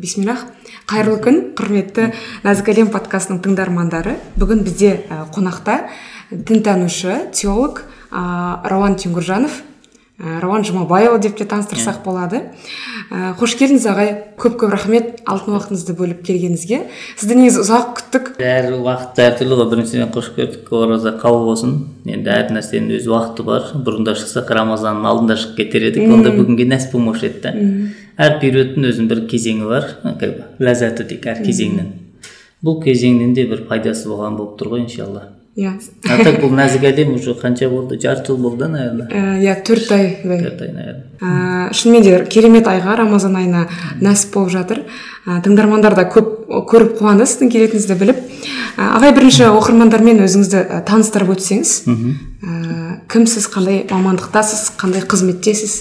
бисмиллах. 0.00 0.46
Қайырлы 0.90 1.20
күн 1.22 1.40
құрметті 1.58 2.10
нәзік 2.46 2.72
әлем 2.72 2.90
подкастының 2.94 3.42
тыңдармандары. 3.44 4.16
Бүгін 4.40 4.64
бізде 4.66 4.96
ә, 5.06 5.24
қонақта 5.34 5.84
дінтанушы 6.30 7.26
теолог 7.36 7.84
ә, 8.10 8.62
рауан 8.66 8.96
теңгіржанов 8.98 9.60
ә, 10.20 10.40
рауан 10.42 10.64
жұмабайұлы 10.66 11.20
деп 11.22 11.38
те 11.38 11.46
таныстырсақ 11.48 12.02
болады. 12.04 12.42
Ә, 13.10 13.32
қош 13.38 13.56
келдіңіз 13.58 13.86
ағай. 13.90 14.10
Көп 14.40 14.58
көп 14.60 14.74
рахмет. 14.74 15.20
Алтын 15.26 15.56
уақытыңызды 15.56 15.94
бөліп 15.98 16.20
келгеніңізге. 16.26 16.84
Сізді 17.18 17.38
негізі 17.38 17.62
ұзақ 17.64 17.88
күттік. 17.98 18.28
Әр 18.38 18.70
уақыт 18.76 19.18
әртүрлі 19.24 19.58
ғой. 19.58 19.66
Біріншіден 19.72 20.12
қош 20.14 20.30
көрдік. 20.36 20.70
Ораза 20.78 21.16
қабыл 21.18 21.48
болсын. 21.48 21.74
Енді 22.06 22.30
әр 22.30 22.52
нәрсенің 22.54 22.94
өз 23.00 23.08
уақыты 23.10 23.46
бар. 23.48 23.66
Бұрында 23.74 24.14
шықсақ 24.14 24.52
рамазанның 24.60 25.10
алдында 25.10 25.36
шығып 25.42 25.58
кетер 25.58 25.88
едік. 25.90 26.06
Онда 26.06 26.30
бүгінге 26.36 26.68
нәсіп 26.70 26.94
болмаушы 26.94 27.26
еді 27.28 27.42
да. 27.44 27.54
Әр 28.18 28.38
периодтың 28.42 28.86
өзінің 28.90 29.10
бір 29.10 29.24
кезеңі 29.30 29.68
бар 29.70 29.90
как 30.04 30.30
бы 30.36 30.66
ләззаты 30.66 31.06
дейік 31.10 31.26
әр 31.34 31.44
кезеңнің. 31.46 31.92
Бұл 32.64 32.80
кезеңнің 32.84 33.34
де 33.36 33.46
бір 33.50 33.66
пайдасы 33.68 34.08
болған 34.08 34.36
болып 34.36 34.58
тұр 34.60 34.74
ғой 34.74 34.84
иншалла. 34.84 35.28
Иә. 35.58 35.72
А 36.06 36.16
так 36.22 36.38
бұл 36.40 36.52
нәзік 36.54 36.84
әлем 36.86 37.16
уже 37.16 37.34
қанша 37.34 37.66
болды? 37.68 37.98
Жарты 38.00 38.30
жыл 38.30 38.36
болды 38.38 38.68
наверное. 38.70 39.08
Иә 39.42 39.56
төрт 39.66 39.90
айдай 39.92 40.44
төрт 40.44 40.62
ай 40.62 40.70
наверное. 40.72 41.04
Ә, 41.20 41.72
шынымен 41.74 42.02
де 42.06 42.12
керемет 42.30 42.68
айға 42.70 42.94
рамазан 43.00 43.34
айына 43.36 43.64
нәсіп 44.00 44.36
болып 44.36 44.52
жатыр. 44.54 44.84
Ә, 45.26 45.40
тыңдармандар 45.42 45.96
да 45.98 46.06
көп 46.06 46.46
көріп 46.70 46.94
қуанды 47.00 47.26
сіздің 47.26 47.50
келетініңізді 47.50 47.98
біліп. 47.98 48.22
ә, 48.22 48.59
ағай 48.80 49.12
бірінші 49.16 49.50
оқырмандармен 49.50 50.22
өзіңізді 50.24 50.62
ә, 50.62 50.80
таныстырып 50.88 51.34
өтсеңіз 51.34 51.74
ә, 51.90 52.54
кімсіз 53.12 53.50
қандай 53.52 53.82
мамандықтасыз 53.90 54.72
қандай 54.80 55.04
қызметтесіз? 55.04 55.76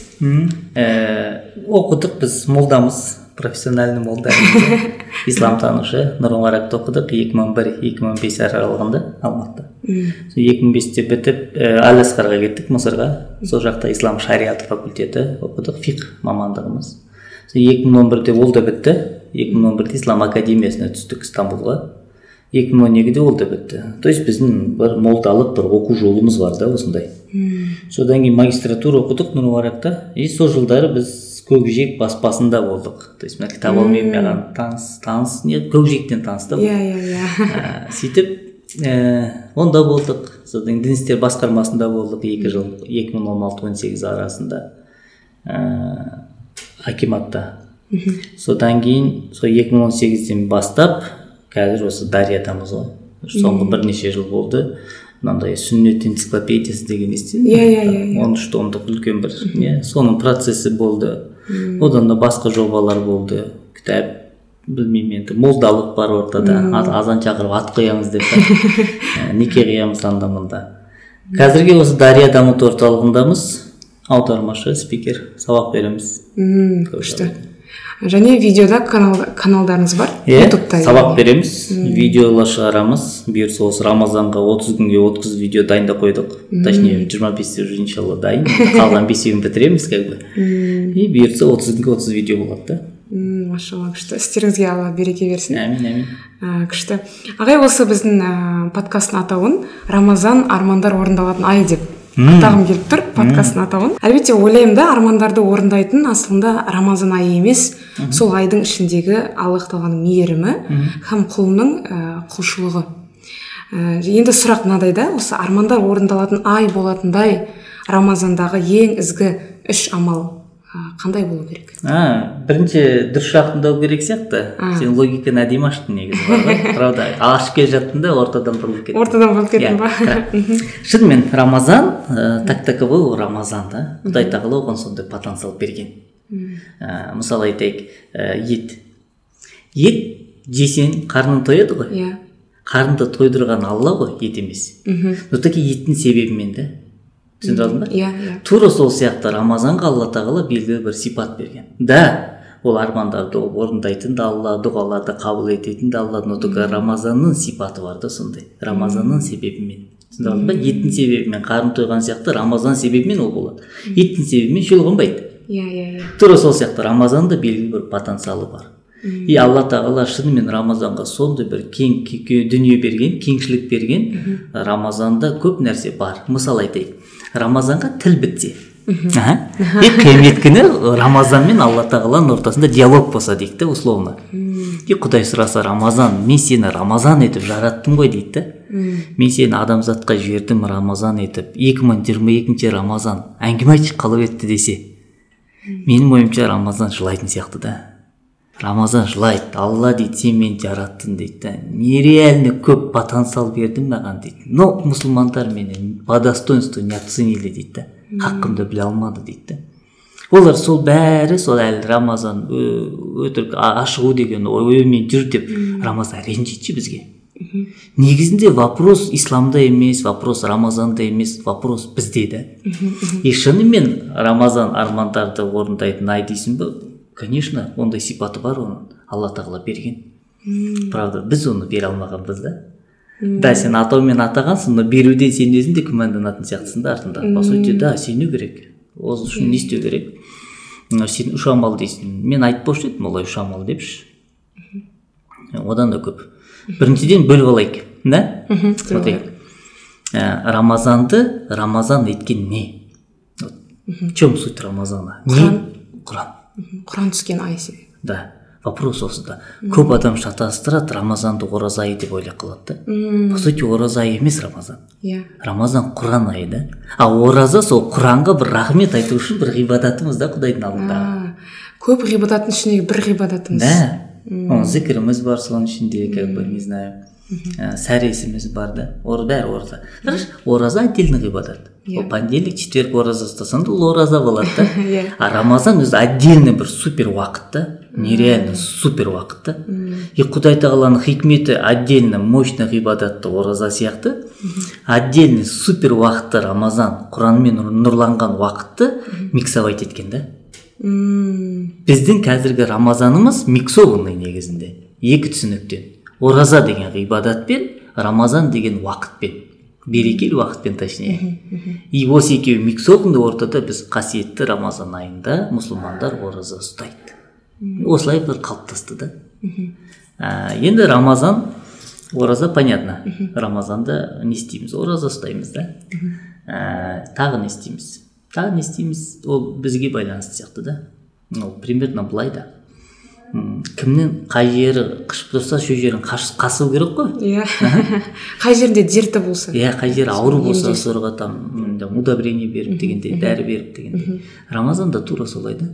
Ә, 0.75 0.85
оқыдық 1.63 2.19
біз 2.19 2.41
молдамыз 2.51 3.01
профессиональный 3.39 4.03
молда 4.03 4.33
исламтанушы 5.31 6.01
нұр 6.19 6.35
мұбаракта 6.35 6.75
оқыдық 6.79 7.13
екі 7.15 7.37
мың 7.39 7.53
бір 7.55 7.69
екі 7.77 8.03
мың 8.03 8.17
бес 8.19 8.39
аралығында 8.43 9.01
алматыда. 9.23 9.69
Сол 10.33 10.43
екі 10.43 10.65
мың 10.65 10.73
бесте 10.75 11.05
бітіп 11.07 11.55
әл 11.55 12.01
асқарға 12.03 12.41
кеттік 12.43 12.73
мысырға. 12.75 13.07
Сол 13.47 13.63
жақта 13.63 13.93
ислам 13.93 14.19
шариаты 14.19 14.67
факультеті 14.67 15.23
оқыдық 15.39 15.79
фиқ 15.85 16.03
мамандығымыз. 16.27 16.91
Сол 17.53 17.63
екі 17.63 17.87
мың 17.87 18.03
он 18.03 18.11
бірде 18.11 18.35
ол 18.35 18.51
да 18.51 18.65
бітті. 18.65 18.97
екі 19.33 19.55
мың 19.55 19.71
он 19.71 19.77
бірде 19.77 19.95
ислам 19.95 20.23
академиясына 20.25 20.91
түстік 20.91 21.23
стамбулға. 21.23 21.79
Екі 22.51 22.73
мың 22.73 22.89
он 22.89 22.97
екіде 22.97 23.21
ол 23.21 23.35
да 23.37 23.45
бітті. 23.45 23.83
То 24.01 24.09
есть 24.09 24.25
біздің 24.25 24.75
бір 24.79 24.97
молдалық 24.97 25.55
бір 25.57 25.69
оқу 25.69 25.97
жолымыз 25.99 26.39
бар 26.41 26.57
да 26.57 26.69
осындай. 26.73 27.09
Содан 27.93 28.23
кейін 28.23 28.37
магистратура 28.39 29.03
оқыдық 29.03 29.35
нұр 29.37 29.49
мұбаракта 29.51 30.11
и 30.15 30.27
сол 30.27 30.49
жылдары 30.49 30.89
біз 30.95 31.11
көкжиек 31.49 31.97
баспасында 31.99 32.61
болдық. 32.65 33.05
То 33.19 33.27
есть 33.27 33.39
мына 33.39 33.51
кітапалмен 33.53 34.09
маған 34.13 34.41
таныс 34.57 34.87
таныс 35.03 35.43
не 35.45 35.61
көкжиектен 35.69 36.23
таныс 36.25 36.49
та 36.49 36.57
иә 36.57 36.73
иә 36.73 36.97
иә. 37.13 37.27
Ә, 37.45 37.93
сөйтіп 37.93 38.33
ііі 38.81 38.97
онда 39.55 39.83
болдық. 39.85 40.29
Содан 40.49 40.79
кейін 40.79 40.83
дін 40.83 40.97
істер 40.97 41.21
басқармасында 41.21 41.89
болдық 41.93 42.25
екі 42.25 42.49
жыл 42.49 42.67
екі 42.85 43.13
мың 43.13 43.29
он 43.35 43.45
алты 43.45 43.69
он 43.69 43.77
сегіз 43.77 44.03
арасында 44.09 44.63
ііі 45.45 46.89
акиматта. 46.89 47.45
Содан 48.37 48.81
кейін 48.81 49.33
сол 49.33 49.49
екі 49.49 49.73
мың 49.73 49.89
он 49.89 49.93
сегізден 49.93 50.47
бастап 50.49 51.03
қазір 51.53 51.87
осы 51.89 52.07
дариядамыз 52.11 52.73
ғой. 52.73 52.89
Соңғы 53.29 53.69
бірнеше 53.71 54.11
жыл 54.15 54.27
болды. 54.29 54.77
Мынандай 55.21 55.57
сүннет 55.59 56.05
энциклопедиясы 56.07 56.85
деген 56.87 57.11
естідіңіз 57.11 57.51
Иә, 57.51 57.63
иә, 57.67 57.81
иә, 57.83 58.03
иә. 58.13 58.23
он 58.23 58.37
үш 58.37 58.45
томдық 58.53 58.85
үлкен 58.87 59.19
бір. 59.19 59.33
Не 59.59 59.81
соның 59.83 60.15
процесі 60.21 60.71
болды. 60.79 61.09
Одан 61.81 62.07
да 62.07 62.15
басқа 62.15 62.53
жобалар 62.55 63.01
болды. 63.03 63.49
Кітап 63.75 64.13
білмеймін 64.67 65.23
енді. 65.23 65.33
Молдалық 65.35 65.95
бар 65.97 66.13
ортада. 66.21 66.61
Азан 66.95 67.19
шақырып 67.25 67.51
ат 67.57 67.73
қоямыз 67.75 68.11
деп. 68.13 68.23
Ә, 69.19 69.33
неке 69.33 69.65
қиямыз 69.67 70.05
анда 70.07 70.29
мында. 70.31 70.61
Қазірге 71.35 71.75
осы 71.81 71.97
дария 71.99 72.31
дамыту 72.31 72.69
орталығындамыз. 72.69 73.43
Аудармашы 74.07 74.75
спикер. 74.75 75.33
Сабақ 75.37 75.73
береміз. 75.73 76.13
Мм 76.37 76.85
күшті. 76.93 77.27
Және 78.01 78.37
видеода 78.39 78.79
канал, 78.87 79.15
каналдарыңыз 79.35 79.95
бар? 79.99 80.11
Иә 80.25 80.45
ютубта 80.45 80.79
сабақ 80.83 81.15
береміз. 81.17 81.51
Видеолар 81.95 82.47
шығарамыз 82.47 83.07
бұйырса 83.27 83.65
осы 83.67 83.83
рамазанға 83.83 84.43
отыз 84.53 84.77
күнге 84.77 85.01
отыз 85.03 85.35
видео 85.39 85.65
дайындап 85.67 85.99
қойдық. 86.03 86.37
Точнее 86.63 87.09
жиырма 87.09 87.31
бесте 87.35 87.63
уже 87.63 87.75
иншалла 87.81 88.15
дайын. 88.15 88.47
Қалған 88.47 89.07
бесеуін 89.09 89.43
бітіреміз 89.43 89.89
как 89.91 90.07
бы. 90.07 90.21
И 90.39 91.09
бұйырса 91.11 91.49
отыз 91.51 91.75
күнге 91.75 91.97
отыз 91.97 92.13
видео 92.13 92.39
болады 92.43 92.65
да. 92.67 92.79
Машалла 93.09 93.89
күшті. 93.89 94.19
Істеріңізге 94.21 94.67
алла 94.69 94.91
береке 94.95 95.27
берсін. 95.31 95.57
Әмин 95.57 95.85
әмин 95.89 96.05
ә, 96.39 96.67
күшті. 96.69 96.99
Ағай 97.41 97.57
осы 97.57 97.87
біздің 97.89 98.19
ә, 98.21 98.33
подкасттың 98.75 99.23
атауын 99.23 99.63
рамазан 99.89 100.45
армандар 100.53 100.93
орындалатын 100.93 101.47
ай 101.49 101.65
деп 101.65 101.81
атағым 102.17 102.63
келіп 102.67 102.87
тұр 102.89 103.03
подкасттың 103.15 103.63
атауын. 103.65 103.91
Әлбетте 104.01 104.33
ойлаймын 104.33 104.75
да 104.77 104.87
армандарды 104.93 105.43
орындайтын 105.43 106.07
аслында 106.09 106.65
рамазан 106.73 107.13
айы 107.17 107.35
емес. 107.37 107.75
Сол 108.15 108.33
айдың 108.37 108.63
ішіндегі 108.65 109.19
аллах 109.37 109.69
тағаланың 109.69 110.01
мейірімі 110.03 110.55
һәм 111.09 111.27
құлының 111.35 111.71
ә, 111.85 111.99
құлшылығы. 112.33 112.83
Ә, 113.69 114.01
енді 114.01 114.33
сұрақ 114.33 114.65
мынадай 114.65 114.95
да 114.97 115.09
осы 115.15 115.37
армандар 115.37 115.83
орындалатын 115.85 116.41
ай 116.49 116.67
болатындай 116.73 117.47
рамазандағы 117.87 118.63
ең 118.63 118.99
ізгі 119.03 119.33
үш 119.69 119.89
амал. 119.93 120.38
Қандай 121.01 121.23
болу 121.25 121.47
керек? 121.49 121.71
А 121.81 122.43
бірінші 122.45 122.81
дұрыс 123.09 123.29
сұрақ 123.31 123.47
тыңдау 123.55 123.79
керек 123.81 124.03
сияқты. 124.05 124.41
Сен 124.77 124.91
логиканы 124.93 125.41
әдемі 125.41 125.65
аштың 125.71 125.97
негізі 125.97 126.27
бар 126.27 126.43
ғой 126.45 126.73
правда. 126.77 127.07
Ашып 127.25 127.55
келе 127.55 127.71
жаттың 127.71 128.03
да 128.03 128.11
ортадан 128.13 128.59
бұрылып 128.61 128.83
кеттің. 128.89 128.99
Ортадан 129.01 129.33
болып 129.33 129.49
кеттім 129.49 129.79
ба? 129.81 129.89
Иә, 129.89 130.59
шынымен 130.91 131.23
рамазан 131.33 131.89
ә, 132.05 132.27
так 132.45 132.61
таковой 132.67 133.01
ол 133.01 133.15
рамазан 133.17 133.71
да 133.71 133.81
құдай 134.03 134.29
тағала 134.29 134.61
оған 134.61 134.77
сондай 134.77 135.07
потенциал 135.09 135.55
берген. 135.57 135.89
Ә, 136.29 137.15
мысалы 137.17 137.49
айтайық 137.49 137.81
ә, 138.13 138.37
ет. 138.37 138.75
Ет 139.73 140.45
жесең 140.45 141.07
қарның 141.09 141.41
тояды 141.49 141.79
ғой. 141.81 141.89
Иә. 141.97 142.11
Қарынды 142.69 143.09
тойдырған 143.09 143.65
алла 143.65 143.95
ғой 143.97 144.19
ет 144.21 144.37
емес. 144.37 144.83
Но 144.85 145.41
таки 145.41 145.65
еттің 145.65 145.97
себебімен 145.97 146.53
да 146.53 146.69
түсіндіре 147.41 147.65
алдың 147.65 147.79
ба 147.79 147.87
иә 147.91 148.09
иә. 148.09 148.33
Тура 148.43 148.69
сол 148.69 148.89
сияқты 148.91 149.31
рамазанға 149.35 149.85
алла 149.87 150.09
тағала 150.13 150.43
белгілі 150.49 150.81
бір 150.83 150.93
сипат 150.93 151.37
берген. 151.37 151.65
Да 151.79 152.35
ол 152.63 152.77
армандарды 152.77 153.37
орындайтын 153.39 154.15
да 154.15 154.27
алла 154.29 154.57
дұғаларды 154.63 155.15
қабыл 155.21 155.47
ететін 155.55 155.89
де 155.91 155.97
алла 155.97 156.21
но 156.25 156.35
только 156.39 156.67
рамазанның 156.67 157.33
сипаты 157.35 157.81
бар 157.81 157.99
да 158.01 158.09
сондай. 158.09 158.47
Рамазанның 158.61 159.21
себебімен. 159.21 159.85
Түсіндіре 160.09 160.33
алдың 160.33 160.47
ба 160.47 160.53
еттің 160.53 160.91
себебімен 160.91 161.43
қарын 161.45 161.71
тойған 161.77 162.01
сияқты 162.03 162.33
рамазан 162.35 162.75
себебімен 162.75 163.19
ол 163.23 163.31
болады. 163.31 163.63
Еттің 163.95 164.25
себебімен 164.25 164.63
шөл 164.67 164.83
қонбайды. 164.83 165.23
Иә 165.47 165.63
иә 165.63 165.85
иә. 165.95 166.03
Тура 166.19 166.35
сол 166.37 166.51
сияқты 166.53 166.83
рамазанда 166.83 167.37
белгілі 167.37 167.71
бір 167.71 167.87
потенциалы 167.89 168.49
бар. 168.51 168.65
И 169.03 169.35
алла 169.39 169.61
тағала 169.71 170.03
шынымен 170.05 170.49
рамазанға 170.51 171.05
сондай 171.07 171.45
бір 171.47 171.61
кең 171.71 172.03
ке- 172.03 172.17
ке- 172.27 172.43
дүние 172.51 172.75
берген 172.83 173.13
кеңшілік 173.23 173.69
берген 173.71 174.09
рамазанда 174.53 175.37
көп 175.39 175.61
нәрсе 175.63 175.93
бар. 175.97 176.25
Мысал 176.27 176.59
айтайық. 176.59 176.97
Рамазанға 177.33 177.97
тіл 178.01 178.19
бітсе. 178.21 178.55
И 178.89 179.89
қиямет 180.01 180.39
күні 180.41 180.63
рамазан 180.97 181.45
мен 181.45 181.59
алла 181.61 181.83
тағаланың 181.85 182.39
ортасында 182.39 182.67
диалог 182.73 183.11
болса 183.13 183.35
дейік 183.37 183.57
та 183.59 183.67
условно. 183.69 184.15
И 184.33 184.95
құдай 184.95 185.21
сұраса 185.27 185.61
рамазан 185.61 186.23
мен 186.25 186.39
сені 186.41 186.71
рамазан 186.73 187.21
етіп 187.27 187.45
жараттым 187.45 187.99
ғой 187.99 188.09
дейді 188.09 188.31
да 188.33 188.45
мен 189.17 189.29
сені 189.29 189.53
адамзатқа 189.59 190.17
жібердім 190.17 190.65
рамазан 190.65 191.21
етіп. 191.21 191.53
Екі 191.53 191.85
мың 191.85 192.01
жиырма 192.07 192.33
екінші 192.33 192.73
рамазан. 192.73 193.21
Әңгіме 193.37 193.77
айтшы 193.77 193.93
қалай 193.93 194.25
өтті 194.25 194.49
десе. 194.49 194.77
Менің 195.67 196.09
ойымша 196.17 196.49
рамазан 196.49 196.89
жылайтын 196.89 197.29
сияқты 197.29 197.61
да. 197.61 197.75
Рамазан 198.61 199.07
жылайды 199.07 199.55
алла 199.55 199.93
дейді 199.93 200.17
сен 200.17 200.39
мені 200.39 200.59
жараттың 200.59 201.15
дейді 201.17 201.39
да. 201.43 201.53
Нереально 201.71 202.57
көп 202.65 202.91
потенциал 202.91 203.53
бердің 203.55 203.87
маған 203.93 204.21
дейді. 204.23 204.47
Но 204.47 204.71
мұсылмандар 204.85 205.51
мені 205.53 205.99
по 206.07 206.19
достоинству 206.19 206.81
не 206.81 206.95
оценили 206.95 207.49
дейді 207.49 207.71
да. 207.75 207.85
Хақымды 208.11 208.67
біле 208.69 208.83
алмады 208.83 209.21
дейді 209.25 209.45
да. 209.47 209.59
Олар 210.31 210.57
сол 210.59 210.83
бәрі 210.85 211.39
сол 211.41 211.57
әлі 211.57 211.85
рамазан 211.89 212.43
өтірік 212.49 213.55
ашығу 213.57 214.11
деген 214.13 214.45
оймен 214.45 215.07
жүр 215.09 215.29
деп 215.31 215.47
рамазан 215.85 216.21
ренжиді 216.27 216.75
бізге. 216.75 216.99
Негізінде 217.97 218.49
вопрос 218.49 219.09
исламда 219.13 219.61
емес 219.63 220.03
вопрос 220.03 220.43
рамазанда 220.43 221.03
емес 221.03 221.39
вопрос 221.45 221.87
бізде 221.95 222.27
да 222.27 222.43
и 223.23 223.31
шынымен 223.31 224.11
рамазан 224.13 224.75
армандарды 224.75 225.47
орындайтын 225.47 226.09
ай 226.11 226.25
дейсің 226.27 226.57
ба 226.59 226.67
конечно 227.19 227.73
ондай 227.77 228.01
сипаты 228.01 228.39
бар 228.39 228.59
оның 228.59 228.93
алла 229.07 229.29
тағала 229.35 229.61
берген. 229.65 230.03
Правда 230.91 231.21
біз 231.21 231.47
оны 231.51 231.67
бере 231.67 231.89
алмағанбыз 231.89 232.41
да. 232.41 232.53
Да 233.21 233.53
сен 233.55 233.75
атаумен 233.75 234.21
атағансың 234.23 234.77
но 234.79 234.83
беруден 234.87 235.31
сен 235.35 235.53
өзің 235.53 235.75
де 235.75 235.83
күмәнданатын 235.87 236.47
сияқтысың 236.47 236.85
да 236.85 236.93
артында 236.95 237.25
по 237.35 237.43
сути 237.43 237.73
да 237.77 237.95
сену 237.97 238.29
керек. 238.31 238.71
Ол 238.95 239.25
үшін 239.25 239.49
не 239.49 239.57
істеу 239.57 239.81
керек. 239.81 240.15
Сен 240.89 241.35
үш 241.35 241.47
амал 241.47 241.77
дейсің. 241.77 242.21
Мен 242.23 242.43
айтпаушы 242.47 242.87
едім 242.93 243.11
олай 243.11 243.27
үш 243.27 243.37
амал 243.37 243.65
депші. 243.67 244.05
Одан 245.53 245.91
да 245.91 245.99
көп. 245.99 246.23
Біріншіден 246.79 247.27
бөліп 247.27 247.51
алайық 247.51 247.83
да? 248.03 248.45
Смотри. 248.77 249.17
ә, 250.13 250.51
рамазанды 250.51 251.45
рамазан 251.49 252.07
еткен 252.07 252.49
не? 252.49 252.91
В 253.87 254.13
чем 254.13 254.37
суть 254.37 254.61
рамазана? 254.61 255.21
Не? 255.25 255.49
Құран. 256.05 256.38
Құран 256.89 257.13
түскен 257.15 257.41
ай 257.45 257.57
себебі 257.57 257.87
да 258.03 258.19
вопрос 258.63 259.01
осыда 259.05 259.39
көп 259.71 259.93
адам 259.95 260.17
шатастырады 260.19 260.93
рамазанды 260.97 261.47
ораза 261.47 261.83
айы 261.85 261.95
деп 261.99 262.11
ойлап 262.13 262.37
қалады 262.41 262.75
да. 262.75 263.33
По 263.33 263.39
сути 263.39 263.63
ораза 263.63 264.01
айы 264.01 264.17
емес 264.17 264.41
рамазан. 264.43 264.81
Иә. 265.01 265.23
Рамазан 265.43 265.93
құран 265.95 266.29
айы 266.33 266.47
да. 266.51 266.61
Ал 266.97 267.21
ораза 267.23 267.61
сол 267.63 267.87
құранға 267.93 268.35
бір 268.41 268.51
рахмет 268.57 268.95
айту 268.99 269.15
үшін 269.15 269.39
бір 269.39 269.53
ғибадатымыз 269.55 270.19
да 270.19 270.27
құдайдың 270.33 270.67
алдында. 270.67 270.97
А, 270.99 271.35
көп 271.85 272.03
ғибадаттың 272.09 272.55
ішіндегі 272.55 272.87
бір 272.89 273.03
ғибадатымыз. 273.07 273.63
Да. 273.63 274.65
Зікіріміз 274.67 275.23
бар 275.23 275.39
соның 275.39 275.69
ішінде 275.69 276.09
как 276.13 276.35
бы 276.35 276.43
не 276.43 276.59
знаю 276.59 277.05
ә, 277.31 277.77
сәресіміз 277.79 278.51
бар 278.53 278.75
да. 278.75 278.89
Бәрі 279.05 279.47
ораза. 279.47 279.83
Ораза 280.45 280.83
отдельный 280.83 281.23
ғибадат. 281.23 281.71
Иә. 281.89 282.03
ол 282.03 282.09
понедельник 282.09 282.55
четверг 282.59 282.93
ораза 283.01 283.25
ұстасаң 283.25 283.63
да 283.65 283.71
ол 283.73 283.89
ораза 283.89 284.19
болады 284.21 284.49
да. 284.57 284.63
Иә. 284.77 285.03
а 285.17 285.29
рамазан 285.33 285.81
өзі 285.81 285.97
отдельный 285.97 286.53
бір 286.53 286.69
супер 286.69 287.09
уақыт 287.09 287.49
та. 287.51 287.63
Нереально 287.95 288.53
супер 288.55 289.09
уақыт 289.09 289.41
та. 289.43 289.55
И 290.13 290.21
құдай 290.21 290.59
тағаланың 290.61 291.01
хикметі 291.01 291.57
отдельно 291.57 292.19
мощный 292.19 292.69
ғибадатты 292.69 293.27
ораза 293.33 293.71
сияқты. 293.73 294.29
Отдельный 294.85 295.45
супер 295.45 295.97
уақытты 295.97 296.43
рамазан 296.45 297.09
құранмен 297.11 297.57
нұрланған 297.57 298.37
уақытты 298.37 298.91
миксовать 299.33 299.81
еткен 299.81 300.13
да. 300.13 300.23
Біздің 300.79 302.21
қазіргі 302.23 302.69
рамазанымыз 302.69 303.47
миксованный 303.49 304.13
негізінде. 304.15 304.75
Екі 305.01 305.33
түсініктен. 305.33 305.89
Ораза 306.19 306.61
деген 306.61 306.93
ғибадатпен 306.93 307.69
рамазан 307.95 308.51
деген 308.51 308.83
уақытпен. 308.85 309.48
Берекелі 309.89 310.39
уақытпен 310.39 310.77
точнее 310.79 311.39
и 311.91 312.05
осы 312.05 312.37
екеуі 312.37 312.63
миксованный 312.63 313.21
ортада 313.21 313.61
біз 313.65 313.83
қасиетті 313.91 314.47
рамазан 314.49 314.93
айында 314.95 315.47
мұсылмандар 315.53 316.19
ораза 316.23 316.61
ұстайды 316.61 317.17
осылай 317.85 318.21
бір 318.23 318.39
қалыптасты 318.43 318.95
да. 318.99 319.09
Ә, 320.19 320.55
енді 320.59 320.85
рамазан 320.87 321.45
ораза 322.13 322.49
понятно. 322.49 322.99
Рамазанда 323.35 324.21
не 324.23 324.35
істейміз 324.35 324.73
ораза 324.75 325.09
ұстаймыз 325.11 325.51
да. 325.55 325.65
Ә, 326.47 327.03
тағы 327.17 327.41
не 327.41 327.49
істейміз? 327.51 327.89
Тағы 328.35 328.55
не 328.55 328.63
істейміз? 328.63 329.03
Ол 329.25 329.55
бізге 329.61 329.91
байланысты 329.93 330.41
сияқты 330.41 330.63
да. 330.63 330.77
Ол 331.35 331.51
примерно 331.61 332.03
былай 332.03 332.31
да. 332.31 332.47
М, 333.33 333.63
кімнің 333.79 334.09
қай 334.31 334.49
жері 334.53 334.83
қышып 335.09 335.33
тұрса 335.35 335.59
сол 335.59 335.75
жерін 335.79 336.01
қасу 336.03 336.69
керек 336.71 336.95
қой. 336.97 337.11
Иә. 337.21 337.45
Қай 338.41 338.55
жерінде 338.55 338.83
дерті 338.83 339.19
болса. 339.25 339.51
Иә 339.51 339.73
қай 339.79 339.93
жері 339.93 340.13
ауру 340.13 340.41
болса 340.43 340.73
сорға 340.75 341.15
там 341.17 341.77
удобрение 341.97 342.47
беріп 342.47 342.79
дегендей 342.79 343.19
дәрі 343.19 343.45
беріп 343.45 343.75
дегендей. 343.75 344.21
Рамазанда 344.49 345.01
тура 345.01 345.25
солай 345.25 345.55
да. 345.59 345.69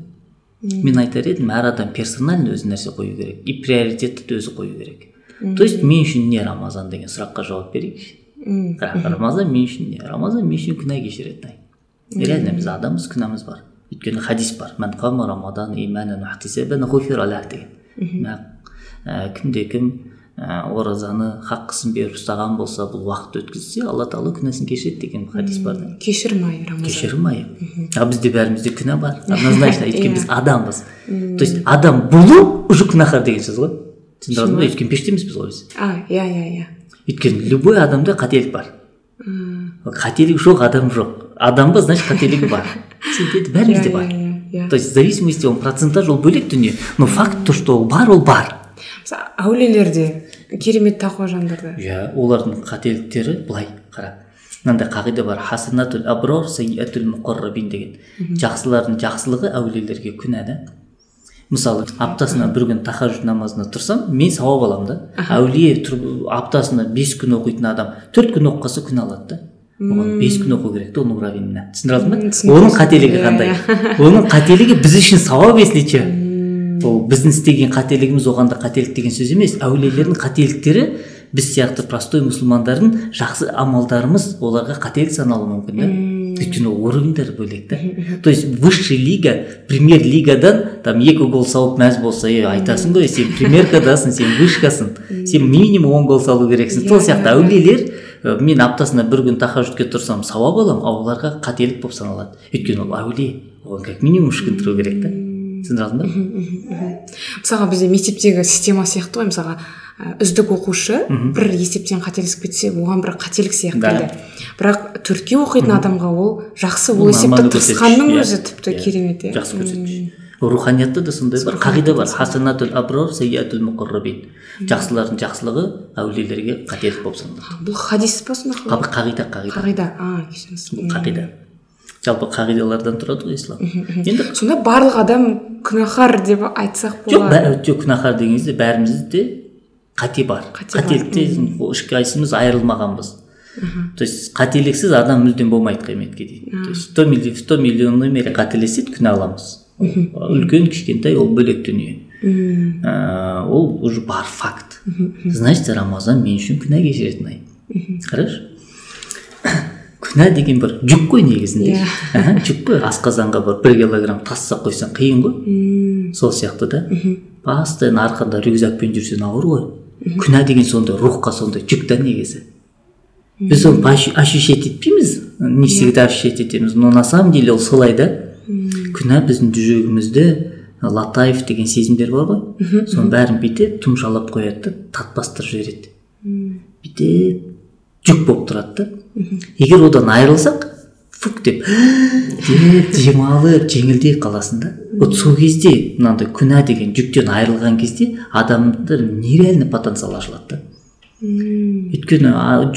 Мен 0.62 0.98
айтар 0.98 1.28
едім 1.28 1.52
әр 1.54 1.72
адам 1.74 1.92
персонально 1.94 2.56
өзі 2.56 2.72
нәрсе 2.72 2.94
қою 2.96 3.16
керек 3.18 3.44
и 3.46 3.60
приоритетті 3.62 4.40
өзі 4.40 4.56
қою 4.56 4.78
керек. 4.80 5.12
То 5.58 5.64
есть 5.64 5.84
мен 5.84 6.06
үшін 6.06 6.30
не 6.32 6.42
рамазан 6.42 6.90
деген 6.90 7.12
сұраққа 7.12 7.44
жауап 7.44 7.74
берейікші. 7.74 8.16
Рамазан 8.80 9.52
мен 9.52 9.66
үшін 9.68 9.92
не 9.92 10.00
рамазан 10.00 10.48
мен 10.48 10.58
үшін 10.58 10.78
күнә 10.80 11.02
кешіретін 11.04 11.52
ай. 11.52 11.58
Реально 12.16 12.56
біз 12.56 12.68
адамбыз 12.72 13.10
күнәміз 13.12 13.46
бар. 13.46 13.64
Өйткені 13.92 14.20
хадис 14.22 14.56
бар. 14.58 14.76
«Мән 14.78 14.98
қама 15.00 15.28
рамадан 15.28 15.76
иманан 15.78 16.24
уахтисабан 16.24 16.84
ғуфира 16.90 17.26
лах» 17.28 17.50
деген 17.50 18.28
ә, 19.06 19.34
кімде 19.38 19.66
кім 19.70 19.90
ә, 20.38 20.66
оразаны 20.68 21.40
хаққысын 21.46 21.94
беріп 21.96 22.18
ұстаған 22.18 22.58
болса 22.58 22.88
бұл 22.92 23.06
уақыт 23.08 23.38
өткізсе 23.44 23.86
алла 23.88 24.08
тағала 24.10 24.34
күнәсін 24.36 24.68
кешіреді 24.68 25.06
деген 25.06 25.28
хадис 25.32 25.60
бар 25.64 25.78
да. 25.78 25.92
Кешірім 26.02 26.44
айы 26.50 26.66
рамазан. 26.68 26.88
Кешірім 26.90 27.28
айы 27.30 27.46
а 27.96 28.06
бізде 28.10 28.32
бәрімізде 28.34 28.74
күнә 28.76 28.98
бар. 29.00 29.22
Однозначно 29.30 29.86
өйткені 29.90 30.18
біз 30.18 30.26
Иә. 30.26 30.40
адамбыз 30.40 30.82
то 31.06 31.46
есть 31.46 31.62
адам 31.66 32.10
болу 32.10 32.66
уже 32.70 32.86
күнәһар 32.90 33.24
деген 33.24 33.46
сөз 33.46 33.62
ғой. 33.62 33.72
Түсіндіңіз 34.26 34.56
ба 34.58 34.66
өйткені 34.66 34.90
пеште 34.90 35.14
емеспіз 35.14 35.38
ғой 35.38 35.54
біз. 35.54 35.62
А 35.78 35.94
иә 36.10 36.26
иә 36.26 36.46
иә. 36.50 36.66
Өйткені 37.08 37.48
любой 37.54 37.78
адамда 37.80 38.18
қателік 38.18 38.52
бар. 38.52 38.74
Қателік 39.86 40.42
жоқ 40.42 40.66
адам 40.66 40.90
жоқ. 40.90 41.32
Адамда 41.38 41.82
значит 41.82 42.10
қателігі 42.10 42.50
бар. 42.50 42.66
сенде 43.14 43.44
бәрімізде 43.52 43.90
бар? 43.94 44.06
иә 44.52 44.70
то 44.70 44.76
есть 44.76 44.92
в 44.92 44.94
зависимости 44.94 45.46
он 45.46 45.58
процентаж 45.60 46.10
ол 46.10 46.18
бөлек 46.18 46.48
дүние 46.50 46.74
но 46.98 47.06
факт 47.06 47.46
то 47.46 47.54
что 47.54 47.80
бар 47.84 48.10
ол 48.10 48.22
бар. 48.22 48.56
Мысалы 49.04 49.24
әулиелерде 49.38 50.30
керемет 50.62 51.02
тақуа 51.02 51.28
жандарда? 51.28 51.76
Иә 51.78 52.14
олардың 52.16 52.64
қателіктері 52.66 53.46
былай 53.48 53.68
қара. 53.92 54.14
Мынандай 54.64 54.90
қағида 54.90 55.24
бар 55.24 55.40
хасанатул 55.40 56.08
аброр 56.08 56.48
сайятул 56.48 57.06
муқаррабин 57.12 57.70
деген. 57.70 58.00
Жақсылардың 58.42 58.98
жақсылығы 59.02 59.52
әулиелерге 59.54 60.16
күнә 60.18 60.46
да 60.48 60.58
мысалы 61.50 61.86
аптасына 62.02 62.48
бір 62.54 62.66
күн 62.72 62.80
тахажуд 62.86 63.26
намазына 63.28 63.68
тұрсам 63.70 64.08
мен 64.10 64.32
сауап 64.34 64.64
аламын 64.66 64.88
да. 64.88 64.96
Әулие 65.30 65.76
аптасына 66.34 66.88
бес 66.94 67.14
күн 67.22 67.38
оқитын 67.38 67.70
адам 67.70 67.94
төрт 68.16 68.34
күн 68.36 68.50
оқып 68.50 68.66
қалса 68.66 68.82
күнә 68.88 69.06
алады 69.06 69.28
да. 69.30 69.40
Оған 69.80 70.14
бес 70.22 70.38
күн 70.40 70.56
оқу 70.56 70.72
керек 70.76 70.94
та 70.96 71.02
оның 71.02 71.18
уровеніне 71.20 71.64
түсіндіре 71.76 71.98
алдым 71.98 72.14
ба? 72.14 72.20
Оның 72.56 72.76
қателігі 72.78 73.18
Иә, 73.20 73.24
қандай? 73.26 73.50
иә. 73.52 73.98
оның 74.06 74.30
қателігі 74.32 74.78
біз 74.84 74.96
үшін 75.02 75.20
сауап 75.20 75.60
если 75.60 75.82
че 75.84 76.04
ол 76.86 77.02
біздің 77.10 77.34
істеген 77.34 77.72
қателігіміз 77.74 78.28
оған 78.30 78.50
да 78.52 78.60
қателік 78.62 78.94
деген 78.96 79.12
сөз 79.12 79.32
емес. 79.36 79.56
Әулиелердің 79.64 80.16
қателіктері 80.22 80.84
біз 81.36 81.48
сияқты 81.56 81.84
простой 81.90 82.22
мұсылмандардың 82.24 83.12
жақсы 83.16 83.50
амалдарымыз 83.58 84.36
оларға 84.40 84.78
қателік 84.84 85.12
саналуы 85.16 85.50
мүмкін 85.50 85.82
да. 85.82 85.88
Өйткені 86.36 86.68
ол 86.70 86.78
уровеньдері 86.86 87.34
бөлек 87.36 87.68
та 87.72 87.78
то 88.24 88.30
есть 88.30 88.46
высший 88.60 88.98
лига 88.98 89.34
премьер 89.68 90.04
лигадан 90.04 90.62
там 90.84 91.00
екі 91.00 91.28
гол 91.32 91.46
салып 91.48 91.80
мәз 91.80 92.00
болса 92.04 92.30
е 92.30 92.44
айтасың 92.48 92.94
ғой 92.96 93.08
сен 93.08 93.32
премьеркадасың 93.40 94.12
сен 94.16 94.36
вышкасың 94.40 95.26
сен 95.26 95.48
минимум 95.50 95.94
он 95.94 96.06
гол 96.06 96.20
салу 96.20 96.48
керексің. 96.52 96.88
Сол 96.88 97.00
Иә, 97.00 97.08
сияқты 97.08 97.32
әулиелер 97.34 97.86
мен 98.42 98.62
аптасына 98.66 99.04
бір 99.10 99.22
күн 99.28 99.38
тахажудке 99.42 99.86
тұрсам 99.92 100.24
сауап 100.26 100.58
аламын 100.64 100.86
ал 100.88 101.02
оларға 101.04 101.36
қателік 101.46 101.82
болып 101.84 101.96
саналады. 101.98 102.38
Өйткені 102.54 102.82
ол 102.88 102.96
әулие 102.98 103.30
оған 103.66 103.84
как 103.86 104.02
минимум 104.06 104.30
үш 104.34 104.42
күн 104.48 104.58
тұру 104.62 104.76
керек 104.80 105.02
та. 105.04 105.10
Түсіндіре 105.66 105.86
алдың 105.86 106.00
ба? 106.02 106.90
Мысалға 107.42 107.68
бізде 107.72 107.88
мектептегі 107.90 108.44
система 108.46 108.84
сияқты 108.90 109.22
ғой 109.22 109.30
мысалға 109.32 109.56
үздік 110.22 110.50
оқушы 110.58 111.00
бір 111.38 111.54
есептен 111.56 112.02
қателесіп 112.04 112.44
кетсе 112.46 112.70
оған 112.74 113.02
бір 113.06 113.16
қателік 113.22 113.54
сияқты 113.56 113.80
Да. 113.80 114.10
бірақ 114.60 115.00
төртке 115.08 115.38
оқитын 115.40 115.72
адамға 115.78 116.10
ол 116.12 116.44
жақсы 116.60 116.94
Ол 116.98 117.10
есепті 117.10 117.48
тырысқанның 117.56 118.12
иә. 118.12 118.22
өзі 118.22 118.42
тіпті 118.50 118.72
Иә, 118.76 118.84
керемет 118.84 119.24
иә. 119.24 119.34
Жақсы 119.40 119.58
көрсеткіш 119.62 120.25
руханиятта 120.42 121.02
да 121.02 121.12
сондай 121.12 121.44
бар 121.46 121.56
қағида 121.56 121.94
бар. 121.96 122.08
хасанатул 122.08 122.70
аброр 122.74 123.14
сайятул 123.14 123.60
муқаррабин. 123.60 124.26
Жақсылардың 124.62 125.18
жақсылығы 125.20 125.64
әулиелерге 125.96 126.66
қателік 126.68 127.02
болып 127.04 127.18
саналады. 127.18 127.64
Бұл 127.66 127.74
хадис 127.76 128.22
па 128.28 128.36
сонда? 128.36 128.58
Қа- 128.68 128.92
қағида 128.92 129.30
қағида. 129.32 129.56
Қағида. 129.56 129.88
А 130.00 130.28
кешіріңіз. 130.32 130.70
Бұл 130.76 130.92
қағида. 130.92 131.26
Жалпы 132.06 132.26
қағидалардан 132.36 133.00
тұрады 133.02 133.26
ғой 133.26 133.34
ислам. 133.34 133.58
Енді 134.06 134.24
сонда 134.36 134.60
барлық 134.64 134.96
адам 135.02 135.26
күнәһар 135.64 136.26
деп 136.26 136.42
айтсақ 136.54 137.04
жоқ 137.08 137.20
болады. 137.20 137.36
бә- 137.36 137.66
жоқ 137.66 137.84
күнәһар 137.84 138.18
деген 138.20 138.38
кезде 138.38 138.54
бәрімізде 138.54 139.22
қате 139.98 140.26
бар. 140.28 140.44
Қате 140.54 140.76
бар, 140.76 140.84
қателікте 140.84 141.22
ешқайсымыз 141.60 142.34
айырылмағанбыз. 142.36 143.22
То 143.98 144.04
есть 144.04 144.34
қателіксіз 144.36 144.92
адам 144.94 145.24
мүлдем 145.26 145.50
болмайды 145.50 145.82
қияметке 145.88 146.28
дейін. 146.28 146.64
То 146.66 146.70
есть 146.70 146.92
сто 147.40 147.58
миллионный 147.58 148.10
мере 148.12 148.32
қателеседі 148.34 148.92
күнә 148.98 149.14
аламыз. 149.16 149.65
Үлкен 149.80 150.68
кішкентай 150.72 151.16
ол 151.20 151.30
бөлек 151.36 151.64
дүние. 151.66 152.02
Ә, 152.24 153.44
ол 153.48 153.80
уже 153.84 154.02
бар 154.02 154.26
факт. 154.26 154.82
Значит 155.26 155.70
рамазан 155.76 156.24
мен 156.24 156.38
үшін 156.40 156.60
күнә 156.64 156.80
кешіретін 156.82 157.28
ай 157.28 157.42
хорошо 158.08 158.42
күнә 160.06 160.30
деген 160.36 160.60
бір 160.64 160.78
жүк 160.88 161.08
қой 161.12 161.24
негізінде. 161.28 161.76
Иә. 161.76 162.36
Жүк 162.46 162.64
қой. 162.70 162.80
Асқазанға 162.88 163.42
бір 163.46 163.60
бір 163.66 163.78
килограмм 163.84 164.22
тастап 164.26 164.64
қойсаң 164.66 164.94
қиын 164.96 165.22
ғой. 165.26 166.14
Сол 166.16 166.32
сияқты 166.32 166.70
да. 166.72 166.84
Постоянно 167.46 168.06
арқанда 168.08 168.40
рюкзакпен 168.46 168.94
жүрсең 168.96 169.22
ауыр 169.28 169.46
ғой. 169.52 169.66
Күнә 170.22 170.44
деген 170.48 170.66
сондай 170.66 170.96
рухқа 170.98 171.32
сондай 171.34 171.62
жүк 171.68 171.88
та 171.90 171.98
негізі. 172.02 172.44
Біз 173.40 173.66
оны 173.68 173.82
ощу- 173.84 174.14
ощущать 174.16 174.66
етпейміз. 174.66 175.22
Не 175.40 175.68
всегда 175.68 176.06
ощущать 176.06 176.40
етеміз. 176.40 176.76
Но 176.76 176.90
на 176.92 177.04
самом 177.04 177.32
деле 177.34 177.52
ол 177.52 177.60
солай 177.60 177.94
да. 177.96 178.25
Күнә 178.46 179.22
біздің 179.28 179.52
жүрегімізде 179.56 180.26
латаев 180.82 181.46
деген 181.48 181.68
сезімдер 181.70 182.12
бар 182.14 182.30
ғой. 182.30 182.86
Соның 182.92 183.10
бәрін 183.14 183.42
бүйтіп 183.42 183.80
тұмшалап 183.84 184.30
қояды 184.34 184.70
да 184.70 184.74
татпастырып 185.00 185.52
жібереді. 185.52 185.92
Бүйтіп 186.86 187.52
жүк 188.06 188.24
болып 188.28 188.48
тұрады 188.52 188.78
да. 188.78 188.88
Егер 189.58 189.86
одан 189.88 190.10
айырылсақ 190.14 190.68
фук 191.26 191.42
деп 191.46 191.66
деп 192.48 192.92
демалып 192.94 193.68
жеңілдей 193.72 194.20
қаласың 194.22 194.62
да 194.62 194.74
вот 195.00 195.16
сол 195.18 195.36
кезде 195.40 195.72
мынандай 195.98 196.30
күнә 196.36 196.62
деген 196.68 196.94
жүктен 196.98 197.32
айырылған 197.32 197.80
кезде 197.80 198.12
адамдар 198.32 199.02
нереальный 199.02 199.70
потенциал 199.70 200.16
ашылады 200.20 200.56
да. 200.56 200.62
Өйткені 201.24 202.32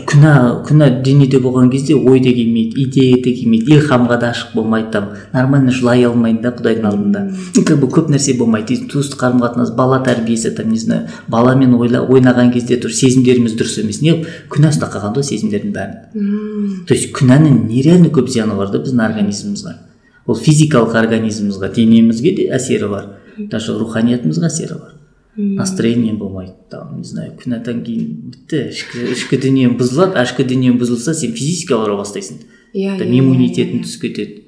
күнә 0.07 0.33
күнә 0.63 0.87
денеде 1.03 1.41
болған 1.43 1.73
кезде 1.73 1.97
ой 1.97 2.21
да 2.23 2.31
келмейді 2.31 2.85
идея 2.85 3.17
да 3.19 3.33
келмейді 3.35 3.73
илхамға 3.75 4.19
да 4.21 4.29
ашық 4.31 4.53
болмайды 4.55 4.93
там 4.93 5.09
нормально 5.33 5.73
жылай 5.75 6.05
алмайды 6.07 6.43
да 6.43 6.53
құдайдың 6.55 6.87
алдында. 6.87 7.23
Как 7.67 7.81
бы 7.81 7.89
көп 7.91 8.13
нәрсе 8.15 8.37
болмайды 8.39 8.77
туыстық 8.87 9.19
қарым 9.19 9.43
қатынас 9.43 9.73
бала 9.75 9.99
тәрбиесі 10.07 10.53
там 10.55 10.71
не 10.71 10.79
знаю 10.79 11.09
баламен 11.27 11.75
ойла, 11.75 12.05
ойнаған 12.07 12.53
кезде 12.55 12.77
тоже 12.77 12.95
сезімдеріміз 12.95 13.57
дұрыс 13.59 13.81
емес. 13.83 14.01
Не 14.03 14.23
күнә 14.49 14.71
ұстап 14.71 14.95
қалған 14.95 15.19
ғой 15.19 15.27
сезімдердің 15.27 15.75
бәрін. 15.75 16.85
То 16.87 16.95
есть 16.95 17.11
күнәнің 17.19 17.67
нереально 17.67 18.13
көп 18.15 18.31
зияны 18.31 18.55
бар 18.55 18.71
да 18.71 18.79
біздің 18.79 19.03
организмімізге 19.03 19.75
ол 20.29 20.37
физикалық 20.37 20.95
организмімізге 20.95 21.73
денемізге 21.75 22.37
де 22.37 22.49
әсері 22.55 22.89
бар. 22.93 23.11
Даже 23.51 23.75
руханиятымызға 23.79 24.47
әсері 24.47 24.79
бар. 24.79 24.98
Настроением 25.39 26.19
болмайды 26.19 26.53
там 26.71 26.99
не 26.99 27.05
знаю 27.05 27.33
күнәдан 27.39 27.83
кейін 27.87 28.07
бітті 28.35 28.63
ішкі 28.75 29.05
ішкі 29.15 29.39
дүниең 29.45 29.77
бұзылады 29.79 30.19
а 30.19 30.25
ішкі 30.27 30.47
дүниең 30.51 30.79
бұзылса 30.81 31.15
сен 31.15 31.33
физически 31.37 31.77
ауыра 31.77 31.95
бастайсың 32.01 32.43
иә 32.75 32.99
иммунитетің 33.07 33.85
түсіп 33.87 34.09
кетеді 34.09 34.43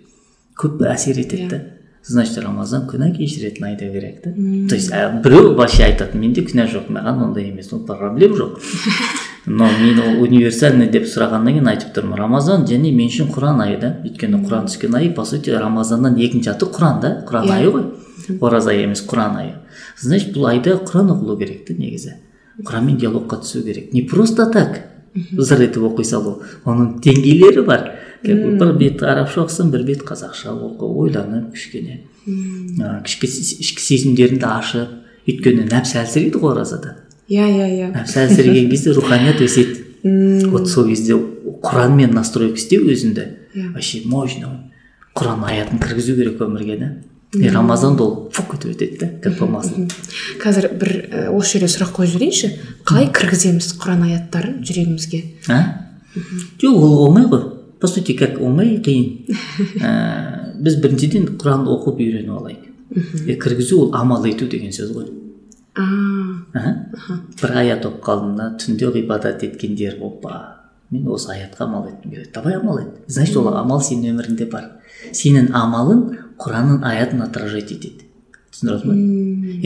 көп 0.59 0.83
әсер 0.91 1.23
етеді 1.23 1.49
да 1.53 1.61
значит 2.03 2.43
рамазан 2.43 2.89
күнә 2.91 3.13
кешіретін 3.15 3.71
айда 3.71 3.89
керек 3.93 4.23
та 4.25 4.35
то 4.35 4.75
есть 4.75 4.91
біреу 5.25 5.55
вообще 5.55 5.85
айтады 5.87 6.19
менде 6.19 6.43
күнә 6.43 6.67
жоқ 6.73 6.91
маған 6.91 7.27
ондай 7.31 7.53
емес 7.53 7.73
ол 7.73 7.87
проблем 7.87 8.35
жоқ 8.35 8.59
но 9.47 9.65
мен 9.65 9.99
ол 10.01 10.23
универсальный 10.23 10.89
деп 10.91 11.07
сұрағаннан 11.09 11.57
кейін 11.57 11.71
айтып 11.73 11.95
тұрмын 11.97 12.19
рамазан 12.21 12.67
және 12.69 12.93
мен 12.93 13.09
үшін 13.09 13.31
құран 13.33 13.63
айы 13.65 13.79
да? 13.81 13.91
Өйткені 14.05 14.43
құран 14.45 14.69
түскен 14.69 14.95
ай 14.99 15.09
по 15.17 15.25
сути 15.25 15.51
рамазаннан 15.51 16.19
екінші 16.21 16.53
аты 16.53 16.69
құран 16.69 17.01
да? 17.01 17.13
Құран 17.29 17.49
айы 17.51 17.73
ғой. 17.73 17.87
Ораза 18.41 18.75
емес 18.77 19.03
құран 19.09 19.39
айы. 19.41 19.55
Значит 20.01 20.35
бұл 20.35 20.51
айда 20.51 20.77
құран 20.81 21.13
оқылу 21.15 21.39
керек 21.39 21.67
та 21.69 21.75
негізі. 21.75 22.17
Құранмен 22.61 22.99
диалогқа 23.01 23.41
түсу 23.45 23.63
керек. 23.65 23.93
Не 23.93 24.03
просто 24.03 24.47
так 24.53 24.81
зыр 25.15 25.65
етіп 25.67 25.87
оқи 25.91 26.05
салу. 26.05 26.41
Оның 26.65 27.01
деңгейлері 27.05 27.65
бар. 27.67 27.91
Бір 28.25 28.73
бет 28.79 29.03
арабша 29.03 29.45
оқысаң 29.45 29.71
бір 29.73 29.85
бет 29.89 30.05
қазақша 30.07 30.53
оқы 30.53 30.89
ойланып 30.89 31.55
кішкене 31.55 32.03
ішкі 32.29 33.31
ішкі 33.65 33.85
сезімдеріңді 33.87 34.45
ашып 34.45 35.29
өйткені 35.31 35.65
нәпсі 35.71 36.03
әлсірейді 36.03 36.43
ғой 36.43 36.53
оразада. 36.53 36.97
Иә 37.31 37.47
иә 37.49 37.69
иә. 37.79 37.89
Нәпсі 37.95 38.21
әлсіреген 38.27 38.69
кезде 38.71 38.93
руханият 38.93 39.41
өседі. 39.41 39.87
Вот 40.53 40.69
сол 40.69 40.89
кезде 40.89 41.17
құранмен 41.65 42.13
настройка 42.17 42.61
істеу 42.61 42.87
өзіңді 42.89 43.27
вообще 43.75 44.03
мощно 44.05 44.53
құран 45.17 45.45
аятын 45.49 45.81
кіргізу 45.83 46.15
керек 46.17 46.41
өмірге 46.41 46.77
да. 46.81 46.89
И 47.35 47.49
рамазанда 47.49 48.03
ол 48.03 48.31
фук 48.35 48.57
етіп 48.57 48.73
өтеді 48.75 48.99
да 48.99 49.09
как 49.23 49.39
болмасын 49.39 49.87
қазір 50.43 50.67
бір 50.81 50.93
осы 51.37 51.59
жерде 51.59 51.69
сұрақ 51.71 51.93
қойып 51.95 52.17
жіберейінші. 52.17 52.51
Қалай 52.89 53.07
кіргіземіз 53.15 53.71
құран 53.79 54.03
аяттарын 54.09 54.59
жүрегімізге? 54.67 55.23
А? 55.47 55.61
Жоқ 56.59 56.75
ол 56.75 57.07
оңай 57.07 57.29
ғой. 57.31 57.45
По 57.81 57.87
сути 57.87 58.17
как 58.19 58.41
оңай 58.43 58.81
қиын. 58.83 59.31
Ә, 59.87 60.59
біз 60.59 60.81
біріншіден 60.83 61.37
құранды 61.41 61.71
оқып 61.71 62.03
үйреніп 62.03 62.35
алайық. 62.35 62.67
Кіргізу 63.41 63.85
ол 63.87 63.95
амал 63.95 64.27
ету 64.27 64.51
деген 64.51 64.75
сөз 64.75 64.91
ғой. 64.97 65.13
Бір 67.41 67.55
аят 67.63 67.87
оқып 67.87 68.03
қалдым 68.05 68.35
да 68.37 68.51
түнде 68.59 68.91
ғибадат 68.91 69.45
еткендер 69.47 70.01
опа. 70.03 70.60
Мен 70.91 71.09
осы 71.09 71.33
аятқа 71.35 71.65
амал 71.65 71.89
еткім 71.89 72.11
келеді 72.11 72.31
давай 72.35 72.57
амал 72.57 72.79
ет. 72.79 72.95
Значит 73.07 73.37
ол 73.37 73.49
амал 73.55 73.81
сенің 73.81 74.15
өміріңде 74.15 74.47
бар. 74.51 74.69
Сенің 75.13 75.53
амалың 75.57 76.01
құранның 76.41 76.85
аятын 76.87 77.23
отражать 77.25 77.71
етеді. 77.73 78.07
Түсіндіріп 78.51 78.87
ба 78.89 78.95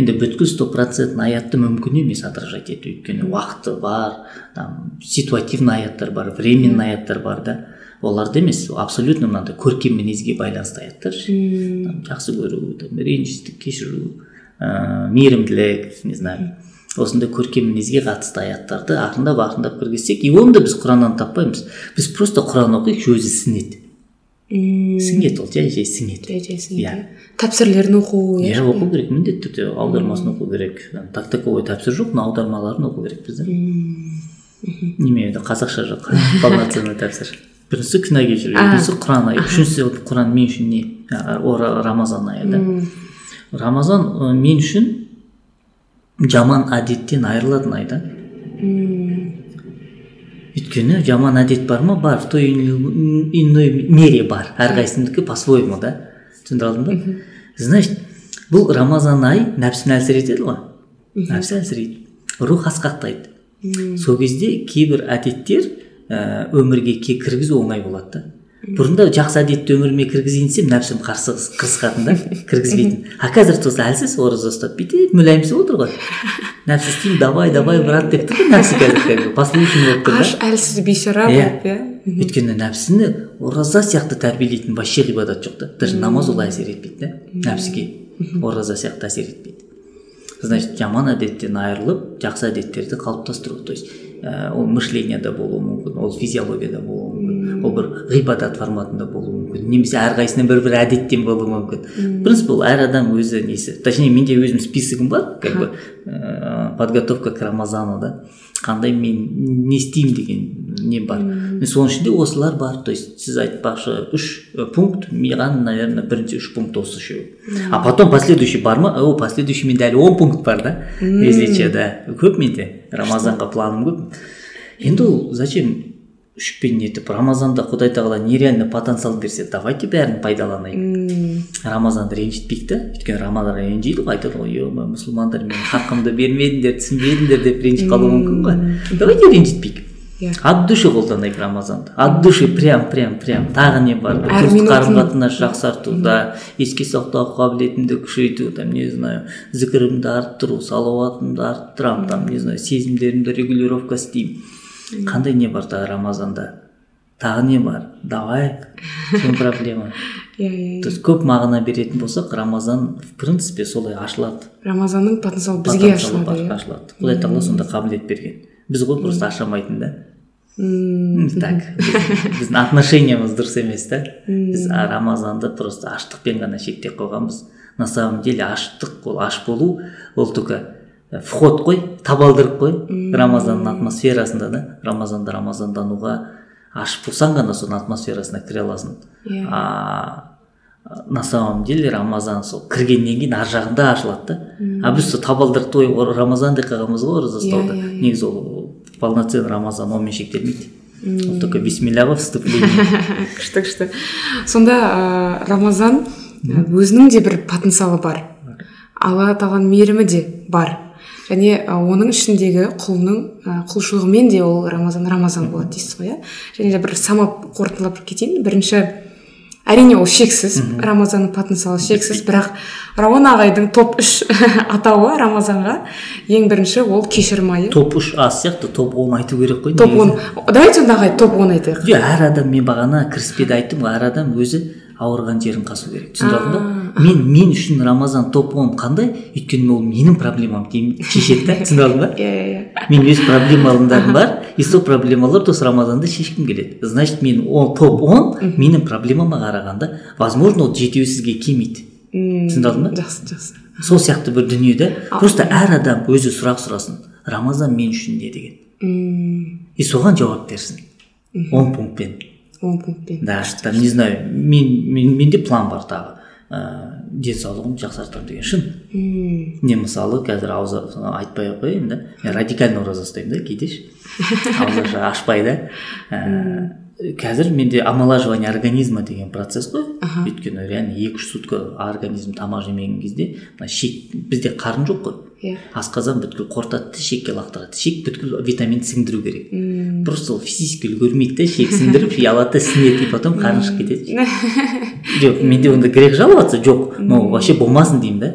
енді 0.01 0.17
бүткіл 0.21 0.51
стопроцентный 0.51 1.33
аятты 1.33 1.59
мүмкін 1.63 2.03
емес 2.03 2.25
отражать 2.29 2.69
ету. 2.75 2.91
Өйткені 2.93 3.31
уақыты 3.31 3.79
бар 3.81 4.19
там 4.55 4.99
ситуативный 5.03 5.85
аяттар 5.85 6.13
бар 6.13 6.35
временный 6.37 6.93
аяттар 6.93 7.23
бар 7.25 7.43
да. 7.45 7.57
Оларды 8.03 8.43
емес 8.43 8.69
абсолютно 8.69 9.27
мынандай 9.27 9.57
көркем 9.57 9.97
мінезге 9.97 10.37
байланысты 10.37 10.85
аяттар. 10.85 11.17
Жақсы 11.17 12.37
көру 12.37 12.77
там 12.83 13.01
ренжістік 13.01 13.57
кешіру 13.65 14.21
ыыы 14.61 15.09
мейірімділік 15.17 16.05
не 16.05 16.15
знаю. 16.15 16.53
Осындай 16.97 17.31
көркем 17.31 17.71
мінезге 17.71 18.03
қатысты 18.05 18.45
аяттарды 18.45 18.99
ақырындап 18.99 19.41
ақырындап 19.47 19.81
кіргізсек 19.81 20.23
и 20.25 20.31
оны 20.31 20.55
да 20.55 20.63
біз 20.65 20.77
құраннан 20.83 21.17
таппаймыз. 21.19 21.65
Біз 21.97 22.11
просто 22.17 22.45
құран 22.47 22.79
оқиық 22.81 23.09
өзі 23.17 23.33
сіңеді 23.33 23.81
сіңеді 24.55 25.41
ол 25.41 25.49
жай 25.51 25.71
жай 25.73 25.87
сіңеді 25.89 26.29
жай 26.29 26.43
жай 26.45 26.59
сіңеді 26.61 26.85
иә. 26.85 26.93
Тәпсірлерін 27.41 27.97
оқу 27.99 28.21
иә 28.45 28.61
оқу 28.61 28.91
керек. 28.93 29.09
Міндетті 29.11 29.49
түрде 29.49 29.71
аудармасын 29.73 30.35
оқу 30.35 30.51
керек. 30.51 30.83
Так 31.15 31.31
таковой 31.33 31.65
тәпсір 31.67 31.97
жоқ 31.97 32.13
но 32.15 32.29
аудармаларын 32.29 32.87
оқу 32.91 33.07
керек 33.07 33.25
бізде. 33.27 33.49
Неме 34.99 35.33
қазақша 35.33 35.87
жоқ. 35.89 36.13
Полноценный 36.45 36.95
тәпсір 37.01 37.33
біріншісі 37.73 38.03
күнә 38.05 38.27
кешіру 38.29 38.59
екіншісі 38.61 38.99
құран 39.01 39.33
айы 39.33 39.43
үшіншісі 39.43 39.89
құран 40.05 40.35
мен 40.35 40.51
үшін 40.51 40.69
не? 40.69 40.83
Рамазан 41.11 42.29
айы 42.29 42.45
да. 42.53 42.61
Рамазан 43.59 44.37
мен 44.39 44.61
үшін 44.61 45.04
жаман 46.31 46.69
әдеттен 46.75 47.25
айырылатын 47.29 47.75
ай 47.79 47.89
да 47.91 48.01
өйткені 50.55 51.03
жаман 51.05 51.39
әдет 51.41 51.67
бар 51.67 51.83
ма? 51.83 51.97
Бар. 51.97 52.21
В 52.21 52.29
той 52.31 52.47
иной 52.51 53.71
мере 53.89 54.23
бар. 54.23 54.53
Әрқайсысынікі 54.59 55.25
по 55.27 55.37
своему 55.37 55.81
да? 55.81 55.97
Түсіндіре 56.45 56.69
алдым 56.69 56.85
ба 56.85 56.95
значит 57.57 57.99
бұл 58.53 58.71
рамазан 58.75 59.25
ай 59.27 59.43
нәпсіні 59.59 59.97
әлсіретеді 59.99 60.47
ғой? 60.47 60.61
Нәпсі 61.15 61.59
әлсірейді. 61.59 62.07
Рух 62.41 62.69
асқақтайды. 62.71 63.31
Сол 63.99 64.19
кезде 64.21 64.65
кейбір 64.69 65.07
әдеттер 65.11 65.67
ә, 66.09 66.51
өмірге 66.53 66.99
кіргізу 67.01 67.59
оңай 67.63 67.83
болады 67.83 68.19
да. 68.19 68.25
Бұрында 68.65 69.07
жақсы 69.13 69.41
әдетті 69.43 69.75
өміріме 69.77 70.07
кіргізейін 70.09 70.49
десем 70.49 70.69
нәпсім 70.71 71.01
қарсы 71.05 71.35
қырсығатын 71.61 72.07
да 72.09 72.15
кіргізбейтін. 72.49 73.11
А 73.25 73.31
қазір 73.35 73.59
туса 73.63 73.89
әлсіз 73.91 74.15
ораза 74.23 74.51
ұстап 74.53 74.77
бүйтіп 74.79 75.13
мүләйімсіп 75.17 75.59
отыр 75.61 75.81
ғой. 75.83 75.93
Нәпсі 76.71 76.93
істеймін 76.95 77.19
давай 77.21 77.53
давай 77.53 77.83
брат 77.85 78.09
деп 78.13 78.25
тұр 78.31 78.41
ғой 78.41 78.53
нәпсі 78.55 78.79
қазір 78.81 79.27
послушный 79.37 79.91
болып 79.91 80.07
тұр 80.09 80.21
аш 80.23 80.33
әлсіз 80.49 80.81
бейшара 80.87 81.27
болып 81.29 81.69
иә. 81.69 81.77
Өйткені 82.15 82.57
нәпсіні 82.61 83.11
ораза 83.41 83.85
сияқты 83.85 84.19
тәрбиелейтін 84.23 84.77
вообще 84.79 85.05
ғибадат 85.09 85.45
жоқ 85.45 85.59
та. 85.61 85.71
Даже 85.81 86.01
намаз 86.01 86.31
олай 86.33 86.49
әсер 86.53 86.71
етпейді 86.73 87.05
да 87.05 87.51
нәпсіге. 87.51 87.85
Ораза 88.43 88.77
сияқты 88.81 89.09
әсер 89.09 89.29
етпейді. 89.29 89.65
Значит 90.45 90.77
жаман 90.77 91.09
әдеттен 91.15 91.57
айырылып 91.57 92.19
жақсы 92.21 92.51
әдеттерді 92.51 92.99
қалыптастыру. 93.01 93.63
То 93.65 93.73
есть 93.73 93.89
ә, 94.25 94.53
ол 94.53 94.67
мышленияда 94.69 95.33
болуы 95.33 95.61
мүмкін 95.65 95.97
ол 96.01 96.13
физиологияда 96.17 96.81
болуы 96.85 97.14
ол 97.65 97.75
бір 97.75 97.89
ғибадат 98.13 98.59
форматында 98.61 99.07
болуы 99.09 99.33
мүмкін. 99.41 99.67
Немесе 99.71 99.99
әрқайсысынан 100.03 100.49
бір 100.51 100.63
бір 100.65 100.79
әдеттен 100.83 101.25
болуы 101.27 101.49
мүмкін. 101.51 101.85
Принцип 102.25 102.51
ол 102.53 102.65
әр 102.67 102.85
адам 102.89 103.13
өзі 103.17 103.43
несі. 103.47 103.79
Точнее 103.85 104.13
менде 104.13 104.37
өзім 104.37 104.61
списогім 104.63 105.09
бар 105.13 105.39
как 105.43 105.57
бы 105.59 105.71
ә, 106.05 106.77
подготовка 106.77 107.31
к 107.31 107.43
рамазану 107.43 108.01
да. 108.01 108.13
Қандай 108.65 108.93
мен 108.97 109.67
не 109.69 109.77
істеймін 109.77 110.15
деген 110.15 110.45
не 110.89 111.01
бар. 111.01 111.25
Соның 111.65 111.91
ішінде 111.93 112.13
осылар 112.13 112.59
бар. 112.61 112.83
То 112.85 112.93
есть 112.93 113.21
сіз 113.21 113.41
айтпақшы 113.43 113.97
үш 114.17 114.29
пункт 114.77 115.11
маған 115.13 115.65
наверное 115.65 116.05
бірінші 116.05 116.41
үш 116.41 116.53
пункт 116.55 116.77
осы 116.81 117.01
үшеуі 117.01 117.71
а 117.71 117.83
потом 117.85 118.11
последующий 118.11 118.61
бар 118.61 118.79
ма? 118.79 118.95
О 119.01 119.17
последующий 119.17 119.69
менде 119.69 119.89
әлі 119.89 119.97
он 119.97 120.17
пункт 120.17 120.45
бар 120.45 120.63
да. 120.63 120.77
Если 121.01 121.53
че 121.55 121.69
да. 121.69 122.05
Көп 122.09 122.39
менде. 122.39 122.89
Рамазанға 122.93 123.51
планым 123.53 123.85
көп. 123.85 124.23
Енді 124.79 125.03
ол 125.03 125.35
зачем 125.35 125.94
үшпен 126.35 126.81
нетіп 126.83 127.13
рамазанда 127.15 127.63
құдай 127.71 127.93
тағала 127.95 128.17
нереально 128.19 128.65
потенциал 128.67 129.21
берсе 129.23 129.45
давайте 129.53 129.87
бәрін 129.87 130.17
пайдаланайық 130.25 131.63
рамазанды 131.63 132.17
ренжітпейік 132.19 132.65
та 132.73 132.79
өйткені 132.89 133.21
рамазан 133.21 133.61
ренжиді 133.61 134.03
ғой 134.03 134.17
айтады 134.17 134.41
ғой 134.41 134.57
е 134.59 134.67
мұсылмандар 134.67 135.45
менің 135.47 135.69
хақымды 135.71 136.11
бермедіңдер 136.19 136.75
түсінбедіңдер 136.81 137.45
деп 137.45 137.63
ренжіп 137.63 137.93
қалуы 137.93 138.11
мүмкін 138.17 138.41
ғой. 138.49 138.99
Давайте 138.99 139.31
ренжітпейік. 139.31 139.79
Иә 140.25 140.33
от 140.43 140.67
души 140.67 140.91
қолданайық 140.95 141.39
рамазанды 141.39 141.95
от 141.95 142.21
души 142.27 142.49
прям 142.51 142.89
прям 142.91 143.15
прям. 143.23 143.47
Тағы 143.55 143.85
не 143.87 143.95
бар? 143.95 144.19
Туыстық 144.27 144.69
қарым 144.71 144.99
қатынас 144.99 145.39
жақсарту 145.39 145.95
да. 146.03 146.37
Еске 146.59 146.87
сақтау 146.87 147.31
қабілетімді 147.35 148.01
күшейту 148.03 148.51
там 148.55 148.71
не 148.75 148.91
знаю 148.91 149.27
зікірімді 149.53 150.11
арттыру 150.15 150.61
салауатымды 150.63 151.43
арттырамын 151.43 152.09
там 152.11 152.29
не 152.31 152.39
знаю 152.39 152.59
сезімдерімді 152.59 153.35
регулировка 153.35 153.99
істеймін. 153.99 154.43
Қандай 155.09 155.33
не 155.35 155.49
бар 155.49 155.65
тағы 155.71 155.87
рамазанда? 155.95 156.61
Тағы 157.21 157.45
не 157.47 157.59
бар? 157.59 157.87
Давай 158.03 158.61
чем 159.11 159.35
проблема? 159.41 159.93
Иә 160.39 160.49
иә 160.51 160.83
то 160.83 160.89
есть 160.91 161.03
көп 161.07 161.23
мағына 161.25 161.61
беретін 161.65 162.01
болсақ 162.03 162.33
рамазан 162.35 162.99
в 162.99 163.15
принципе 163.21 163.65
солай 163.65 163.95
ашылады. 163.95 164.49
Рамазанның 164.65 165.21
потенциалы 165.23 165.63
бізге 165.63 165.93
ашылады 165.95 166.41
иә. 166.43 166.49
ашылады. 166.53 166.97
Құдай 167.01 167.21
тағала 167.23 167.41
сондай 167.41 167.69
қабілет 167.71 168.07
берген. 168.11 168.43
Біз 168.69 168.83
ғой 168.89 169.01
просто 169.03 169.27
аша 169.29 169.45
алмайтын 169.45 169.79
да 169.79 169.93
так. 171.41 171.63
Біз- 171.79 172.39
біздің 172.41 172.59
отношениямыз 172.61 173.33
дұрыс 173.39 173.57
емес 173.63 173.87
та. 173.91 174.03
Біз 174.27 174.67
рамазанды 174.71 175.51
просто 175.57 175.95
аштықпен 175.95 176.39
ғана 176.43 176.59
шектеп 176.59 176.99
қойғанбыз. 176.99 177.45
На 177.79 177.87
самом 177.87 178.23
деле 178.23 178.45
аштық 178.47 179.03
ол 179.05 179.21
аш 179.21 179.41
болу 179.47 179.81
ол 180.15 180.33
только 180.33 180.75
вход 181.23 181.63
қой 181.67 181.81
табалдырық 182.07 182.55
қой 182.59 182.77
рамазанның 183.15 183.77
атмосферасында 183.77 184.51
да? 184.51 184.63
Рамазанда 184.85 185.37
рамазандануға 185.37 186.15
аш 186.75 186.99
болсаң 187.07 187.37
ғана 187.39 187.55
соның 187.55 187.83
атмосферасына 187.83 188.43
кіре 188.49 188.65
аласың. 188.65 188.97
Иә. 189.29 189.47
а 189.51 190.31
на 191.09 191.23
самом 191.23 191.65
деле 191.65 191.89
рамазан 191.91 192.45
сол 192.45 192.67
кіргеннен 192.69 193.21
кейін 193.21 193.35
ар 193.35 193.49
жағында 193.49 193.87
ашылады 193.95 194.27
да. 194.29 194.39
А 194.83 194.93
біз 194.93 195.11
сол 195.13 195.23
табалдырықты 195.25 195.81
ой 195.81 196.15
рамазан 196.15 196.55
деп 196.59 196.69
қалғанбыз 196.69 197.05
ғой 197.07 197.23
ораза 197.23 197.41
ұстауды. 197.41 197.73
иә, 197.73 197.89
иә. 197.89 198.01
негізі 198.03 198.27
ол 198.27 198.75
полноценный 199.01 199.49
рамазан 199.49 199.93
онымен 199.93 200.13
шектелмейді. 200.13 200.69
Ол 201.05 201.41
только 201.41 201.59
бисмилля 201.59 202.05
ғой 202.05 202.17
вступление. 202.17 202.69
Күшті 203.39 203.65
күшті. 203.65 203.91
Сонда 204.47 204.77
ә, 204.77 205.49
рамазан 205.49 206.05
өзінің 206.45 207.09
де 207.11 207.21
бір 207.25 207.41
потенциалы 207.49 208.01
бар. 208.03 208.21
Алла 209.01 209.33
тағаланың 209.33 209.71
мейірімі 209.71 210.05
де 210.05 210.25
бар. 210.49 210.84
Және 211.29 211.63
оның 211.73 212.11
ішіндегі 212.13 212.67
құлның 212.81 213.65
құлшылығымен 213.71 214.29
де 214.33 214.43
ол 214.45 214.69
рамазан 214.69 215.09
рамазан 215.09 215.49
болады 215.53 215.77
дейсіз 215.77 215.97
ғой 216.01 216.13
иә? 216.13 216.19
Және 216.59 216.75
де 216.75 216.83
бір 216.83 216.95
самап 217.01 217.47
қорытындылап 217.57 218.03
кетейін. 218.05 218.43
Бірінші 218.45 218.83
әрине 219.65 219.97
ол 219.97 220.05
шексіз 220.05 220.59
рамазанның 220.85 221.33
потенциалы 221.33 221.81
шексіз. 221.81 222.21
Бірақ 222.27 222.53
рауан 223.01 223.25
ағайдың 223.33 223.71
топ 223.73 223.97
үш 224.03 224.23
атауы 224.77 225.17
рамазанға. 225.21 225.79
Ең 226.29 226.49
бірінші 226.53 226.85
ол 226.85 227.07
кешірім 227.09 227.55
айы 227.57 227.73
топ 227.73 227.97
үш 227.97 228.13
аз 228.21 228.43
сияқты 228.45 228.69
топ 228.69 228.97
он 229.01 229.17
айту 229.17 229.41
керек 229.41 229.65
қой 229.65 229.77
топ 229.81 229.97
он. 229.97 230.13
давайте 230.53 230.85
онда 230.85 230.99
ағай 230.99 231.17
топ 231.17 231.41
он 231.41 231.57
айтайық. 231.57 231.87
Жоқ 231.89 232.09
әр 232.15 232.29
адам 232.29 232.53
мен 232.53 232.69
бағана 232.69 233.07
кіріспеде 233.09 233.57
айттым 233.57 233.87
ғой 233.87 233.97
әр 233.97 234.11
адам 234.13 234.37
өзі 234.37 234.67
ауырған 234.99 235.41
жерін 235.43 235.65
қасу 235.67 235.91
керек. 235.91 236.13
түсініп 236.15 236.35
алдың 236.39 236.53
ба 236.55 237.03
мен 237.03 237.23
мен 237.27 237.51
үшін 237.51 237.83
рамазан 237.85 238.31
топ 238.31 238.55
он 238.57 238.77
қандай? 238.79 239.11
Өйткені 239.35 239.69
ол 239.75 239.83
менің 239.83 240.17
проблемам 240.21 240.69
шешеді 240.71 241.47
да 241.47 241.57
түсініп 241.63 241.85
алдың 241.85 242.01
ба? 242.01 242.11
Иә 242.19 242.31
иә 242.31 242.47
иә. 242.51 242.87
Мен 242.91 243.07
өз 243.11 243.25
проблемаларым 243.27 244.13
бар 244.13 244.45
и 244.57 244.63
сол 244.63 244.83
проблемаларды 244.83 245.51
осы 245.51 245.65
рамазанда 245.65 246.07
шешкім 246.07 246.47
келеді. 246.47 246.79
Значит 246.83 247.23
мен 247.23 247.45
ол 247.49 247.75
топ 247.75 248.03
он 248.03 248.39
менің 248.57 248.87
проблемама 248.87 249.39
қарағанда 249.43 249.91
возможно 250.19 250.65
ол 250.65 250.75
жетеусізге 250.75 251.35
келмейді. 251.41 251.87
М, 252.13 252.49
түсініп 252.49 252.67
алдың 252.71 252.83
ба? 252.85 252.95
жақсы 253.03 253.27
жақсы. 253.35 253.55
Сол 253.83 253.99
сияқты 253.99 254.31
бір 254.31 254.47
дүние 254.47 254.77
да 254.79 254.93
просто 255.19 255.43
әр 255.51 255.81
адам 255.81 256.05
өзі 256.07 256.31
сұрақ 256.31 256.61
сұрасын 256.63 257.01
рамазан 257.27 257.75
мен 257.75 257.91
үшін 257.91 258.21
не 258.21 258.31
деген? 258.31 258.61
И 259.77 259.83
соған 259.83 260.17
жауап 260.17 260.49
берсін. 260.51 260.79
Он 261.51 261.73
пунктпен. 261.75 262.19
Он 262.63 262.79
пунктпен 262.81 263.25
да 263.25 263.43
там 263.63 263.81
не 263.81 263.89
знаю 263.89 264.29
мен, 264.33 264.93
мен 264.93 265.17
менде 265.17 265.39
план 265.39 265.69
бар 265.71 265.87
тағы. 265.89 266.21
Ә, 266.51 266.61
денсаулығымды 267.11 267.81
жақсартамын 267.87 268.27
деген 268.29 268.45
шын. 268.45 268.63
М, 268.93 269.59
не 269.65 269.77
мысалы 269.81 270.21
қазір 270.27 270.53
ауыз 270.55 270.75
айтпай 271.01 271.49
ақ 271.55 271.63
қояйын 271.63 271.89
да. 271.89 272.01
Мен 272.23 272.35
радикальный 272.37 272.83
ораза 272.83 273.03
ұстаймын 273.07 273.33
да 273.33 273.41
кейде 273.47 273.67
ше 273.67 275.01
ашпай 275.01 275.43
да. 275.43 275.55
Ә, 276.11 276.21
қазір 277.19 277.51
менде 277.51 277.83
омолаживание 277.83 278.51
организма 278.51 279.03
деген 279.03 279.31
процесс 279.33 279.73
қой. 279.73 279.97
Өйткені 280.29 280.69
реально 280.69 280.95
екі 280.95 281.19
үш 281.19 281.31
сутка 281.33 281.75
организм 281.81 282.37
тамақ 282.37 282.69
жемеген 282.69 283.01
кезде 283.01 283.41
мына 283.59 283.69
шек 283.69 284.13
бізде 284.15 284.55
қарын 284.55 284.87
жоқ 284.87 285.03
қой. 285.03 285.15
Иә. 285.45 285.57
Асқазан 285.77 286.21
бүткіл 286.23 286.49
қорытады 286.49 286.95
да 286.95 287.03
шекке 287.05 287.35
лақтырады 287.37 287.77
шек 287.77 288.03
бүткіл 288.07 288.39
витамин 288.47 288.81
сіңдіру 288.85 289.23
керек. 289.25 289.51
М, 289.53 290.05
просто 290.07 290.35
ол 290.35 290.41
физически 290.41 290.89
үлгермейді 290.93 291.37
да 291.43 291.47
шек 291.47 291.75
сіңдіріп 291.75 292.17
алады 292.31 292.57
да 292.57 292.65
сіңеді 292.65 293.07
и 293.07 293.11
потом 293.13 293.37
қарын 293.41 293.61
шығып 293.67 293.83
кетеді. 293.83 294.25
Жоқ 295.23 295.43
менде 295.43 295.71
ондай 295.71 295.91
грех 295.91 296.17
жаловаться 296.17 296.59
жоқ. 296.59 296.99
Но 296.99 297.29
вообще 297.29 297.55
болмасын 297.55 298.01
деймін 298.01 298.21
да. 298.21 298.33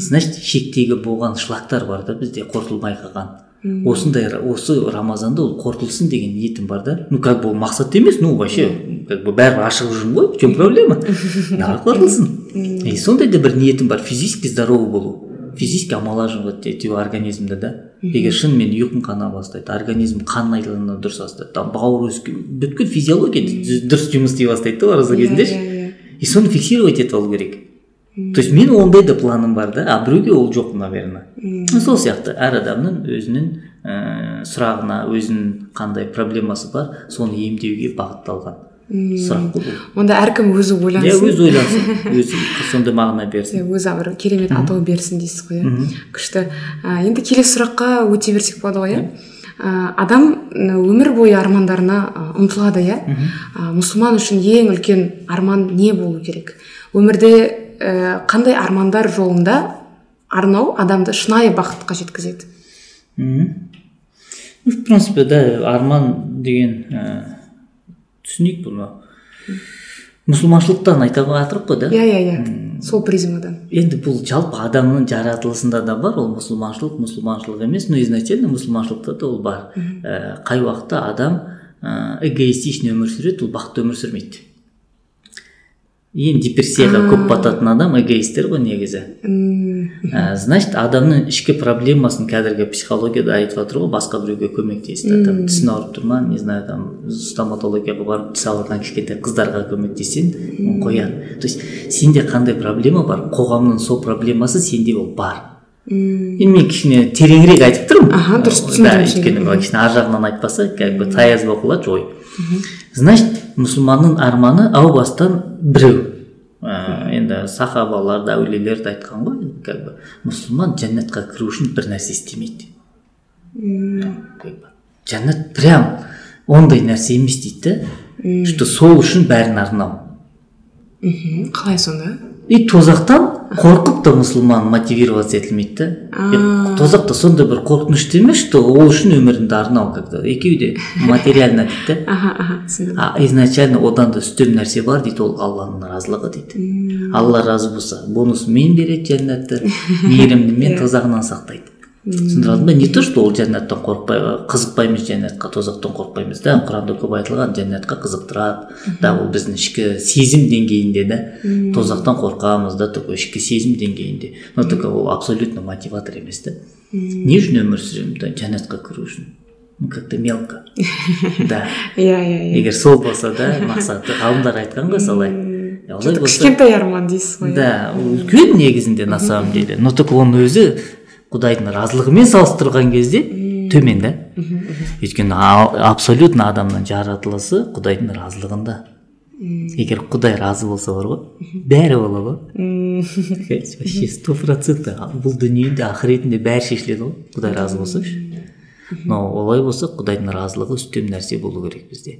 Значит 0.00 0.42
шектегі 0.42 0.98
болған 1.04 1.38
шлактар 1.38 1.86
бар 1.86 2.04
да 2.06 2.14
бізде 2.18 2.42
қорытылмай 2.48 2.98
қалған 2.98 3.38
осындай 3.62 4.24
осы 4.40 4.78
рамазанда 4.90 5.42
ол 5.42 5.58
қорытылсын 5.60 6.08
деген 6.08 6.32
ниетім 6.34 6.66
бар 6.66 6.82
да. 6.84 7.06
Ну 7.10 7.18
как 7.18 7.42
бы 7.42 7.50
ол 7.50 7.54
мақсат 7.54 7.94
емес 7.94 8.16
ну 8.20 8.34
вообще 8.36 8.70
как 9.06 9.24
бы 9.24 9.34
бәрібір 9.36 9.66
ашық 9.66 9.92
жүрмін 9.92 10.14
ғой 10.14 10.28
в 10.32 10.40
чем 10.40 10.54
проблема? 10.54 10.96
Давай 11.50 11.76
қорытылсын. 11.84 12.86
И 12.88 12.96
сондай 12.96 13.28
да 13.28 13.38
бір 13.38 13.56
ниетім 13.56 13.88
бар 13.88 14.00
физически 14.00 14.48
здоровый 14.48 14.88
болу. 14.88 15.29
Физически 15.56 15.94
омолаживать 15.94 16.66
ету 16.66 16.96
организмді 16.96 17.56
да. 17.56 17.74
Егер 18.02 18.32
шынымен 18.32 18.70
ұйқың 18.72 19.02
қана 19.04 19.28
бастайды 19.32 19.72
организм 19.74 20.22
қан 20.24 20.54
айналымы 20.56 20.96
дұрыс 21.04 21.18
бастайды 21.20 21.52
там 21.52 21.68
бауыр 21.74 22.08
өскен 22.08 22.38
бүткіл 22.62 22.88
физиология 22.88 23.44
дұрыс 23.90 24.06
жұмыс 24.14 24.32
істей 24.32 24.48
бастайды 24.48 24.80
да 24.80 24.94
ораза 24.94 25.16
кезінде 25.16 25.44
ше 25.44 25.58
иә, 25.58 25.74
иә. 25.82 25.90
и 26.18 26.26
соны 26.26 26.48
фиксировать 26.48 26.98
етіп 26.98 27.14
алу 27.14 27.30
керек. 27.30 27.58
То 28.16 28.40
есть 28.40 28.52
менің 28.52 28.80
ондай 28.82 29.02
да 29.04 29.14
планым 29.14 29.54
бар 29.54 29.74
да 29.74 29.84
а 29.84 30.04
біреуге 30.06 30.32
ол 30.32 30.50
жоқ 30.50 30.72
наверное 30.76 31.28
сол 31.68 31.98
сияқты 32.00 32.32
әр 32.32 32.56
адамның 32.62 33.04
өзінің 33.04 33.52
ііі 33.84 34.48
сұрағына 34.48 35.02
өзінің 35.12 35.70
қандай 35.76 36.08
проблемасы 36.12 36.72
бар 36.72 37.06
соны 37.08 37.36
емдеуге 37.36 37.94
бағытталған. 37.96 38.69
Сұрақ 38.90 39.50
қой 39.54 39.62
бұл. 39.62 39.74
Онда 40.02 40.18
әркім 40.18 40.50
өзі 40.58 40.74
иә 40.74 40.84
ойлансын 40.90 41.26
өзі 41.30 41.44
ойлансын. 41.46 41.80
Өзі 42.10 42.34
сондай 42.70 42.94
мағына 42.98 43.26
берсін. 43.30 43.60
Иә, 43.60 43.66
өзі 43.70 43.94
бір 44.00 44.12
керемет 44.18 44.50
атау 44.50 44.80
берсін 44.82 45.22
дейсіз 45.22 45.46
ғой 45.46 45.62
иә? 45.62 45.88
Күшті. 46.14 46.46
Енді 47.06 47.22
келесі 47.22 47.54
сұраққа 47.54 48.02
өте 48.10 48.34
берсек 48.34 48.58
болады 48.64 48.82
ғой 48.82 48.96
иә? 48.96 49.02
Адам 49.60 50.50
өмір 50.56 51.12
бойы 51.14 51.34
армандарына 51.38 52.34
ұмтылады 52.40 52.82
иә? 52.82 52.98
Мұсылман 53.76 54.18
үшін 54.18 54.40
ең 54.42 54.74
үлкен 54.74 55.02
арман 55.28 55.68
не 55.76 55.92
болу 55.92 56.18
керек? 56.24 56.56
Өмірде 56.96 57.76
қандай 58.26 58.56
армандар 58.58 59.10
жолында 59.12 59.76
арнау 60.28 60.74
адамды 60.78 61.12
шынайы 61.12 61.52
бақытқа 61.54 61.94
жеткізеді? 61.94 62.48
В 64.64 64.82
принципе 64.84 65.24
да 65.24 65.38
арман 65.74 66.42
деген 66.42 66.86
түсінейік 68.30 68.64
бұны. 68.66 68.88
Мұсылманшылықтан 70.30 71.02
айта 71.02 71.24
жатырық 71.26 71.64
қой 71.66 71.78
да. 71.80 71.88
Иә 71.90 72.04
иә 72.06 72.20
иә. 72.22 72.82
Сол 72.84 73.02
призмадан. 73.04 73.56
Енді 73.70 73.98
бұл 74.04 74.20
жалпы 74.26 74.60
адамның 74.62 75.08
жаратылысында 75.10 75.80
да 75.84 75.96
бар 75.98 76.20
ол 76.20 76.30
мұсылманшылық 76.36 77.00
мұсылманшылық 77.02 77.64
емес 77.66 77.88
но 77.90 77.98
изначально 78.00 78.52
мұсылманшылықта 78.52 79.16
да 79.18 79.26
ол 79.26 79.40
бар. 79.42 79.72
Ә, 79.74 80.38
қай 80.46 80.62
уақытта 80.62 81.02
адам 81.10 81.40
ә, 81.82 82.20
эгоистичный 82.28 82.94
өмір 82.94 83.10
сүреді 83.10 83.48
ол 83.48 83.52
бақытты 83.56 83.82
өмір 83.82 83.98
сүрмейді. 83.98 84.44
Ең 86.10 86.40
депрессияға 86.42 87.04
көп 87.06 87.28
бататын 87.30 87.68
адам 87.70 87.92
эгоисттер 88.00 88.48
ғой 88.50 88.58
негізі. 88.64 89.00
Ә, 90.10 90.34
значит 90.34 90.74
адамның 90.74 91.28
ішкі 91.30 91.54
проблемасын 91.60 92.26
қазіргі 92.30 92.66
психологияда 92.72 93.36
айтып 93.36 93.60
жатыр 93.60 93.84
ғой 93.84 93.92
басқа 93.92 94.18
біреуге 94.24 94.48
көмектесті. 94.56 95.20
Там 95.22 95.44
тісін 95.46 95.70
ауырып 95.70 95.92
тұр 95.94 96.08
ма 96.10 96.18
не 96.24 96.40
знаю 96.42 96.64
там 96.66 96.82
стоматологияға 97.14 98.08
барып 98.08 98.34
тіс 98.34 98.48
ауырған 98.50 98.82
кішкентай 98.82 99.20
қыздарға 99.22 99.62
көмектессең 99.70 100.34
қояды. 100.82 101.38
То 101.38 101.46
есть 101.46 101.62
сенде 101.94 102.26
қандай 102.26 102.58
проблема 102.58 103.04
бар? 103.06 103.28
Қоғамның 103.30 103.78
сол 103.78 104.02
проблемасы 104.02 104.58
сенде 104.58 104.96
ол 104.98 105.14
бар. 105.14 105.46
М, 105.90 106.36
енді 106.42 106.50
мен 106.50 106.68
кішкене 106.68 107.06
тереңірек 107.14 107.62
айтып 107.70 107.86
тұрмын. 107.90 108.12
Аха, 108.14 108.42
дұрыс, 108.42 108.60
да 108.66 108.74
түсіндім, 108.74 109.06
өйткені 109.06 109.06
түсіндім. 109.06 109.44
былай 109.46 109.62
кішкене 109.62 109.80
ар 109.80 109.94
жағынан 109.94 110.26
айтпаса 110.28 110.68
как 110.76 110.98
бы 110.98 111.06
таяз 111.06 111.46
болып 111.46 111.64
қалады 111.64 111.88
ой 111.94 112.04
значит 112.94 113.56
мұсылманның 113.60 114.18
арманы 114.22 114.68
әу 114.76 114.92
бастан 114.94 115.40
біреу. 115.60 116.02
Ә, 116.60 117.08
енді 117.16 117.44
сахабалар 117.48 118.24
да 118.26 118.36
әулиелер 118.36 118.82
де 118.84 118.92
айтқан 118.92 119.24
ғой 119.24 119.38
как 119.64 119.84
бы 119.84 119.94
мұсылман 120.28 120.76
жәннатқа 120.80 121.24
кіру 121.32 121.48
үшін 121.52 121.72
бір 121.76 121.88
нәрсе 121.94 122.12
істемейді. 122.12 122.68
Жәннат 125.08 125.50
прям 125.56 125.86
ондай 126.46 126.84
нәрсе 126.84 127.16
емес 127.16 127.40
дейді 127.42 127.78
да 127.80 128.44
что 128.46 128.68
сол 128.68 128.98
үшін 129.00 129.26
бәрін 129.30 129.58
арнау. 129.62 129.98
Мхм. 131.00 131.50
қалай 131.52 131.78
сонда? 131.78 132.18
И 132.48 132.66
тозақтан 132.68 133.39
қорқып 133.50 134.02
та 134.04 134.12
мұсылман 134.14 134.68
мотивироваться 134.70 135.36
етілмейді 135.40 135.74
да? 135.74 135.86
А. 136.12 136.26
И 136.30 136.38
тозақ 136.78 137.08
та 137.08 137.14
сондай 137.18 137.48
бір 137.50 137.64
қорқынышты 137.66 138.20
емес 138.20 138.44
что 138.44 138.60
ол 138.62 138.92
үшін 138.92 139.16
өміріңді 139.16 139.56
арнау 139.58 139.90
как 139.94 140.10
то 140.12 140.20
екеуі 140.22 140.58
де 140.58 140.68
материально 141.08 141.66
дейді 141.66 141.88
да. 141.88 142.12
Аха 142.12 142.30
аха 142.38 142.58
түсіндім. 142.68 142.94
А 142.96 143.16
изначально 143.24 143.82
одан 143.82 144.12
да 144.14 144.22
үстем 144.22 144.54
нәрсе 144.54 144.84
бар 144.86 145.02
дейді 145.02 145.24
ол 145.26 145.34
алланың 145.42 145.82
разылығы 145.90 146.30
дейді. 146.36 147.10
Алла 147.12 147.42
разы 147.42 147.72
болса 147.74 148.04
бонусымен 148.06 148.76
береді 148.78 149.16
жәннатты 149.16 149.64
мейірімдімен 150.06 150.78
тозағынан 150.82 151.26
сақтайды. 151.26 151.69
Түсіндіріп 152.04 152.48
алдым 152.48 152.66
ба 152.66 152.72
не 152.72 152.86
то 152.88 153.02
что 153.04 153.20
ол 153.20 153.34
жәннаттан 153.36 153.82
қорықпай 153.84 154.20
қызықпаймыз 154.48 155.02
жәннатқа 155.04 155.50
тозақтан 155.52 155.92
қорықпаймыз 155.98 156.40
да 156.40 156.54
құранда 156.64 156.94
көп 156.96 157.16
айтылған 157.18 157.52
жәннатқа 157.58 157.98
қызықтырады. 158.00 158.78
Да 159.02 159.12
ол 159.20 159.28
біздің 159.34 159.58
ішкі 159.60 159.88
сезім 160.00 160.46
деңгейінде 160.48 161.04
да 161.10 161.18
тозақтан 161.76 162.16
қорқамыз 162.22 162.78
да 162.80 162.88
только 162.88 163.18
ішкі 163.18 163.42
сезім 163.44 163.76
деңгейінде. 163.76 164.32
Но 164.56 164.64
только 164.64 164.88
ол 164.88 165.10
абсолютно 165.12 165.60
мотиватор 165.60 166.16
емес 166.16 166.40
та 166.40 166.56
не 166.92 167.36
үшін 167.36 167.60
өмір 167.66 167.84
сүремін 167.84 168.16
да 168.16 168.32
жәннатқа 168.32 168.80
кіру 168.80 169.04
үшін. 169.04 169.36
Ну 169.80 169.88
как 169.88 170.08
то 170.08 170.16
мелко. 170.16 170.64
Да. 171.48 171.66
Иә 171.96 172.16
иә 172.16 172.40
иә 172.48 172.56
егер 172.60 172.72
сол 172.72 172.98
болса 172.98 173.34
да 173.36 173.58
мақсаты 173.60 174.16
ғалымдар 174.20 174.56
айтқан 174.64 174.88
ғой 174.88 175.00
солай. 175.00 175.36
Кішкентай 175.90 176.72
арман 176.76 177.08
дейсіз 177.08 177.40
ғой. 177.40 177.54
Да 177.56 177.92
үлкен 177.96 178.56
негізінде 178.56 179.06
на 179.06 179.18
самом 179.18 179.52
деле. 179.52 179.76
Но 179.78 179.90
только 179.90 180.14
оның 180.14 180.44
өзі 180.46 180.66
құдайдың 181.34 181.70
разылығымен 181.74 182.28
салыстырған 182.30 182.92
кезде 182.94 183.22
төмен 183.72 184.00
да. 184.02 184.14
Өйткені 185.00 185.36
абсолютно 185.90 186.48
адамның 186.50 186.86
жаратылысы 186.90 187.64
құдайдың 187.76 188.14
разылығында. 188.16 188.76
Егер 189.80 190.02
құдай 190.12 190.34
разы 190.36 190.66
болса 190.68 190.92
бар 190.92 191.06
ғой. 191.08 191.20
Бәрі 191.70 191.96
болады 192.02 192.24
ғой. 192.26 193.04
Вообще 193.80 194.08
сто 194.12 194.34
процентті 194.36 194.98
бұл 195.22 195.38
дүниеде 195.40 195.86
ақыретінде 195.86 196.42
бәрі 196.44 196.66
шешіледі 196.66 197.06
ғой. 197.06 197.14
Құдай 197.38 197.56
разы 197.56 197.78
болса 197.80 198.02
но 199.04 199.20
олай 199.40 199.62
болса 199.62 199.88
құдайдың 199.94 200.32
разылығы 200.34 200.76
үстем 200.78 201.10
нәрсе 201.10 201.38
болу 201.42 201.62
керек 201.66 201.88
бізде. 201.90 202.18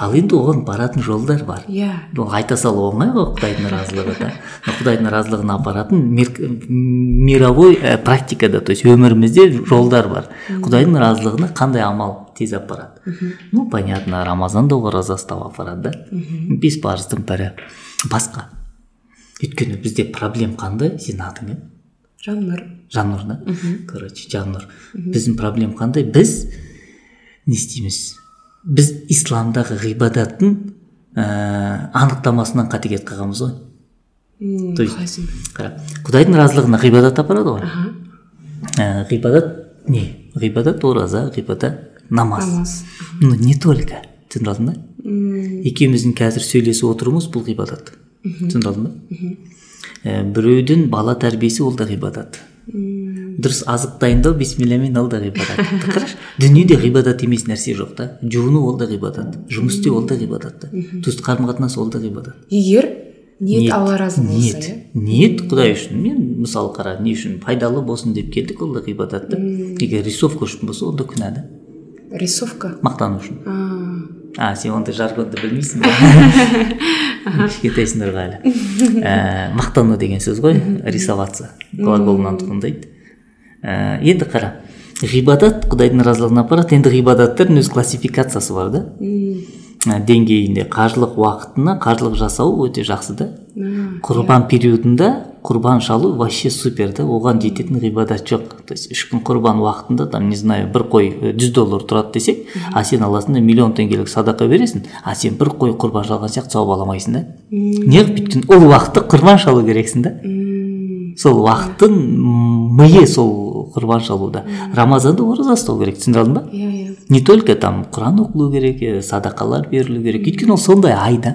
Ал 0.00 0.14
енді 0.14 0.34
оған 0.38 0.64
баратын 0.66 1.02
жолдар 1.02 1.44
бар. 1.44 1.62
Иә. 1.68 1.90
Ол 2.18 2.30
айта 2.32 2.56
салу 2.56 2.88
оңай 2.92 3.10
ғой 3.14 3.32
құдайдың 3.36 3.68
разылығы 3.72 4.14
да. 4.18 4.30
Құдайдың 4.78 5.08
разылығына 5.14 5.56
апаратын 5.58 6.02
мир- 6.14 6.38
мировой 6.68 7.74
ә, 7.76 7.96
практикада 8.02 8.60
то 8.60 8.72
есть 8.72 8.84
өмірімізде 8.84 9.64
жолдар 9.66 10.08
бар. 10.08 10.28
Құдайдың 10.48 10.98
разылығына 11.02 11.52
қандай 11.54 11.82
амал 11.82 12.30
тез 12.38 12.52
апарады? 12.52 13.16
Ну 13.52 13.68
понятно 13.70 14.24
рамазан 14.24 14.68
да 14.68 14.76
ораза 14.76 15.14
ұстау 15.18 15.48
апарады 15.50 15.90
да. 15.90 15.92
Бес 16.10 16.78
парыздың 16.82 17.24
бірі 17.26 17.50
басқа. 18.10 18.48
Өйткені 19.42 19.80
бізде 19.82 20.04
проблем 20.12 20.54
қандай? 20.58 20.96
Сенің 20.98 21.26
атың 21.26 21.50
кім 21.52 21.58
жаннұр. 22.26 22.62
Жаннұр 22.92 23.26
да? 23.28 23.36
Короче 23.86 24.28
жаннұр. 24.30 24.64
Біздің 24.94 25.36
проблем 25.38 25.74
қандай? 25.78 26.02
Біз 26.04 26.48
не 27.46 27.54
істейміз? 27.54 28.16
Біз 28.68 28.90
исламдағы 29.12 29.78
ғибадаттың 29.82 30.52
ә, 31.16 31.24
анықтамасынан 31.96 32.68
қате 32.72 32.90
кетіп 32.92 33.08
қалғанбыз 33.08 33.42
ғой. 33.44 33.54
То 34.76 34.82
есть- 34.84 35.20
қара 35.56 35.72
құдайдың 36.06 36.36
разылығына 36.38 36.78
ғибадат 36.82 37.18
апарады 37.18 37.56
ғой. 37.56 37.62
Ә, 38.78 39.08
ғибадат 39.10 39.88
не? 39.88 40.04
Ғибадат 40.36 40.84
ораза 40.84 41.30
ғибадат 41.34 42.04
намаз. 42.10 42.46
Намаз. 42.46 42.84
Ну 43.20 43.34
не 43.34 43.54
только. 43.58 44.02
Түсіндір 44.28 44.52
алдың 44.52 44.66
ба? 44.66 44.74
Екеуміздің 45.64 46.12
қазір 46.14 46.44
сөйлесіп 46.44 46.84
отыруымыз 46.92 47.30
бұл 47.32 47.46
ғибадат. 47.48 47.94
Түсіндір 48.22 48.68
алдың 48.68 48.84
ба? 48.84 48.92
Ә, 50.04 50.22
біреудің 50.32 50.88
бала 50.92 51.14
тәрбиесі 51.18 51.62
ол 51.64 51.74
да 51.74 51.84
ғибадат. 51.88 52.38
Дұрыс 53.38 53.62
азық 53.70 53.98
дайындау 54.02 54.34
бисмиллямен 54.34 54.96
ол 54.98 55.08
да 55.08 55.20
ғибадат. 55.22 55.60
Қарашы 55.94 56.16
дүниеде 56.42 56.78
ғибадат 56.82 57.22
емес 57.24 57.46
нәрсе 57.46 57.74
жоқ 57.78 57.94
та. 57.94 58.08
Жуыну 58.22 58.64
ол 58.66 58.78
да 58.78 58.88
ғибадат 58.90 59.36
жұмыс 59.52 59.78
істеу 59.78 60.00
ол 60.00 60.08
да 60.10 60.18
ғибадат 60.18 60.58
та. 60.64 60.70
Туыстық 60.72 61.26
қарым 61.28 61.46
қатынас 61.50 61.78
ол 61.78 61.90
да 61.94 62.00
ғибадат. 62.02 62.34
Егер 62.50 62.90
ниет 63.38 63.72
алла 63.72 63.96
разы 63.98 64.22
болса 64.22 64.38
ниет. 64.40 64.64
иә? 64.66 64.74
Ниет 64.94 65.40
құдай 65.46 65.76
үшін. 65.76 66.02
Мен 66.02 66.18
мысалы 66.42 66.74
қара 66.74 66.96
не 67.00 67.14
үшін? 67.14 67.38
Пайдалы 67.38 67.82
болсын 67.86 68.12
деп 68.12 68.32
келдік 68.34 68.62
ол 68.62 68.74
да 68.74 68.82
ғибадат 68.82 69.30
та. 69.30 69.38
Егер 69.38 70.02
рисовка 70.02 70.44
үшін 70.44 70.66
болса 70.66 70.90
онда 70.90 71.06
күнә 71.06 71.30
да. 71.36 71.46
Рисовка? 72.10 72.74
Мақтану 72.82 73.22
үшін. 73.22 73.38
А. 73.46 74.18
А 74.36 74.54
сен 74.56 74.74
ондай 74.74 74.94
жаргонды 74.94 75.38
білмейсің 75.40 75.82
ба 75.82 75.90
кішкентайсыңдар 77.48 78.12
ғой 78.14 78.26
әлі 78.28 78.52
ә, 79.02 79.14
мақтану 79.56 79.96
деген 79.98 80.20
сөз 80.22 80.38
ғой 80.44 80.60
рисоваться. 80.84 81.50
Глаголынан 81.72 82.38
туындайды 82.38 82.97
ә, 83.62 84.00
енді 84.02 84.28
қара 84.30 84.52
ғибадат 85.02 85.68
құдайдың 85.70 86.02
разылығына 86.06 86.44
апарады. 86.46 86.74
Енді 86.78 86.90
ғибадаттардың 86.96 87.60
өз 87.62 87.70
классификациясы 87.70 88.54
бар 88.56 88.70
да. 88.74 88.84
Ә, 89.86 90.00
деңгейінде 90.02 90.66
қажылық 90.72 91.14
уақытына 91.22 91.78
қажылық 91.82 92.18
жасау 92.18 92.56
өте 92.66 92.82
жақсы 92.86 93.14
да. 93.18 93.28
Құрбан 94.02 94.48
периодында 94.50 95.08
құрбан 95.42 95.80
шалу 95.80 96.12
вообще 96.18 96.50
супер 96.50 96.90
да. 96.96 97.04
Оған 97.06 97.38
жететін 97.42 97.78
ғибадат 97.78 98.26
жоқ. 98.26 98.64
То 98.66 98.74
есть 98.74 98.90
үш 98.90 99.06
күн 99.10 99.22
құрбан 99.22 99.62
уақытында 99.62 100.08
там 100.10 100.28
не 100.28 100.36
знаю 100.36 100.66
бір 100.74 100.84
қой 100.90 101.08
э, 101.08 101.32
жүз 101.32 101.52
доллар 101.54 101.86
тұрады 101.86 102.18
десек 102.18 102.46
а 102.72 102.82
сен 102.84 103.02
аласың 103.06 103.38
да 103.38 103.40
миллион 103.40 103.72
теңгелік 103.78 104.10
садақа 104.10 104.48
бересің 104.50 104.84
а 105.04 105.14
сен 105.14 105.38
бір 105.38 105.54
қой 105.54 105.76
құрбан 105.78 106.04
шалған 106.10 106.34
сияқты 106.34 106.58
сауап 106.58 106.74
ала 106.74 106.84
алмайсың 106.84 107.14
да 107.14 107.24
неғып 107.50 108.18
өйткені 108.18 108.50
ол 108.50 108.66
уақытта 108.68 109.06
құрбан 109.08 109.38
шалу 109.38 109.64
керексің 109.66 110.04
да. 110.04 110.14
Сол 111.18 111.40
уақыттың 111.42 111.96
миы 112.78 113.06
сол 113.10 113.72
құрбан 113.74 114.00
шалуда 114.06 114.44
рамазанда 114.74 115.24
ораза 115.26 115.56
ұстау 115.58 115.78
керек 115.82 115.98
түсіндіре 115.98 116.22
алдың 116.24 116.34
ба? 116.38 116.42
Иә 116.52 116.70
иә. 116.70 116.96
Не 117.08 117.20
только 117.24 117.54
там 117.56 117.84
құран 117.92 118.20
оқылу 118.24 118.50
керек 118.52 118.82
садақалар 119.04 119.68
берілу 119.70 120.02
керек. 120.02 120.26
Өйткені 120.28 120.52
ол 120.54 120.58
сондай 120.62 120.92
ай 120.94 121.18
да. 121.18 121.34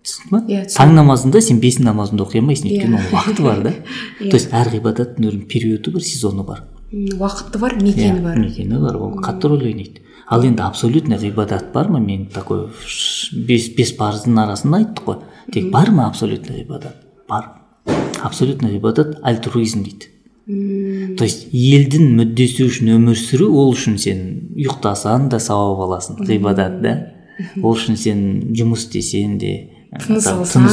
Түсіндің 0.00 0.30
ба? 0.32 0.40
Иә, 0.48 0.64
таң 0.72 0.94
намазында 0.96 1.40
сен 1.44 1.58
бес 1.60 1.76
намазыңды 1.82 2.24
оқи 2.24 2.40
алмайсың 2.40 2.70
өйткені 2.70 2.96
Иә. 2.96 3.00
оның 3.00 3.10
уақыты 3.16 3.42
бар 3.44 3.62
да. 3.66 3.72
Иә. 4.20 4.30
то 4.30 4.36
есть 4.38 4.52
әр 4.56 4.70
ғибадаттың 4.72 5.26
өзінің 5.28 5.42
периоды 5.50 5.92
бар 5.92 6.02
сезоны 6.06 6.44
бар. 6.48 6.62
Уақыты 6.92 7.58
бар 7.60 7.74
мекені 7.82 8.20
бар. 8.24 8.38
мекені 8.40 8.80
бар 8.80 8.96
ол 8.96 9.18
қатты 9.20 9.50
рөл 9.52 9.66
ойнайды. 9.68 10.00
Ал 10.30 10.42
енді 10.46 10.62
абсолютно 10.62 11.18
ғибадат 11.20 11.72
бар 11.74 11.88
ма? 11.90 12.00
Мен 12.00 12.26
такой 12.32 12.68
бес 13.34 13.68
бес 13.76 13.92
парыздың 13.98 14.38
арасын 14.40 14.74
айттық 14.78 15.04
қой. 15.04 15.18
Тек 15.52 15.70
бар 15.70 15.90
ма 15.90 16.06
абсолютно 16.08 16.54
ғибадат? 16.56 16.96
Бар. 17.28 17.59
Абсолютно 18.22 18.70
ғибадат 18.72 19.18
альтруизм 19.22 19.84
дейді. 19.84 20.10
То 21.16 21.24
есть 21.24 21.48
елдің 21.54 22.14
мүддесі 22.18 22.64
үшін 22.66 22.94
өмір 22.96 23.18
сүру 23.18 23.50
ол 23.60 23.70
үшін 23.74 23.98
сен 24.02 24.22
ұйықтасаң 24.56 25.28
да 25.30 25.38
сауап 25.42 25.84
аласың 25.86 26.18
ғибадат 26.26 26.80
да. 26.82 26.94
Ол 27.62 27.76
үшін 27.76 27.98
сен 28.00 28.24
жұмыс 28.56 28.88
істесең 28.88 29.36
де 29.38 29.52
Тыныс 29.90 30.26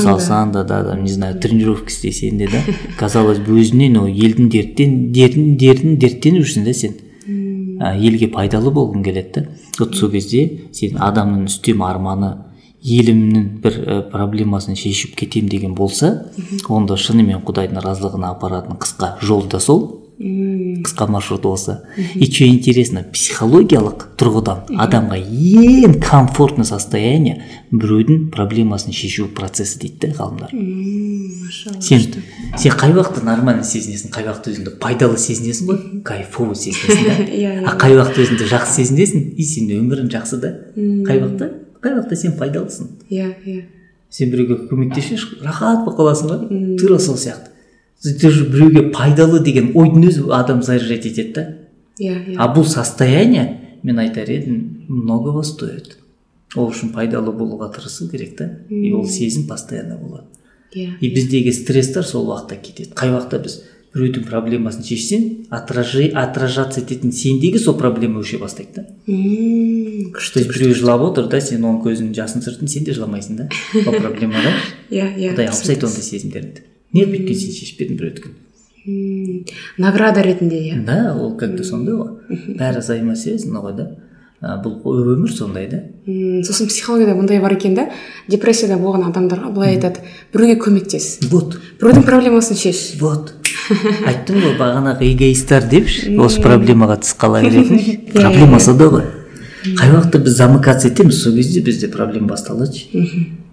алсаң 0.06 0.52
да. 0.54 0.62
да 0.64 0.82
да 0.84 0.92
там, 0.92 1.04
не 1.04 1.12
знаю 1.12 1.40
тренировка 1.42 1.90
істесең 1.90 2.38
де 2.38 2.48
да. 2.52 2.62
Казалось 3.00 3.40
бы 3.42 3.60
өзіңнен 3.62 3.98
ол 4.02 4.10
елдің 4.10 4.50
дерттен 4.54 4.98
дертін 5.14 5.56
дертін 5.58 5.98
дерттену 6.02 6.44
үшін 6.46 6.68
да 6.68 6.74
сен 6.78 6.98
елге 7.78 8.30
пайдалы 8.34 8.74
болғың 8.74 9.06
келеді 9.06 9.34
да. 9.40 9.46
Вот 9.80 9.96
сол 9.98 10.12
кезде 10.14 10.70
сен 10.72 10.98
адамның 11.02 11.48
үстем 11.50 11.82
арманы 11.86 12.34
елімнің 12.88 13.48
бір 13.64 13.78
ә, 13.84 14.00
проблемасын 14.12 14.78
шешіп 14.80 15.16
кетем 15.20 15.50
деген 15.52 15.76
болса 15.76 16.32
онда 16.70 16.98
шынымен 17.00 17.44
құдайдың 17.48 17.84
разылығына 17.84 18.34
апаратын 18.36 18.80
қысқа 18.80 19.16
жол 19.22 19.48
да 19.52 19.60
сол. 19.60 20.04
Қысқа 20.18 21.06
маршрут 21.08 21.44
болса. 21.44 21.84
И 22.16 22.26
что 22.26 22.48
интересно 22.48 23.04
психологиялық 23.14 24.08
тұрғыдан 24.18 24.64
адамға 24.74 25.20
ең 25.22 26.00
комфортный 26.02 26.66
состояние 26.66 27.44
біреудің 27.70 28.32
проблемасын 28.34 28.96
шешу 28.98 29.28
процесі 29.30 29.78
дейді 29.84 30.08
да 30.08 30.16
ғалымдар. 30.18 30.56
Сен 31.86 32.02
сен 32.58 32.74
қай 32.74 32.96
уақытта 32.98 33.22
нормально 33.22 33.62
сезінесің 33.62 34.10
қай 34.16 34.26
уақытта 34.26 34.56
өзіңді 34.56 34.76
пайдалы 34.82 35.22
сезінесің 35.22 35.70
ғой? 35.70 35.80
Кайфовый 36.08 36.58
сезінесің 36.58 37.06
да. 37.06 37.18
Иә, 37.30 37.54
иә, 37.62 37.70
а 37.70 37.78
қай 37.78 37.94
уақытта 37.94 38.26
өзіңді 38.26 38.50
жақсы 38.50 38.82
сезінесің? 38.82 39.32
И 39.38 39.46
сен 39.46 39.70
өмірің 39.78 40.10
жақсы 40.18 40.42
да. 40.42 40.56
Қай 41.06 41.22
уақытта? 41.22 41.52
Қай 41.82 41.98
уақытта 41.98 42.16
сен 42.16 42.38
пайдалысың. 42.40 42.88
Иә 43.10 43.28
иә. 43.46 43.62
Сен 44.10 44.32
біреуге 44.32 44.68
көмектесші 44.70 45.42
рахат 45.44 45.84
болып 45.86 46.00
қаласың 46.00 46.32
ғой. 46.32 46.78
Тура 46.80 47.00
сол 47.00 47.18
сияқты. 47.18 47.52
Ты 48.04 48.30
же 48.30 48.48
біреуге 48.50 48.90
пайдалы 48.94 49.40
деген 49.44 49.72
ойдың 49.76 50.08
өзі 50.10 50.26
адам 50.34 50.64
заряжать 50.64 51.06
етеді 51.06 51.34
да. 51.34 51.46
Иә 52.00 52.16
иә. 52.16 52.36
А 52.38 52.50
бұл 52.54 52.66
состояние 52.66 53.80
мен 53.84 54.00
айтар 54.00 54.30
едім 54.30 54.86
многого 54.88 55.44
стоит. 55.44 55.98
Ол 56.56 56.70
үшін 56.72 56.94
пайдалы 56.94 57.34
болуға 57.34 57.72
тырысу 57.74 58.10
керек 58.10 58.38
та. 58.38 58.52
И 58.70 58.94
ол 58.94 59.08
сезім 59.08 59.48
постоянно 59.48 59.98
болады. 59.98 60.28
Иә 60.74 60.98
и 61.02 61.10
біздегі 61.14 61.52
стресстер 61.54 62.06
сол 62.06 62.30
уақытта 62.30 62.62
кетеді. 62.62 62.94
Қай 62.96 63.12
уақытта 63.12 63.42
біз 63.44 63.62
біреудің 63.98 64.26
проблемасын 64.30 64.86
шешсең 64.88 65.26
отражи 65.52 66.08
отражаться 66.14 66.82
ететін 66.84 67.12
сендегі 67.12 67.60
сол 67.60 67.76
проблема 67.80 68.22
өше 68.24 68.40
бастайды 68.40 68.82
да. 68.82 68.86
М, 69.10 70.12
то 70.14 70.20
күшті. 70.20 70.46
біреу 70.54 70.74
жылап 70.78 71.02
отыр 71.10 71.28
да 71.32 71.42
сен 71.42 71.66
оның 71.66 71.82
көзінің 71.86 72.14
жасын 72.16 72.46
сүрттің 72.46 72.72
сен 72.72 72.86
де 72.88 72.94
жыламайсың 72.96 73.42
да. 73.44 73.50
Ол 73.86 73.98
проблемада 74.04 74.54
иә 74.90 75.10
иә 75.18 75.34
құдай 75.34 75.50
алып 75.50 75.58
тастайды 75.58 75.90
ондай 75.90 76.06
сезімдерді. 76.06 76.64
Неғып 76.96 77.18
өйткені 77.18 77.40
сен 77.42 77.56
шешіп 77.58 77.82
бердің 77.84 77.98
біреудікін 78.04 78.44
М, 78.88 79.44
награда 79.78 80.22
ретінде 80.24 80.62
иә? 80.64 80.78
Да 80.86 81.14
ол 81.20 81.36
как 81.36 81.58
то 81.58 81.64
сондай 81.68 81.98
ғой. 81.98 82.14
Бәрі 82.56 82.80
взаимосвязано 82.80 83.60
ғой 83.66 83.74
да. 83.76 83.88
А, 84.38 84.60
бұл 84.62 84.78
өмір 85.16 85.32
сондай 85.34 85.66
да 85.66 85.80
сосын 86.46 86.68
психологияда 86.70 87.16
мындай 87.18 87.40
бар 87.42 87.56
екен 87.56 87.74
да 87.74 87.88
депрессияда 88.30 88.76
болған 88.78 89.08
адамдарға 89.08 89.50
былай 89.50 89.74
айтады 89.74 90.04
біреуге 90.34 90.60
көмектес. 90.62 91.08
Вот. 91.32 91.58
Біреудің 91.82 92.06
проблемасын 92.06 92.60
шеш. 92.60 93.00
Вот. 93.02 93.34
Айттым 94.06 94.38
ғой 94.44 94.54
бағанағы 94.60 95.10
эгоисттер 95.10 95.66
депші 95.72 96.14
осы 96.22 96.44
проблемаға 96.46 97.00
тіс 97.02 97.16
қала 97.18 97.42
беретін 97.42 98.06
проблема 98.14 98.62
ғой. 98.62 99.10
Қай 99.74 99.96
уақытта 99.96 100.22
біз 100.22 100.38
замыкаться 100.38 100.92
етеміз 100.92 101.24
сол 101.24 101.34
кезде 101.34 101.66
бізде 101.66 101.90
проблема 101.90 102.36
басталады 102.36 102.86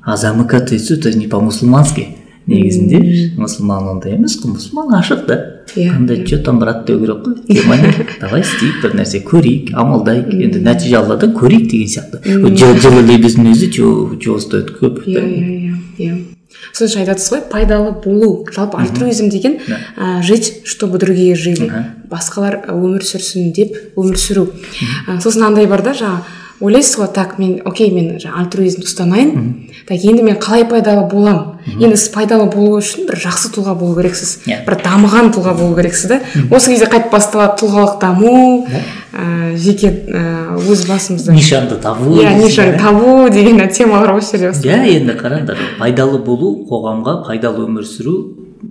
а 0.05 0.19
замыкаться 0.19 0.77
ету 0.77 0.95
это 0.95 1.17
не 1.17 1.27
по 1.29 1.41
мусульмански 1.41 2.09
негізінде. 2.47 3.33
Мұсылман 3.41 3.89
ондай 3.89 4.19
емес 4.19 4.37
қой 4.37 4.53
мұсылман 4.53 4.99
ашық 5.01 5.25
да 5.27 5.39
иә 5.77 5.97
андай 5.97 6.25
че 6.27 6.39
там 6.39 6.59
брат 6.59 6.85
деу 6.87 7.01
керек 7.01 7.25
қой. 7.25 7.35
Давай 8.21 8.41
істейік 8.41 8.83
бір 8.83 8.95
нәрсе 9.01 9.23
көрейік 9.25 9.73
амалдайық. 9.73 10.31
Енді 10.35 10.61
нәтиже 10.65 11.01
алладан 11.01 11.35
көрейік 11.35 11.67
деген 11.71 11.89
сияқты. 11.89 12.21
Жылы 12.85 13.03
лебіздің 13.09 13.51
өзі 13.53 13.71
чего 13.73 14.39
стоит 14.39 14.71
көп. 14.79 15.03
Иә 15.07 15.25
иә 15.25 15.75
иә 15.99 16.15
сосын 16.73 17.05
жаңа 17.05 17.15
айтып 17.15 17.33
ғой 17.33 17.43
пайдалы 17.51 17.93
болу. 18.05 18.47
Жалпы 18.55 18.79
альтруизм 18.79 19.29
деген 19.31 19.59
ә, 19.97 20.23
жить 20.23 20.63
чтобы 20.65 20.99
другие 20.99 21.35
жили. 21.35 21.71
Басқалар 22.11 22.65
өмір 22.73 23.05
сүрсін 23.05 23.53
деп 23.55 23.77
өмір 23.97 24.19
сүру. 24.19 24.49
Ә, 25.09 25.21
сосын 25.21 25.45
андай 25.49 25.67
бар 25.67 25.83
да 25.83 25.95
жаңағы 25.95 26.43
ойлайсыз 26.61 26.99
ғой 27.01 27.09
так 27.15 27.39
мен 27.39 27.59
окей 27.67 27.91
мен 27.95 28.15
жаңағы 28.23 28.45
альтруизмді 28.45 28.87
ұстанайын 28.87 29.33
так 29.89 30.05
енді 30.05 30.23
мен 30.23 30.37
қалай 30.39 30.65
пайдалы 30.69 31.09
боламын 31.11 31.81
енді 31.81 31.97
сіз 31.97 32.13
пайдалы 32.15 32.47
болу 32.53 32.79
үшін 32.79 33.09
бір 33.09 33.19
жақсы 33.25 33.51
тұлға 33.55 33.75
болу 33.79 33.97
керексіз. 33.99 34.37
Иә. 34.47 34.61
бір 34.67 34.79
дамыған 34.85 35.33
тұлға 35.35 35.55
болу 35.59 35.75
керексіз 35.79 36.13
да 36.13 36.21
осы 36.51 36.71
кезде 36.71 36.87
қайтып 36.93 37.11
басталады 37.13 37.59
тұлғалық 37.63 37.99
даму 38.01 38.35
ә, 38.69 39.57
жеке 39.57 39.91
ә, 39.91 40.55
өз 40.61 40.87
басымызда 40.89 41.35
нишанды 41.35 41.81
табу 41.83 42.15
иә 42.21 42.37
нишан 42.39 42.79
табу 42.79 43.29
деген 43.31 43.59
темалар 43.69 44.15
осы 44.19 44.39
жерде 44.39 44.71
иә 44.71 44.99
енді 45.01 45.19
қараңдар 45.19 45.59
пайдалы 45.81 46.23
болу 46.23 46.55
қоғамға 46.71 47.23
пайдалы 47.27 47.67
өмір 47.67 47.89
сүру 47.89 48.17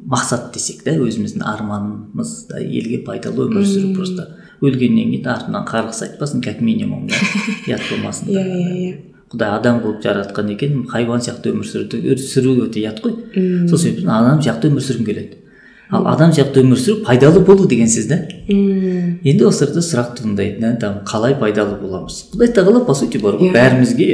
мақсат 0.10 0.54
десек 0.54 0.84
та 0.86 0.96
өзіміздің 0.96 1.44
арманымыз 1.44 2.34
да 2.50 2.62
елге 2.62 3.04
пайдалы 3.06 3.50
өмір 3.50 3.68
сүру 3.68 3.94
просто 3.98 4.28
өлгеннен 4.64 5.12
кейін 5.12 5.28
артынан 5.34 5.66
қарғыс 5.68 6.04
айтпасын 6.08 6.44
как 6.44 6.62
минимум 6.62 7.08
да? 7.08 7.20
Ұят 7.68 7.84
болмасын 7.92 8.32
иә 8.32 8.44
иә 8.44 8.76
иә. 8.88 8.94
Құдай 9.34 9.50
адам 9.58 9.80
қылып 9.82 10.04
жаратқан 10.04 10.52
екен 10.54 10.84
хайуан 10.88 11.24
сияқты 11.26 11.52
өмір 11.54 11.66
сүруді 11.66 12.18
сүру 12.22 12.54
өте 12.68 12.84
ұят 12.84 13.02
қой. 13.02 13.16
Сол 13.70 13.80
себептен 13.82 14.12
адам 14.14 14.44
сияқты 14.46 14.70
өмір 14.70 14.86
сүргім 14.86 15.08
келеді. 15.08 15.40
Ал 15.90 16.06
адам 16.12 16.32
сияқты 16.34 16.62
өмір 16.62 16.78
сүру 16.78 17.02
пайдалы 17.08 17.42
болу 17.46 17.66
деген 17.68 17.90
сөз 17.90 18.08
да? 18.12 18.20
Енді 18.48 19.48
осы 19.50 19.66
жерде 19.66 19.82
сұрақ 19.82 20.14
туындайды 20.20 20.62
да 20.80 20.94
қалай 21.10 21.34
пайдалы 21.40 21.80
боламыз? 21.82 22.28
Құдай 22.36 22.54
тағала 22.54 22.86
по 22.86 22.94
сути 22.94 23.18
бар 23.18 23.40
ғой. 23.42 23.50
Иә. 23.50 23.58
бәрімізге 23.58 24.08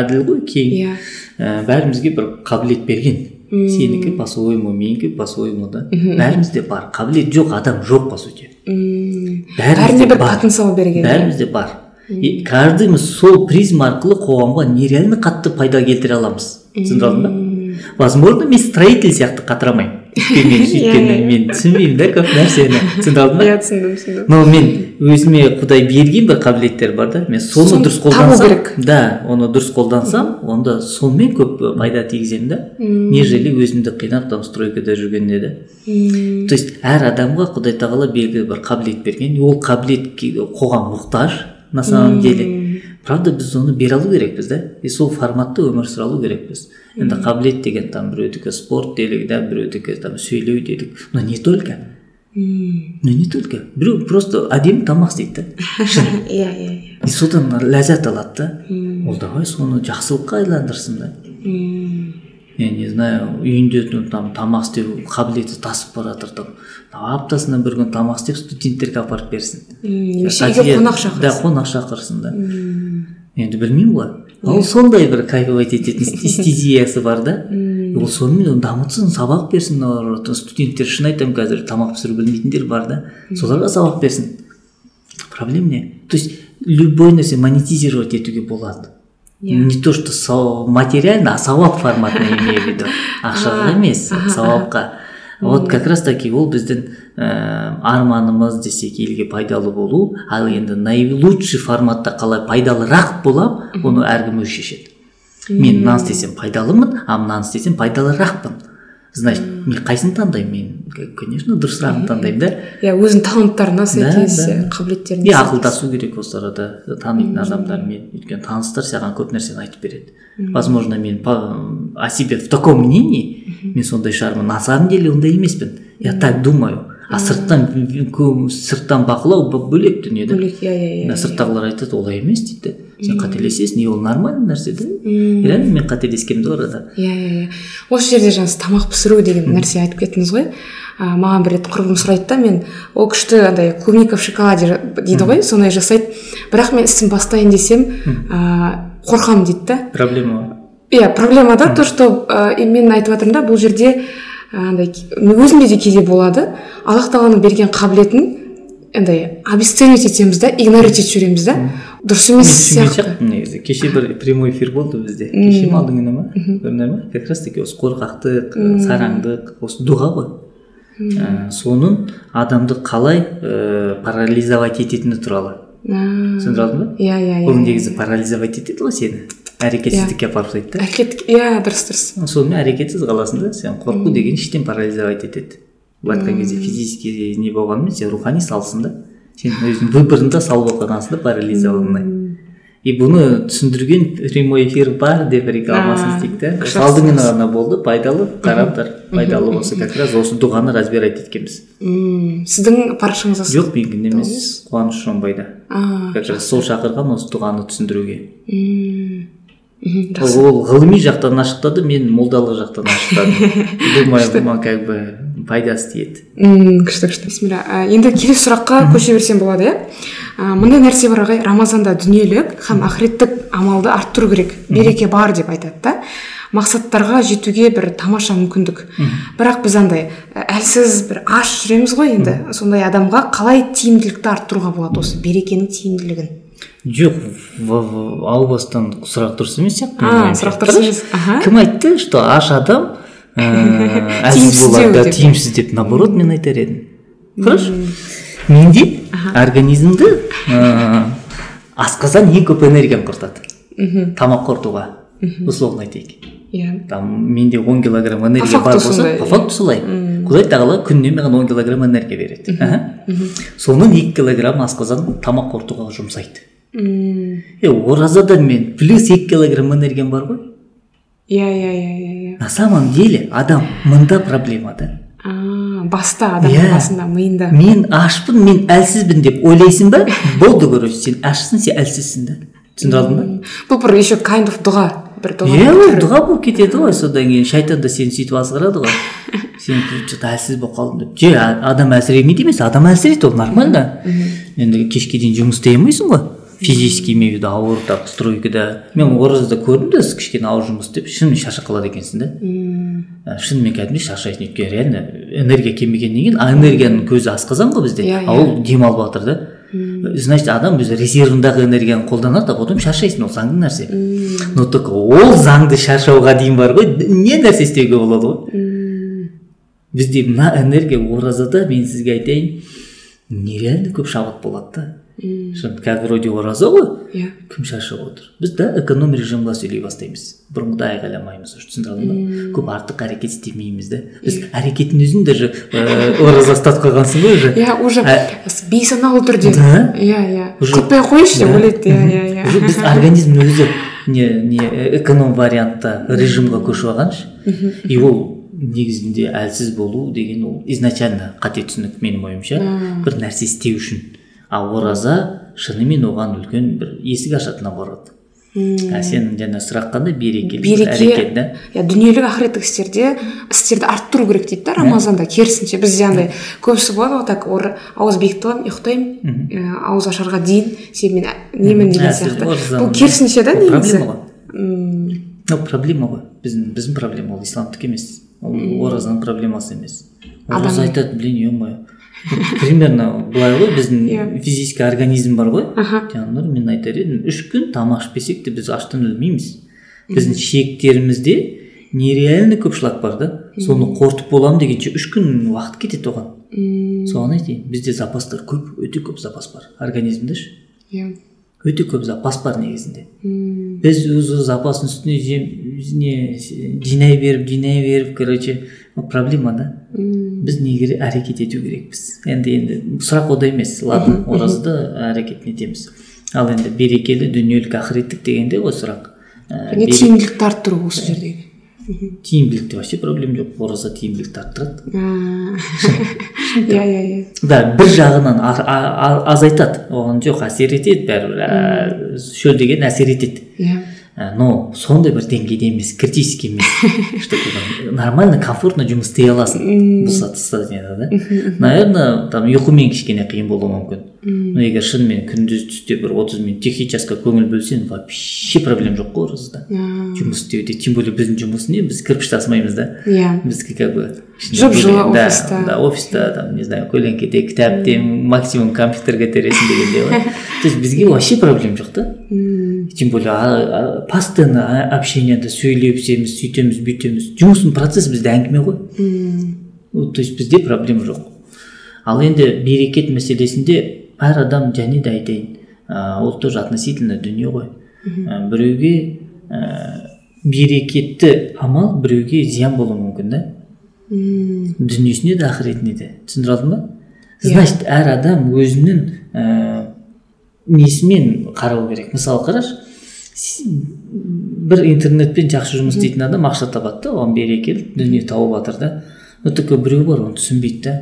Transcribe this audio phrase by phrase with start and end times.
[0.00, 0.72] әділ ғой кең.
[0.80, 0.96] Иә.
[1.38, 3.20] Ә, бәрімізге бір қабілет берген.
[3.54, 8.53] Сенікі по своему менікі по своему да бәрімізде бар қабілет жоқ адам жоқ по сути.
[8.66, 10.36] Бәріне бір бар.
[10.36, 11.04] потенциал берген.
[11.04, 11.70] Бәрімізде бар.
[12.08, 16.48] И каждыйымыз сол призма арқылы қоғамға нереально қатты пайда келтіре аламыз.
[16.76, 17.30] Түсіндір алдың ба?
[17.98, 22.80] Возможно мен строитель сияқты қатырамаймын өйткені мен түсінбеймін да көп нәрсені.
[22.98, 23.46] Түсіндір алдың ба?
[23.48, 24.26] Иә түсіндім түсіндім.
[24.30, 24.68] Но мен
[25.14, 27.22] өзіме құдай берген бір қабілеттер бар да.
[27.28, 28.72] Мен соны дұрыс қолдансам керек.
[28.78, 32.60] да оны дұрыс қолдансам онда сонымен көп пайда тигіземін да.
[32.78, 35.54] Нежели өзімді қинап там стройкада жүргенде да.
[35.84, 39.40] То есть әр адамға құдай тағала белгілі бір қабілет берген.
[39.42, 42.63] Ол қабілетке қоғам мұқтаж на самом деле.
[43.04, 44.60] Правда біз оны бере алу керекпіз да?
[44.82, 46.68] И сол форматта өмір сүре алу керекпіз.
[46.96, 51.08] Енді қабілет деген там біреудікі спорт делік да біреудікі там сөйлеу делік.
[51.12, 51.76] Но не только.
[52.34, 53.00] Мм.
[53.02, 53.58] но не только.
[53.76, 55.86] Біреу просто әдемі тамақ істейді да.
[55.86, 57.06] Шын иә иә иә.
[57.06, 58.46] И содан ләззат алады да.
[59.06, 61.12] Ол давай соны жақсылыққа айландырсын да.
[62.58, 66.46] Я не знаю үйінде там тамақ істеу қабілеті тасып бара жатыр там
[66.90, 69.62] аптасына бір күн тамақ істеп студенттерге апарып берсін.
[69.82, 71.22] Мм, немесе үйге қонақ шақырсын.
[71.22, 72.34] Да қонақ шақырсын да.
[73.36, 74.10] Енді білмеймін ғой.
[74.44, 77.36] Ол сондай бір кайфовать ететін эстезиясы бар да.
[77.50, 79.84] Ол сонымен оны дамытсын сабақ берсін
[80.34, 82.98] студенттер шын айтамын қазір тамақ пісіру білмейтіндер бар да.
[83.32, 84.34] Соларға сабақ берсін.
[85.30, 85.80] Проблема не?
[86.08, 86.32] То есть
[86.64, 88.90] любой нәрсе монетизировать етуге болады.
[89.42, 89.56] Иә.
[89.56, 92.84] не то что материально а сауап форматында имею в виду.
[93.22, 95.03] Ақшаға емес сауапқа.
[95.44, 96.82] Вот как раз таки ол біздің
[97.16, 100.16] ә, арманымыз десек елге пайдалы болу.
[100.30, 104.90] Ал енді наилучший форматта қалай пайдалырақ боламын оны әркім өзі шешеді.
[105.48, 108.63] Мен мынаны істесем пайдалымын а мынаны істесем пайдалырақпын.
[109.14, 110.70] Значит мен қайсыны таңдаймын мен?
[111.16, 112.50] Конечно дұрысырағын таңдаймын да.
[112.82, 114.56] Иә өзінің таланттарына сәйкес да.
[114.74, 120.16] қабілеттеріне и ақылдасу керек осы арада танитын адамдармен өйткені таныстар саған көп нәрсені айтып береді.
[120.52, 124.46] Возможно мен о себе в таком мнении мен сондай шығармын.
[124.46, 125.78] На самом деле ондай емеспін.
[125.98, 126.90] Я так думаю.
[127.10, 127.68] А сырттан
[128.50, 130.34] сырттан бақылау бөлек дүние да.
[130.34, 132.76] Бөлек иә иә иә сырттағылар айтады олай емес дейді.
[133.04, 136.80] Сен қателесесің и ол нормальный нәрсе да реально мен қателескенмін де арада.
[136.96, 137.48] Иә иә иә.
[137.90, 140.48] Осы жерде жаңа сіз тамақ пісіру деген нәрсе айтып кеттіңіз ғой.
[140.94, 142.60] Ә, маған бір рет құрбым сұрайды да мен
[142.94, 146.14] ол күшті андай клубника в шоколаде дейді ғой сондай жасайды.
[146.52, 147.82] Бірақ мен ісін бастайын десем
[148.30, 149.78] ә, қорқамын дейді да.
[149.92, 154.04] Проблема иә проблема да то что ә, и мен айтып жатырмын да бұл жерде
[154.52, 156.52] андай өзімде де кейде болады.
[156.84, 158.43] Аллах тағаланың берген қабілетін
[158.94, 161.56] андай обесценивать етеміз да игнорить етіп жібереміз да
[162.04, 163.16] дұрыс емес сияқты.
[163.20, 163.58] негізі.
[163.64, 165.30] Кеше бір прямой эфир болды бізде.
[165.32, 168.54] Кеше ме алдыңғы күні ма көрдіңдер ма как раз таки осы қорқақтық
[168.84, 170.28] сараңдық осы дұға ғой.
[170.94, 175.56] Ә, соның адамды қалай ә, парализовать ететіні туралы.
[175.84, 179.24] Түсіндіре алдың ба иә иә ол иә негізі парализовать етеді ғой сені.
[179.64, 180.84] Әрекетсіздікке апарып тастайды да.
[180.84, 182.04] Әрекет иә дұрыс дұрыс.
[182.30, 185.58] Сонымен әрекетсіз қаласың да сен қорқу деген іштен парализовать етеді.
[186.04, 188.92] Былай айтқан кезде физический не болғанымен сен рухани салсың да.
[189.40, 192.24] Сен өзің выборында сал болып қалғансың да парализованный
[192.84, 196.50] и бұны түсіндірген прямой эфир бар деп рекламасын істейік та.
[196.92, 201.62] күні ғана болды пайдалы қараңдар пайдалы болса как раз осы дұғаны разбирать еткенбіз.
[201.80, 204.66] Мм, сіздің парақшаңызда жоқ менікінде емес.
[204.68, 205.46] Қуаныш шонбайда.
[205.70, 208.18] А как раз сол шақырған осы дұғаны түсіндіруге.
[210.20, 213.64] Ол ғылыми жақтан ашықтады мен молдалық жақтан ашықтадым.
[214.04, 215.00] Думаю как бы.
[215.48, 216.24] Пайдасы тиеді.
[216.36, 217.30] Мм, күшті күшті.
[217.30, 217.62] Бисмилля.
[217.64, 219.74] Ә, енді келесі сұраққа көше берсем болады иә?
[220.38, 224.54] Ә, мындай нәрсе бар ағай рамазанда дүниелік һәм ақыреттік амалды арттыру керек.
[224.68, 225.96] Береке бар деп айтады да.
[226.54, 228.84] Мақсаттарға жетуге бір тамаша мүмкіндік.
[229.38, 230.04] Бірақ біз андай
[230.34, 232.36] әлсіз бір аш жүреміз ғой енді.
[232.54, 236.28] Сондай адамға қалай тиімділікті арттыруға болады осы берекенің тиімділігін?
[236.84, 237.14] Жоқ
[237.64, 241.00] әу бастан сұрақ дұрыс емес сияқты сұрақ дұрыс емес.
[241.16, 241.40] Аха.
[241.42, 242.98] кім айтты что аш адам
[243.36, 244.22] ыыы,
[245.04, 245.14] деп.
[245.14, 246.80] тиімсіз деп наоборот мен айтар едім
[247.42, 247.72] хорошо?
[248.48, 249.00] Менде
[249.34, 250.04] организмді
[250.48, 251.02] ыыы,
[251.76, 254.84] асқазан ең көп энергияны құртады тамақ қорытуға
[255.48, 259.16] условно айтайық иә там менде он килограмм энергия бар болса.
[259.18, 263.00] по факту солай құдай тағала күніне маған он килограмм энергия береді Аха.
[263.58, 270.10] соның екі килограмм асқазан тамақ қорытуға жұмсайды М, е оразада мен плюс екі килограмм энергиям
[270.10, 270.38] бар ғой
[271.28, 274.90] иә иә иә иә на самом деле адам мында проблема да?
[275.24, 275.30] А,
[275.88, 280.02] баста адамның басында миында мен ашпын мен әлсізбін деп ойлайсың ба?
[280.42, 282.36] Болды короче сен ашсың сен әлсізсің да.
[282.76, 283.54] Түсіндіре алдың ба?
[283.70, 284.84] Бұл бір еще kind of дұға
[285.24, 287.48] бір дұға иә ол дұға болып кетеді ғой содан кейін.
[287.48, 289.00] Шайтан да сені сөйтіп азғырады ғой.
[289.64, 291.18] Сен че то әлсіз болып қалдың деп.
[291.22, 293.84] Же адам әлсіремейді емес адам әлсірейді ол нормально.
[294.60, 296.26] Енді кешке дейін жұмыс істей алмайсың ғой.
[296.60, 298.84] Физически имею в виду ауыр так стройкада.
[298.94, 302.30] Мен оразада көрдім да сіз кішкене ауыр жұмыс істеп шынымен шаршап қалады екенсің да
[303.24, 305.00] Ә, шынымен кәдімгідей шаршайсың өйткені реально
[305.40, 308.04] энергия келмегеннен кейін а энергияның көзі асқазан ғой бізде.
[308.04, 309.36] Иә, а ол демалып жатыр да.
[310.20, 313.88] Значит адам өзі резервындағы энергияны қолданады а потом шаршайсың ол заңды нәрсе.
[314.54, 319.30] Но только ол заңды шаршауға дейін бар ғой не нәрсе істеуге болады ғой.
[319.96, 322.60] Бізде мына энергия оразада мен сізге айтайын
[323.30, 324.86] нереально көп шабыт болады да.
[325.20, 326.86] Шын қазір вроде ораза ғой?
[327.14, 327.28] Иә.
[327.54, 328.24] Кім шаршап отыр?
[328.42, 330.24] Біз да эконом режимға сөйлей бастаймыз.
[330.54, 334.00] Бұрынғыдай айғайламаймыз уже түсіндіре алдың ба көп артық әрекет істемейміз да.
[334.24, 337.52] Біз әрекеттің өзін даже ыыы, ораза ұстатып қойғансың ғой уже.
[337.54, 338.18] Иә уже А-
[338.70, 340.46] бейсаналы түрде иә иә.
[340.60, 343.68] Уже- қылпай ақ қойшы деп ойлайды иә иә уже иә біз организмнің өзі
[344.06, 347.30] не не эконом вариантта режимға көшіп алғаншы
[347.88, 352.60] и ол негізінде әлсіз болу деген ол изначально қате түсінік менің ойымша.
[353.04, 354.13] Бір нәрсе істеу үшін.
[354.54, 355.14] А ораза
[355.58, 358.12] шынымен оған үлкен бір есік ашады наоборот
[358.54, 360.14] а сен жаңа сұрақ қандай?
[360.14, 361.42] Берекелі бір әрекет да?
[361.56, 363.16] Береке иә дүниелік ақыреттік істерде
[363.50, 366.28] істерді арттыру керек дейді да рамазанда керісінше бізде андай
[366.62, 367.48] көбісі болады ғой так
[367.98, 372.46] ауыз бекітіп аламын ұйықтаймын ә, ауыз ашарға дейін сен мен ә- немін деген сияқты.
[372.78, 373.98] бұл керісінше да негізі.
[373.98, 375.66] проблема ғой.
[375.66, 376.22] Проблема ғой.
[376.46, 378.22] Біздің біздің проблема ол исламдікі емес.
[378.40, 378.54] Ол
[378.86, 380.04] оразаның проблемасы емес.
[380.46, 381.76] Ораза айтады блин е мое
[382.60, 384.26] примерно былай ғой біздің Иә.
[384.42, 385.66] физический организм бар ғой.
[385.76, 386.04] Аха.
[386.12, 389.50] жаңағы мен айтар едім үш күн тамақ ішпесек те біз аштан өлмейміз.
[390.08, 391.34] Біздің ішектерімізде
[391.92, 393.28] нереально көп шлак бар да.
[393.58, 396.30] Соны қорытып боламын дегенше үш күн уақыт кетеді оған.
[397.10, 400.50] Соған айтайын бізде запастар көп өте көп запас бар организмде ше.
[400.92, 401.12] Иә.
[401.64, 403.06] Өте көп запас бар негізінде.
[403.82, 406.38] Біз өзі запастың үстіне жем- не
[406.84, 408.56] жинай беріп жинай беріп короче
[409.10, 414.74] проблема да біз не керек әрекет ету керекпіз енді енді сұрақ ода емес ладно оразада
[415.12, 415.88] әрекет етеміз
[416.34, 419.10] ал енді берекелі дүниелік ақыреттік дегенде ғой сұрақ
[419.50, 421.50] және бере- тиімділікті арттыру осы жердегі
[422.24, 424.78] тиімділікте вообще проблема жоқ ораза тиімділікті арттырады
[426.64, 428.38] иә иә иә да бір жағынан
[429.34, 433.76] азайтады оған жоқ әсер етеді бәрібір шөлдеген әсер етеді иә
[434.16, 436.64] но сондай бір деңгейде емес критический емес.
[437.84, 439.64] Бір нормально комфортно жұмыс істей аласың
[440.06, 441.08] бұл состояниеда да?
[441.58, 444.04] Наверное там ұйқымен кішкене қиын болуы мүмкін.
[444.24, 449.10] Но егер шынымен күндіз түсте бір отыз минут тихий часқа көңіл бөлсең вообще проблема жоқ
[449.12, 452.86] қой оразада А, жұмыс істеуде тем более біздің жұмыс не біз кірпіш тасымаймыз да.
[453.04, 453.42] Иә.
[453.44, 455.62] Біздікі как бы более- да, офиста.
[455.66, 460.22] да офиста там не знаю көлеңкеде кітапте максимум компьютерге тересің дегендей ғой.
[460.62, 462.14] То есть бізге вообще проблема жоқ та.
[462.94, 467.28] Тем более а- а- постоянно а- общениеда сөйлесеміз сөйтеміз бүйтеміз.
[467.40, 468.76] Жұмыстың процесі бізде әңгіме ғой.
[468.98, 469.60] М,
[469.96, 471.20] Ну, то есть бізде проблема жоқ.
[472.04, 475.56] Ал енді берекет мәселесінде әр адам және де айтайын
[475.88, 477.68] ә, ол тоже относительно дүние ғой.
[478.04, 479.18] Ә, біреуге
[479.48, 480.10] ә,
[480.44, 483.44] берекетті амал біреуге зиян болуы мүмкін да.
[484.10, 486.10] Дүниесіне де ақыретіне де.
[486.26, 486.90] Түсіндіре алдым ба?
[487.42, 489.00] Значит әр адам өзінің
[489.32, 489.83] ә,
[490.66, 492.12] несімен қарау керек.
[492.14, 492.76] Мысалы қарашы
[494.68, 498.90] бір интернетпен жақсы жұмыс істейтін адам ақша табады да оған берекелі дүние тауып жатыр да.
[499.44, 500.94] Но только біреу бар оны түсінбейді да.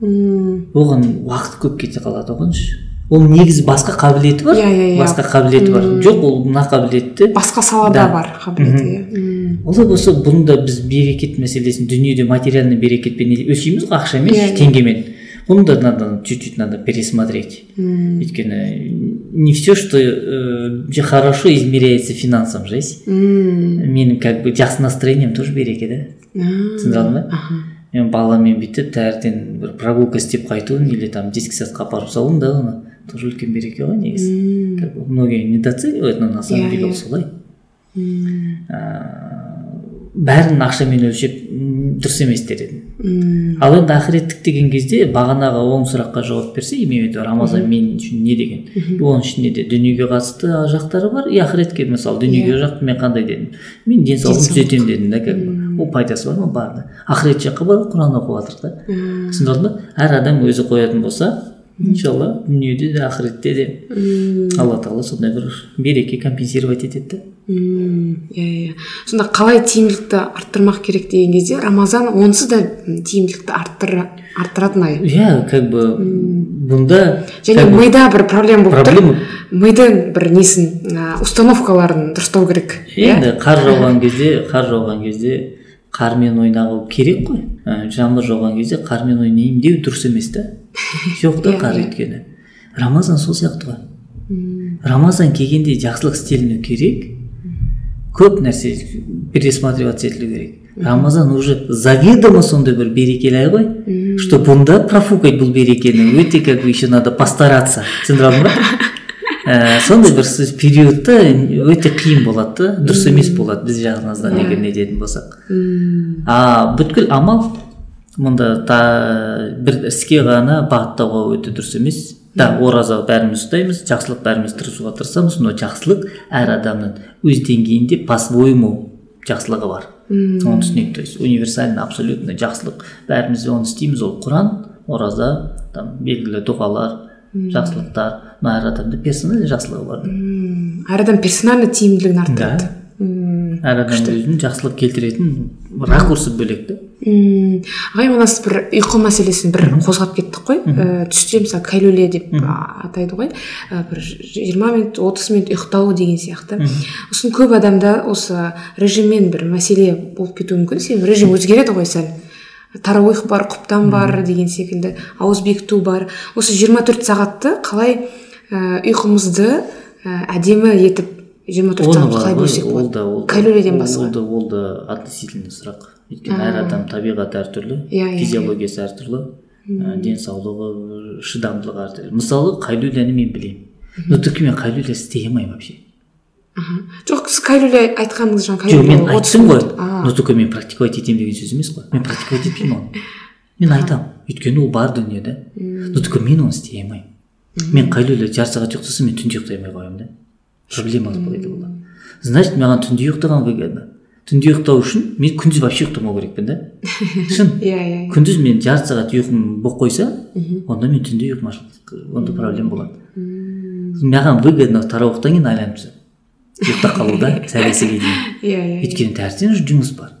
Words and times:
Оған 0.00 1.02
уақыт 1.26 1.58
көп 1.64 1.76
кете 1.82 2.00
қалады 2.00 2.32
оған 2.32 2.54
ше. 2.56 2.78
Ол 3.10 3.24
негізі 3.26 3.64
басқа 3.66 3.96
қабілеті 3.98 4.44
бар 4.46 4.54
Иә, 4.54 4.68
иә, 4.70 4.84
иә. 4.94 4.98
басқа 5.02 5.24
қабілеті 5.26 5.72
бар. 5.74 5.82
Жоқ 5.98 6.20
ол 6.22 6.44
мына 6.46 6.62
қабілетті 6.70 7.32
басқа 7.34 7.62
салада 7.66 7.94
Да. 8.06 8.08
бар 8.12 8.28
қабілеті 8.38 8.84
иә. 8.86 9.56
Олай 9.66 9.86
болса 9.86 10.12
бұны 10.12 10.44
да 10.46 10.56
біз 10.62 10.78
берекет 10.86 11.36
мәселесін 11.38 11.88
дүниеде 11.90 12.24
материальный 12.24 12.76
берекетпен 12.78 13.34
өлшейміз 13.50 13.88
ғой 13.90 13.98
ақшамен 13.98 14.30
Иә, 14.32 14.52
иә. 14.52 14.56
теңгемен. 14.56 15.04
Бұны 15.50 15.64
да 15.66 15.74
надо 15.82 16.22
чуть 16.24 16.44
чуть 16.44 16.56
надо 16.58 16.78
пересмотреть. 16.78 17.64
М, 17.76 18.20
өйткені 18.22 19.20
не 19.32 19.52
все 19.52 19.74
что 19.74 19.98
э, 19.98 21.02
хорошо 21.02 21.52
измеряется 21.52 22.12
финансом 22.12 22.66
жесть 22.66 23.06
менің 23.06 24.18
как 24.20 24.42
бы 24.42 24.52
жақсы 24.52 24.80
настроением 24.82 25.34
тоже 25.34 25.52
береке 25.52 25.88
да? 25.88 25.98
Түсіндіре 26.78 27.00
алдың 27.02 27.14
ба 27.14 27.24
мен 27.92 28.10
баламен 28.10 28.60
бүйтіп 28.60 28.92
таңертең 28.94 29.38
бір 29.62 29.72
прогулка 29.78 30.18
істеп 30.18 30.46
қайтуым 30.50 30.86
или 30.86 31.08
там 31.08 31.32
детский 31.32 31.56
садқа 31.56 31.88
апарып 31.88 32.10
салуым 32.10 32.38
да 32.38 32.52
оны 32.58 32.74
тоже 33.10 33.30
үлкен 33.30 33.50
береке 33.52 33.82
ғой 33.82 33.96
негізі. 33.98 34.76
Как 34.78 34.94
бы 34.94 35.04
многие 35.10 35.42
недооценивают 35.44 36.20
но 36.20 36.28
на 36.28 36.42
самом 36.42 36.70
деле 36.70 36.86
ол 36.86 36.94
солай. 36.94 37.26
Бәрін 40.14 40.62
ақшамен 40.62 41.08
өлшеп 41.10 41.34
дұрыс 42.02 42.22
емес 42.22 42.46
дер 42.46 42.62
едім. 42.62 42.84
Ал 43.00 43.74
енді 43.78 43.94
ақыреттік 43.94 44.42
деген 44.44 44.70
кезде 44.72 45.04
бағанағы 45.12 45.60
оң 45.74 45.86
сұраққа 45.88 46.22
жауап 46.26 46.54
берсе 46.56 46.76
имею 46.84 47.08
рамазан 47.24 47.64
мен 47.68 47.94
үшін 47.96 48.22
не 48.24 48.36
деген? 48.36 48.66
Оның 49.00 49.24
ішінде 49.24 49.50
де 49.56 49.64
дүниеге 49.70 50.08
қатысты 50.10 50.50
жақтары 50.72 51.10
бар 51.12 51.30
и 51.32 51.40
ақыретке 51.40 51.86
мысалы 51.88 52.20
дүниеге 52.20 52.58
жақ 52.60 52.82
мен 52.84 52.98
қандай 53.00 53.24
дедім? 53.24 53.54
Мен 53.86 54.04
денсаулығымды 54.04 54.52
түзетемін 54.52 54.86
дедім 54.90 55.10
да 55.10 55.20
как 55.24 55.38
бы. 55.38 55.82
Ол 55.82 55.90
пайдасы 55.90 56.28
бар 56.28 56.38
ма? 56.40 56.50
Бар 56.52 56.74
да. 56.76 56.84
Ақырет 57.08 57.40
жаққа 57.46 57.64
бар 57.64 57.86
құран 57.88 58.18
оқып 58.20 58.36
жатырық 58.36 58.60
та 58.60 58.74
түсіндіңіз 59.32 59.64
ба 59.64 59.72
әр 59.96 60.18
адам 60.20 60.44
өзі 60.44 60.68
қоятын 60.68 61.00
болса 61.00 61.30
иншалла 61.80 62.42
дүниеде 62.46 62.92
де 62.92 63.04
ақыретте 63.06 63.54
де 63.54 63.66
алла 64.58 64.80
тағала 64.82 65.02
сондай 65.02 65.32
бір 65.34 65.50
береке 65.78 66.20
компенсировать 66.20 66.84
етеді 66.84 67.08
да 67.10 67.22
иә 67.50 68.70
иә. 68.70 68.74
Сонда 69.06 69.26
қалай 69.32 69.62
тиімділікті 69.64 70.16
арттырмақ 70.16 70.82
керек 70.84 71.08
деген 71.10 71.32
кезде 71.32 71.58
рамазан 71.58 72.08
онсыз 72.12 72.48
да 72.48 72.60
тиімділікті 72.86 73.52
арттыр 73.52 73.94
арттыратын 74.38 74.84
ай. 74.86 74.98
Иә 75.02 75.48
как 75.50 75.70
бы 75.72 75.86
бұнда 76.70 77.00
және 77.42 77.66
мида 77.72 78.06
бір 78.12 78.26
проблема 78.30 78.68
болып 78.68 78.86
тұр. 78.86 79.16
мидың 79.50 80.12
бір 80.14 80.30
несін 80.30 80.98
установкаларын 81.24 82.12
дұрыстау 82.14 82.46
керек. 82.46 82.76
Енді 82.94 83.34
қар 83.42 83.64
жауған 83.64 84.00
кезде 84.04 84.44
қар 84.50 84.68
жауған 84.70 85.02
кезде 85.02 85.59
қармен 86.00 86.38
ойнау 86.40 86.86
керек 86.88 87.26
қой. 87.28 87.42
Жаңбыр 87.92 88.24
жауған 88.24 88.56
кезде 88.56 88.80
қармен 88.80 89.20
ойнаймын 89.20 89.60
деу 89.60 89.82
дұрыс 89.84 90.06
емес 90.08 90.30
та. 90.32 90.46
Жоқ 91.22 91.42
та 91.44 91.56
қар 91.60 91.76
өйткені. 91.82 92.22
Рамазан 92.80 93.18
сол 93.20 93.36
сияқты 93.36 93.68
ғой. 93.68 93.80
Рамазан 94.82 95.34
келгенде 95.36 95.76
жақсылық 95.82 96.16
істеліну 96.16 96.62
керек. 96.64 97.04
Көп 98.16 98.40
нәрсе 98.40 98.72
пересматриваться 99.34 100.08
етілу 100.08 100.32
керек. 100.32 100.56
Рамазан 100.80 101.32
уже 101.36 101.66
заведомо 101.68 102.42
сондай 102.42 102.74
бір 102.78 102.94
берекелі 102.96 103.36
ай 103.36 103.50
ғой 103.52 103.66
что 104.22 104.40
бұнда 104.40 104.86
профукать 104.88 105.36
бұл 105.40 105.52
берекені. 105.52 106.14
Өте 106.22 106.40
как 106.40 106.62
бы 106.62 106.70
еще 106.70 106.88
надо 106.88 107.10
постараться. 107.10 107.84
Түсіндіре 108.06 108.30
алдым 108.30 108.48
ба 108.48 108.50
ә, 109.46 109.80
сондай 109.86 110.12
бір 110.16 110.26
периодта 110.60 111.16
өте 111.70 111.92
қиын 111.96 112.24
болады 112.26 112.68
да 112.68 112.84
дұрыс 112.90 113.08
емес 113.08 113.30
болады 113.36 113.68
біз 113.68 113.80
жағымыздан 113.84 114.38
егер 114.40 114.60
не 114.60 114.72
дейтін 114.74 115.00
болсақ. 115.00 115.36
А 116.26 116.74
бүткіл 116.78 117.10
амал 117.14 117.44
мұнда 118.20 118.50
та, 118.68 118.80
бір 119.60 119.86
іске 119.88 120.22
ғана 120.26 120.62
бағыттауға 120.70 121.26
өте 121.36 121.54
дұрыс 121.54 121.76
емес. 121.78 122.00
Да 122.36 122.52
ораза 122.62 123.00
бәріміз 123.08 123.40
ұстаймыз 123.42 123.82
жақсылық 123.88 124.20
бәріміз 124.22 124.54
тырысуға 124.58 124.94
тырысамыз. 125.00 125.40
Но 125.42 125.54
жақсылық 125.58 126.04
әр 126.30 126.52
адамның 126.60 126.92
өз 127.26 127.42
деңгейінде 127.48 128.04
по 128.06 128.18
своему 128.22 128.70
жақсылығы 129.26 129.70
бар. 129.70 129.88
Оны 130.10 130.60
түсінейік 130.62 130.94
то 130.94 131.00
есть 131.00 131.20
универсальный 131.20 131.82
абсолютно 131.82 132.36
жақсылық. 132.38 132.84
Бәріміз 133.08 133.48
оны 133.50 133.66
істейміз. 133.66 134.02
Ол 134.06 134.20
құран 134.22 134.52
ораза 134.86 135.30
там 135.74 135.96
белгілі 136.04 136.44
дұғалар 136.46 137.09
жақсылықтар 137.34 138.36
но 138.40 138.52
әр 138.56 138.68
адамда 138.72 139.00
персональный 139.04 139.50
жақсылығы 139.50 139.86
бар 139.88 140.04
әр 140.94 141.06
адам 141.06 141.18
персональный 141.22 141.70
тиімділігін 141.70 142.22
арттырады. 142.26 142.70
Әр 143.00 143.82
адам 143.86 143.96
өзінің 143.96 144.40
жақсылық 144.42 144.78
келтіретін 144.80 145.34
ракурсы 145.88 146.34
бөлек 146.36 146.66
та 146.68 146.80
ағай 147.00 148.10
мына 148.12 148.26
сіз 148.28 148.42
бір 148.44 148.56
ұйқы 148.76 148.98
мәселесін 149.00 149.54
бір 149.54 149.62
қозғап 149.80 150.12
кеттік 150.18 150.42
қой. 150.44 150.58
Ә, 150.68 151.06
түсте 151.08 151.40
мысалы 151.40 151.64
кәлөле 151.64 152.08
деп 152.12 152.34
атайды 152.36 153.16
ғой. 153.16 153.30
Ә, 153.72 153.84
бір 153.88 154.02
жиырма 154.04 154.74
минут 154.74 155.00
отыз 155.00 155.30
минут 155.32 155.48
ұйықтау 155.48 155.94
деген 155.96 156.20
сияқты. 156.20 156.60
Сосын 157.08 157.32
көп 157.32 157.56
адамда 157.56 158.02
осы 158.04 158.52
режиммен 158.76 159.30
бір 159.32 159.46
мәселе 159.48 159.94
болып 160.18 160.36
кетуі 160.42 160.60
мүмкін. 160.60 160.82
Себебі 160.84 161.08
режим 161.08 161.32
өзгереді 161.32 161.72
ғой 161.72 161.88
сәл. 161.88 162.04
Тарауих 162.78 163.24
бар 163.26 163.48
құптан 163.50 163.90
бар 163.90 164.22
деген 164.22 164.48
секілді. 164.48 164.94
Ауыз 165.18 165.42
бекіту 165.42 165.80
бар. 165.80 166.08
Осы 166.36 166.54
24 166.54 167.02
сағатты 167.02 167.56
қалай 167.66 167.96
ә, 168.50 168.82
ұйқымызды 168.86 169.48
ә, 170.04 170.20
әдемі 170.36 170.74
етіп 170.78 171.10
24 171.50 171.92
сағатты 171.92 172.20
қалай 172.20 172.36
бөлсек 172.38 172.68
болады? 172.70 173.04
Басқа. 173.82 174.06
ол 174.06 174.12
да 174.12 174.22
ол 174.22 174.48
да 174.48 174.62
относительный 174.94 175.50
сұрақ. 175.50 175.88
Өйткені 176.10 176.42
әр 176.46 176.62
адам 176.64 176.86
табиғаты 176.90 177.38
әртүрлі 177.42 177.82
иә 177.90 178.06
физиологиясы 178.18 178.82
әртүрлі 178.86 179.24
денсаулығы 180.02 181.20
шыдамдылығы 181.26 181.84
әртүрлі. 181.88 182.14
Мысалы 182.14 182.56
қайлюляны 182.62 183.12
мен 183.12 183.32
білемін. 183.34 183.66
Но 184.08 184.18
только 184.18 184.42
мен 184.42 184.54
қайлюля 184.54 184.92
істей 184.92 185.26
алмаймын 185.26 185.54
вообще. 185.54 185.74
Жоқ 187.08 187.28
сіз 187.30 187.44
айтқаныңыз 187.48 188.46
жаңа 188.48 188.70
жоқ 188.70 188.86
мен 188.86 189.08
айттым 189.08 189.48
ғой. 189.50 189.62
Но 190.04 190.12
только 190.12 190.34
мен 190.34 190.50
практиковать 190.50 190.98
етемін 190.98 191.18
деген 191.18 191.34
сөз 191.34 191.54
емес 191.54 191.72
қой. 191.74 191.84
Мен 191.92 192.02
практиковать 192.02 192.46
етпеймін 192.46 192.76
оны 192.76 193.04
мен 193.58 193.72
айтамын. 193.72 194.06
Өйткені 194.28 194.64
ол 194.64 194.70
бар 194.70 194.94
дүние 194.94 195.20
да 195.20 195.36
но 195.56 196.00
только 196.00 196.20
мен 196.20 196.40
оны 196.40 196.50
істей 196.50 196.82
алмаймын 196.82 197.10
мен 197.72 197.90
қайлюля 197.90 198.30
жарты 198.30 198.58
сағат 198.58 198.76
ұйықтасам 198.76 199.08
мен 199.10 199.16
түнде 199.18 199.40
ұйықтай 199.40 199.58
алмай 199.58 199.72
қоямын 199.74 199.98
да. 199.98 200.08
Проблема 200.70 201.12
пайда 201.12 201.48
болады 201.48 201.80
значит 202.22 202.56
маған 202.60 202.84
түнде 202.84 203.08
ұйықтаған 203.10 203.44
выгодно 203.46 203.86
түнде 204.28 204.52
ұйықтау 204.52 204.82
үшін 204.82 205.06
мен 205.18 205.36
күндіз 205.40 205.62
вообще 205.64 205.86
ұйықтамау 205.86 206.16
керекпін 206.18 206.46
да. 206.46 206.58
Шын. 207.34 207.54
Иә 207.64 207.78
иә 207.80 208.00
күндіз 208.14 208.40
мен 208.42 208.60
жарты 208.62 208.92
сағат 208.92 209.14
ұйқым 209.16 209.62
болып 209.64 209.80
қойса 209.82 210.06
онда 210.68 210.90
мен 210.90 211.02
түнде 211.04 211.32
ұйқым 211.34 211.50
онда 212.14 212.32
проблема 212.36 212.70
болады. 212.70 212.92
Маған 213.16 214.44
выгодно 214.44 214.84
тарауықтан 214.86 215.34
кейін 215.34 215.74
тастады 215.74 215.99
ұйықтап 216.60 216.96
қалу 216.98 217.18
да 217.20 217.32
сәлесіге 217.52 217.98
дейін. 218.02 218.22
Иә 218.42 218.60
иә 218.60 218.78
өйткені 218.84 219.16
таңертең 219.16 219.56
жұмыс 219.60 219.94
бар. 219.98 220.14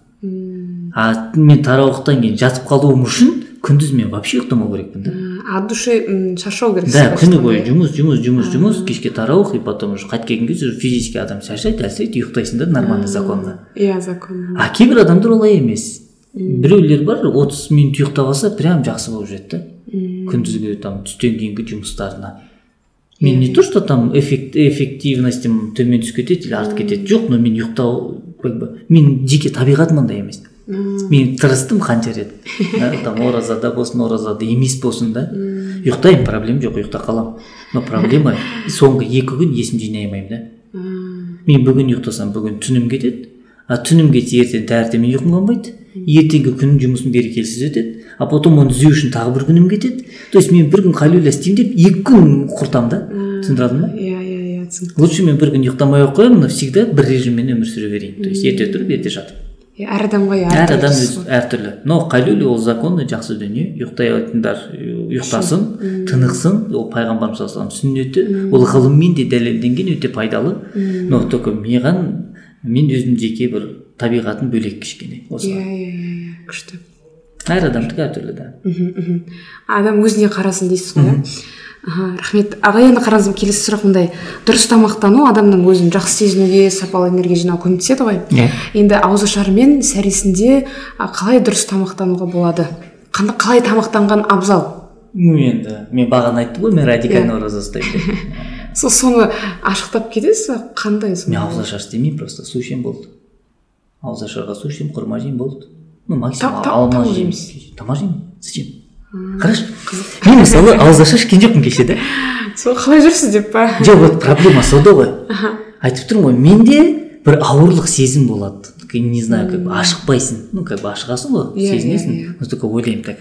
А 0.94 1.32
мен 1.36 1.62
тарауықтан 1.64 2.20
кейін 2.20 2.36
жатып 2.40 2.66
қалуым 2.68 3.04
үшін 3.06 3.36
күндіз 3.64 3.92
мен 3.94 4.08
вообще 4.10 4.40
ұйықтамау 4.40 4.72
керекпін 4.72 5.04
да. 5.04 5.12
От 5.56 5.68
души 5.68 5.98
шаршау 6.40 6.74
керек 6.74 6.92
да 6.92 7.10
күні 7.18 7.40
бойы 7.42 7.62
жұмыс 7.66 7.92
жұмыс 7.96 8.22
жұмыс 8.24 8.50
жұмыс 8.54 8.82
кешке 8.88 9.10
тарауых 9.14 9.54
и 9.54 9.60
потом 9.60 9.94
уже 9.94 10.08
қайтып 10.08 10.28
келген 10.32 10.48
кезде 10.48 10.70
физически 10.72 11.20
адам 11.20 11.42
шаршайды 11.44 11.84
әлсірейді 11.84 12.24
ұйықтайсың 12.24 12.62
да 12.62 12.66
нормальный 12.66 13.06
законно. 13.06 13.58
иә 13.76 14.00
закон 14.00 14.56
а 14.58 14.68
кейбір 14.72 15.02
адамдар 15.04 15.32
олай 15.32 15.58
емес. 15.58 16.02
Біреулер 16.34 17.04
бар 17.04 17.26
отыз 17.26 17.70
минут 17.70 18.00
ұйықтап 18.00 18.32
алса 18.32 18.50
прям 18.50 18.82
жақсы 18.82 19.10
болып 19.10 19.28
жүреді 19.28 19.48
да. 19.50 19.64
Күндізгі 20.30 20.76
там 20.80 21.02
түстен 21.04 21.36
кейінгі 21.38 21.66
жұмыстарына. 21.74 22.36
Мен 23.20 23.40
не 23.40 23.48
то 23.52 23.62
что 23.62 23.80
там 23.80 24.10
эффект, 24.18 24.56
эффективностім 24.56 25.72
төмен 25.76 26.00
түсіп 26.00 26.22
кетеді 26.22 26.48
или 26.48 26.56
артып 26.56 26.78
кетеді 26.78 27.08
жоқ 27.12 27.28
но 27.28 27.38
мен 27.38 27.58
ұйықтау 27.58 28.22
как 28.40 28.58
бы 28.58 28.68
мен 28.88 29.26
жеке 29.28 29.50
табиғатым 29.52 30.00
ондай 30.00 30.20
емес. 30.20 30.42
Мен 30.66 31.36
тырыстым 31.36 31.80
қанша 31.80 32.14
рет. 32.14 32.32
Там 33.04 33.20
оразада 33.26 33.72
болсын 33.72 34.00
оразада 34.00 34.44
емес 34.44 34.80
болсын 34.80 35.12
да. 35.12 35.26
Ұйықтаймын 35.32 36.24
проблема 36.24 36.62
жоқ 36.62 36.78
ұйықтап 36.80 37.04
қаламын 37.08 37.50
но 37.74 37.82
проблема 37.82 38.36
соңғы 38.68 39.08
екі 39.08 39.36
күн 39.36 39.52
есімді 39.56 39.90
жинай 39.90 40.06
алмаймын 40.06 40.28
да 40.30 40.40
мен 41.46 41.64
бүгін 41.66 41.92
ұйықтасам 41.96 42.32
бүгін 42.32 42.60
түнім 42.62 42.88
кетеді. 42.88 43.28
А 43.66 43.76
түнім 43.78 44.10
кетсе 44.14 44.40
ертең 44.42 44.66
таңертең 44.66 45.02
мен 45.04 45.14
ұйқым 45.14 45.36
қанбайды 45.36 45.74
ертеңгі 45.94 46.54
күнім 46.60 46.78
жұмысым 46.82 47.12
берекесіз 47.14 47.66
өтеді. 47.70 48.04
А 48.18 48.26
потом 48.30 48.58
оны 48.60 48.70
түзеу 48.70 48.94
үшін 48.94 49.12
тағы 49.14 49.34
бір 49.34 49.46
күнім 49.50 49.68
кетеді. 49.70 50.06
То 50.32 50.38
есть 50.38 50.52
мен 50.52 50.70
бір 50.70 50.84
күн 50.86 50.94
халюля 50.94 51.30
істеймін 51.30 51.60
деп 51.60 51.76
екі 51.78 52.02
күн 52.06 52.32
құртамын 52.52 52.90
да. 52.90 53.02
Түсіндіре 53.42 53.66
алдың 53.66 53.80
ба? 53.80 53.92
Иә 53.96 54.18
иә 54.20 54.40
иә 54.54 54.66
түсінікті 54.70 55.00
лучше 55.02 55.24
мен 55.26 55.38
бір 55.40 55.54
күн 55.54 55.64
ұйықтамай 55.66 56.04
ақ 56.06 56.16
қояйын 56.18 56.40
навсегда 56.44 56.86
бір 56.92 57.08
режиммен 57.10 57.54
өмір 57.56 57.70
сүре 57.70 57.88
берейін. 57.90 58.18
То 58.22 58.28
есть 58.28 58.44
ерте 58.44 58.68
тұрып 58.70 58.92
ерте 58.98 59.10
жатып. 59.16 59.46
Әр 59.80 60.04
адамға 60.04 60.36
әр 60.44 60.74
адам 60.74 60.92
өз 60.92 61.14
әртүрлі. 61.24 61.70
Но 61.88 62.02
калюля 62.12 62.44
ол 62.50 62.58
законный 62.60 63.06
жақсы 63.08 63.38
дүние. 63.40 63.70
Ұйықтай 63.80 64.10
алатындар 64.12 64.66
ұйықтасын 64.76 66.04
тынықсын. 66.10 66.58
Ол 66.74 66.90
пайғамбарымыз 66.92 67.40
саллаллаху 67.40 67.78
сүннеті. 67.78 68.26
Ол 68.52 68.66
ғылыммен 68.68 69.14
де 69.16 69.24
дәлелденген 69.30 69.94
өте 69.94 70.12
пайдалы. 70.12 70.58
Но 70.74 71.22
только 71.32 71.54
маған 71.56 72.02
мен 72.62 72.92
өзім 72.92 73.16
жеке 73.16 73.48
бір 73.48 73.68
табиғатым 74.00 74.50
бөлек 74.52 74.80
кішкене 74.82 75.22
иә 75.28 75.54
иә 75.54 75.88
иә 75.94 76.34
күшті. 76.48 76.80
Әр 77.50 77.70
адамдікі 77.70 78.04
әртүрлі 78.06 78.34
да. 78.36 78.52
Мхм 78.64 79.24
адам 79.68 80.02
өзіне 80.04 80.30
қарасын 80.32 80.70
дейсіз 80.72 80.96
ғой 80.96 81.10
иә? 81.10 81.40
Рахмет. 81.80 82.58
Аға 82.60 82.82
енді 82.84 83.00
қараңыз 83.00 83.30
келесі 83.40 83.62
сұрақ 83.64 83.86
мындай. 83.86 84.10
Дұрыс 84.44 84.66
тамақтану 84.68 85.24
адамның 85.30 85.62
өзін 85.70 85.88
жақсы 85.94 86.26
сезінуге 86.26 86.66
сапалы 86.74 87.08
энергия 87.08 87.40
жинауға 87.40 87.64
көмектеседі 87.64 88.04
ғой. 88.04 88.18
Иә. 88.36 88.50
Енді 88.76 88.98
ауызашар 89.00 89.48
мен 89.54 89.78
сәресінде 89.80 90.66
қалай 91.00 91.40
дұрыс 91.40 91.64
тамақтануға 91.70 92.28
болады? 92.28 92.66
Қалай 93.16 93.64
тамақтанған 93.64 94.26
абзал? 94.28 94.66
Ну 95.14 95.38
енді 95.40 95.86
мен 95.90 96.10
бағана 96.12 96.44
айттым 96.44 96.68
ғой 96.68 96.76
мен 96.76 96.86
радикальный 96.86 97.34
ораза 97.34 97.64
ұстаймын 97.64 97.96
деп. 97.96 98.36
Сол 98.78 98.92
соны 98.94 99.30
ашықтап 99.66 100.12
кетесіз 100.12 100.52
ба? 100.52 100.58
Қандай 100.78 101.16
мен 101.26 101.40
ауызашар 101.40 101.80
істемеймін 101.80 102.20
просто 102.20 102.44
су 102.44 102.60
ішемін 102.60 102.84
болды. 102.84 103.08
Ауызашарға 104.00 104.54
су 104.56 104.70
ішемін 104.70 104.94
құрма 104.96 105.20
жеймін 105.20 105.38
болды 105.38 105.68
ну 106.08 106.16
максимум 106.16 106.62
алма 106.64 107.04
жеймін 107.04 107.32
жейміз. 107.32 107.72
тамақ 107.76 107.98
жеймін 108.00 108.14
зачем 108.40 108.66
қарашы 109.42 109.66
мен 110.26 110.40
мысалы 110.40 110.76
ауызашар 110.76 111.18
ішкен 111.20 111.42
жоқпын 111.44 111.64
кеше 111.66 111.84
да 111.84 111.96
сол 112.56 112.76
қалай 112.78 113.02
жүрсіз 113.04 113.32
деп 113.34 113.52
па 113.52 113.66
жоқ 113.80 114.04
вот 114.04 114.20
проблема 114.22 114.62
сонда 114.62 114.94
ғой 114.96 115.10
айтып 115.82 116.12
тұрмын 116.12 116.30
ғой 116.30 116.38
менде 116.46 116.80
бір 117.26 117.40
ауырлық 117.44 117.88
сезім 117.90 118.28
болады 118.30 118.72
не 118.98 119.22
знаю 119.22 119.50
как 119.50 119.62
бы 119.62 119.70
ашықпайсың 119.70 120.50
ну 120.52 120.64
как 120.64 120.80
бы 120.82 120.88
ашығасың 120.90 121.34
ғой 121.36 121.68
сезінесің 121.68 122.14
иә. 122.16 122.34
но 122.40 122.46
только 122.46 122.66
ойлаймын 122.66 123.04
так 123.04 123.20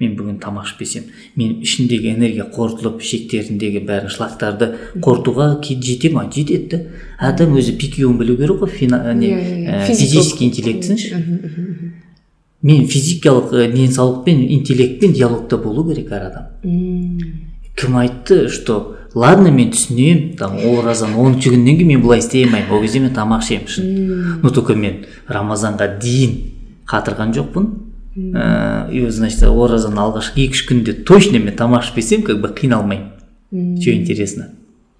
мен 0.00 0.16
бүгін 0.16 0.38
тамақ 0.40 0.66
ішпесем. 0.66 1.04
Мен 1.36 1.60
ішімдегі 1.62 2.14
энергия 2.14 2.46
қорытылып 2.50 3.02
ішектеріндегі 3.02 3.84
бәрін 3.86 4.10
шлактарды 4.10 4.72
қорытуға 5.04 5.60
жете 5.62 6.10
ма? 6.10 6.24
Жетеді 6.32 6.68
да 6.70 6.80
адам 7.18 7.54
өзі 7.58 7.76
пикиуын 7.78 8.18
білу 8.18 8.36
керек 8.36 8.62
қой 8.62 9.14
не, 9.14 9.30
ә, 9.68 9.84
физический 9.86 10.48
интеллектісінші 10.48 11.92
мен 12.62 12.86
физикалық 12.86 13.54
ә, 13.54 13.70
денсаулықпен 13.72 14.42
интеллектпен 14.58 15.12
диалогта 15.12 15.58
болу 15.58 15.86
керек 15.90 16.10
әр 16.12 16.28
адам. 16.30 16.44
Кім 17.76 17.96
айтты 17.96 18.48
что 18.48 18.96
ладно 19.14 19.52
мен 19.52 19.70
түсінемін 19.74 20.36
там 20.40 20.56
оразаның 20.56 21.18
оныншы 21.20 21.52
күннен 21.52 21.78
кейін 21.78 21.92
мен 21.92 22.02
бұлай 22.04 22.22
істей 22.22 22.46
алмаймын 22.46 22.72
ол 22.72 22.82
кезде 22.84 23.00
мен 23.04 23.14
тамақ 23.14 23.44
ішемін 23.44 23.68
шын. 23.68 24.40
Но 24.42 24.50
только 24.50 24.74
мен 24.74 25.04
рамазанға 25.28 25.88
дейін 26.02 26.36
қатырған 26.88 27.34
жоқпын. 27.36 27.70
Ыыы 28.16 28.92
и 28.92 29.10
значит 29.10 29.42
оразаның 29.48 30.02
алғашқы 30.02 30.44
екі 30.44 30.58
үш 30.58 30.66
күнде 30.68 30.96
точно 31.08 31.40
мен 31.40 31.56
тамақ 31.56 31.88
ішпесем 31.88 32.22
как 32.22 32.40
бы 32.40 32.52
қиналмаймын. 32.52 33.12
Че 33.80 33.96
интересно? 33.96 34.50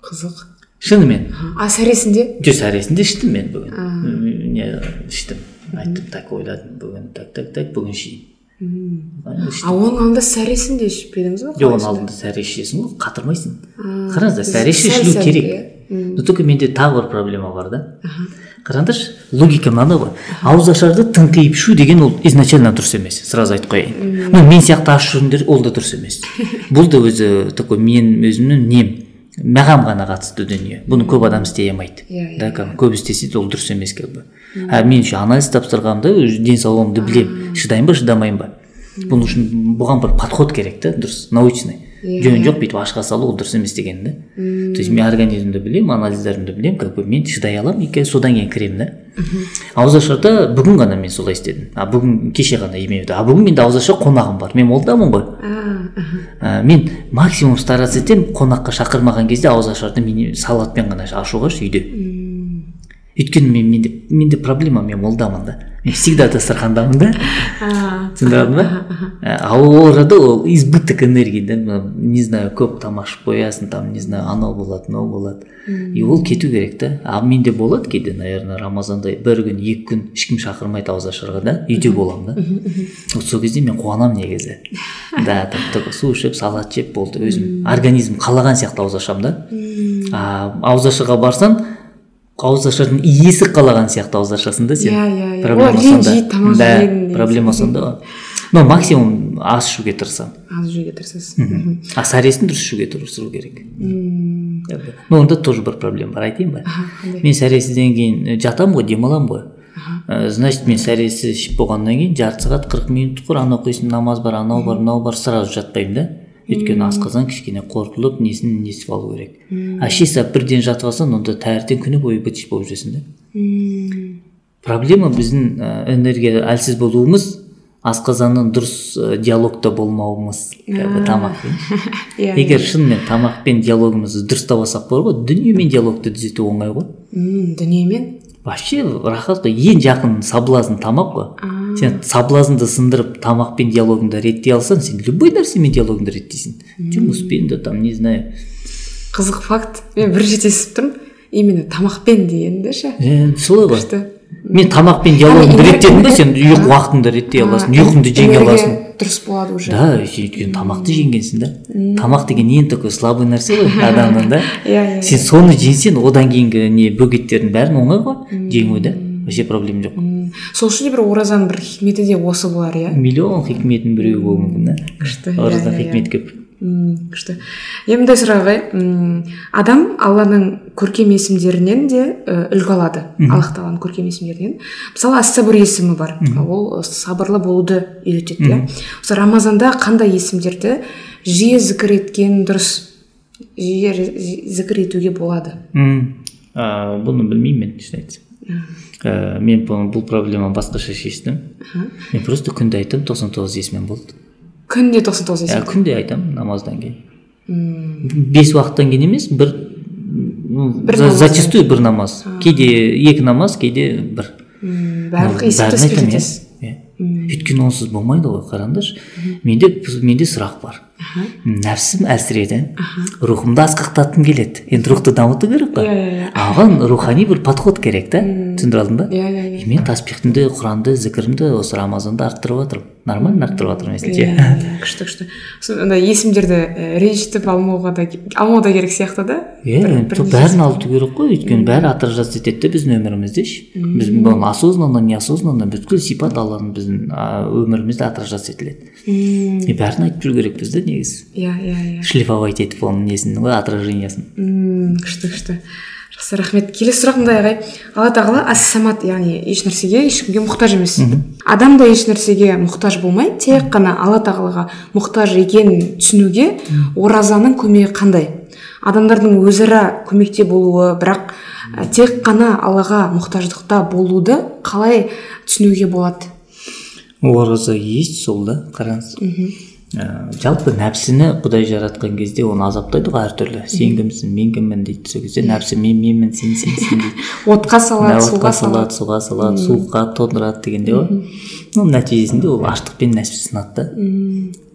Қызық. 0.03 0.49
Шынымен. 0.83 1.29
А 1.57 1.69
сәресінде? 1.71 2.41
Жоқ 2.43 2.59
сәресінде 2.59 3.05
іштім 3.07 3.33
мен 3.33 3.53
бүгін. 3.55 4.53
Не 4.53 4.67
іштім. 5.09 5.39
Айттым 5.73 6.09
так 6.11 6.33
ойладым 6.35 6.75
бүгін. 6.81 7.07
Так 7.15 7.31
так 7.37 7.53
так 7.55 7.71
бүгін 7.73 7.95
ішейін. 7.95 8.25
А 8.63 9.73
оның 9.73 9.99
алдында 9.99 10.23
сәресінде 10.23 10.87
ішпедіңіз 10.91 11.45
ба 11.49 11.55
жоқ 11.59 11.77
оның 11.77 11.89
алдында 11.91 12.15
сәре 12.15 12.45
ішесің 12.45 12.85
ғой 12.85 12.97
қатырмайсың. 13.03 13.57
Қараңыздар 14.15 14.71
ішілу 14.71 15.15
керек. 15.23 15.73
но 15.93 16.23
только 16.23 16.43
менде 16.43 16.69
тағы 16.69 17.03
бір 17.03 17.11
проблема 17.11 17.51
бар 17.53 17.69
да. 17.71 17.81
Қараңдаршы 18.65 19.11
логика 19.33 19.71
мынандай 19.71 19.99
ғой. 19.99 20.13
Ауызашарды 20.43 21.05
тыңқиып 21.13 21.53
ішу 21.53 21.75
деген 21.77 22.03
ол 22.07 22.13
изначально 22.23 22.73
дұрыс 22.73 22.95
емес 22.97 23.19
сразу 23.29 23.57
айтып 23.57 23.75
қояйын. 23.75 24.31
Ну 24.33 24.43
мен 24.47 24.63
сияқты 24.63 24.95
ашып 24.95 25.19
жүргендер 25.19 25.45
ол 25.49 25.63
да 25.63 25.73
дұрыс 25.75 25.97
емес. 25.99 26.21
Бұл 26.71 26.89
да 26.89 27.03
өзі 27.03 27.51
такой 27.59 27.79
мен 27.83 28.23
өзімнің 28.25 28.67
нем. 28.71 28.93
Маған 29.43 29.85
ғана 29.87 30.07
қатысты 30.09 30.47
дүние. 30.49 30.83
Бұны 30.89 31.07
көп 31.11 31.27
адам 31.27 31.45
істей 31.47 31.71
алмайды. 31.71 32.07
Иә, 32.09 32.27
иә, 32.35 32.39
да 32.41 32.51
как 32.55 32.73
бы 32.73 32.87
көп 32.87 32.97
істесе 32.97 33.31
ол 33.39 33.51
дұрыс 33.51 33.73
емес 33.75 33.95
как 33.95 34.11
бы 34.11 34.25
а 34.71 34.83
мен 34.83 35.01
еще 35.01 35.17
анализ 35.17 35.49
тапсырғанымда 35.53 36.13
уже 36.13 36.39
денсаулығымды 36.45 37.05
білемін. 37.07 37.55
Шыдаймын 37.57 37.89
ба 37.89 37.97
шыдамаймын 37.97 38.41
ба? 38.41 38.49
Бұның 39.09 39.25
үшін 39.25 39.47
бұған 39.81 40.03
бір 40.03 40.15
подход 40.21 40.53
керек 40.53 40.81
та 40.85 40.93
дұрыс 40.93 41.31
научный. 41.33 41.79
Иә, 41.79 41.92
жөн 42.03 42.43
жоқ 42.43 42.59
бүйтіп 42.59 42.79
ашқа 42.83 43.03
салу 43.07 43.29
ол 43.31 43.37
дұрыс 43.39 43.55
емес 43.57 43.75
деген 43.75 44.03
да. 44.05 44.11
То 44.37 44.81
есть 44.81 44.91
мен 44.91 45.07
организмді 45.07 45.59
білемін 45.63 45.91
анализдерімді 45.95 46.53
білемін 46.53 46.79
как 46.79 46.97
бы 46.97 47.05
мен 47.05 47.25
шыдай 47.27 47.57
аламын 47.61 47.89
и 47.93 48.05
содан 48.05 48.35
кейін 48.35 48.51
кіремін 48.51 48.79
да. 48.79 48.89
Ауызашарда 49.75 50.49
бүгін 50.57 50.79
ғана 50.81 50.97
мен 50.97 51.11
солай 51.11 51.37
істедім. 51.37 51.69
А 51.75 51.87
бүгін 51.87 52.33
кеше 52.33 52.59
ғана 52.59 52.81
а 53.13 53.25
бүгін 53.25 53.45
менде 53.45 53.63
ауызашар 53.63 53.97
қонағым 54.01 54.39
бар. 54.41 54.51
Мен 54.55 54.67
молдамын 54.67 55.13
ғой. 55.13 55.25
Ә, 56.41 56.63
мен 56.65 56.89
максимум 57.13 57.59
стараться 57.59 58.01
етемін 58.01 58.33
қонаққа 58.33 58.73
шақырмаған 58.73 59.29
кезде 59.29 59.49
ауызашарды 59.49 60.01
мини- 60.01 60.35
салатпен 60.35 60.89
ғана 60.91 61.05
ашуға 61.07 61.53
үйде. 61.53 62.22
Өйткені 63.19 63.51
мен 63.51 63.71
менде 63.71 63.93
менде 64.11 64.37
проблема 64.37 64.83
мен 64.83 65.01
молдамын 65.01 65.45
да. 65.45 65.59
Мен 65.85 65.95
всегда 65.95 66.29
дастархандамын 66.29 66.99
да. 66.99 67.09
А, 67.61 68.11
түсіндірдің 68.15 68.55
ба? 68.55 68.65
Ә, 69.21 69.37
а 69.43 69.57
ол 69.59 69.75
ол 69.75 70.47
избыток 70.47 71.03
энергии 71.03 71.43
да. 71.43 71.57
Не 71.97 72.23
знаю 72.23 72.53
көп 72.57 72.79
тамақ 72.81 73.11
қоясың 73.27 73.69
там 73.69 73.93
не 73.93 74.01
знаю 74.01 74.29
анау 74.31 74.55
болады 74.55 74.85
мынау 74.89 75.09
болады. 75.11 75.47
И 75.67 76.03
ол 76.03 76.23
кету 76.23 76.49
керек 76.49 76.79
та. 76.79 77.01
А 77.05 77.21
менде 77.21 77.53
болады 77.53 77.91
кейде 77.91 78.13
наверное 78.13 78.59
рамазанда 78.59 79.11
бір 79.11 79.43
күн 79.43 79.59
екі 79.59 79.85
күн 79.91 80.07
ешкім 80.15 80.39
шақырмайды 80.39 80.95
ауызашарға 80.95 81.43
да. 81.43 81.57
Үйде 81.69 81.91
боламын 81.91 82.35
да. 82.35 82.43
Вот 83.15 83.25
сол 83.25 83.41
кезде 83.41 83.61
мен 83.61 83.77
қуанамын 83.77 84.23
негізі. 84.23 84.61
Да 85.27 85.51
только 85.73 85.93
су 85.93 86.13
ішіп 86.15 86.35
салат 86.35 86.73
жеп 86.73 86.95
болды 86.95 87.21
өзім 87.27 87.67
организм 87.69 88.17
қалаған 88.23 88.57
сияқты 88.57 88.83
ауыз 88.83 88.97
ашамын 89.03 89.23
да. 89.23 89.35
А 90.13 90.23
ауызашарға 90.73 91.19
барсаң 91.21 91.59
ауызашардың 92.43 93.01
иесі 93.07 93.49
қалаған 93.55 93.89
сияқты 93.93 94.19
ауыз 94.21 94.35
ашасың 94.37 94.69
да 94.69 94.77
сен. 94.77 94.93
Иә, 94.93 95.07
иә, 95.07 95.31
иә. 95.39 95.43
проблема 95.43 95.73
ренжиді, 95.79 96.29
тамақ 96.33 97.13
проблема 97.15 97.53
сонда 97.53 97.81
ғой. 97.81 97.97
Но 98.53 98.65
максимум 98.65 99.41
аз 99.41 99.71
ішуге 99.71 99.95
тырысамын 99.97 100.43
аз 100.61 100.69
жеуге 100.69 100.93
тырысасыз. 100.93 101.37
А 101.97 102.05
сәресін 102.05 102.51
дұрыс 102.51 102.61
ішуге 102.61 102.87
тырысу 102.87 103.31
керек. 103.33 103.63
Но 103.79 105.21
онда 105.21 105.37
тоже 105.37 105.63
бір 105.63 105.79
проблема 105.81 106.13
бар 106.13 106.29
айтайын 106.29 106.53
ба? 106.53 106.65
Мен 107.23 107.35
сәресіден 107.35 107.95
кейін 107.97 108.27
э, 108.27 108.39
жатамын 108.41 108.77
ғой 108.77 108.87
демаламын 108.87 109.29
ғой. 109.31 109.43
Э, 110.09 110.29
значит 110.31 110.67
мен 110.69 110.79
сәресі 110.79 111.33
ішіп 111.33 111.57
болғаннан 111.59 111.97
кейін 111.99 112.17
жарты 112.19 112.47
сағат 112.47 112.69
қырық 112.73 112.91
минут 112.93 113.25
құр 113.27 113.41
анау 113.43 113.63
оқисың 113.63 113.89
намаз 113.91 114.21
бар 114.21 114.41
анау 114.43 114.65
бар 114.67 114.79
мынау 114.83 115.03
бар 115.03 115.17
сразу 115.17 115.53
жатпаймын 115.53 115.95
да. 115.95 116.09
Өйткені 116.53 116.87
асқазан 116.89 117.27
кішкене 117.31 117.65
қорытылып 117.69 118.21
несін 118.23 118.61
несіп 118.63 118.93
алу 118.95 119.15
керек. 119.17 119.41
А 119.81 119.91
салып 119.91 120.33
бірден 120.37 120.63
жатып 120.63 120.93
алсаң 120.93 121.17
онда 121.19 121.37
таңертең 121.41 121.83
күні 121.87 122.03
бойы 122.03 122.21
быт 122.25 122.45
болып 122.51 122.71
жүресің 122.71 122.99
да 122.99 123.05
проблема 124.63 125.11
біздің 125.13 125.47
ә, 125.59 125.71
энергия 125.93 126.43
әлсіз 126.53 126.79
болуымыз 126.81 127.27
асқазанның 127.83 128.53
дұрыс 128.55 128.75
ә, 128.95 129.17
диалогта 129.19 129.73
болмауымыз. 129.75 130.43
Тамақпен 131.07 131.57
иә 132.23 132.37
егер 132.39 132.63
шынымен 132.63 133.03
тамақпен 133.09 133.63
диалогымызды 133.67 134.23
дұрыстап 134.31 134.63
алсақ 134.63 134.87
бар 134.91 135.03
ғой 135.09 135.19
дүниемен 135.27 135.73
диалогты 135.73 136.15
түзету 136.15 136.47
оңай 136.53 136.71
ғой. 136.77 136.87
Дүниемен 137.13 138.07
вообще 138.45 138.83
рахат 138.83 139.45
қой 139.45 139.55
ең 139.55 139.83
жақын 139.83 140.23
соблазн 140.27 140.81
тамақ 140.83 141.13
қой. 141.15 141.29
Сен 141.79 142.01
соблазнды 142.03 142.67
сындырып 142.67 143.21
тамақпен 143.23 143.71
диалогыңды 143.73 144.21
реттей 144.23 144.57
алсаң 144.57 144.83
сен 144.83 145.03
любой 145.07 145.31
нәрсемен 145.35 145.73
диалогыңды 145.73 146.15
реттейсің. 146.17 146.59
Жұмыспен 146.95 147.49
де 147.49 147.59
там 147.59 147.83
не 147.83 147.95
знаю. 147.95 148.33
Қызық 149.15 149.43
факт. 149.47 149.83
Мен 149.97 150.13
бірінші 150.13 150.41
рет 150.41 150.49
естіп 150.51 150.79
тұрмын 150.79 151.15
именно 151.31 151.69
тамақпен 151.71 152.27
дегенді 152.27 152.75
ше? 152.75 152.95
Е, 152.99 153.35
солай 153.39 153.71
ғой 153.71 154.11
мен 154.45 154.69
тамақпен 154.69 155.17
диалогыңды 155.19 155.59
Яғни 155.59 155.73
реттедім 155.73 155.99
энергия- 156.01 156.17
сен 156.17 156.33
ұйқы 156.35 156.67
уақытыңды 156.69 157.11
реттей 157.15 157.43
аласың 157.43 157.77
ұйқыңды 157.77 158.13
жеңе 158.17 158.37
аласың. 158.43 158.73
дұрыс 159.03 159.19
болады 159.27 159.55
уже. 159.55 159.71
Да 159.73 159.99
өйткені 159.99 160.53
тамақты 160.55 160.93
жеңгенсің 160.95 161.39
да. 161.39 161.49
Тамақ 162.03 162.27
деген 162.29 162.49
ең 162.49 162.69
такой 162.71 162.91
слабый 162.91 163.27
нәрсе 163.27 163.57
ғой 163.57 163.71
адамның 163.89 164.29
да. 164.29 164.41
Иә 164.67 164.99
иә. 164.99 165.03
Сен 165.03 165.19
соны 165.19 165.57
жеңсең 165.57 165.99
одан 166.07 166.29
кейінгі 166.31 166.69
не 166.71 166.91
бөгеттердің 166.91 167.51
бәрін 167.51 167.81
оңай 167.83 167.99
ғой 168.05 168.51
жеңу 168.53 168.81
да. 168.81 168.93
Вообще 169.23 169.45
проблема 169.45 169.83
жоқ. 169.87 169.95
Сол 170.53 170.69
үшін 170.69 170.89
де 170.89 170.91
бір 170.97 171.01
оразаның 171.07 171.49
бір 171.49 171.61
хикметі 171.63 172.05
де 172.07 172.17
осы 172.17 172.49
болар 172.53 172.75
иә? 172.75 172.93
Миллион 172.97 173.45
хикметтің 173.47 173.95
біреуі 173.95 174.23
болуы 174.23 174.47
мүмкін 174.49 174.65
да. 174.67 174.77
Күшті. 174.99 175.31
Иә, 175.37 175.41
оразада 175.47 175.77
иә, 175.77 175.79
иә. 175.79 175.83
хикмет 175.93 176.09
көп. 176.11 176.31
М, 176.63 177.09
күшті. 177.11 177.35
Енді 177.91 178.05
мындай 178.05 178.19
сұрақ 178.21 178.49
адам 179.51 179.81
алланың 179.99 180.45
көркем 180.79 181.11
есімдерінен 181.11 181.89
де 181.91 182.03
үлгі 182.55 182.71
алады. 182.77 183.03
Аллах 183.19 183.51
тағаланың 183.57 183.81
көркем 183.83 184.07
есімдерінен. 184.07 184.61
Мысалы 184.95 185.19
ас 185.19 185.33
сабыр 185.35 185.59
есімі 185.59 185.97
бар. 185.99 186.21
Ол 186.39 186.85
сабырлы 186.87 187.43
болуды 187.43 187.81
үйретеді 188.07 188.47
иә. 188.47 188.61
Осы 189.03 189.19
рамазанда 189.19 189.75
қандай 189.83 190.15
есімдерді 190.15 190.79
жиі 191.27 191.59
зікір 191.59 191.97
еткен 191.99 192.45
дұрыс 192.47 192.71
жиі 193.59 194.47
зікір 194.47 194.85
етуге 194.87 195.11
болады? 195.11 195.57
М, 195.75 196.23
а, 196.55 196.95
бұны 197.03 197.27
білмеймін 197.27 197.75
мен 197.75 197.79
шын 197.83 198.05
айтсам. 198.05 198.23
Ә, 199.03 199.41
мен 199.43 199.67
бұл, 199.67 199.89
бұл 199.91 200.07
проблеманы 200.07 200.55
басқаша 200.55 200.95
шештім. 200.95 201.41
Мен 202.13 202.23
просто 202.23 202.55
күнде 202.55 202.79
айтамын 202.79 203.07
тоқсан 203.07 203.35
тоғыз 203.35 203.59
есімім 203.59 203.87
болды. 203.87 204.15
Күнде 204.69 205.03
тоқсан 205.03 205.27
тоғыз 205.29 205.49
иә 205.49 205.65
күнде 205.67 205.97
айтамын 205.97 206.35
намаздан 206.37 206.81
кейін. 206.81 206.97
Бес 208.33 208.53
уақыттан 208.55 208.91
кейін 208.93 209.09
емес 209.09 209.29
бір, 209.31 209.55
Бір 210.53 210.97
зачастую 211.17 211.65
бір 211.65 211.81
намаз. 211.81 212.23
Кейде 212.43 212.67
екі 213.09 213.25
намаз 213.25 213.57
кейде 213.57 213.87
бір. 214.17 214.29
Барлық 215.13 215.47
иә. 216.61 216.75
Өйткені 217.03 217.65
онсыз 217.67 217.89
болмайды 217.93 218.29
ғой 218.29 218.45
қараңдаршы. 218.51 218.99
Менде 219.47 219.71
менде 220.03 220.29
сұрақ 220.29 220.61
бар. 220.63 220.83
Нәпсім 221.45 222.07
әлсіреді. 222.11 222.61
Рухымды 223.21 223.65
асқақтатқым 223.65 224.25
келеді. 224.27 224.65
Енді 224.73 224.93
рухты 224.93 225.13
дамыту 225.17 225.51
керек 225.51 225.75
қой. 225.77 225.87
Иә, 225.87 225.93
иә, 225.93 226.27
иә. 226.27 226.33
оған 226.35 226.79
рухани 226.89 227.27
бір 227.29 227.43
подход 227.43 227.81
керек 227.83 228.11
та. 228.11 228.23
Түсіндіре 228.23 228.85
алдың 228.85 229.01
ба? 229.01 229.09
Иә 229.11 229.29
иә 229.29 229.45
иә. 229.51 229.63
И 229.63 229.69
мен 229.69 229.85
таспихтімді 229.85 230.49
құранды 230.53 230.97
зікірімді 230.97 231.53
осы 231.59 231.77
рамазанда 231.77 232.31
арттырып 232.31 232.65
жатырмын 232.65 232.91
нормально 233.05 233.47
арттырып 233.49 233.73
жатырмын 233.73 233.97
иә 233.97 234.03
есімше 234.03 234.23
иә, 234.23 234.77
күшті 234.83 235.07
күшті. 235.09 235.27
Сондай 235.65 236.05
есімдерді 236.07 236.59
ренжітіп 237.03 237.49
алмауға 237.51 237.91
да 237.97 238.07
алмау 238.39 238.63
да 238.63 238.71
керек 238.75 238.93
сияқты 238.95 239.25
да? 239.27 239.39
Иә 239.67 240.05
бәрін 240.07 240.63
алып 240.63 240.87
керек 240.87 241.17
қой. 241.19 241.33
Өйткені 241.35 241.67
бәрі 241.67 241.91
отражаться 241.91 242.39
етеді 242.39 242.63
да 242.63 242.71
біздің 242.77 243.01
өмірімізде 243.01 243.45
ше 243.49 243.65
біз 243.75 244.13
оны 244.13 244.47
осознанно 244.47 245.03
неосознанно 245.03 245.67
бүткіл 245.73 245.99
сипат 246.03 246.39
алланың 246.39 246.71
біздің 246.77 247.11
өмірімізде 247.65 248.07
отражаться 248.07 248.55
етіледі 248.55 248.93
и 249.11 249.75
бәрін 249.75 250.07
айтып 250.07 250.23
жүру 250.23 250.39
керекпіз 250.39 250.73
да 250.77 250.85
негізі 250.87 251.02
иә 251.35 251.53
иә 251.53 251.79
иә. 251.99 252.03
Шлифовать 252.07 252.61
етіп 252.63 252.85
оның 252.89 253.09
несін 253.11 253.41
ғой 253.43 253.57
отражениясын 253.59 254.29
мм, 254.37 255.01
күшті 255.03 255.33
күшті. 255.33 255.59
жақсы 256.13 256.37
рахмет. 256.37 256.73
Келесі 256.77 257.07
сұрақ 257.07 257.17
мындай 257.19 257.39
ағай. 257.41 257.55
Алла 257.95 258.11
тағала 258.15 258.43
ас 258.51 258.61
самат 258.71 259.03
яғни 259.05 259.41
еш 259.49 259.65
нәрсеге 259.67 260.05
ешкімге 260.07 260.45
мұқтаж 260.45 260.77
емес. 260.77 260.99
Адам 261.45 261.79
да 261.79 261.87
еш 261.89 262.05
нәрсеге 262.07 262.55
мұқтаж 262.61 263.01
болмай 263.03 263.33
тек 263.39 263.73
қана 263.73 263.97
алла 263.99 264.21
тағалаға 264.23 264.69
мұқтаж 264.95 265.35
екенін 265.41 265.97
түсінуге 265.99 266.61
оразаның 266.97 267.57
көмегі 267.59 267.93
қандай? 267.97 268.29
Адамдардың 268.83 269.41
өзара 269.47 270.05
көмекте 270.09 270.45
болуы 270.45 270.93
бірақ 271.01 271.33
ә, 271.79 271.87
тек 271.91 272.23
қана 272.27 272.59
аллаға 272.61 273.09
мұқтаждықта 273.17 273.83
болуды 273.91 274.41
қалай 274.63 275.09
түсінуге 275.47 275.87
болады? 275.87 276.27
Ораза 277.23 277.75
есть 277.75 278.25
сол 278.25 278.45
да 278.45 278.65
қараңыз. 278.75 279.15
Ә, 279.93 280.05
жалпы 280.41 280.73
нәпсіні 280.73 281.27
құдай 281.45 281.67
жаратқан 281.69 282.15
кезде 282.17 282.47
оны 282.49 282.65
азаптайды 282.65 283.11
ғой 283.13 283.27
әртүрлі. 283.27 283.67
Сен 283.69 283.99
кімсің 283.99 284.31
мен 284.33 284.53
кіммін 284.55 284.87
дейді 284.87 285.11
сол 285.11 285.21
кезде 285.27 285.43
нәпсі 285.45 285.77
мен 285.77 285.99
менмін 286.01 286.31
сен 286.33 286.55
сенсің 286.57 287.03
дейді. 287.03 287.11
Отқа 287.53 287.77
салады 287.85 288.23
суға 288.25 288.39
отқа 288.39 288.53
салады. 288.57 288.97
салады 288.97 288.97
суға 288.97 289.19
салады 289.27 289.67
суыққа 289.67 290.03
тоңдырады 290.17 290.63
дегендей 290.65 290.97
ғой. 290.97 291.29
Ну 291.77 291.85
нәтижесінде 291.93 292.49
ол 292.49 292.65
аштықпен 292.73 293.13
нәпсі 293.19 293.37
сынады 293.43 293.77
да. 293.77 293.85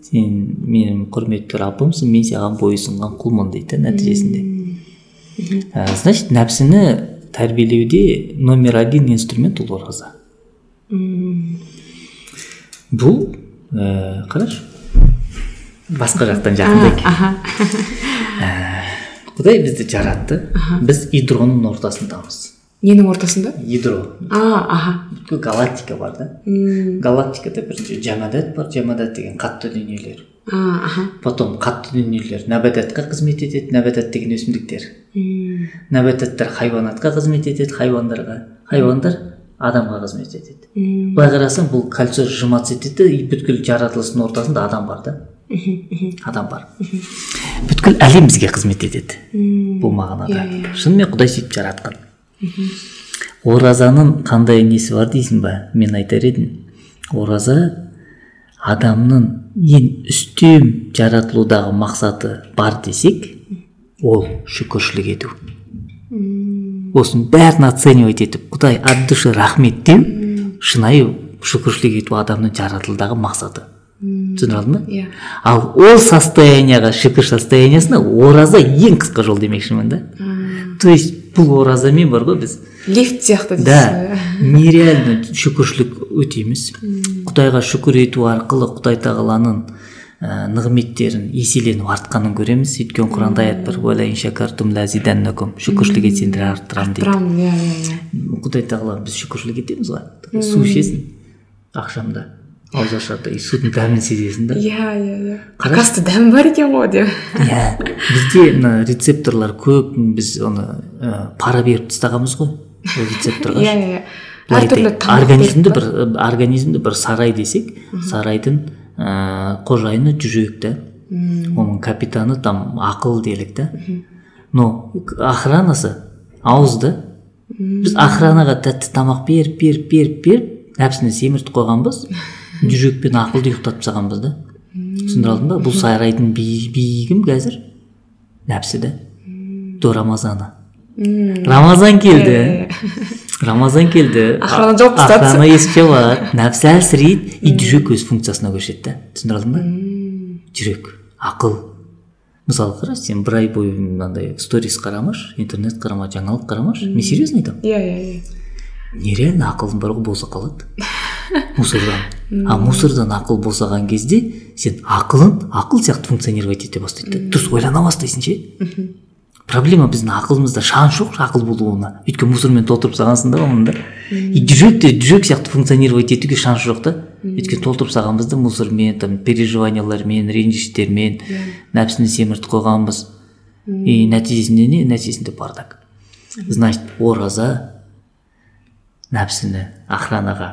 Сен 0.05 0.37
менің 0.61 1.09
құрметті 1.09 1.63
раббымсың 1.63 2.13
мен 2.13 2.29
саған 2.29 2.61
бойұсынған 2.61 3.17
құлмын 3.17 3.51
дейді 3.57 3.73
да 3.73 3.89
нәтижесінде. 3.89 4.45
Ә, 5.73 5.89
значит 5.97 6.29
нәпсіні 6.29 6.85
тәрбиелеуде 7.33 8.37
номер 8.37 8.83
один 8.85 9.09
инструмент 9.17 9.65
ол 9.65 9.79
ораза. 9.81 10.13
Бұл 12.93 13.31
ә, 13.73 14.27
қарашы 14.29 14.76
басқа 15.89 16.25
жақтан 16.31 16.57
жақындайық. 16.59 17.01
аха. 17.05 17.35
Құдай 19.37 19.61
бізді 19.63 19.85
жаратты. 19.89 20.39
Біз 20.81 21.07
ядроның 21.13 21.65
ортасындамыз. 21.71 22.53
Ненің 22.85 23.07
ортасында? 23.09 23.53
Ядро 23.65 24.17
а 24.29 24.65
аха. 24.69 24.91
Бүткіл 25.11 25.39
галактика 25.41 25.95
бар 25.97 26.17
да. 26.17 26.27
Галактикада 26.45 27.61
бірінші 27.61 28.01
жамадат 28.01 28.55
бар. 28.55 28.69
Жамадат 28.73 29.13
деген 29.15 29.37
қатты 29.37 29.71
дүниелер. 29.73 30.25
Аха. 30.51 31.07
Потом 31.23 31.57
қатты 31.57 31.93
дүниелер. 31.93 32.45
Нәбататқа 32.49 33.07
қызмет 33.09 33.41
етеді. 33.41 33.73
Нәбатат 33.73 34.11
деген 34.11 34.35
өсімдіктер. 34.37 34.85
Нәбататтар 35.91 36.53
хайуанатқа 36.59 37.13
қызмет 37.17 37.49
етеді 37.49 37.73
хайуандарға. 37.73 38.37
Хайуандар 38.69 39.17
адамға 39.57 40.03
қызмет 40.05 40.37
етеді. 40.37 40.69
Былай 41.17 41.33
қарасаң 41.33 41.71
бұл 41.71 41.87
кольцо 41.89 42.27
сжиматься 42.29 42.75
етеді 42.77 43.07
да 43.09 43.25
бүткіл 43.31 43.63
жаратылыстың 43.65 44.27
ортасында 44.27 44.67
адам 44.69 44.85
бар 44.87 45.01
да. 45.05 45.15
Адам 46.27 46.47
бар. 46.51 46.67
Бүткіл 47.69 47.97
әлем 48.03 48.27
бізге 48.27 48.49
қызмет 48.51 48.83
етеді 48.83 49.15
бұл 49.81 49.93
мағынада. 49.95 50.43
Иә, 50.43 50.61
иә. 50.61 50.73
шынымен 50.75 51.11
құдай 51.13 51.31
сөйтіп 51.31 51.53
жаратқан. 51.55 51.95
Оразаның 53.47 54.23
қандай 54.27 54.63
несі 54.67 54.97
бар 54.97 55.11
дейсің 55.13 55.41
ба? 55.41 55.53
Мен 55.73 55.95
айтар 55.95 56.25
едім. 56.27 56.49
Ораза 57.15 57.55
адамның 58.59 59.27
ең 59.55 59.87
үстем 60.11 60.91
жаратылудағы 60.97 61.71
мақсаты 61.71 62.33
бар 62.57 62.81
десек 62.83 63.29
ол 64.03 64.27
шүкіршілік 64.45 65.07
ету. 65.15 65.31
Осының 66.97 67.29
бәрін 67.31 67.69
оценивать 67.69 68.25
етіп 68.25 68.51
құдай 68.51 68.81
от 68.83 69.07
души 69.07 69.31
рахмет 69.31 69.83
деу 69.87 70.03
шынайы 70.59 71.07
шүкіршілік 71.39 72.01
ету 72.03 72.19
адамның 72.19 72.51
жаратылудағы 72.57 73.15
мақсаты. 73.15 73.63
Түсіндіре 74.01 74.57
алдың 74.59 74.73
ба 74.75 74.81
иә. 74.93 75.05
Ал 75.43 75.71
ол 75.75 75.97
состоянияға 76.01 76.91
шүкір 76.93 77.25
состояниясына 77.25 77.97
ораза 77.99 78.59
ең 78.61 78.99
қысқа 79.01 79.25
жол 79.25 79.39
демекшімін 79.41 79.89
да. 79.89 80.01
То 80.81 80.89
есть 80.93 81.33
бұл 81.37 81.63
оразамен 81.63 82.11
бар 82.13 82.25
ғой 82.27 82.37
біз. 82.43 82.59
Лифт 82.87 83.23
сияқты 83.25 83.57
дейсіз 83.57 83.65
да. 83.65 84.19
нереально 84.41 85.23
шүкіршілік 85.25 85.97
өтейміз. 86.13 86.67
Құдайға 87.27 87.63
шүкір 87.65 87.99
ету 88.03 88.27
арқылы 88.29 88.69
құдай 88.77 88.99
тағаланың 89.01 89.59
ә, 90.21 90.45
нығметтерін 90.53 91.27
еселеніп 91.33 91.89
артқанын 91.97 92.37
көреміз. 92.37 92.77
Өйткені 92.85 93.09
құранда 93.13 93.49
аят 93.49 93.65
бар 93.65 93.81
шүкіршілік 95.57 96.09
етсеңдер 96.11 96.47
арттырамын 96.53 96.93
дейді. 96.93 97.09
Арттырамын 97.09 97.37
иә 97.41 97.53
иә 97.57 97.75
иә. 97.81 98.41
Құдай 98.45 98.65
тағала 98.69 98.99
біз 99.01 99.17
шүкіршілік 99.25 99.61
етеміз 99.65 99.93
ғой. 99.93 100.05
Су 100.41 100.61
ішесің 100.65 101.05
ақшамда. 101.77 102.36
Ауыз 102.77 102.93
ашарда 102.97 103.33
и 103.33 103.39
судың 103.41 103.73
дәмін 103.75 104.01
сезесің 104.03 104.47
да 104.51 104.57
иә 104.57 104.93
иә 104.97 105.17
иә 105.17 105.37
оказывается 105.57 106.03
дәм 106.05 106.31
бар 106.31 106.49
екен 106.51 106.71
ғой 106.71 106.87
деп 106.93 107.11
иә 107.41 107.65
бізде 107.81 108.45
мына 108.57 108.71
рецепторлар 108.87 109.55
көп 109.57 109.93
біз 110.17 110.37
оны 110.45 110.65
ә, 111.01 111.13
пара 111.39 111.63
беріп 111.65 111.89
тастағанбыз 111.91 112.37
ғой 112.39 112.53
ол 112.53 113.07
рецепторға 113.13 113.63
иә 113.65 113.75
иә 113.83 114.01
әртүрлі 114.47 114.93
организмді 115.11 115.73
бір 115.75 115.87
организмді 116.23 116.81
бір 116.83 116.95
сарай 116.95 117.33
десек 117.35 117.73
сарайдың 118.09 118.61
ә, 118.97 119.63
қожайыны 119.67 120.15
жүрек 120.17 120.61
та 120.63 120.75
оның 121.11 121.79
капитаны 121.83 122.39
там 122.43 122.79
ақыл 122.79 123.21
делік 123.23 123.53
та 123.55 123.69
но 124.53 124.91
охранасы 125.19 125.95
ауыз 126.43 126.77
да 126.81 126.93
біз 127.49 127.95
охранаға 127.95 128.57
тәтті 128.63 128.91
тамақ 128.95 129.25
беріп 129.27 129.59
беріп 129.61 129.89
беріп 129.91 130.23
беріп 130.25 130.79
нәпсіні 130.81 131.11
семіртіп 131.15 131.55
қойғанбыз 131.55 132.03
жүрек 132.63 133.01
пен 133.03 133.17
ақылды 133.21 133.51
ұйықтатып 133.53 133.81
тастағанбыз 133.83 134.21
да. 134.23 134.31
Түсіндіре 134.77 135.31
алдың 135.33 135.47
ба 135.51 135.57
бұл 135.63 135.73
сарайдың 135.77 136.31
би- 136.33 136.69
биі 136.73 137.07
кім 137.09 137.23
қазір 137.27 137.59
нәпсі 138.49 138.79
да 138.83 138.91
до 139.81 139.93
рамазана. 139.93 140.53
Рамазан 140.97 141.99
келді. 142.01 142.67
Рамазан 143.45 143.89
келді. 143.93 144.39
Охрана 144.41 144.77
жауып 144.77 144.95
тастады. 144.97 145.25
охрана 145.27 145.45
есік 145.45 145.75
жабады 145.77 146.29
нәпсі 146.33 146.69
әлсірейді. 146.73 147.39
И 147.41 147.53
жүрек 147.57 147.91
өз 147.93 148.05
функциясына 148.09 148.49
көшеді 148.55 148.81
да 148.87 148.95
түсіндіре 149.13 149.37
алдың 149.37 149.53
ба 149.53 149.61
жүрек 150.57 150.89
ақыл. 151.21 151.53
Мысалы 152.47 152.79
қара 152.79 152.95
сен 152.95 153.23
бір 153.27 153.35
ай 153.43 153.47
бойы 153.53 153.73
мынандай 153.75 154.33
сторис 154.39 154.79
қарамашы 154.81 155.35
интернет 155.37 155.77
қарама 155.83 156.07
жаңалық 156.09 156.47
қарамашы. 156.49 156.89
Мен 156.89 157.03
серьезно 157.03 157.37
айтамын? 157.43 157.61
Иә 157.61 157.77
иә 157.77 157.97
иә. 158.01 158.21
Нереально 158.95 159.51
ақылың 159.53 159.79
бар 159.83 159.91
ғой 159.91 160.03
босап 160.09 160.31
қалады? 160.33 160.65
мусордан. 161.57 162.05
А 162.47 162.57
мусордан 162.57 163.11
ақыл 163.15 163.39
босаған 163.43 163.87
кезде 163.89 164.21
сен 164.55 164.81
ақылың 164.83 165.49
ақыл 165.51 165.83
сияқты 165.83 166.11
функционировать 166.11 166.65
ете 166.65 166.79
бастайды 166.79 167.19
да. 167.19 167.29
Дұрыс 167.31 167.51
ойлана 167.53 167.83
бастайсың 167.85 168.23
ше? 168.23 168.35
Проблема 169.47 169.87
біздің 169.87 170.11
ақылымызда 170.11 170.61
шанс 170.61 170.97
жоқ 170.99 171.21
ақыл 171.23 171.45
болуына. 171.47 172.01
Өйткені 172.03 172.33
мусормен 172.33 172.65
толтырып 172.67 172.97
тастағансың 172.97 173.31
да 173.31 173.43
оны 173.45 173.69
да. 173.69 173.75
И 174.11 174.43
жүрек 174.43 174.81
те 174.83 174.91
жүрек 174.91 175.23
сияқты 175.29 175.53
функционировать 175.53 176.11
етуге 176.11 176.35
шанс 176.35 176.65
жоқ 176.67 176.81
та. 176.83 176.93
Өйткені 177.23 177.63
толтырып 177.63 177.93
тастағанбыз 177.93 178.27
да 178.27 178.35
мусормен 178.35 178.99
там 178.99 179.17
переживаниялармен 179.23 180.27
ренжіштермен 180.27 181.21
нәпсіні 181.71 182.11
семіртіп 182.11 182.51
қойғанбыз. 182.51 183.05
И 183.67 184.03
нәтижесінде 184.11 184.67
не? 184.67 184.83
Нәтижесінде 184.83 185.31
бардак. 185.31 185.77
Значит 186.35 186.81
ораза 186.99 187.76
нәпсіні 189.15 189.63
охранаға 189.87 190.49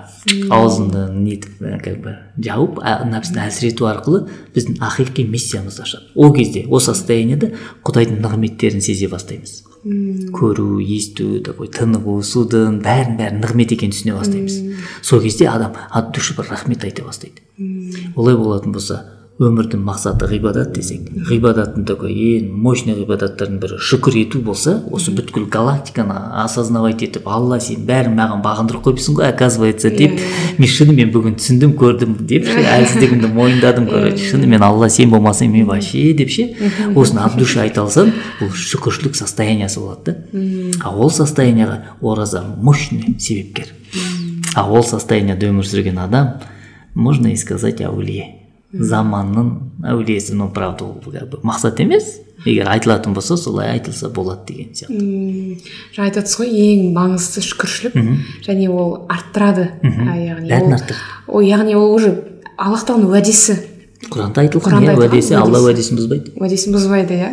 аузыңды 0.55 1.09
нетіп 1.11 1.63
как 1.83 1.97
бы 2.05 2.13
жауып 2.39 2.79
нәпсіні 3.11 3.43
әлсірету 3.49 3.89
арқылы 3.91 4.21
біздің 4.55 4.79
ақиқи 4.79 5.27
миссиямызды 5.27 5.83
ашады 5.83 6.13
ол 6.15 6.31
кезде 6.37 6.63
ол 6.69 6.83
состояниеда 6.85 7.51
құдайдың 7.83 8.21
нығметтерін 8.23 8.85
сезе 8.85 9.09
бастаймыз 9.11 9.65
көру 10.39 10.79
есту 10.81 11.41
такой 11.45 11.69
тынығу 11.75 12.21
судың 12.25 12.79
бәрін 12.85 13.19
бәрін 13.19 13.43
нығмет 13.43 13.75
екенін 13.75 13.93
түсіне 13.93 14.15
бастаймыз 14.17 14.61
сол 15.03 15.21
кезде 15.25 15.51
адам 15.51 15.75
от 15.91 16.15
души 16.15 16.39
бір 16.39 16.49
рахмет 16.55 16.87
айта 16.87 17.05
бастайды 17.05 17.43
олай 18.15 18.39
болатын 18.39 18.73
болса 18.73 19.03
өмірдің 19.43 19.81
мақсаты 19.83 20.29
ғибадат 20.31 20.69
десек 20.77 21.09
ғибадаттың 21.27 21.83
такой 21.89 22.13
ең 22.15 22.53
мощный 22.63 22.95
ғибадаттардың 22.95 23.57
бірі 23.59 23.79
шүкір 23.83 24.19
ету 24.21 24.39
болса 24.47 24.77
осы 24.95 25.11
бүткіл 25.11 25.49
галактиканы 25.51 26.15
осознавать 26.45 27.03
етіп 27.03 27.27
алла 27.27 27.59
сен 27.59 27.83
бәрін 27.89 28.15
маған 28.15 28.45
бағындырып 28.45 28.85
қойыпсың 28.85 29.17
ғой 29.19 29.33
оказывается 29.33 29.91
деп 29.91 30.15
мен 30.61 30.71
шынымен 30.71 31.11
бүгін 31.17 31.35
түсіндім 31.41 31.73
көрдім 31.81 32.13
деп 32.31 32.47
әлсіздігімді 32.47 33.33
мойындадым 33.35 33.91
короче 33.91 34.23
шынымен 34.29 34.63
алла 34.63 34.87
сен 34.87 35.11
болмасаң 35.11 35.51
мен 35.51 35.67
вообще 35.67 36.15
деп 36.15 36.31
ше 36.31 36.47
осыны 36.95 37.27
от 37.27 37.35
души 37.35 37.59
айта 37.65 37.83
алсам 37.83 38.15
бұл 38.39 38.55
шүкіршілік 38.55 39.19
состояниясы 39.19 39.83
болады 39.83 40.15
да. 40.15 40.79
А 40.79 40.95
ол 40.95 41.11
состоянияға 41.11 41.99
ораза 42.01 42.45
мощный 42.57 43.19
себепкер. 43.19 43.75
А 44.55 44.71
ол 44.71 44.87
состоянияда 44.87 45.51
өмір 45.51 45.67
сүрген 45.67 45.99
адам 45.99 46.37
можно 46.95 47.35
и 47.35 47.37
сказать 47.37 47.81
әулие 47.83 48.44
заманның 48.75 49.51
әулиесі 49.87 50.35
но 50.35 50.49
правда 50.51 50.85
ол 50.85 51.01
как 51.13 51.29
бы 51.31 51.39
мақсат 51.43 51.81
емес. 51.81 52.21
Егер 52.45 52.69
айтылатын 52.69 53.15
болса 53.15 53.37
солай 53.37 53.71
айтылса 53.79 54.09
болады 54.11 54.53
деген 54.53 54.75
сияқты. 54.75 54.99
Мм 55.01 55.61
жаңа 55.95 56.09
айтып 56.11 56.25
отырсыз 56.25 56.41
ғой 56.41 56.51
ең 56.65 56.83
маңыздысы 56.97 57.45
шүкіршілік 57.49 57.95
және 58.45 58.69
ол 58.69 59.07
арттырады. 59.09 59.71
Яғни 59.83 60.75
ол- 61.29 61.43
яғни 61.47 61.75
ол 61.79 61.95
уже 61.95 62.11
аллах 62.59 62.85
тағаланың 62.85 63.15
уәдесі. 63.15 63.57
Құранда 64.11 64.43
айтылған 64.45 64.85
иә 64.85 64.95
уәдесі 64.99 65.35
алла 65.39 65.61
уәдесі. 65.63 65.95
уәдесін 65.95 65.99
бұзбайды 65.99 66.33
уәдесін 66.41 66.75
бұзбайды 66.75 67.17
иә. 67.19 67.31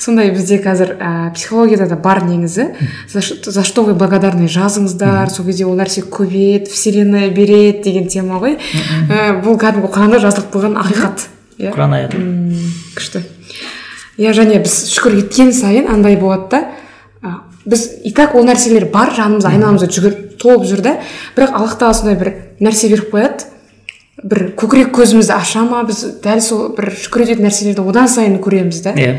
Сондай 0.00 0.30
бізде 0.34 0.58
қазір 0.62 0.94
ә, 0.98 1.32
психологияда 1.34 1.88
да 1.88 1.96
бар 1.96 2.22
негізі. 2.24 2.68
За, 3.08 3.20
за 3.20 3.64
что 3.64 3.84
вы 3.84 3.94
благодарны? 3.94 4.48
Жазыңыздар 4.48 5.30
сол 5.30 5.46
кезде 5.46 5.66
ол 5.66 5.76
нәрсе 5.76 6.02
көбейеді 6.02 6.70
вселенная 6.70 7.30
береді 7.30 7.82
деген 7.90 8.08
тема 8.08 8.40
ғой. 8.42 8.58
Ә, 9.10 9.40
бұл 9.44 9.58
кәдімгі 9.60 9.90
құранда 9.94 10.22
жазылып 10.24 10.52
қойған 10.54 10.78
ақиқат 10.84 11.28
иә. 11.58 11.74
Құран 11.74 11.98
аяты 11.98 12.22
күшті. 12.96 13.24
Иә 14.18 14.34
және 14.36 14.60
біз 14.62 14.78
шүкір 14.94 15.20
еткен 15.24 15.52
сайын 15.52 15.90
андай 15.90 16.16
болады 16.16 16.50
да 16.50 17.40
біз 17.64 17.88
и 18.04 18.12
так 18.12 18.34
ол 18.34 18.44
нәрселер 18.44 18.90
бар 18.92 19.14
жанымызда 19.16 19.48
айналамызда 19.48 19.88
жүгір 19.88 20.16
толып 20.40 20.66
жүр 20.68 20.82
да. 20.84 20.98
Бірақ 21.36 21.56
аллах 21.56 21.78
тағала 21.80 21.96
сондай 21.96 22.18
бір 22.20 22.32
нәрсе 22.60 22.90
беріп 22.92 23.08
қояды. 23.14 23.48
Бір 24.24 24.44
көкірек 24.56 24.92
көзімізді 24.96 25.34
аша 25.36 25.64
ма? 25.68 25.82
біз 25.88 26.00
дәл 26.24 26.40
сол 26.44 26.68
бір 26.76 26.90
шүкір 26.96 27.26
ететін 27.26 27.48
нәрселерді 27.48 27.84
одан 27.84 28.08
сайын 28.08 28.38
көреміз 28.42 28.80
да. 28.86 28.94
Иә. 28.96 29.18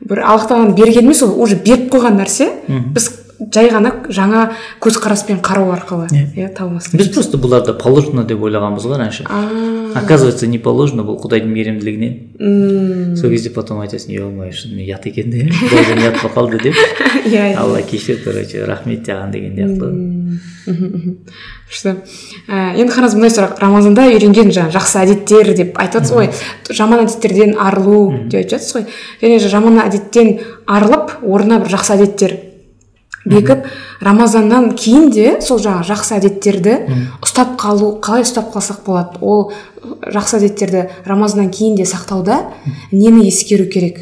Бір 0.00 0.22
аллах 0.24 0.48
тағаланың 0.48 0.76
бергені 0.76 1.04
емес 1.04 1.22
ол 1.24 1.34
уже 1.44 1.58
беріп 1.60 1.90
қойған 1.92 2.18
нәрсе. 2.20 2.48
Біз 2.96 3.10
жай 3.52 3.68
ғана 3.70 3.90
жаңа 4.08 4.42
көзқараспен 4.80 5.40
қарау 5.44 5.72
арқылы 5.74 6.06
Иә. 6.10 6.26
иә 6.36 6.48
табылмас 6.56 6.88
біз 6.92 7.08
просто 7.14 7.36
бұларды 7.36 7.74
положено 7.78 8.24
деп 8.24 8.42
ойлағанбыз 8.42 8.86
ғой 8.86 8.96
раньше. 8.98 9.24
Оказывается 9.96 10.46
не 10.46 10.58
положено 10.58 11.02
бұл 11.04 11.18
құдайдың 11.20 11.52
мейірімділігінен. 11.52 13.16
Сол 13.16 13.30
кезде 13.30 13.50
потом 13.50 13.80
айтасың 13.84 14.12
е 14.16 14.24
мое 14.30 14.52
шынымен 14.52 14.86
ұят 14.88 15.06
екен 15.08 15.30
де 15.30 15.46
ұят 15.48 16.20
болып 16.22 16.34
қалды 16.36 16.62
деп 16.64 16.74
иә 17.26 17.52
иә. 17.52 17.56
Алла 17.56 17.82
кешір 17.82 18.20
короче 18.24 18.64
рахмет 18.64 19.06
саған 19.08 19.30
деген 19.32 19.56
сияқты. 19.56 19.92
Күшті 21.70 21.92
ә, 22.48 22.74
енді 22.76 22.92
қараңыз 22.92 23.14
мындай 23.16 23.30
сұрақ. 23.32 23.60
Рамазанда 23.62 24.08
үйренген 24.10 24.50
жаңағы 24.54 24.74
жақсы 24.76 24.98
әдеттер 25.04 25.52
деп 25.56 25.78
айтып 25.80 26.02
жатсыз 26.02 26.16
ғой. 26.16 26.28
Жаман 26.76 27.04
әдеттерден 27.04 27.54
арылу 27.60 28.00
деп 28.26 28.40
айтып 28.42 28.56
жатсыз 28.56 28.74
ғой. 28.76 28.86
Және 29.22 29.38
жаман 29.48 29.80
әдеттен 29.84 30.32
арылып 30.66 31.16
орнына 31.22 31.60
бір 31.62 31.74
жақсы 31.76 31.94
әдеттер 31.96 32.36
бекіп 33.26 33.66
рамазаннан 34.00 34.72
кейін 34.78 35.10
де 35.10 35.36
сол 35.42 35.60
жаңағы 35.62 35.90
жақсы 35.90 36.16
әдеттерді 36.18 36.76
ұстап 37.24 37.56
қалу 37.60 37.96
қалай 38.02 38.26
ұстап 38.26 38.52
қалсақ 38.54 38.84
болады? 38.86 39.20
ол 39.20 39.52
жақсы 40.06 40.38
әдеттерді 40.40 40.88
рамазаннан 41.06 41.50
кейін 41.50 41.76
де 41.76 41.86
сақтауда 41.88 42.42
нені 42.92 43.26
ескеру 43.28 43.66
керек? 43.70 43.98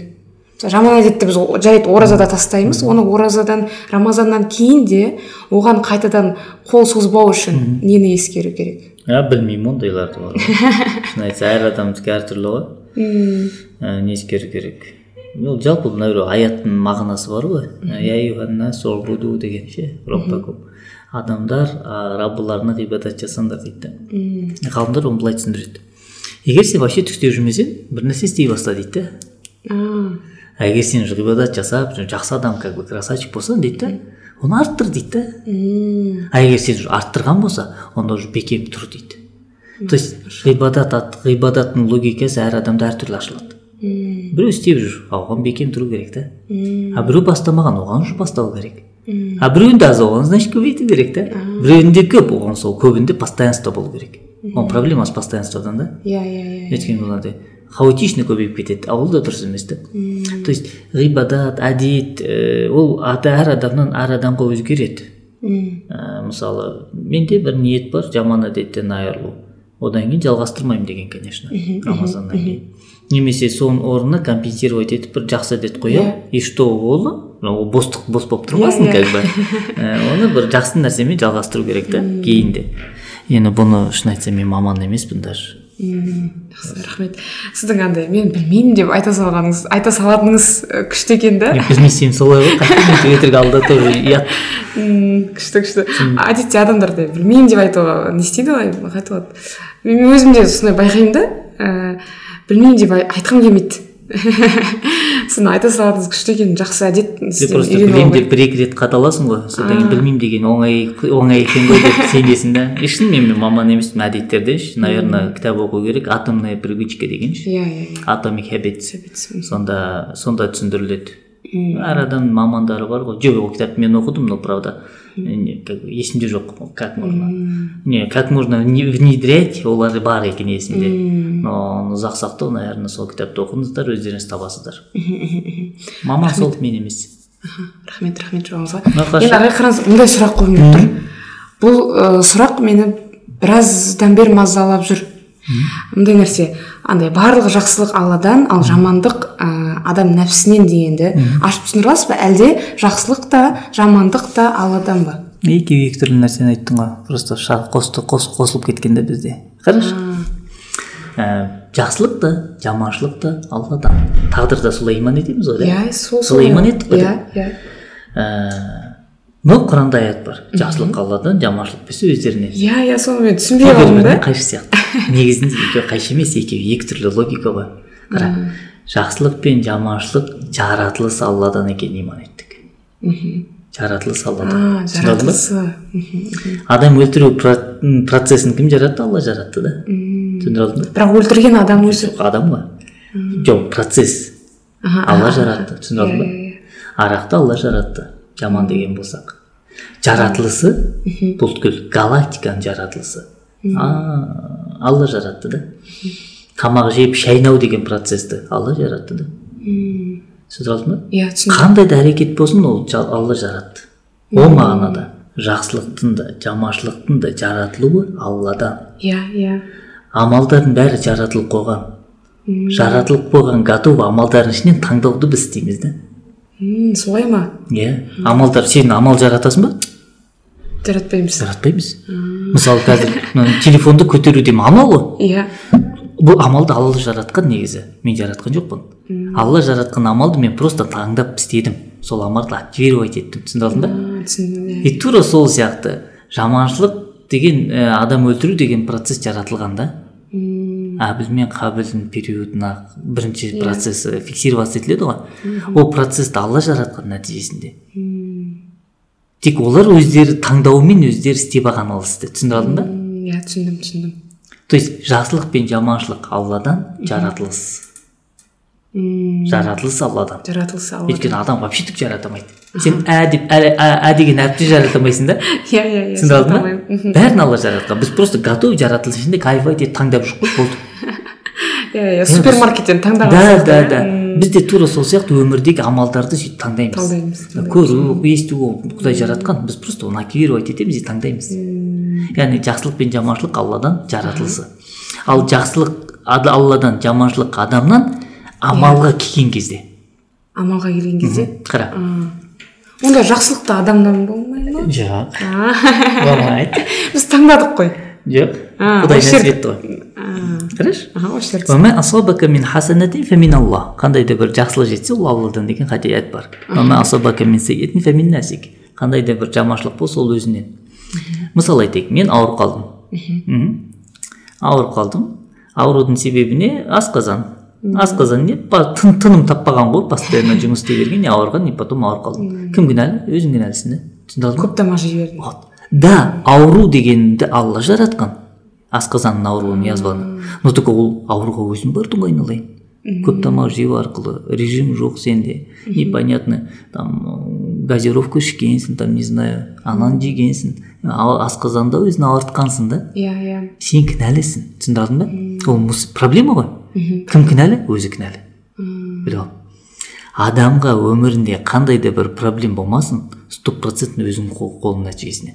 Жаман 0.63 1.01
әдетті 1.03 1.27
біз 1.29 1.37
жарайды 1.61 1.91
оразада 1.93 2.27
тастаймыз. 2.31 2.83
оны 2.83 3.03
оразадан 3.03 3.69
рамазаннан 3.91 4.49
кейін 4.49 4.85
де 4.85 5.19
оған 5.51 5.83
қайтадан 5.85 6.37
қол 6.71 6.87
созбау 6.87 7.31
үшін 7.31 7.81
нені 7.83 8.15
ескеру 8.15 8.53
керек? 8.53 8.95
А 9.07 9.23
білмеймін 9.29 9.75
ондайларды 9.75 10.21
шын 11.13 11.27
айтса 11.27 11.51
әр 11.51 11.69
адамдікі 11.73 12.15
әртүрлі 12.15 12.53
ғой. 12.55 12.63
Ә, 13.81 14.01
не 14.01 14.15
ескеру 14.15 14.49
керек? 14.53 15.04
Ол 15.35 15.61
жалпы 15.61 15.91
мына 15.91 16.09
бір 16.13 16.21
аяттың 16.31 16.77
мағынасы 16.85 17.31
бар 17.31 17.47
ғой 17.51 17.67
«Я 18.03 18.17
юханнас 18.23 18.85
уғбуду» 18.87 19.37
деген 19.39 19.69
ше 19.71 19.99
роббакум 20.07 20.61
адамдар 21.13 21.69
раббыларына 22.21 22.75
ғибадат 22.79 23.21
жасаңдар 23.23 23.63
дейді. 23.65 23.91
Да 24.63 24.71
ғалымдар 24.75 25.07
оны 25.07 25.19
былай 25.21 25.35
түсіндіреді. 25.39 25.81
Егер 26.45 26.65
сен 26.67 26.81
вообще 26.83 27.03
түк 27.03 27.15
істеп 27.17 27.35
жүрмесең 27.37 27.69
бір 27.91 28.09
нәрсе 28.11 28.27
істей 28.27 28.49
баста 28.51 28.75
дейді 28.75 28.93
да. 29.01 29.07
А, 30.59 30.67
егер 30.67 30.83
сен 30.85 31.05
ғибадат 31.09 31.55
жасап 31.57 31.95
жақсы 31.99 32.35
адам 32.37 32.59
как 32.61 32.75
бы 32.77 32.85
красавчик 32.85 33.33
болсаң 33.35 33.61
дейді 33.63 33.79
да 33.79 33.93
оны 34.43 34.59
арттыр 34.61 34.91
дейді 34.91 35.11
да. 35.11 35.23
А 36.33 36.43
егер 36.43 36.59
сен 36.59 36.77
уже 36.83 36.89
арттырған 36.89 37.41
болса 37.41 37.75
онда 37.95 38.15
уже 38.15 38.29
бекем 38.35 38.67
тұр 38.71 38.87
дейді. 38.91 39.23
То 39.89 39.95
есть 39.97 40.17
ғибадат 40.45 40.93
ат- 40.95 41.19
ғибадаттың 41.25 41.89
логикасы 41.91 42.41
әр 42.43 42.59
адамда 42.61 42.91
әртүрлі 42.93 43.17
ашылады. 43.19 43.54
Біреу 43.85 44.49
істеп 44.49 44.81
жүр. 44.81 44.99
А 45.11 45.21
оған 45.23 45.43
бекем 45.45 45.71
тұру 45.75 45.89
керек 45.91 46.13
та. 46.15 46.27
А 46.49 47.05
біреу 47.07 47.25
бастамаған 47.27 47.81
оған 47.83 48.03
уже 48.07 48.17
бастау 48.19 48.53
керек. 48.55 48.83
А 49.41 49.51
біреуінде 49.53 49.85
аз 49.85 50.01
оған 50.01 50.25
значит 50.25 50.55
көбейту 50.55 50.89
керек 50.89 51.15
та. 51.15 51.27
Біреуінде 51.63 52.07
көп 52.09 52.33
оған 52.33 52.57
сол 52.57 52.79
көбінде 52.81 53.15
постоянство 53.15 53.71
болу 53.71 53.93
керек. 53.93 54.21
Оның 54.45 54.69
проблемасы 54.69 55.15
постоянстводан 55.15 55.77
да. 55.77 55.91
Иә 56.05 56.21
иә 56.21 56.45
иә 56.45 56.71
өйткені 56.73 57.01
бұл 57.01 57.15
андай 57.17 57.37
хаотично 57.75 58.25
көбейіп 58.29 58.57
кетеді. 58.57 58.89
А 58.89 58.97
ол 58.97 59.09
да 59.11 59.21
дұрыс 59.25 59.45
емес 59.47 59.65
та. 59.69 59.77
То 59.77 60.53
есть 60.53 60.69
ғибадат 60.93 61.61
әдет 61.61 62.21
ә, 62.21 62.69
ол 62.71 63.01
әр 63.03 63.51
адамнан 63.57 63.95
әр 63.97 64.19
адамға 64.19 64.51
өзгереді. 64.55 65.09
М, 65.43 65.83
ә, 65.89 66.23
мысалы 66.27 66.87
менде 66.93 67.41
бір 67.41 67.57
ниет 67.57 67.91
бар 67.93 68.11
жаман 68.13 68.47
әдеттен 68.49 68.93
айырылу. 68.93 69.35
Одан 69.81 70.09
кейін 70.09 70.23
жалғастырмаймын 70.23 70.87
деген 70.87 71.09
конечно 71.11 71.51
рамазаннан 71.51 72.39
кейін. 72.39 72.63
Немесе 73.13 73.49
соның 73.53 73.83
орнына 73.85 74.23
компенсировать 74.25 74.93
етіп 74.97 75.15
бір 75.19 75.27
жақсы 75.35 75.59
әдет 75.59 75.79
қоямын 75.83 76.31
и 76.33 76.41
что 76.41 76.69
ол? 76.71 77.09
Ол 77.45 77.67
бостық 77.69 78.07
бос 78.09 78.25
болып 78.31 78.47
тұрмасын 78.49 78.87
Иә, 78.89 78.93
как 78.93 79.11
бы 79.13 79.21
Ә, 79.77 79.99
оны 80.15 80.31
бір 80.33 80.49
жақсы 80.55 80.81
нәрсемен 80.81 81.19
жалғастыру 81.21 81.67
керек 81.67 81.91
та 81.93 82.01
кейін 82.25 82.55
де 82.57 82.65
енді 83.29 83.53
бұны 83.57 83.91
шын 83.93 84.15
айтсам 84.15 84.39
мен 84.41 84.49
маман 84.49 84.81
емеспін 84.85 85.21
даже. 85.25 85.61
Жақсы 85.75 86.85
рахмет. 86.87 87.17
Сіздің 87.57 87.81
андай 87.83 88.09
мен 88.09 88.29
білмеймін 88.33 88.77
деп 88.79 88.93
айта 88.95 89.13
салғаныңыз 89.17 89.65
айта 89.75 89.91
салатыныңыз 89.93 90.49
күшті 90.93 91.17
екен 91.19 91.39
да? 91.43 91.51
Білмесем 91.69 92.13
солай 92.17 92.45
ғой 92.47 93.17
өтірік 93.17 93.39
алда 93.41 93.61
тоже 93.67 93.91
ұят 93.99 94.29
М, 94.79 95.29
күшті 95.37 95.65
күшті. 95.67 95.85
Әдетте 96.25 96.61
адамдар 96.63 96.95
да 96.97 97.09
білмеймін 97.13 97.51
деп 97.51 97.61
айтуға 97.65 98.13
не 98.15 98.23
істейді 98.25 98.55
ғой 98.55 98.71
айтылады 98.71 99.35
мен 99.85 100.15
өзім 100.15 100.33
де 100.37 100.47
сондай 100.47 100.79
байқаймын 100.79 101.13
да 101.17 101.25
ә, 101.59 101.99
білмеймін 102.49 102.79
деп 102.79 102.93
ай- 102.93 103.09
айтқым 103.09 103.43
келмейді. 103.45 103.83
Сіздің 105.25 105.47
айта 105.49 105.71
салатыныңыз 105.73 106.11
күшті 106.13 106.35
екен 106.35 106.51
жақсы 106.61 106.83
әдет. 106.91 107.13
Сен 107.33 107.53
просто 107.55 107.79
білемін 107.81 108.11
деп 108.13 108.27
бір 108.29 108.43
екі 108.45 108.59
рет 108.61 108.75
қадаласың 108.77 109.31
ғой 109.31 109.39
содан 109.49 109.79
кейін 109.79 109.89
білмеймін 109.95 110.19
деген 110.21 110.45
оңай 110.51 110.75
оңай 111.09 111.41
екен 111.47 111.65
ғой 111.71 111.81
деп 111.81 112.03
сенесің 112.13 112.53
да. 112.53 112.65
И 112.85 112.91
шынымен 112.91 113.31
мен 113.31 113.41
маман 113.41 113.73
емеспін 113.73 114.05
әдеттерде 114.05 114.59
ше 114.61 114.83
наверное 114.85 115.33
кітап 115.33 115.57
оқу 115.65 115.81
керек 115.87 116.11
атомная 116.13 116.59
привычка 116.61 117.09
деген 117.09 117.33
ше 117.35 117.49
иә 117.49 117.65
иә 117.65 117.87
иә. 117.87 118.05
Atomic 118.05 118.53
Habits, 118.53 118.93
сонда 119.43 120.13
сонда 120.21 120.51
түсіндіріледі. 120.53 121.17
Әр 121.81 122.05
адамның 122.05 122.37
мамандары 122.37 122.87
бар 122.91 123.09
ғой. 123.09 123.19
Жоқ 123.25 123.41
ол 123.41 123.51
кітапты 123.57 123.81
мен 123.81 123.97
оқыдым 123.97 124.29
но 124.29 124.37
правда 124.37 124.83
не, 125.45 125.63
как 125.65 125.83
бы 125.83 125.91
есімде 125.91 126.27
жоқ 126.27 126.75
как 126.75 126.97
можно. 126.97 127.31
Не 127.85 128.07
как 128.07 128.31
можно 128.31 128.65
не- 128.65 128.85
внедрять 128.85 129.65
олар 129.65 129.99
бар 130.01 130.25
екен 130.25 130.49
есімде 130.49 130.89
но 131.45 131.93
ұзақ 131.95 132.17
сақтау 132.17 132.51
наверное 132.51 132.89
сол 132.89 133.07
кітапты 133.09 133.43
оқыңыздар 133.45 133.93
өздеріңіз 133.95 134.27
табасыздар 134.31 134.81
маман 136.05 136.35
сол 136.35 136.55
мен 136.61 136.81
емес 136.81 137.31
рахмет. 137.87 138.21
рахмет 138.23 138.49
жауабыңызға 138.49 138.81
енді 139.21 139.35
ағай 139.37 139.53
қараңыз 139.53 139.83
мындай 139.87 140.09
сұрақ 140.09 140.39
қойғым 140.39 140.57
келіп 140.57 140.75
тұр 140.75 141.05
бұл 141.65 141.77
ә, 141.93 142.23
сұрақ 142.25 142.63
мені 142.65 142.89
біраздан 143.41 144.15
бері 144.17 144.35
мазалап 144.35 144.87
жүр. 144.89 145.05
Мындай 145.95 146.17
нәрсе 146.19 146.49
андай 146.89 147.11
барлық 147.15 147.51
жақсылық 147.53 147.93
алладан 147.99 148.47
ал 148.53 148.63
жамандық 148.65 149.27
ә, 149.39 149.49
адам 149.85 150.15
нәпсінен 150.17 150.65
дегенді 150.69 151.13
ашып 151.45 151.69
түсіндіре 151.69 151.91
аласыз 151.91 152.09
ба? 152.09 152.19
Әлде 152.29 152.49
жақсылық 152.81 153.29
та 153.33 153.43
жамандық 153.77 154.31
та 154.35 154.49
алладан 154.57 155.05
ба? 155.05 155.19
Екеуі 155.45 155.91
екі 155.91 156.01
түрлі 156.01 156.23
нәрсені 156.23 156.55
айттың 156.55 156.81
ғой. 156.81 156.89
Просто 157.09 157.37
қосты 157.37 158.05
қос 158.09 158.31
қосылып 158.39 158.71
кеткен 158.71 158.97
да 158.97 159.05
бізде. 159.05 159.37
Қарашы 159.67 159.93
ә, 161.21 161.27
жақсылық 161.77 162.19
та 162.23 162.33
жаманшылық 162.65 163.21
та 163.21 163.37
алладан. 163.53 164.09
Тағдырда 164.33 164.73
солай 164.73 164.99
иман 164.99 165.21
етеміз 165.21 165.53
ғой 165.53 165.69
иә 165.69 165.93
сол 165.93 166.25
солай 166.25 166.51
иман 166.51 166.71
еттік 166.73 166.89
қой 166.95 167.05
иә 167.05 167.15
иә. 167.37 167.49
Ә, 168.15 168.94
но 169.45 169.61
құранда 169.69 170.01
аят 170.01 170.25
бар. 170.25 170.43
Жақсылық 170.57 170.99
алладан 170.99 171.41
жаманшылық 171.43 171.87
болса 171.89 172.09
өздерінен 172.09 172.53
иә 172.57 172.85
иә 172.89 172.99
соны 172.99 173.29
мен 173.29 173.37
түсінбей 173.41 173.69
қалдым 173.77 174.03
да. 174.03 174.19
қайшы 174.25 174.45
сияқты. 174.47 174.81
Негізінде 175.13 175.57
екеуі 175.69 175.89
қайшы 175.91 176.15
емес 176.15 176.37
екеуі 176.41 176.77
екі 176.77 176.89
түрлі 176.93 177.13
логика 177.13 177.53
ғой 177.53 177.67
қара 178.09 178.31
жақсылық 178.89 179.41
пен 179.45 179.61
жаманшылық 179.65 180.31
жаратылыс 180.55 181.21
алладан 181.25 181.69
екеніне 181.73 182.03
иман 182.05 182.25
еттік. 182.25 182.57
Жаратылыс 183.75 184.25
алладан. 184.27 184.87
Жаратылысы. 184.87 185.63
Адам 186.71 186.99
өлтіру 187.03 187.33
процесін 187.35 188.55
кім 188.55 188.69
жаратты? 188.71 189.03
Алла 189.03 189.21
жаратты 189.25 189.65
да. 189.65 189.73
Түсіндіре 189.89 190.67
алдың 190.69 190.85
ба? 190.85 190.91
Бірақ 190.95 191.17
өлтірген 191.19 191.59
адам 191.59 191.83
өзі. 191.89 192.13
адам 192.19 192.53
ғой. 192.53 192.63
Жоқ 193.49 193.67
процесс. 193.75 194.31
Алла 194.85 195.33
жаратты. 195.35 195.81
Түсіндіре 195.81 196.05
алдың 196.07 196.21
ба? 196.21 196.29
иә, 196.29 196.53
иә, 196.53 196.85
арақты 197.03 197.37
алла 197.41 197.57
жаратты. 197.59 198.07
Жаман 198.41 198.67
деген 198.67 198.95
болсақ. 198.97 199.37
Жаратылысы? 200.05 200.75
Бұл 201.41 201.57
галактиканың 201.93 202.63
жаратылысы. 202.63 203.25
А 203.77 203.89
алла 204.81 205.07
жаратты 205.07 205.49
да. 205.49 205.63
Тамақ 206.61 206.93
жеп 206.95 207.17
шайнау 207.17 207.59
деген 207.59 207.85
процессті 207.85 208.43
алла 208.51 208.75
жаратты 208.75 209.15
да. 209.15 209.25
Түсіндіре 209.65 210.75
алдың 210.75 210.93
ба 210.93 210.99
иә 211.11 211.31
түсіндім. 211.33 211.57
Қандай 211.57 211.89
да 211.89 211.99
әрекет 212.03 212.37
болсын 212.39 212.65
ол 212.69 212.85
алла 212.93 213.35
жаратты. 213.35 213.89
Ол 214.37 214.53
мағынада 214.53 215.09
жақсылықтың 215.41 216.15
да 216.15 216.29
жаманшылықтың 216.45 217.21
да 217.21 217.33
жаратылуы 217.35 218.05
алладан. 218.21 218.79
Иә 219.01 219.19
иә. 219.35 219.61
Амалдардың 220.13 220.77
бәрі 220.77 221.01
жаратылып 221.03 221.51
қойған. 221.51 221.81
Жаратылып 222.77 223.33
қойған 223.33 223.65
готов 223.67 224.03
амалдардың 224.05 224.55
ішінен 224.55 224.81
таңдауды 224.85 225.33
біз 225.33 225.49
істейміз 225.49 225.81
да. 225.83 225.95
М, 226.65 226.95
солай 226.97 227.25
ма? 227.29 227.51
Иә. 227.71 228.09
Амалдар 228.25 228.67
сен 228.71 228.93
амал 228.93 229.19
жаратасың 229.21 229.67
ба? 229.67 229.73
Жаратпаймыз. 230.87 231.39
Жаратпаймыз. 231.41 231.89
Мысалы 232.55 232.81
қазір 232.87 233.13
телефонды 233.65 234.07
көтеру 234.09 234.43
деген 234.43 234.61
амал 234.65 234.93
ғой. 234.93 235.29
Иә. 235.29 235.47
Бұл 236.21 236.41
амалды 236.41 236.73
алла 236.73 236.97
жаратқан 236.97 237.49
негізі. 237.51 237.83
Мен 238.03 238.17
жаратқан 238.17 238.55
жоқпын. 238.55 238.85
Алла 239.37 239.61
жаратқан 239.65 240.07
амалды 240.09 240.41
мен 240.41 240.57
просто 240.57 240.87
таңдап 240.89 241.37
істедім. 241.41 241.75
Сол 242.03 242.23
амалды 242.25 242.57
активировать 242.57 243.17
еттім 243.19 243.45
түсіндіре 243.45 243.71
алдың 243.71 243.83
ба 243.83 244.25
түсіндім 244.29 244.69
иә. 244.69 244.83
И 244.85 244.99
тура 245.01 245.23
сол 245.23 245.49
сияқты. 245.49 245.99
Жаманшылық 246.33 247.01
деген 247.31 247.71
ә, 247.73 247.97
адам 247.99 248.29
өлтіру 248.29 248.57
деген 248.57 248.87
процесс 248.87 249.21
жаратылған 249.25 249.77
да. 249.77 249.91
М, 250.95 251.01
әбіл 251.03 251.31
мен 251.35 251.49
қабілдің 251.51 252.09
периодына 252.15 252.71
бірінші 252.97 253.55
процесс 253.61 254.05
фиксироваться 254.27 254.79
етіледі 254.79 255.09
ғой. 255.09 255.17
Ол 255.75 255.91
процессті 255.93 256.39
алла 256.39 256.61
жаратқан 256.65 257.09
нәтижесінде. 257.11 257.75
Тек 259.45 259.59
олар 259.61 259.91
өздері 259.93 260.39
таңдауымен 260.41 261.03
өздері 261.11 261.37
істеп 261.37 261.67
алған 261.69 261.91
ол 261.99 262.05
істі 262.07 262.31
түсіндіре 262.31 262.61
алдың 262.61 262.77
ба? 262.79 262.85
Иә 263.29 263.41
түсіндім 263.45 263.81
түсіндім. 263.83 264.13
То 264.69 264.79
есть 264.79 265.05
жақсылық 265.11 265.51
пен 265.53 265.67
жаманшылық 265.69 266.31
алладан 266.33 266.85
жаратылыс. 267.05 267.61
М, 268.95 269.45
жаратылыс 269.51 269.97
алладан. 270.07 270.41
Жаратылысы 270.47 270.95
алла 270.95 271.09
өйткені 271.11 271.35
адам 271.41 271.61
вообще 271.65 271.83
түк 271.89 271.97
жарата 271.99 272.29
алмайды 272.29 272.47
сен 272.79 273.01
ә 273.11 273.29
деп 273.31 273.51
ә, 273.51 273.59
ә, 273.75 273.89
ә 274.07 274.17
деген 274.17 274.39
әріпті 274.39 274.69
жарата 274.71 274.99
алмайсың 275.01 275.27
да? 275.33 275.35
Иә 275.73 275.83
иә 275.83 276.03
иә 276.13 276.15
түсіндіре 276.15 276.37
алдың 276.39 276.63
ба? 276.63 277.11
бәрін 277.19 277.43
алла 277.43 277.59
жаратқан. 277.59 277.99
Біз 277.99 278.13
просто 278.15 278.39
готовый 278.39 278.79
жаратылыс 278.79 279.19
ішінде 279.19 279.39
кайфовать 279.43 279.83
етіп 279.83 279.97
таңдап 279.99 280.29
жүріп 280.31 280.47
қой 280.47 280.57
болды. 280.59 280.79
Иә 281.95 282.07
иә 282.21 282.27
супермаркеттен 282.27 283.03
таңдаған 283.03 283.35
да 283.35 283.59
да 283.67 283.83
да. 283.91 284.01
біз 284.39 284.51
де 284.55 284.63
тура 284.67 284.87
сол 284.91 285.05
сияқты 285.07 285.35
өмірдегі 285.43 285.83
амалдарды 285.87 286.39
сөйтіп 286.39 286.59
таңдаймыз. 286.63 286.95
Талдаймыз. 286.95 287.45
көру 287.71 288.19
есту 288.27 288.73
құдай 288.95 289.15
жаратқан. 289.19 289.63
Біз 289.67 289.77
просто 289.83 290.07
оны 290.07 290.23
активировать 290.23 290.71
етеміз 290.71 290.99
и 291.03 291.05
таңдаймыз. 291.07 291.51
Яғни 292.35 292.59
жақсылық 292.63 292.99
пен 292.99 293.11
жаманшылық 293.15 293.59
алладан 293.59 294.01
жаратылысы. 294.11 294.67
Ал 295.27 295.47
жақсылық 295.47 296.19
ад- 296.27 296.51
алладан 296.51 296.99
жаманшылық 297.03 297.55
адамнан 297.63 298.24
амалға 298.71 299.13
келген 299.19 299.51
кезде. 299.55 299.83
Амалға 300.55 300.93
келген 300.93 301.21
кезде? 301.21 301.47
Қара. 301.69 301.91
Онда 303.05 303.21
жақсылықты 303.27 303.73
адамнан 303.75 304.25
болмай 304.27 304.63
ма? 304.73 304.87
Жоқ. 304.89 305.39
Болмайды. 306.25 306.85
Біз 307.15 307.27
таңдадық 307.33 307.75
қой. 307.79 307.91
Жоқ. 308.25 308.55
Құдай 308.79 309.21
нәсіп 309.21 309.49
етті 309.51 309.69
ғой. 309.69 309.99
Қарашы? 310.75 311.11
Қандай 314.01 314.25
да 314.25 314.35
бір 314.41 314.55
жақсылық 314.57 314.89
жетсе 314.91 315.13
ол 315.15 315.29
алладан 315.29 315.67
деген 315.67 315.87
хадият 315.87 316.33
бар. 316.33 316.49
Қандай 318.99 319.23
да 319.27 319.35
бір 319.35 319.53
жаманшылық 319.53 319.99
болса 319.99 320.21
ол 320.21 320.33
өзінен. 320.35 320.65
Мысал 321.55 321.83
айтайық 321.85 322.11
мен 322.11 322.31
ауырып 322.31 322.59
қалдым. 322.59 322.83
Ауырып 324.61 324.95
қалдым. 324.97 325.29
Аурудың 325.75 326.17
себебіне 326.17 326.87
асқазан 326.89 327.54
асқазан 327.85 328.47
не 328.49 328.57
тыным 328.57 329.45
таппаған 329.49 329.91
ғой 329.93 330.07
постоянно 330.09 330.57
жұмыс 330.61 330.81
істей 330.83 331.03
берген 331.03 331.25
не 331.25 331.29
ауырған 331.29 331.67
не 331.67 331.73
потом 331.77 332.05
ауырып 332.09 332.25
қалдым 332.25 332.71
кім 332.73 332.87
кінәлі 332.89 333.27
өзің 333.29 333.57
кінәлісің 333.59 333.93
да 333.93 333.99
түсіндіре 334.31 334.49
алдың 334.49 334.57
ба 334.57 334.65
көп 334.65 334.77
тамақ 334.79 335.03
жей 335.03 335.19
бердім 335.19 335.43
вот 335.45 335.67
да 335.91 336.15
ауру 336.49 336.87
дегенді 336.89 337.49
алла 337.53 337.83
жаратқан 337.85 338.39
асқазанның 338.95 339.51
ауруын 339.51 339.83
язбаны 339.85 340.41
но 340.63 340.73
только 340.73 340.95
ол 340.95 341.11
ауруға 341.29 341.67
өзің 341.75 341.93
бардың 341.93 342.25
ғой 342.25 342.33
айналайын 342.33 343.21
көп 343.27 343.43
тамақ 343.45 343.75
жеу 343.77 343.99
арқылы 344.01 344.39
режим 344.57 344.95
жоқ 344.97 345.19
сенде 345.21 345.67
непонятно 345.85 346.71
там 346.93 347.85
газировка 347.85 348.41
ішкенсің 348.41 348.97
там 348.97 349.15
не 349.15 349.23
знаю 349.23 349.77
ананы 349.85 350.23
жегенсің 350.23 350.79
асқазанда 351.05 352.01
өзің 352.01 352.25
ауыртқансың 352.31 352.89
да 352.89 353.03
иә 353.13 353.35
иә 353.45 353.61
сен 353.79 354.09
кінәлісің 354.09 354.65
түсіндіре 354.81 355.05
алдың 355.05 355.61
ба 355.67 355.75
ол 355.75 356.01
проблема 356.17 356.57
ғой 356.57 356.71
кім 356.95 357.45
кінәлі? 357.49 357.81
Өзі 357.91 358.11
кінәлі. 358.15 358.41
Біліп 358.79 359.39
ал. 359.41 359.51
Адамға 360.35 360.95
өмірінде 360.99 361.61
қандай 361.67 361.99
да 362.03 362.11
бір 362.15 362.33
проблема 362.35 362.81
болмасын 362.83 363.29
стопроцентно 363.51 364.25
өзінің 364.27 364.51
қол- 364.57 364.81
қолының 364.83 365.09
нәтижесінен. 365.11 365.55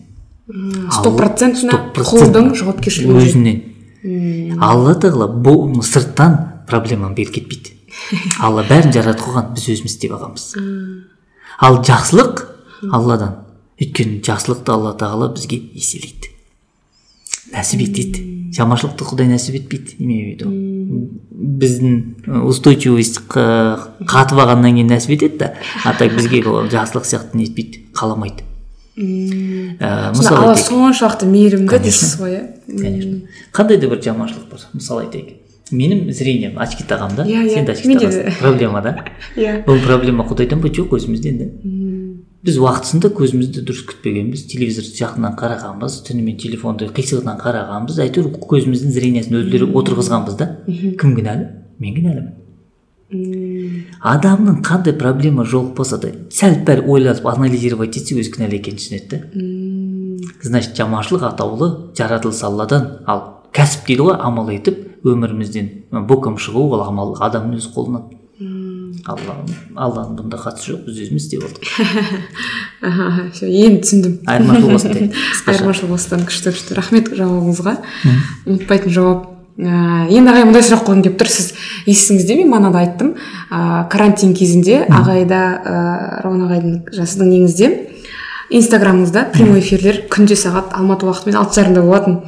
Сто 0.91 1.11
процентно 1.17 1.79
құлдың 1.95 2.53
жауапкершілігі. 2.55 3.17
өзінен. 3.19 4.57
Алла 4.63 4.93
тағала 4.95 5.27
бұл 5.43 5.81
сырттан 5.83 6.37
проблеманы 6.67 7.13
беріп 7.15 7.33
кетпейді. 7.35 7.75
Алла 8.39 8.63
бәрін 8.63 8.93
жаратып 8.95 9.25
қойған 9.27 9.53
біз 9.55 9.67
өзіміз 9.75 9.91
істеп 9.91 10.11
алғанбыз. 10.15 10.47
Ал 11.59 11.81
жақсылық 11.83 12.45
алладан. 12.91 13.35
Өйткені 13.79 14.21
жақсылықты 14.23 14.71
алла 14.71 14.93
тағала 14.95 15.33
бізге 15.35 15.59
еселейді. 15.75 16.31
Нәсіп 17.53 17.83
етеді. 17.83 18.23
Жаманшылықты 18.55 19.05
құдай 19.07 19.29
нәсіп 19.29 19.57
етпейді 19.59 19.95
имею 19.99 20.25
в 20.25 20.29
виду. 20.33 20.51
Біздің 21.59 22.43
устойчивость 22.49 23.21
қатып 23.29 24.39
алғаннан 24.39 24.77
кейін 24.77 24.93
нәсіп 24.93 25.15
етеді 25.17 25.41
да. 25.43 25.51
А 25.85 25.93
так 25.97 26.15
бізге 26.15 26.41
ол 26.49 26.69
жақсылық 26.71 27.07
сияқты 27.07 27.37
не 27.37 27.49
етпейді 27.49 27.83
қаламайды. 27.97 28.47
Ә, 28.99 30.11
мысалы 30.11 30.41
алла 30.43 30.55
соншалықты 30.59 31.29
мейірімді 31.29 31.77
дейсіз 31.85 32.17
ғой 32.19 32.33
иә? 32.35 32.41
Конечно. 32.67 33.21
Қандай 33.55 33.79
да 33.79 33.87
бір 33.87 34.01
жаманшылық 34.03 34.49
бар 34.51 34.65
мысалы 34.73 35.05
айтайық. 35.05 35.37
Менің 35.71 36.09
зрением 36.11 36.57
очки 36.59 36.83
тағамын 36.83 37.21
да. 37.21 37.25
Иә, 37.29 37.45
иә. 37.45 37.53
сен 37.53 37.65
де. 37.65 37.71
Очки 37.71 38.33
проблема 38.41 38.81
да? 38.81 39.05
Иә. 39.37 39.63
Бұл 39.67 39.79
проблема 39.85 40.25
құдайдан 40.27 40.59
ба 40.59 40.71
жоқ 40.73 40.97
өзімізден 40.97 41.37
да 41.37 41.47
біз 42.45 42.57
уақытысында 42.61 43.09
көзімізді 43.17 43.63
дұрыс 43.67 43.83
күтпегенбіз 43.89 44.45
телевизор 44.47 44.85
жақыннан 44.95 45.35
қарағанбыз 45.39 45.97
түнімен 46.07 46.37
телефонды 46.39 46.87
қисығынан 46.95 47.39
қарағанбыз 47.41 47.99
әйтеуір 48.05 48.29
көзіміздің 48.39 48.93
зрениесін 48.95 49.39
өлтіріп 49.41 49.75
отырғызғанбыз 49.81 50.37
да. 50.39 50.47
Кім 50.69 51.17
кінәлі? 51.17 51.49
Мен 51.83 51.97
кінәлімін. 51.97 52.29
Адамның 54.05 54.61
қандай 54.63 54.93
проблема 54.95 55.43
жолықпаса 55.43 55.97
да 55.99 56.13
сәл 56.31 56.61
пәл 56.63 56.85
ойланып 56.87 57.25
анализировать 57.27 57.97
етсе 57.97 58.15
өзі 58.15 58.35
кінәлі 58.37 58.59
екенін 58.61 58.79
түсінеді 58.79 59.09
да. 59.09 59.17
Значит 60.45 60.77
жаманшылық 60.77 61.25
атаулы 61.33 61.69
жаратылыс 61.97 62.43
алладан 62.45 62.87
ал 63.09 63.25
кәсіп 63.51 63.89
дейді 63.89 64.05
ғой 64.07 64.19
амал 64.21 64.53
етіп 64.53 65.03
өмірімізден 65.03 66.05
боком 66.07 66.37
шығу 66.37 66.69
ол 66.69 66.85
амал 66.85 67.15
адамның 67.19 67.57
өз 67.57 67.67
қолынан 67.73 68.05
алла 69.05 69.39
алланың 69.75 70.19
бұнда 70.19 70.39
қатысы 70.43 70.73
жоқ 70.73 70.85
біз 70.87 71.01
өзіміз 71.05 71.25
істеп 71.25 71.47
алдық 71.47 71.63
аха 72.89 73.25
все 73.33 73.49
енді 73.49 73.81
түсіндім 73.85 74.15
айырмашылық 74.27 75.11
қысқаша 75.15 75.55
айырмашылық 75.55 75.97
осыдан 75.97 76.23
күшті 76.29 76.53
күшті 76.55 76.79
рахмет 76.79 77.11
жауабыңызға 77.19 77.75
ұмытпайтын 78.47 78.95
жауап 78.95 79.27
ыыы 79.59 80.15
енді 80.15 80.31
ағай 80.31 80.45
мындай 80.47 80.63
сұрақ 80.63 80.85
қойғым 80.87 81.01
келіп 81.03 81.17
тұр. 81.19 81.27
Сіз 81.27 81.49
естісіңіз 81.83 82.25
де 82.29 82.37
мен 82.39 82.47
манада 82.47 82.79
айттым. 82.79 83.09
Ыыы 83.51 83.81
карантин 83.91 84.31
кезінде 84.31 84.85
ағайда 84.87 85.41
ыыы 85.59 86.21
рауан 86.23 86.45
ағайдың 86.45 86.77
сіздің 86.95 87.33
неңізде 87.33 87.69
инстаграмыңызда 88.55 89.25
прямой 89.33 89.59
эфирлер 89.59 90.05
күнде 90.09 90.39
сағат 90.39 90.71
алматы 90.79 91.09
уақытымен 91.09 91.41
алты 91.41 91.59
жарымда 91.59 91.83
болатын 91.83 92.21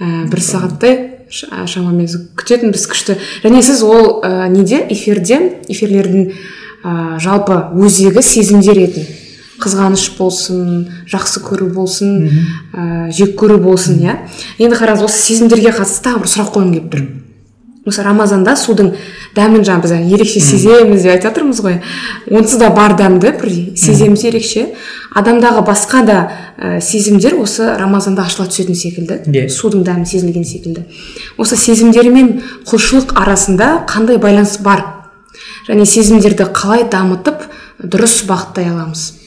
ыыы 0.00 0.24
бір 0.32 0.40
сағаттай 0.40 0.96
шамамен 1.30 2.08
күтетінбіз 2.38 2.86
күшті 2.90 3.16
және 3.44 3.62
сіз 3.62 3.82
ол 3.86 4.20
ә, 4.26 4.48
неде 4.50 4.82
эфирде 4.90 5.40
эфирлердің 5.70 6.30
ә, 6.82 7.18
жалпы 7.22 7.62
өзегі 7.78 8.22
сезімдер 8.24 8.82
етін 8.82 9.08
қызғаныш 9.60 10.06
болсын 10.18 10.88
жақсы 11.10 11.42
көру 11.44 11.70
болсын 11.74 12.28
ә, 12.72 13.10
жек 13.12 13.36
көру 13.40 13.60
болсын 13.62 14.00
иә. 14.00 14.16
Енді 14.58 14.78
қараңыз 14.78 15.04
осы 15.06 15.20
сезімдерге 15.28 15.74
қатысты 15.76 16.08
тағы 16.08 16.24
бір 16.24 16.32
сұрақ 16.32 16.54
қойғым 16.54 16.72
келіп 16.76 16.94
тұр. 16.94 17.04
Осы 17.90 18.04
рамазанда 18.06 18.54
судың 18.56 18.94
дәмін 19.36 19.64
жаңа 19.66 19.84
біз 19.84 19.92
ерекше 19.98 20.40
сеземіз 20.40 21.02
деп 21.04 21.12
айтып 21.16 21.28
жатырмыз 21.28 21.60
ғой. 21.64 21.78
Онсыз 22.30 22.60
да 22.62 22.70
бар 22.74 22.94
дәмді 22.98 23.34
бір 23.40 23.50
сеземіз 23.76 24.24
ерекше. 24.30 24.68
Адамдағы 25.14 25.64
басқа 25.66 26.04
да 26.06 26.18
ә, 26.56 26.80
сезімдер 26.80 27.34
осы 27.42 27.66
рамазанда 27.76 28.22
ашыла 28.22 28.46
түсетін 28.48 28.78
секілді 28.78 29.20
Иә. 29.26 29.48
судың 29.50 29.84
дәмі 29.84 30.06
сезілген 30.06 30.44
секілді. 30.44 30.86
Осы 31.36 31.56
сезімдер 31.58 32.10
мен 32.14 32.42
құлшылық 32.70 33.16
арасында 33.18 33.86
қандай 33.90 34.18
байланыс 34.22 34.58
бар? 34.62 34.84
Және 35.68 35.86
сезімдерді 35.86 36.46
қалай 36.54 36.86
дамытып 36.90 37.48
дұрыс 37.82 38.22
бағыттай 38.28 38.70
аламыз? 38.70 39.19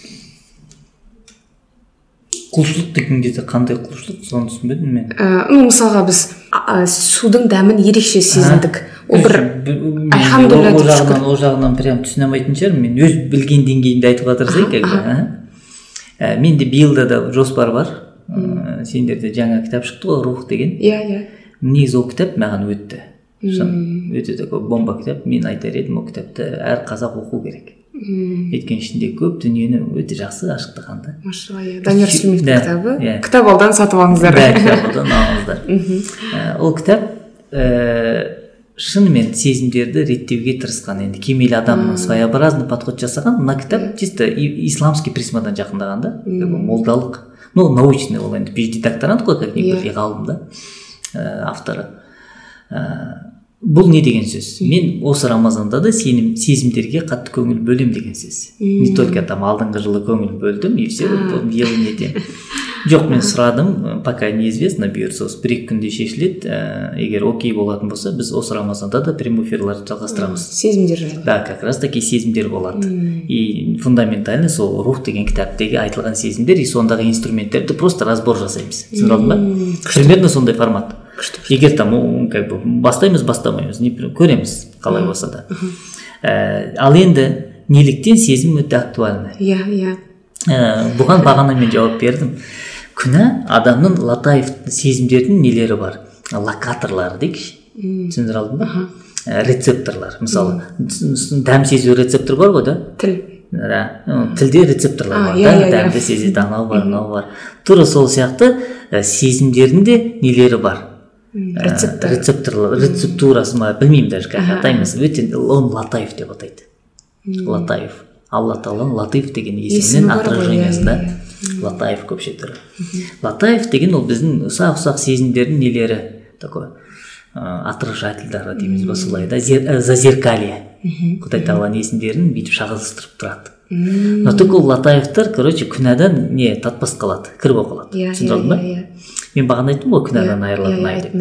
Құлшылық 2.53 2.93
деген 2.95 3.21
кезде 3.23 3.43
қандай 3.47 3.77
құлшылық 3.81 4.23
соны 4.27 4.49
түсінбедім 4.51 4.93
мен. 4.93 5.05
Ә, 5.17 5.47
ну 5.49 5.67
мысалға 5.67 6.03
біз 6.07 6.19
судың 6.93 7.47
дәмін 7.51 7.79
ерекше 7.81 8.21
сезіндік. 8.21 8.81
Ол 9.09 9.23
бір 9.25 9.37
альхамдулилля 10.13 10.73
ол 10.73 10.85
жағынан 10.87 11.27
ол 11.27 11.37
жағынан 11.41 11.77
прям 11.79 12.03
түсіне 12.05 12.27
алмайтын 12.27 12.57
шығармын. 12.59 12.85
Мен 12.87 13.01
өз 13.03 13.17
білген 13.33 13.65
деңгейімде 13.67 14.11
айтуға 14.11 14.37
тырысайын 14.39 14.69
как 14.71 14.87
бы. 14.87 15.15
Ә, 16.19 16.37
менде 16.39 16.65
биылда 16.69 17.07
да 17.09 17.21
жоспар 17.33 17.73
бар. 17.73 17.93
Ә, 18.29 18.83
сендерде 18.85 19.33
жаңа 19.33 19.63
кітап 19.65 19.87
шықты 19.89 20.11
ғой 20.13 20.23
рух 20.23 20.47
деген. 20.47 20.77
Иә 20.79 21.01
иә. 21.09 21.21
Негізі 21.61 21.99
ол 21.99 22.09
кітап 22.11 22.37
маған 22.37 22.69
өтті. 22.69 23.01
Шын 23.43 24.13
өте 24.15 24.37
такой 24.39 24.61
бомба 24.61 24.99
кітап. 25.01 25.25
Мен 25.25 25.45
айтар 25.49 25.75
едім 25.75 25.99
ол 25.99 26.07
кітапты 26.07 26.53
әр 26.61 26.85
қазақ 26.87 27.17
оқу 27.25 27.43
керек. 27.43 27.73
Өйткені 27.93 28.81
ішінде 28.81 29.09
көп 29.19 29.39
дүниені 29.43 29.79
өте 30.01 30.15
жақсы 30.17 30.49
ашықтаған 30.53 31.01
да 31.05 31.11
машалла 31.23 31.61
иә. 31.61 31.81
Данияр 31.85 32.09
сүлейменовтің 32.09 32.61
кітабы. 32.63 32.95
иә. 32.99 33.17
кітап 33.21 33.47
алдан 33.51 33.73
сатып 33.77 33.99
алыңыздар. 34.01 34.33
Да 34.33 34.47
кітаптан 34.57 35.11
алыңыздар. 35.13 35.59
Ә, 36.33 36.57
ол 36.59 36.73
кітап 36.77 37.03
ііі 37.53 38.41
шынымен 38.81 39.33
сезімдерді 39.37 40.01
реттеуге 40.09 40.55
тырысқан. 40.63 41.03
Енді 41.05 41.19
кемел 41.21 41.53
адамның 41.59 41.99
своеобразный 42.01 42.65
подход 42.67 42.97
жасаған 42.97 43.37
мына 43.37 43.59
кітап 43.61 43.93
чисто 44.01 44.25
исламский 44.25 45.13
призмадан 45.13 45.53
жақындаған 45.53 46.01
да 46.01 46.13
молдалық. 46.25 47.19
Ну 47.53 47.69
научный 47.75 48.17
ол 48.17 48.33
енді 48.33 48.51
пиэйчди 48.57 48.81
докторант 48.81 49.21
қой 49.21 49.37
как 49.39 49.53
ни 49.55 49.61
Иә. 49.69 49.93
ғалым 49.93 50.25
да 50.25 50.39
ә, 51.13 51.43
авторы. 51.51 51.85
Ә, 52.71 53.32
бұл 53.63 53.89
не 53.89 54.01
деген 54.03 54.25
сөз? 54.27 54.57
Мен 54.67 54.99
осы 55.07 55.29
рамазанда 55.31 55.79
да 55.83 55.91
сенім 55.95 56.35
сезімдерге 56.39 57.05
қатты 57.07 57.33
көңіл 57.37 57.63
бөлем 57.63 57.93
деген 57.95 58.15
сөз. 58.17 58.59
Не 58.59 58.91
только 58.95 59.23
там 59.27 59.45
алдыңғы 59.47 59.83
жылы 59.85 60.03
көңіл 60.07 60.35
бөлдім 60.41 60.77
и 60.77 60.89
все 60.91 61.07
не 61.07 61.63
етемін 61.63 62.21
жоқ 62.89 63.05
мен 63.07 63.21
сұрадым 63.23 64.01
пока 64.03 64.27
неизвестно 64.35 64.89
бұйырса 64.91 65.27
осы 65.27 65.39
бір 65.43 65.53
екі 65.55 65.67
күнде 65.69 65.91
шешіледі. 65.93 66.49
Ә, 66.51 66.57
егер 66.99 67.23
окей 67.29 67.53
болатын 67.55 67.91
болса 67.91 68.11
біз 68.15 68.33
осы 68.35 68.57
рамазанда 68.57 68.99
да 69.05 69.13
прямой 69.15 69.47
эфирларды 69.47 69.87
жалғастырамыз. 69.87 70.43
Сезімдер 70.57 70.99
жайлы. 70.99 71.21
Да 71.23 71.39
как 71.47 71.63
раз 71.63 71.79
таки 71.79 72.01
сезімдер 72.01 72.49
болады 72.51 72.89
и 73.27 73.77
фундаментально 73.81 74.49
сол 74.49 74.83
рух 74.83 75.03
деген 75.05 75.25
кітаптегі 75.29 75.79
айтылған 75.85 76.19
сезімдер 76.19 76.59
и 76.59 76.67
сондағы 76.67 77.07
инструменттерді 77.07 77.77
просто 77.79 78.05
разбор 78.09 78.41
жасаймыз. 78.43 78.87
Түсініп 78.91 79.15
алдың 79.15 79.31
ба 79.31 79.39
примерно 79.87 80.29
сондай 80.29 80.55
формат. 80.59 80.95
Егер 81.49 81.75
там 81.77 82.29
как 82.29 82.47
бы 82.49 82.59
бастаймыз 82.81 83.23
бастамаймыз 83.23 83.79
не 83.79 83.91
көреміз 83.91 84.55
қалай 84.83 85.05
болса 85.05 85.29
да. 85.31 85.45
Ә, 86.23 86.75
ал 86.79 86.95
енді 86.95 87.27
неліктен 87.67 88.17
сезім 88.17 88.57
өте 88.61 88.77
актуальны? 88.79 89.33
Иә 89.39 89.59
иә. 89.67 89.97
Ә, 90.47 90.95
бұған 90.97 91.23
бағана 91.25 91.55
мен 91.57 91.71
жауап 91.71 91.99
бердім. 92.01 92.37
Күнә 92.97 93.45
адамның 93.51 93.97
латаев 94.03 94.49
сезімдердің 94.67 95.41
нелері 95.41 95.77
бар? 95.79 95.99
Локаторлары 96.31 97.19
дейікші. 97.21 97.59
Түсіндіре 97.75 98.39
алдым 98.39 98.63
ба? 98.63 98.87
Ә, 99.25 99.43
рецепторлар. 99.47 100.17
Мысалы 100.21 100.61
дәм 100.79 101.65
сезу 101.65 101.95
рецептор 101.97 102.37
бар 102.39 102.55
ғой 102.55 102.65
да? 102.67 102.75
Тіл. 103.01 103.19
Да 103.51 103.83
тілде 104.37 104.63
рецепторлар 104.65 105.27
бар 105.27 105.35
иә, 105.37 105.43
да? 105.43 105.51
иә, 105.53 105.67
иә. 105.67 105.71
дәмді 105.71 105.99
сезеді 106.01 106.39
анау 106.41 106.67
бар 106.67 106.85
мынау 106.85 107.11
бар. 107.11 107.25
Тура 107.63 107.85
сол 107.85 108.07
сияқты 108.09 108.49
ә, 108.91 109.03
сезімдердің 109.03 109.83
де 109.83 109.97
нелері 110.21 110.57
бар. 110.57 110.81
Рецептор. 111.33 112.11
рецепторлар 112.11 112.77
рецептурасы 112.79 113.57
ма 113.57 113.73
білмеймін 113.79 114.09
даже 114.09 114.29
как 114.29 114.49
атаймыз 114.59 114.95
өте 114.95 115.27
оны 115.35 115.73
латаев 115.73 116.15
деп 116.17 116.31
атайды 116.31 116.69
латаев. 117.25 118.03
Алла 118.33 118.55
тағаланың 118.57 118.95
латиф 118.97 119.33
деген 119.33 119.59
Есімі 119.61 119.77
есімінен 119.77 120.11
отражениесі 120.17 120.83
да? 120.83 120.95
латаев 121.61 122.05
көпше 122.09 122.33
түрі 122.39 122.55
латаев 123.21 123.67
деген 123.69 123.93
ол 123.93 124.07
біздің 124.09 124.47
ұсақ 124.49 124.79
ұсақ 124.79 124.97
сезімдердің 124.97 125.59
нелері 125.61 125.99
такой 126.41 126.71
ә, 127.35 127.69
отражательдары 127.69 128.55
дейміз 128.57 128.87
ба 128.89 128.95
солай 128.95 129.27
да 129.27 129.37
ә, 129.37 129.79
зазеркалье. 129.79 130.63
Құдай 130.83 131.45
тағаланың 131.45 131.79
есімдерін 131.79 132.31
бүйтіп 132.35 132.57
шағылыстырып 132.57 133.19
тұрады 133.21 133.53
но 133.73 134.33
только 134.37 134.55
ол 134.59 134.65
латаевтар 134.69 135.29
короче 135.33 135.65
күнәдан 135.65 136.31
не 136.35 136.53
татпас 136.55 136.95
қалады 136.99 137.33
кір 137.41 137.53
болып 137.57 137.71
қалады. 137.73 137.97
Иә 137.97 138.13
түсіндір 138.13 138.33
иә 138.33 138.37
алдың 138.37 138.49
ба? 138.49 138.57
иә 138.57 138.73
иә. 138.73 138.83
Мен 139.35 139.47
бағана 139.49 139.73
айттым 139.73 139.95
ғой 139.95 140.03
күнәдан 140.09 140.43
Иә, 140.43 140.49
айырылатын 140.49 140.85
ай 140.85 141.01
деп 141.01 141.15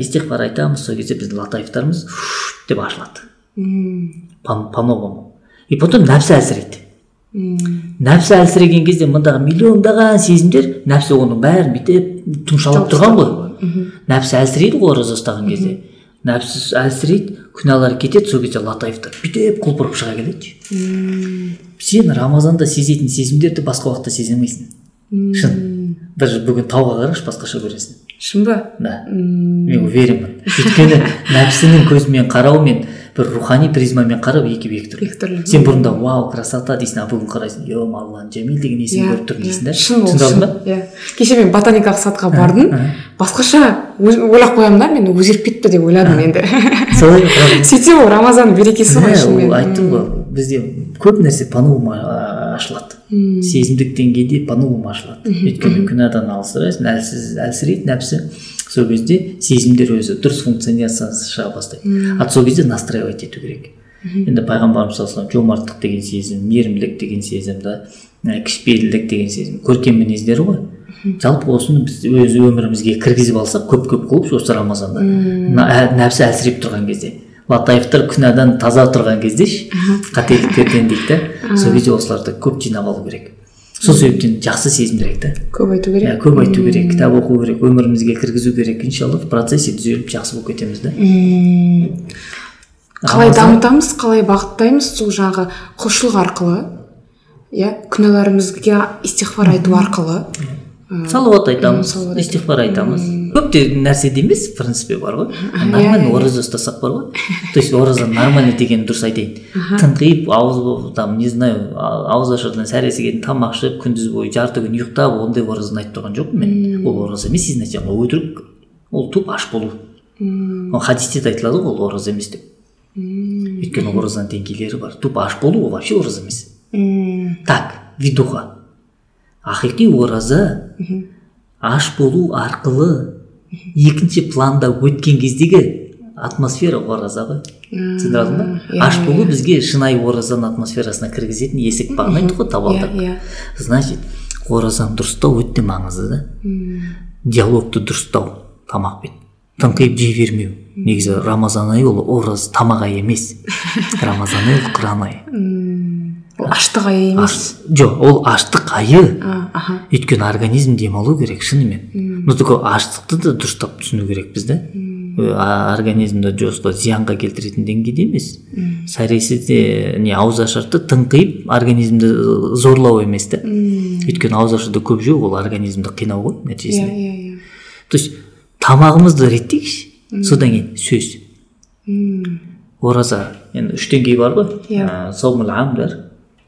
истихфар 0.00 0.46
айтамыз 0.46 0.84
сол 0.86 0.96
кезде 0.96 1.18
біздің 1.20 1.42
латаевтарымыз 1.42 2.06
деп 2.68 2.80
ашылады. 2.80 3.28
По 4.42 4.82
новому 4.82 5.32
и 5.68 5.76
потом 5.76 6.04
нәпсі 6.08 6.34
әлсірейді. 6.36 6.80
Нәпсі 7.32 8.34
әлсіреген 8.36 8.84
кезде 8.84 9.06
мындағы 9.08 9.40
миллиондаған 9.46 10.18
сезімдер 10.20 10.66
нәпсі 10.88 11.16
оның 11.16 11.40
бәрін 11.40 11.70
бүйтіп 11.76 12.44
тұмшалап 12.50 12.90
тұрған 12.92 13.16
ғой. 13.16 13.28
нәпсі 14.10 14.36
әлсірейді 14.42 14.80
ғой 14.82 14.92
ораза 14.96 15.16
ұстаған 15.16 15.48
кезде. 15.48 15.78
Нәпсі 16.28 16.76
әлсірейді 16.78 17.38
күнәлар 17.56 17.96
кетеді 18.00 18.28
сол 18.28 18.44
кезде 18.44 18.60
латаевтар 18.60 19.16
бүйтіп 19.22 19.62
құлпырып 19.64 19.96
шыға 19.96 20.16
келеді. 20.20 20.52
Сен 21.82 22.10
рамазанда 22.14 22.66
сезетін 22.70 23.08
сезімдерді 23.10 23.64
басқа 23.66 23.90
уақытта 23.92 24.10
сезе 24.14 24.36
алмайсың 24.36 24.70
шын. 25.36 25.58
Даже 26.16 26.40
бүгін 26.46 26.68
тауға 26.70 27.00
қарашы 27.02 27.24
басқаша 27.26 27.58
көресің. 27.64 27.98
Шын 28.22 28.44
ба? 28.46 28.54
Да. 28.78 29.00
Мен 29.10 29.82
уверенмін. 29.88 30.36
Өйткені 30.46 31.00
нәпсінің 31.34 31.88
көзімен 31.90 32.28
қарау 32.30 32.60
мен 32.62 32.84
бір 33.16 33.26
рухани 33.34 33.66
призмамен 33.74 34.20
қарау 34.24 34.46
екеуі 34.48 34.78
екі 34.78 34.92
түрлі 34.92 35.08
Екі 35.08 35.18
түрлі. 35.20 35.40
сен 35.50 35.64
бұрында 35.66 35.90
вау 36.00 36.30
красота! 36.30 36.76
дейсің 36.80 37.02
а 37.02 37.08
бүгін 37.10 37.26
қарайсың! 37.28 37.66
Е 37.68 37.74
алланың 37.76 38.30
жәмил! 38.32 38.60
деген 38.62 38.78
есімін 38.80 39.10
көріп 39.10 39.26
тұрмын 39.28 39.48
дейсің 39.48 39.66
да? 39.66 39.74
Шын 39.74 40.06
ол 40.06 40.16
шын 40.22 40.40
ба? 40.40 40.48
иә. 40.64 40.78
Кеше 41.18 41.36
мен 41.42 41.50
ботаникалық 41.52 41.98
садқа 42.00 42.30
бардым. 42.32 42.70
басқаша 43.18 43.74
ойлап 44.00 44.56
қоямын 44.56 44.78
да 44.78 44.88
мен 44.94 45.10
өзгеріп 45.12 45.44
кетті 45.44 45.68
деп 45.74 45.84
ойладым 45.84 46.22
енді. 46.24 46.46
Солай 46.98 47.26
сөйтсем 47.68 48.00
ол 48.04 48.08
рамазанның 48.08 48.56
берекесі 48.56 49.02
ғой 49.02 49.12
Иә, 49.12 49.20
шынымен. 49.26 49.52
айттым 49.60 49.90
ғой. 49.92 50.21
Бізде 50.32 50.60
көп 51.02 51.20
нәрсе 51.22 51.46
по 51.52 51.60
новому 51.64 51.92
ашылады. 52.56 52.98
Сезімдік 53.44 53.92
деңгейде 53.98 54.42
по 54.48 54.56
новому 54.56 54.90
ашылады 54.92 55.32
өйткені 55.32 55.84
күнәдан 55.88 56.30
алысырайсың 56.32 56.88
әлсіз 56.94 57.36
әлсірейді 57.46 57.88
нәпсі. 57.90 58.20
Сол 58.72 58.88
кезде 58.88 59.18
сезімдер 59.44 59.92
өзі 59.98 60.16
дұрыс 60.24 60.42
функционациясы 60.46 61.28
шыға 61.34 61.52
бастайды. 61.54 62.16
А 62.18 62.28
сол 62.30 62.46
кезде 62.46 62.64
настраивать 62.64 63.24
ету 63.26 63.40
керек. 63.40 63.70
Енді 64.02 64.42
пайғамбарымыз 64.48 64.96
саллаллаху 64.96 65.20
алейхи 65.20 65.36
жомарттық 65.36 65.82
деген 65.82 66.02
сезім 66.02 66.46
мейірімділік 66.48 66.96
деген 66.98 67.22
сезім 67.22 67.60
да 67.62 67.84
кішіпейілдік 68.24 69.04
деген 69.10 69.28
сезім 69.30 69.60
көркем 69.62 70.00
мінездер 70.00 70.42
ғой. 70.42 70.58
Жалпы 71.22 71.52
осыны 71.54 71.84
біз 71.86 72.00
өз 72.06 72.34
өмірімізге 72.38 72.96
кіргізіп 73.02 73.38
алсақ 73.42 73.68
көп 73.70 73.86
көп 73.92 74.08
қылып 74.10 74.34
осы 74.38 74.56
рамазанда 74.56 75.04
нәпсі 75.98 76.26
әлсіреп 76.26 76.60
тұрған 76.64 76.88
кезде. 76.90 77.12
Латаевтар 77.52 78.08
күнәдан 78.10 78.56
таза 78.62 78.88
тұрған 78.92 79.20
кезде 79.22 79.46
ше 79.46 79.68
қателіктерден 80.16 80.88
дейді 80.90 81.06
да 81.12 81.56
сол 81.56 81.76
кезде 81.76 81.92
осыларды 81.94 82.34
көп 82.40 82.60
жинап 82.64 82.88
алу 82.88 83.04
керек. 83.04 83.30
Сол 83.82 83.96
себептен 83.98 84.36
жақсы 84.42 84.70
сезім 84.70 85.00
керек 85.00 85.20
та. 85.22 85.32
Көп 85.50 85.72
айту 85.74 85.90
иә 85.90 86.00
керек 86.00 86.22
көп 86.22 86.38
айту 86.38 86.62
керек 86.62 86.92
кітап 86.92 87.16
оқу 87.18 87.40
керек 87.42 87.64
өмірімізге 87.66 88.14
кіргізу 88.20 88.52
керек. 88.54 88.84
Иншалла 88.86 89.18
в 89.18 89.28
процессе 89.28 89.72
түзеліп 89.74 90.10
жақсы 90.12 90.36
болып 90.36 90.52
кетеміз 90.52 90.84
да. 90.84 90.92
Қалай 93.02 93.32
дамытамыз 93.34 93.88
қалай 93.98 94.22
бағыттаймыз 94.22 94.92
сол 95.00 95.10
жаңағы 95.10 95.48
құлшылық 95.82 96.18
арқылы 96.22 96.60
иә 97.50 97.72
күнәларымызға 97.90 99.02
истихфар 99.02 99.50
айту 99.56 99.74
арқылы. 99.74 100.22
Салауат 101.08 101.48
айтамыз 101.48 101.92
истихфар 102.20 102.60
айтамыз. 102.66 103.02
көп 103.32 103.50
те 103.52 103.62
нәрседе 103.74 104.20
емес 104.20 104.50
в 104.50 104.56
принципе 104.58 104.98
бар 105.00 105.14
ғой. 105.16 105.28
Иә, 105.32 105.64
нормально 105.70 106.08
иә. 106.08 106.14
ораза 106.16 106.42
ұстасақ 106.42 106.80
бар 106.82 106.90
ғой. 106.90 107.04
То 107.54 107.60
есть 107.60 107.72
ораза 107.72 108.06
нормально 108.06 108.52
деген 108.58 108.84
дұрыс 108.84 109.04
айтайын. 109.08 109.38
Тыңқиып 109.80 110.28
ауыз 110.28 110.92
там 110.94 111.16
не 111.18 111.28
знаю 111.28 111.72
ауыз 111.76 112.34
ашардан 112.36 112.66
сәресі 112.68 113.06
келіп 113.06 113.24
тамақ 113.24 113.56
ішіп 113.56 113.80
күндіз 113.82 114.10
бойы 114.12 114.32
жарты 114.32 114.60
күн 114.60 114.76
ұйықтап 114.76 115.18
ондай 115.24 115.42
оразаны 115.42 115.80
айтып 115.80 115.96
тұрған 115.96 116.16
жоқпын 116.18 116.38
мен. 116.38 116.86
Ол 116.86 117.04
ораза 117.06 117.28
емес 117.28 117.48
изначально 117.50 117.90
ол 117.90 118.04
өтірік 118.06 118.42
ол 118.90 119.10
туп 119.10 119.30
аш 119.30 119.48
болу. 119.52 119.72
Ол 120.20 120.80
хадисте 120.80 121.20
де 121.20 121.32
айтылады 121.32 121.62
ғой 121.62 121.72
ол 121.72 121.86
ораза 121.88 122.10
емес 122.10 122.28
деп. 122.28 122.44
Өйткені 122.96 123.96
оразаның 123.96 124.28
деңгейлері 124.28 124.80
бар. 124.80 124.92
Туп 125.00 125.16
аш 125.18 125.38
болу 125.40 125.64
ол 125.64 125.70
вообще 125.70 125.96
ораза 125.96 126.20
емес. 126.20 126.48
Так 127.46 127.96
видуха. 127.98 128.61
Ақиқи 129.44 129.88
ораза 129.92 130.74
аш 131.60 131.92
болу 131.98 132.32
арқылы 132.34 133.22
екінші 133.74 134.28
планда 134.32 134.70
өткен 134.70 135.18
кездегі 135.20 135.62
атмосфера 136.16 136.78
ораза 136.78 137.24
ғой. 137.26 137.40
Түсіндіре 137.72 138.20
алдың 138.20 138.38
ба? 138.38 138.46
иә, 138.70 138.80
аш 138.84 138.98
болу 139.06 139.24
бізге 139.26 139.60
шынайы 139.64 139.98
оразаның 140.00 140.52
атмосферасына 140.52 141.10
кіргізетін 141.14 141.62
есік 141.62 141.94
бағана 141.96 142.20
айттық 142.20 142.52
қой 142.52 142.76
иә 142.78 142.90
иә. 143.00 143.16
Значит 143.58 143.98
оразаны 144.48 144.96
дұрыстау 144.98 145.40
өте 145.42 145.64
маңызды 145.66 146.08
да. 146.10 146.20
Диалогты 147.24 147.80
дұрыстау 147.80 148.34
тамақпен 148.70 149.18
тыңқиып 149.62 149.96
жей 149.98 150.14
бермеу. 150.16 150.54
Негізі 150.76 151.18
рамазан 151.24 151.70
айы 151.74 151.86
ол 151.86 152.00
ораза 152.18 152.52
тамақ 152.52 152.86
айы 152.86 153.00
емес. 153.00 153.34
Рамазан 154.02 154.48
айы 154.48 154.60
ол 154.60 154.70
құран 154.76 155.04
айы. 155.08 155.18
Ол 156.38 156.48
аштық 156.52 156.86
айы 156.88 157.10
емес. 157.12 157.56
Жоқ 157.68 157.98
ол 158.00 158.22
аштық 158.26 158.72
айы. 158.76 159.02
Аха. 159.52 159.80
Өйткені 159.92 160.24
организм 160.28 160.76
демалу 160.76 161.16
керек 161.18 161.42
шынымен. 161.42 162.24
Но 162.26 162.34
только 162.34 162.60
аштықты 162.64 163.18
да 163.22 163.34
дұрыстап 163.36 163.80
түсіну 163.82 164.06
керекпіз 164.06 164.46
да. 164.48 164.58
Организмді 165.12 166.32
жосқа 166.40 166.72
зиянға 166.72 167.18
келтіретін 167.20 167.66
деңгейде 167.68 168.06
емес. 168.08 168.38
Сәресіде 168.88 169.98
не 170.00 170.14
ауызашарды 170.16 170.80
тыңқиып 170.88 171.50
организмді 171.52 172.08
зорлау 172.56 173.02
емес 173.04 173.28
та. 173.28 173.42
Өйткені 173.44 174.38
ауызашарды 174.40 174.80
көп 174.80 175.02
жеу 175.04 175.20
ол 175.28 175.36
организмді 175.36 175.92
қинау 175.92 176.24
ғой 176.24 176.38
иә 176.40 176.54
нәтижесінде. 176.54 176.96
Иә 176.96 177.12
иә 177.12 177.32
то 177.92 177.98
есть 177.98 178.14
тамағымызды 178.64 179.28
реттейікші. 179.28 180.24
Содан 180.24 180.48
кейін 180.48 180.76
сөз. 180.80 181.10
Ораза 182.80 183.36
енді 183.52 183.76
үш 183.76 183.90
деңгей 183.92 184.16
бар 184.16 184.32
ғой. 184.38 184.46
Иә. 184.72 185.12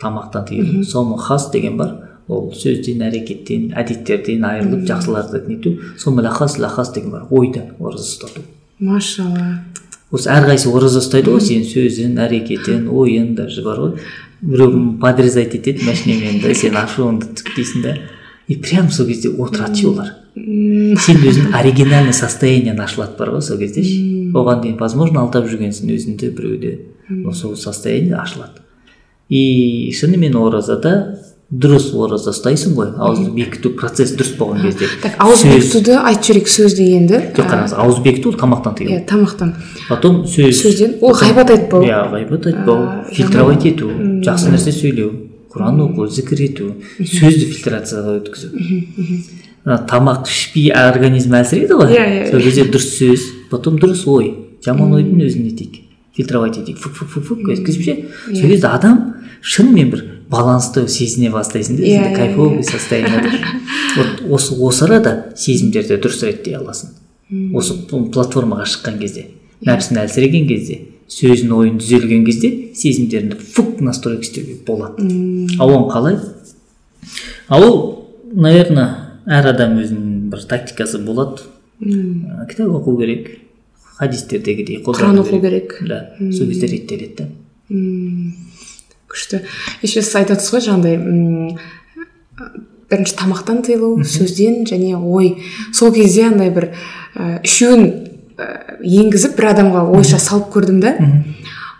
Тамақтан 0.00 0.46
тыйылу 0.48 0.82
саумул 0.84 1.18
хас 1.18 1.50
деген 1.50 1.76
бар. 1.76 1.94
Ол 2.28 2.52
сөзден 2.56 3.02
әрекеттен 3.04 3.70
әдеттерден 3.76 4.44
айырылып 4.48 4.86
жақсыларды 4.88 5.42
нету. 5.46 5.76
Саумул 5.98 6.26
ахас 6.26 6.58
лахас 6.58 6.92
деген 6.92 7.10
бар. 7.10 7.26
Ойдан 7.30 7.74
ораза 7.78 8.04
ұстату. 8.04 8.44
Машалла. 8.78 9.64
Осы 10.10 10.30
әрқайсысы 10.30 10.72
ораза 10.72 11.02
ұстайды 11.02 11.32
ғой. 11.34 11.44
Сен 11.44 11.64
сөзін 11.68 12.18
әрекетін 12.24 12.88
ойын 12.88 13.34
даже 13.38 13.62
бар 13.62 13.80
ғой. 13.82 13.94
Біреу 14.40 14.98
подрезать 15.00 15.54
етеді 15.54 15.86
машинамен 15.86 16.40
да 16.42 16.54
сен 16.54 16.76
ашуыңды 16.76 17.30
түктейсің 17.38 17.84
да 17.84 17.94
и 18.48 18.56
прям 18.56 18.90
сол 18.90 19.06
кезде 19.06 19.30
отырады 19.30 19.78
ше 19.80 19.88
олар. 19.88 20.10
Сен 20.34 21.22
өзің 21.24 21.54
оригинальный 21.56 22.12
состояниең 22.12 22.80
ашылады 22.84 23.16
бар 23.18 23.32
ғой 23.36 23.44
сол 23.46 23.60
кезде 23.62 23.84
ше. 23.86 23.96
Оған 24.34 24.64
дейін 24.64 24.76
возможно 24.80 25.22
алдап 25.22 25.48
жүргенсің 25.48 25.94
өзіңді 25.94 26.30
біреуде 26.36 26.74
но 27.08 27.32
сол 27.32 27.56
состояние 27.56 28.16
ашылады. 28.16 28.63
И 29.28 29.92
шынымен 29.94 30.36
оразада 30.36 30.94
дұрыс 31.54 31.90
ораза 31.94 32.32
ұстайсың 32.32 32.74
ғой. 32.74 32.88
Ауызды 32.98 33.30
бекіту 33.36 33.70
процесс 33.78 34.14
дұрыс 34.16 34.34
болған 34.38 34.64
кезде. 34.64 34.88
Так 35.02 35.18
ауыз 35.22 35.44
бекітуді 35.46 35.98
айтып 36.00 36.26
жіберейік 36.28 36.50
сөз 36.50 36.74
дегенді 36.78 37.20
жоқ 37.36 37.50
қараңыз 37.50 37.74
ауыз 37.84 38.00
бекіту 38.02 38.32
ол 38.32 38.38
тамақтан 38.40 38.74
тыйылу 38.78 38.96
иә 38.96 39.04
тамақтан. 39.06 39.52
Потом 39.88 40.24
сөз 40.26 40.62
сөзден. 40.64 40.96
Ол 41.04 41.14
ғайбат 41.14 41.52
айтпау. 41.54 41.84
Иә 41.86 42.00
ғайбат 42.10 42.48
айтпау. 42.50 42.88
Фильтровать 43.12 43.68
ету. 43.70 43.92
Жақсы 44.24 44.50
нәрсе 44.50 44.74
сөйлеу. 44.74 45.12
Құран 45.54 45.78
оқу 45.84 46.08
зікір 46.10 46.44
ету. 46.48 46.72
Сөзді 46.98 47.52
фильтрацияға 47.52 48.18
өткізу. 48.18 48.50
Ана 49.64 49.78
тамақ 49.88 50.26
ішпей 50.26 50.72
организм 50.74 51.36
әлсірейді 51.38 51.78
ғой. 51.78 51.94
Иә, 51.94 52.08
иә, 52.08 52.30
сол 52.32 52.42
кезде 52.42 52.66
дұрыс 52.66 52.90
сөз 52.98 53.30
потом 53.52 53.78
дұрыс 53.78 54.02
ой. 54.10 54.34
Жаман 54.64 54.96
ойдың 54.98 55.22
өзін 55.28 55.46
нетейік 55.46 55.82
фильтровать 56.16 56.58
етейік 56.58 56.78
фук 56.78 56.94
фук 56.94 57.08
фук 57.08 57.24
фук 57.24 57.38
өткізіп 57.54 57.84
ше 57.84 57.94
сол 58.30 58.48
кезде 58.50 58.68
адам 58.68 58.98
шынымен 59.42 59.90
бір 59.90 60.02
балансты 60.30 60.86
сезіне 60.88 61.30
бастайсың 61.34 61.78
да 61.78 61.84
Иә, 61.84 62.00
өзіңді 62.00 62.10
иә, 62.10 62.16
кайфовый 62.16 62.64
состояниеда 62.64 63.30
вот 63.96 64.22
осы 64.38 64.56
осы 64.58 64.84
арада 64.86 65.14
сезімдерді 65.36 65.98
дұрыс 65.98 66.22
реттей 66.26 66.56
аласың 66.58 66.94
осы 67.54 67.76
платформаға 67.90 68.66
шыққан 68.70 68.98
кезде 69.02 69.26
нәпсің 69.66 70.00
әлсіреген 70.04 70.48
кезде 70.48 70.80
сөзің 71.10 71.52
ойың 71.58 71.80
түзелген 71.82 72.24
кезде 72.28 72.52
сезімдеріңді 72.74 73.40
фук 73.54 73.80
настройка 73.84 74.24
істеуге 74.24 74.56
болады 74.66 75.08
ал 75.58 75.74
оны 75.74 75.90
қалай 75.92 76.18
ал 77.48 77.66
ол 77.68 77.82
наверное 78.32 78.88
әр 79.26 79.50
адам 79.52 79.76
өзінің 79.82 80.30
бір 80.32 80.46
тактикасы 80.48 81.02
болады 81.04 81.50
Ә, 81.82 82.46
кітап 82.48 82.70
оқу 82.70 82.96
керек 83.00 83.26
хадистердегідей 83.98 84.82
Құран 84.84 85.18
оқу 85.22 85.40
керек. 85.40 85.78
да 85.86 86.00
сол 86.32 86.46
кезде 86.50 86.66
реттеледі 86.66 87.14
да. 87.18 87.28
Күшті 89.08 89.40
еще 89.82 90.02
сіз 90.02 90.14
айтып 90.18 90.36
отырсыз 90.38 90.54
ғой 90.54 90.62
жаңағыдай 90.64 90.96
м, 90.98 91.58
бірінші 92.90 93.14
тамақтан 93.20 93.60
тыйылу 93.66 94.02
сөзден 94.04 94.64
және 94.66 94.96
ой. 94.98 95.36
Сол 95.72 95.92
кезде 95.94 96.26
андай 96.28 96.50
бір 96.50 96.70
ә, 97.14 97.38
үшеуін 97.46 97.84
ә, 98.38 98.48
енгізіп 98.82 99.36
бір 99.38 99.50
адамға 99.52 99.84
ойша 99.94 100.18
салып 100.18 100.50
көрдім 100.56 100.80
да. 100.82 100.96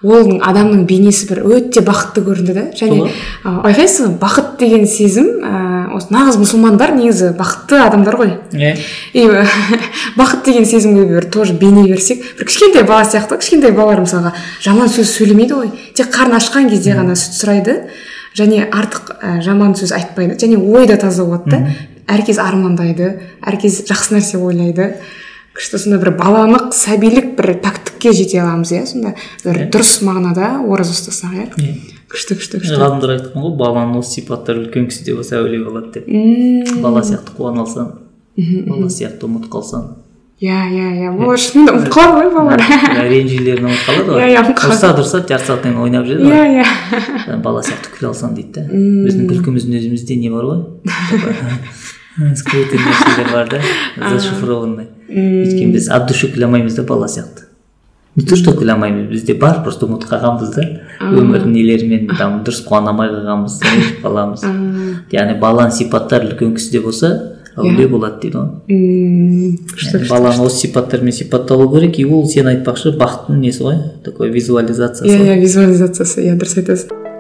Ол 0.05 0.39
адамның 0.45 0.85
бейнесі 0.89 1.27
бір 1.31 1.41
өте 1.49 1.81
бақытты 1.85 2.23
көрінді 2.27 2.55
да. 2.55 2.65
Және 2.77 3.09
байқайсыз 3.45 4.11
ба 4.13 4.27
бақыт 4.27 4.59
деген 4.61 4.85
сезім 4.89 5.31
ә, 5.41 5.95
осы 5.97 6.13
нағыз 6.13 6.37
мұсылмандар 6.43 6.93
негізі 6.99 7.33
бақытты 7.39 7.81
адамдар 7.81 8.19
ғой. 8.21 8.35
Иә. 8.53 8.75
И 9.17 9.25
бақыт 10.21 10.45
деген 10.45 10.69
сезімге 10.69 11.07
бір 11.09 11.31
тоже 11.33 11.57
бейне 11.57 11.87
берсек 11.89 12.21
бір 12.39 12.51
кішкентай 12.51 12.85
бала 12.85 13.09
сияқты 13.09 13.41
кішкентай 13.41 13.73
балалар 13.73 14.05
мысалға 14.05 14.35
жаман 14.61 14.93
сөз 14.93 15.17
сөйлемейді 15.17 15.59
ғой. 15.63 15.73
Тек 15.97 16.13
қарны 16.13 16.37
ашқан 16.37 16.69
кезде 16.69 16.93
ғана 16.99 17.17
сүт 17.17 17.41
сұрайды 17.41 17.81
және 18.37 18.69
артық 18.69 19.17
ә, 19.23 19.41
жаман 19.43 19.73
сөз 19.79 19.97
айтпайды. 19.97 20.37
Және 20.37 20.61
ой 20.61 20.87
да 20.91 21.01
таза 21.01 21.25
болады 21.25 21.57
да. 21.57 21.77
Әркез 22.13 22.37
армандайды 22.43 23.15
әркез 23.41 23.87
жақсы 23.89 24.19
нәрсе 24.19 24.37
ойлайды. 24.37 24.93
Күшті 25.55 25.79
сондай 25.79 26.01
бір 26.03 26.11
балалық 26.19 26.73
сәбилік 26.75 27.35
бір 27.39 27.53
пәктікке 27.63 28.13
жете 28.17 28.41
аламыз 28.43 28.73
иә 28.75 28.85
сонда. 28.91 29.15
Бір 29.45 29.61
дұрыс 29.73 30.01
мағынада 30.07 30.49
ораза 30.67 30.95
ұстасақ 30.97 31.35
иә. 31.39 31.47
Иә. 31.63 31.75
күшті 32.11 32.37
күшті 32.41 32.61
күшті. 32.63 32.79
ғалымдар 32.81 33.15
айтқан 33.15 33.45
ғой 33.45 33.55
баланың 33.59 34.01
осы 34.01 34.19
сипаттары 34.19 34.65
үлкен 34.65 34.89
кісіде 34.91 35.15
болса 35.15 35.39
әулие 35.39 35.63
болады 35.63 36.01
деп. 36.01 36.09
Бала 36.83 37.05
сияқты 37.07 37.37
қуана 37.39 37.63
алсаң 37.65 37.93
бала 38.67 38.91
сияқты 38.91 39.29
ұмытып 39.29 39.53
қалсаң. 39.55 39.93
Иә 40.43 40.59
иә 40.75 40.89
иә 40.99 41.11
ол 41.15 41.37
шынымен 41.39 41.69
де 41.69 41.73
ұмытып 41.79 41.95
қалады 41.95 42.17
ғой 42.19 42.33
балалар 42.35 42.63
иә, 42.67 43.05
ренжілерін 43.13 43.69
ұмытып 43.71 43.87
қалады 43.87 44.11
ғой. 44.11 44.25
Иә, 44.25 44.33
иә, 44.35 44.43
ұрсады 44.59 45.05
жарты 45.07 45.47
сағаттан 45.47 45.71
кейін 45.71 45.79
ойнап 45.85 46.09
жүреді 46.09 46.27
иә 46.27 46.41
ғой. 46.43 46.59
иә. 46.59 47.39
Бала 47.45 47.63
сияқты 47.63 47.95
күле 47.95 48.11
алсаң 48.11 48.35
дейді 48.35 48.59
да 48.59 48.67
біздің 48.75 49.31
күлкіміздің 49.31 49.79
өзімізде 49.79 50.19
не 50.19 50.35
бар 50.35 50.51
ғой? 50.51 50.61
Скрытый 52.43 52.83
нәрселер 52.83 53.33
бар 53.33 53.49
да. 53.55 53.63
Зашифрованный. 54.11 54.91
Өйткені 55.09 55.73
біз 55.75 55.89
от 55.93 56.07
души 56.09 56.31
күле 56.33 56.49
алмаймыз 56.49 56.75
да 56.77 56.83
бала 56.89 57.09
сияқты. 57.09 57.45
Не 58.17 58.25
то 58.25 58.37
что 58.37 58.53
күле 58.55 58.73
алмаймыз 58.77 59.09
бізде 59.11 59.35
бар 59.35 59.63
просто 59.65 59.87
ұмытып 59.89 60.13
қалғанбыз 60.13 60.53
да. 60.55 60.67
Өмірдің 61.03 61.51
нелерімен 61.51 62.13
там 62.17 62.43
дұрыс 62.47 62.61
қуана 62.67 62.93
алмай 62.93 63.11
қалғанбыз 63.11 63.57
қаламыз. 64.05 64.45
Яғни 65.11 65.39
баланың 65.41 65.75
сипаттары 65.75 66.31
үлкен 66.31 66.55
кісіде 66.55 66.81
болса 66.85 67.11
әулие 67.57 67.89
болады 67.91 68.23
дейді 68.23 68.39
ғой. 68.39 70.07
Баланы 70.11 70.47
осы 70.47 70.67
сипаттармен 70.67 71.13
сипатталу 71.13 71.69
керек 71.75 71.99
и 71.99 72.05
ол 72.07 72.27
сен 72.31 72.51
айтпақшы 72.51 72.95
бақыттың 72.99 73.43
несі 73.43 73.67
ғой? 73.67 73.81
Такой 74.05 74.31
визуализациясы 74.35 75.11
иә 75.11 75.35
иә 75.35 75.41
визуализациясы 75.43 76.27
иә 76.29 76.39
дұрыс 76.39 76.59
айтасыз. 76.63 77.14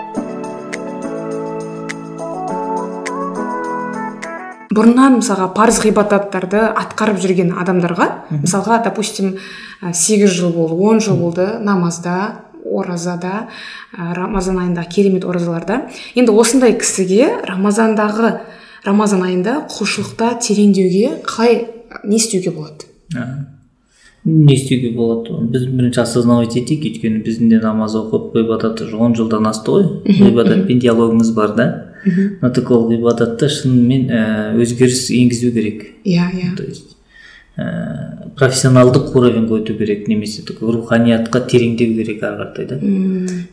Бұрыннан 4.74 5.18
мысалға 5.20 5.50
парыз 5.54 5.78
ғибадаттарды 5.84 6.62
атқарып 6.72 7.20
жүрген 7.22 7.52
адамдарға 7.62 8.08
мысалға 8.32 8.80
допустим 8.88 9.36
ә, 9.82 9.92
сегіз 9.92 10.32
жыл 10.34 10.52
болды 10.54 10.74
он 10.74 11.00
жыл 11.04 11.16
болды 11.20 11.46
намазда 11.60 12.44
оразада 12.64 13.48
ә, 13.92 14.14
рамазан 14.16 14.58
айында 14.58 14.84
керемет 14.84 15.24
оразаларда. 15.24 15.84
Енді 16.16 16.34
осындай 16.34 16.74
кісіге 16.78 17.28
рамазандағы 17.48 18.38
рамазан 18.86 19.24
айында 19.26 19.60
құлшылықта 19.70 20.34
тереңдеуге 20.44 21.20
қалай 21.26 21.66
не 22.04 22.16
істеуге 22.16 22.50
болады? 22.50 22.88
Не 24.24 24.54
істеуге 24.54 24.94
болады? 24.96 25.38
Біз 25.52 25.66
бірінші 25.68 26.00
осознавать 26.00 26.56
етейік. 26.56 26.88
Өйткені 26.88 27.22
біздің 27.26 27.52
де 27.52 27.60
намаз 27.62 27.96
оқып 28.00 28.32
ғибадат 28.36 28.80
он 28.96 29.14
жылдан 29.14 29.46
асты 29.50 29.70
ғой. 29.70 29.88
Ғибадатпен 30.08 30.80
диалогымыз 30.80 31.34
бар 31.36 31.54
да. 31.56 31.68
Но 32.40 32.50
так 32.50 32.70
ол 32.70 32.88
ғибадатта 32.90 33.48
шынымен 33.48 34.08
ә, 34.10 34.22
өзгеріс 34.60 35.10
енгізу 35.10 35.52
керек. 35.52 35.86
Иә 36.04 36.28
иә. 36.32 36.56
То 36.56 36.62
есть 36.62 36.96
ә, 37.56 38.30
профессионалдық 38.36 39.14
уровеньге 39.14 39.60
өту 39.60 39.76
керек 39.78 40.08
немесе 40.08 40.42
такой 40.42 40.72
руханиятқа 40.72 41.44
тереңдеу 41.50 41.94
керек 41.94 42.22
ары 42.22 42.42
қаратай 42.42 42.66
да. 42.66 42.80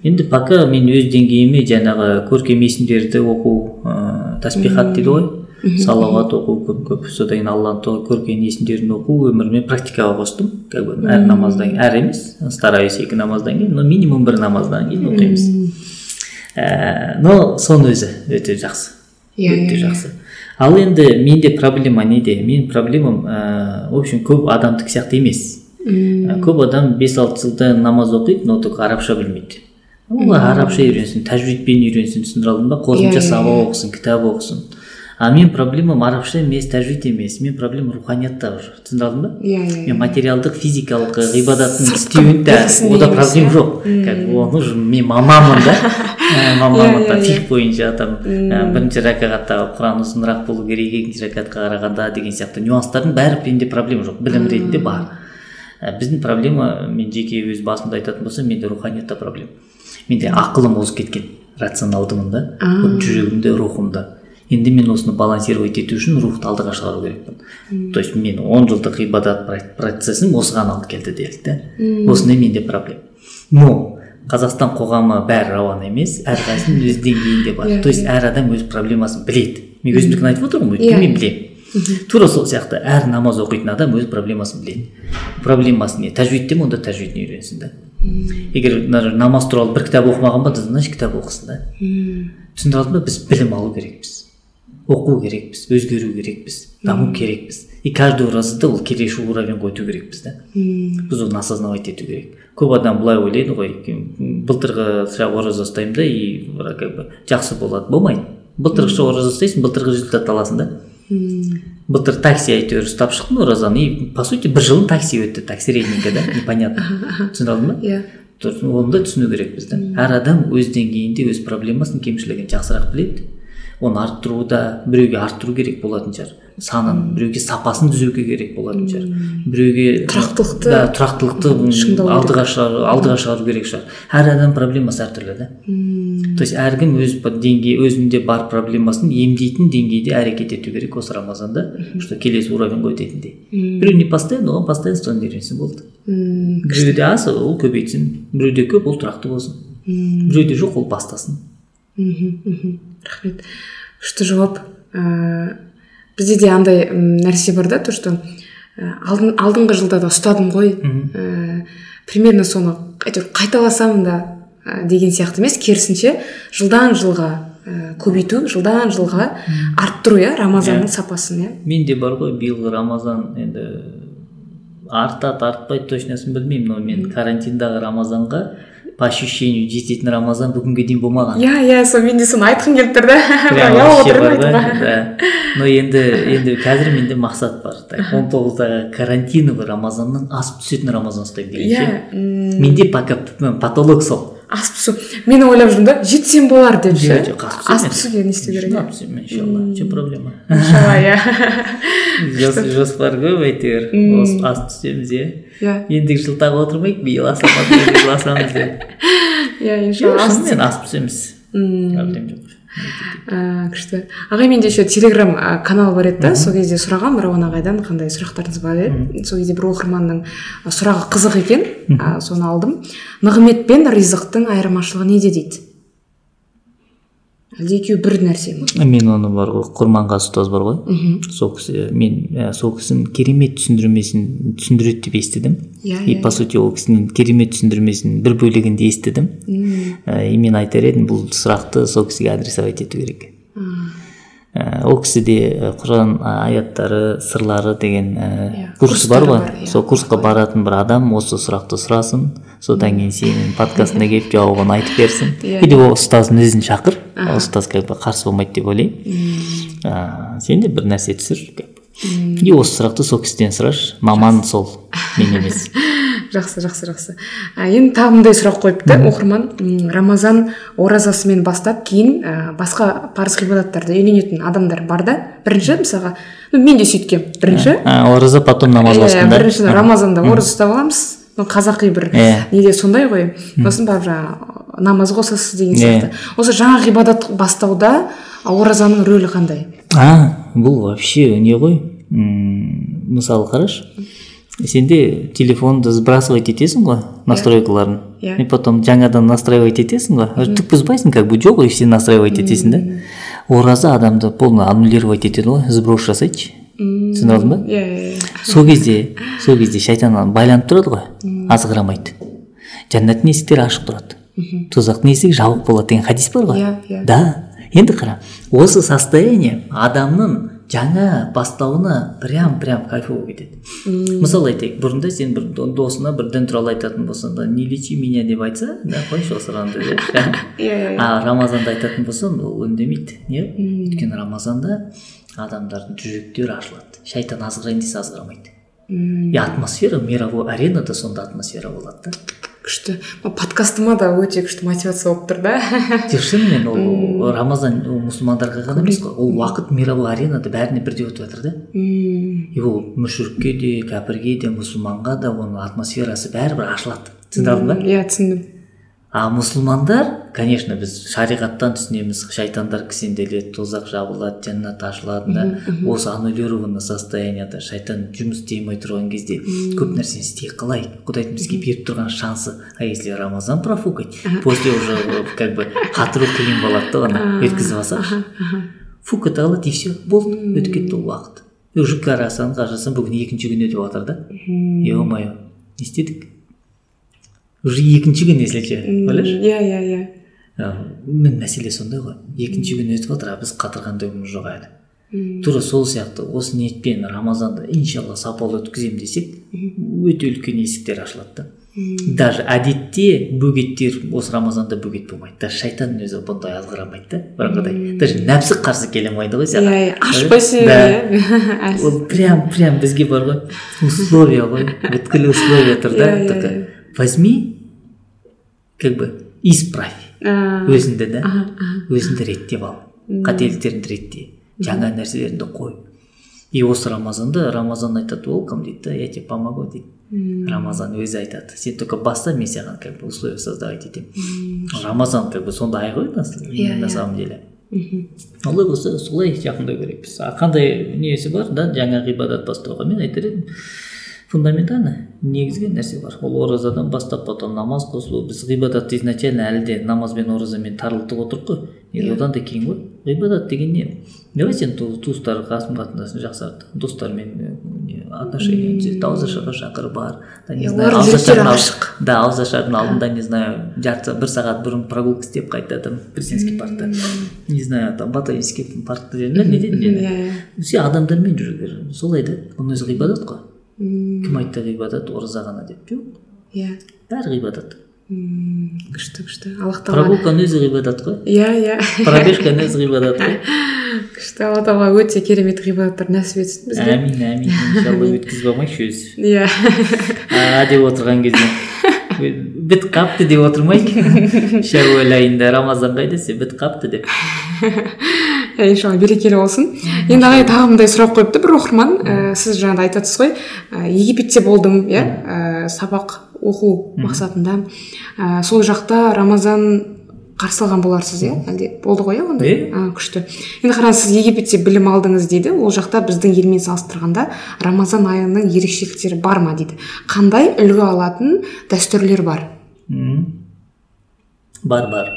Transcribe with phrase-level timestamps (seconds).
[0.04, 3.54] Енді пока мен өз деңгейіме жаңағы көркем есімдерді оқу
[3.86, 5.30] ыыы таспихат дейді ғой.
[5.78, 7.04] Салауат оқу көп көп.
[7.14, 10.48] Содан кейін алланың көркем есімдерін оқу өміріме практикаға қостым.
[10.72, 15.12] Как бы әр намаздан әр емес стараюсь екі намаздан кейін но минимум бір намаздан кейін
[15.12, 15.46] оқимыз.
[16.56, 18.92] Ә, но соның өзі өте жақсы.
[19.38, 20.12] Иә, өте иә, жақсы.
[20.62, 25.60] Ал енді менде проблема неде менің проблемам ә, в общем көп адамдікі сияқты емес.
[25.82, 29.64] Ә, көп адам бес алты жылда намаз оқиды но только арабша білмейді.
[30.12, 33.66] Ол арабша үйренсін тәжвидпен үйренсін түсіндіре алдым ба Иә, қосымша иә, сабақ иә.
[33.70, 34.60] оқысын кітап оқысын.
[35.22, 37.40] А менің проблемам арабша емес тәжвид емес.
[37.40, 38.74] Менің проблемам руханиятта уже.
[38.84, 42.58] Түсіндіре алдым ба иә иә мен материалдық физикалық ғибадаттың істеуінде
[42.90, 43.54] ода проблема иә?
[43.54, 43.70] жоқ.
[44.04, 45.76] как оны уже мен мамамын да.
[46.60, 52.64] мамаматта фих боюнча там биринчи ракагатта куран узуныраак болуу керек экинчи ракатка караганда деген сыяктуу
[52.64, 55.08] нюанстардын баары менде проблема жок билим иретинде бар.
[56.00, 59.50] Биздин проблема мен жеке өз басымда айтатын болсом менде руханиятта проблема.
[60.08, 61.24] Менде акылым озуп кеткен
[61.60, 64.08] рационалдымын да жүрөгүмдө рухумда
[64.52, 67.92] енді мен осыны балансировать ету үшін рухты алдыға шығару керекпін.
[67.94, 69.48] То есть мен он жылдық ғибадат
[69.78, 71.58] процесім осыған алып келді делік да
[72.12, 73.02] осындай менде проблема.
[73.52, 77.78] Но қазақстан қоғамы бәрі рауан емес әрқайсысының өз деңгейінде бар.
[77.82, 79.64] То есть әр адам өз проблемасын біледі.
[79.82, 81.48] Мен өзімдікін айтып отырмын ғой өйткені мен білемін
[82.12, 84.90] тура сол сияқты әр намаз оқитын адам өз проблемасын біледі
[85.44, 86.12] проблемасы не?
[86.12, 87.72] Тәжвидте ме онда тәжвидін үйренсін да?
[88.54, 88.82] Егер
[89.16, 91.60] намаз туралы бір кітап оқымаған ба значит кітап оқысын да?
[91.80, 94.12] Түсіндіре алдым ба біз білім алу керекпіз.
[94.92, 97.68] Оқу керекпіз өзгеру керекпіз даму керекпіз.
[97.84, 100.36] И каждый оразада ол келесі уровеньге өту керекпіз да.
[100.54, 102.38] Біз оны осознавать ету керек.
[102.56, 103.74] Көп адам былай ойлайды ғой
[104.46, 106.46] былтырғы ораза ұстаймын да и
[106.78, 107.90] как бы жақсы болады.
[107.90, 108.28] Болмайды.
[108.62, 110.70] Былтырғыша ораза ұстайсың былтырғы результат аласың да.
[111.92, 116.14] Былтыр такси әйтеуір ұстап шықтым оразаны и по сути бір жылым такси өтті такси средненько
[116.14, 116.86] да непонятно.
[117.34, 117.76] Түсіндіре алдың ба?
[117.82, 118.02] Иә.
[118.62, 119.80] Оны да түсіну керекпіз да.
[120.06, 123.26] Әр адам өз деңгейінде өз проблемасын кемшілігін жақсырақ біледі.
[123.82, 126.38] Оны арттыруда біреуге арттыру керек болатын шығар.
[126.62, 129.08] Санын біреуге сапасын түзеуге керек болатын шығар.
[129.46, 131.54] Біреуге тұрақтылықты да тұрақтылықты
[132.06, 133.88] алдыға шығару алдыға шығару керек шығар.
[134.20, 135.50] Әр адам проблемасы әртүрлі да.
[136.38, 141.66] То есть әркім өз деңгей өзінде бар проблемасын емдейтін деңгейде әрекет ету керек осы рамазанда.
[141.98, 145.84] Что келесі уровеньге өтетіндей біреу не постоянно оған постоянно үйренсе болды.
[146.06, 148.08] Біреуде аз ол көбейтсін.
[148.34, 149.58] Біреуде көп ол тұрақты болсын.
[149.86, 151.40] Біреуде жоқ ол бастасын.
[151.98, 152.80] Мхм.
[153.06, 153.44] Рахмет.
[154.02, 154.60] Күшті жауап
[154.94, 155.58] ыыы
[156.18, 158.18] бізде де андай нәрсе бар да то что
[158.78, 160.76] алдын, алдыңғы жылда да ұстадым ғой.
[160.82, 161.66] Ә,
[162.10, 162.76] примерно соны
[163.06, 164.18] әйтеуір қайталасам да
[164.66, 165.58] ә, деген сияқты емес.
[165.62, 166.18] Керісінше
[166.52, 167.30] жылдан жылға
[167.66, 169.32] ә, көбейту жылдан жылға
[169.78, 170.96] арттыру иә рамазанның yeah.
[170.98, 171.52] сапасын иә.
[171.66, 173.68] Менде бар ғой биылғы рамазан енді
[174.92, 178.42] артады артпайды точносын білмеймін но мен карантиндағы рамазанға
[179.02, 182.92] по ощущению жететін рамазан бүгінге дейін болмаған иә иә сол мен де соны айтқым келіп
[182.94, 183.16] тұр да
[185.58, 186.04] но енді
[186.36, 187.80] енді қазір менде мақсат бар
[188.14, 193.18] он тоғыздағы карантиновый рамазаннан асып түсетін рамазан ұстаймын деген ше менде пока
[193.64, 194.22] потолок сол
[194.52, 194.94] асып түсу
[195.32, 197.20] мен ойлап жүрмін да жетсем болар деп ше.
[197.40, 199.76] асып түсуге не істеу керек иншалла.
[199.76, 200.34] Че проблема?
[200.50, 201.18] Иншалла иә.
[202.76, 203.92] Жоспар көп әйтеуір.
[204.52, 205.28] Асып түсеміз иә?
[205.62, 205.76] Иә.
[205.90, 208.74] Ендігі жылы тағы отырмайық биыл асамыз деп
[209.62, 209.88] иә?
[209.90, 211.22] Иншалла шынымен асып түсеміз
[211.52, 212.61] проблема жоқ.
[213.28, 214.06] Ә, күшті.
[214.32, 215.34] Ағай менде еще телеграм
[215.66, 219.26] канал бар еді да сол кезде сұрағанмын рауан ағайдан қандай сұрақтарыңыз бар еді?
[219.26, 220.24] Сол кезде бір оқырманның
[220.68, 221.66] сұрағы қызық екен
[222.22, 222.80] соны алдым.
[223.26, 225.71] Нығмет пен ризықтың айырмашылығы неде дейді?
[227.62, 228.68] Әлде екеуі бір нәрсе ма?
[228.90, 230.78] Мен оны бар ғой құрманғазы ұстаз бар ғой.
[230.90, 231.32] Мхм.
[231.32, 235.58] Сол кісі мен сол кісінің керемет түсіндірмесін түсіндіреді деп естідім.
[235.86, 239.30] Иә и по сути ол кісінің керемет түсіндірмесінің бір бөлігінде естідім.
[239.48, 243.30] И мен айтар едім бұл сұрақты сол кісіге адресовать ету керек.
[244.52, 248.10] Ол кісіде құран аяттары сырлары деген
[248.80, 249.68] курс бар ғой.
[249.68, 252.26] сол курсқа баратын бір адам осы сұрақты сұрасын
[252.60, 255.32] содан кейін сенің подкастыңа келіп жауабын айтып берсін.
[255.40, 257.00] Или ол ұстаздың өзін шақыр.
[257.38, 260.42] Ұстаз как бы қарсы болмайды деп ойлаймын.
[260.44, 261.48] Сен де бір нәрсе түсір.
[262.04, 264.68] И осы сұрақты сол кісіден сұрашы маман сол.
[265.18, 265.70] Мен емес.
[266.34, 267.16] жақсы жақсы жақсы.
[267.58, 268.98] Ә, енді тағы мындай сұрақ қойыпты.
[269.10, 275.18] Оқырман рамазан оразасымен бастап кейін ә, басқа парыз ғибадаттарды үйренетін адамдар бар да?
[275.46, 276.16] Бірінші мысалға
[276.54, 277.80] мен де сөйткем бірінші.
[277.86, 281.02] Ораза потом намаз иә бірінші рамазанда ораза ұстап аламыз.
[281.42, 282.42] Қазақи бір yeah.
[282.52, 283.32] неде сондай ғой.
[283.56, 286.12] Сосын барып жаңағы намаз қосасыз деген сияқты.
[286.38, 288.12] Осы жаңа ғибадат бастауда
[288.46, 289.64] оразаның рөлі қандай?
[289.96, 291.80] А бұл вообще не ғой?
[292.12, 293.88] Мысалы қарашы.
[294.60, 298.00] Сенде телефонды сбрасывать етесің ғой настройкаларын?
[298.22, 300.50] Иә и потом жаңадан настраивать етесің ғой?
[300.58, 302.82] Түк бұзбайсың как бы жоқ и сен настраивать етесің да?
[303.48, 307.60] Ораза адамды полный аннулировать етеді ғой сброс жасайды түсініп алдың ба?
[307.68, 312.18] Иә иә сол кезде сол кезде шайтан байланып тұрады ғой азғырамайды.
[312.92, 314.18] Жәннаттың есіктері ашық тұрады.
[314.74, 316.60] Тозақтың есігі жабық болады деген хадис бар ғой.
[316.62, 317.20] Иә иә да.
[317.72, 318.18] Енді қара
[318.52, 320.34] осы состояние адамның
[320.72, 323.60] жаңа бастауына прям прям кайфово кетеді.
[324.22, 328.24] Мысалы айтайық бұрында сен бір досына бір дін туралы айтатын болсаң да не лечи меня
[328.28, 330.02] деп айтса да қойшы осы ұранды деп
[330.62, 333.44] иә а рамазанда айтатын болсаң ол үндемейді не?
[333.52, 334.80] Өйткені рамазанда
[335.38, 337.04] адамдардың жүректері ашылады.
[337.08, 338.56] Шайтан азғырайын десе азғырамайды.
[338.92, 342.12] И атмосфера мировой аренада сонда атмосфера болады да.
[342.62, 345.54] Күшті подкастыма да өте күшті мотивация болып тұр да.
[346.12, 349.16] Жоқ шынымен ол рамазан ол мұсылмандарға ғана емес қой.
[349.18, 351.54] Ол уақыт мировой аренада бәріне бірдей өтіп жатыр да.
[351.74, 357.16] И ол мүшірікке де кәпірге де мұсылманға да оның атмосферасы бәрібір ашылады.
[357.32, 357.80] Түсініп алдың ба?
[357.82, 358.44] Иә түсіндім.
[359.12, 365.44] А мұсылмандар конечно біз шариғаттан түсінеміз шайтандар кісенделеді тозақ жабылады жәннат ашылады да
[365.90, 369.40] осы аннулированный состояниеда шайтан жұмыс істемей тұрған кезде
[369.80, 372.56] көп нәрсені істей қалайық құдайдың бізге беріп тұрған шансы.
[372.78, 374.98] А если рамазан профукать после уже
[375.38, 378.24] как бы қатыру қиын болады да оны өткізіп алсақшы
[379.04, 381.44] фукать алады и все болды өтіп кетті ол уақыт.
[381.76, 384.18] Уже қарасаң қарасаң бүгін екінші күн өтіп жатыр да.
[384.32, 385.36] Е мое
[385.80, 386.26] не істедік?
[387.64, 390.02] Уже екінші күн есілше ойлашы иә иә иә.
[390.58, 392.20] Міне мәселе сондай ғой.
[392.38, 394.70] Екінші күн өтіп жатыр а біз қатырған дәуіміз жоқ әлі.
[395.44, 401.48] Тура сол сияқты осы ниетпен рамазанды иншалла сапалы өткіземін десек өте үлкен есіктер ашылады да.
[401.72, 405.38] Даже әдетте бөгеттер осы рамазанда бөгет болмайды.
[405.40, 407.96] Даже шайтанның өзі бұндай азғырамайды да бұрынғыдай.
[408.00, 409.78] Даже нәпсі қарсы келе алмайды ғой саған.
[409.78, 410.80] Иә ашпайсың да.
[411.88, 413.40] Ол прям прям бізге бар ғой.
[413.88, 414.68] Условия ғой.
[414.84, 416.12] Бүткіл условия тұр да.
[416.28, 416.54] Только
[416.98, 417.34] возьми
[418.78, 419.12] как бы
[419.44, 420.11] исправь.
[420.22, 421.22] Өзіңді да
[421.90, 422.76] өзіңді реттеп ал.
[423.10, 424.28] Қателіктеріңді ретте.
[424.62, 425.74] Жаңа нәрселеріңді қой.
[426.52, 429.88] И осы рамазанда рамазан айтады welcome дейді да я тебе помогу дейді.
[430.52, 431.56] Рамазан өзі айтады.
[431.56, 434.68] Сен только баста мен саған как бы условия создавать етемін.
[434.84, 437.42] Рамазан как бы сондай ай ғой на самом деле.
[438.46, 440.20] Олай болса солай жақындау керекпіз.
[440.20, 443.46] А қандай несі бар да жаңа ғибадат бастауға мен айтар едім.
[444.32, 446.16] Фундаментально негізгі нәрсе бар.
[446.22, 451.20] Ол оразадан бастап потом намаз қосылу біз ғибадатты изначально әлі де намаз бен оразамен тарылтып
[451.26, 451.68] отырмық қой.
[451.92, 453.86] Енді одан да кейін ғой ғибадат деген не?
[454.34, 456.66] Давай сен туыстар қасым қатынасын жақсарт.
[456.74, 457.60] Достармен
[458.12, 459.04] отношения түзет.
[459.04, 460.22] Ауызашарға шақыр бар.
[460.48, 461.04] Не знаю
[462.00, 466.88] да ауызашардың алдында не знаю жарты бір сағат бұрын прогулка істеп қайта там президентский паркта.
[467.50, 471.96] Не знаю там ботанический паркта не дедің енді сен адамдармен жүру керек.
[471.96, 473.51] Солай да оның өзі ғибадат қой.
[473.82, 475.10] Кім айтты ғибадат?
[475.10, 476.04] Ораза ғана деп жоқ
[476.54, 476.76] иә.
[477.10, 477.78] Бәрі ғибадат.
[478.12, 479.54] Күшті күшті.
[479.64, 481.22] Аллах тағала прогулканың өзі ғибадат қой?
[481.32, 481.78] Иә иә.
[482.04, 483.38] Пробежканың өзі ғибадат қой.
[484.18, 486.98] Күшті алла тағала өте керемет ғибадаттар нәсіп етсін бізге.
[486.98, 487.56] Әмин әмин.
[487.72, 489.14] Иншалла өткізіп алмайыншы өзі.
[489.32, 489.48] Иә.
[490.36, 491.48] А деп отырған кезде.
[492.72, 497.08] Бітіп қалыпты деп отырмайық шәуәл айында рамазан қайда десе бітіп қалыпты деп.
[498.58, 499.70] Иншалла берекелі болсын.
[500.10, 501.42] Енді ағай тағы мындай сұрақ қойыпты.
[501.44, 503.34] Бір оқырман ә, сіз жаңағыда айтасыз ғой
[503.72, 505.02] ә, египетте болдым иә?
[505.02, 505.40] Ә,
[505.72, 507.64] сабақ оқу мақсатында.
[508.18, 509.68] Ә, сол жақта рамазан
[510.42, 511.36] қарсы алған боларсыз иә?
[511.50, 513.26] Әлде болды ғой иә ондай иә күшті.
[513.62, 515.54] Енді қараңыз сіз египетте білім алдыңыз дейді.
[515.54, 517.28] Ол жақта біздің елмен салыстырғанда
[517.62, 519.78] рамазан айының ерекшеліктері бар ма дейді?
[520.10, 521.38] Қандай үлгі алатын
[521.70, 522.48] дәстүрлер бар?
[524.64, 525.10] Бар бар.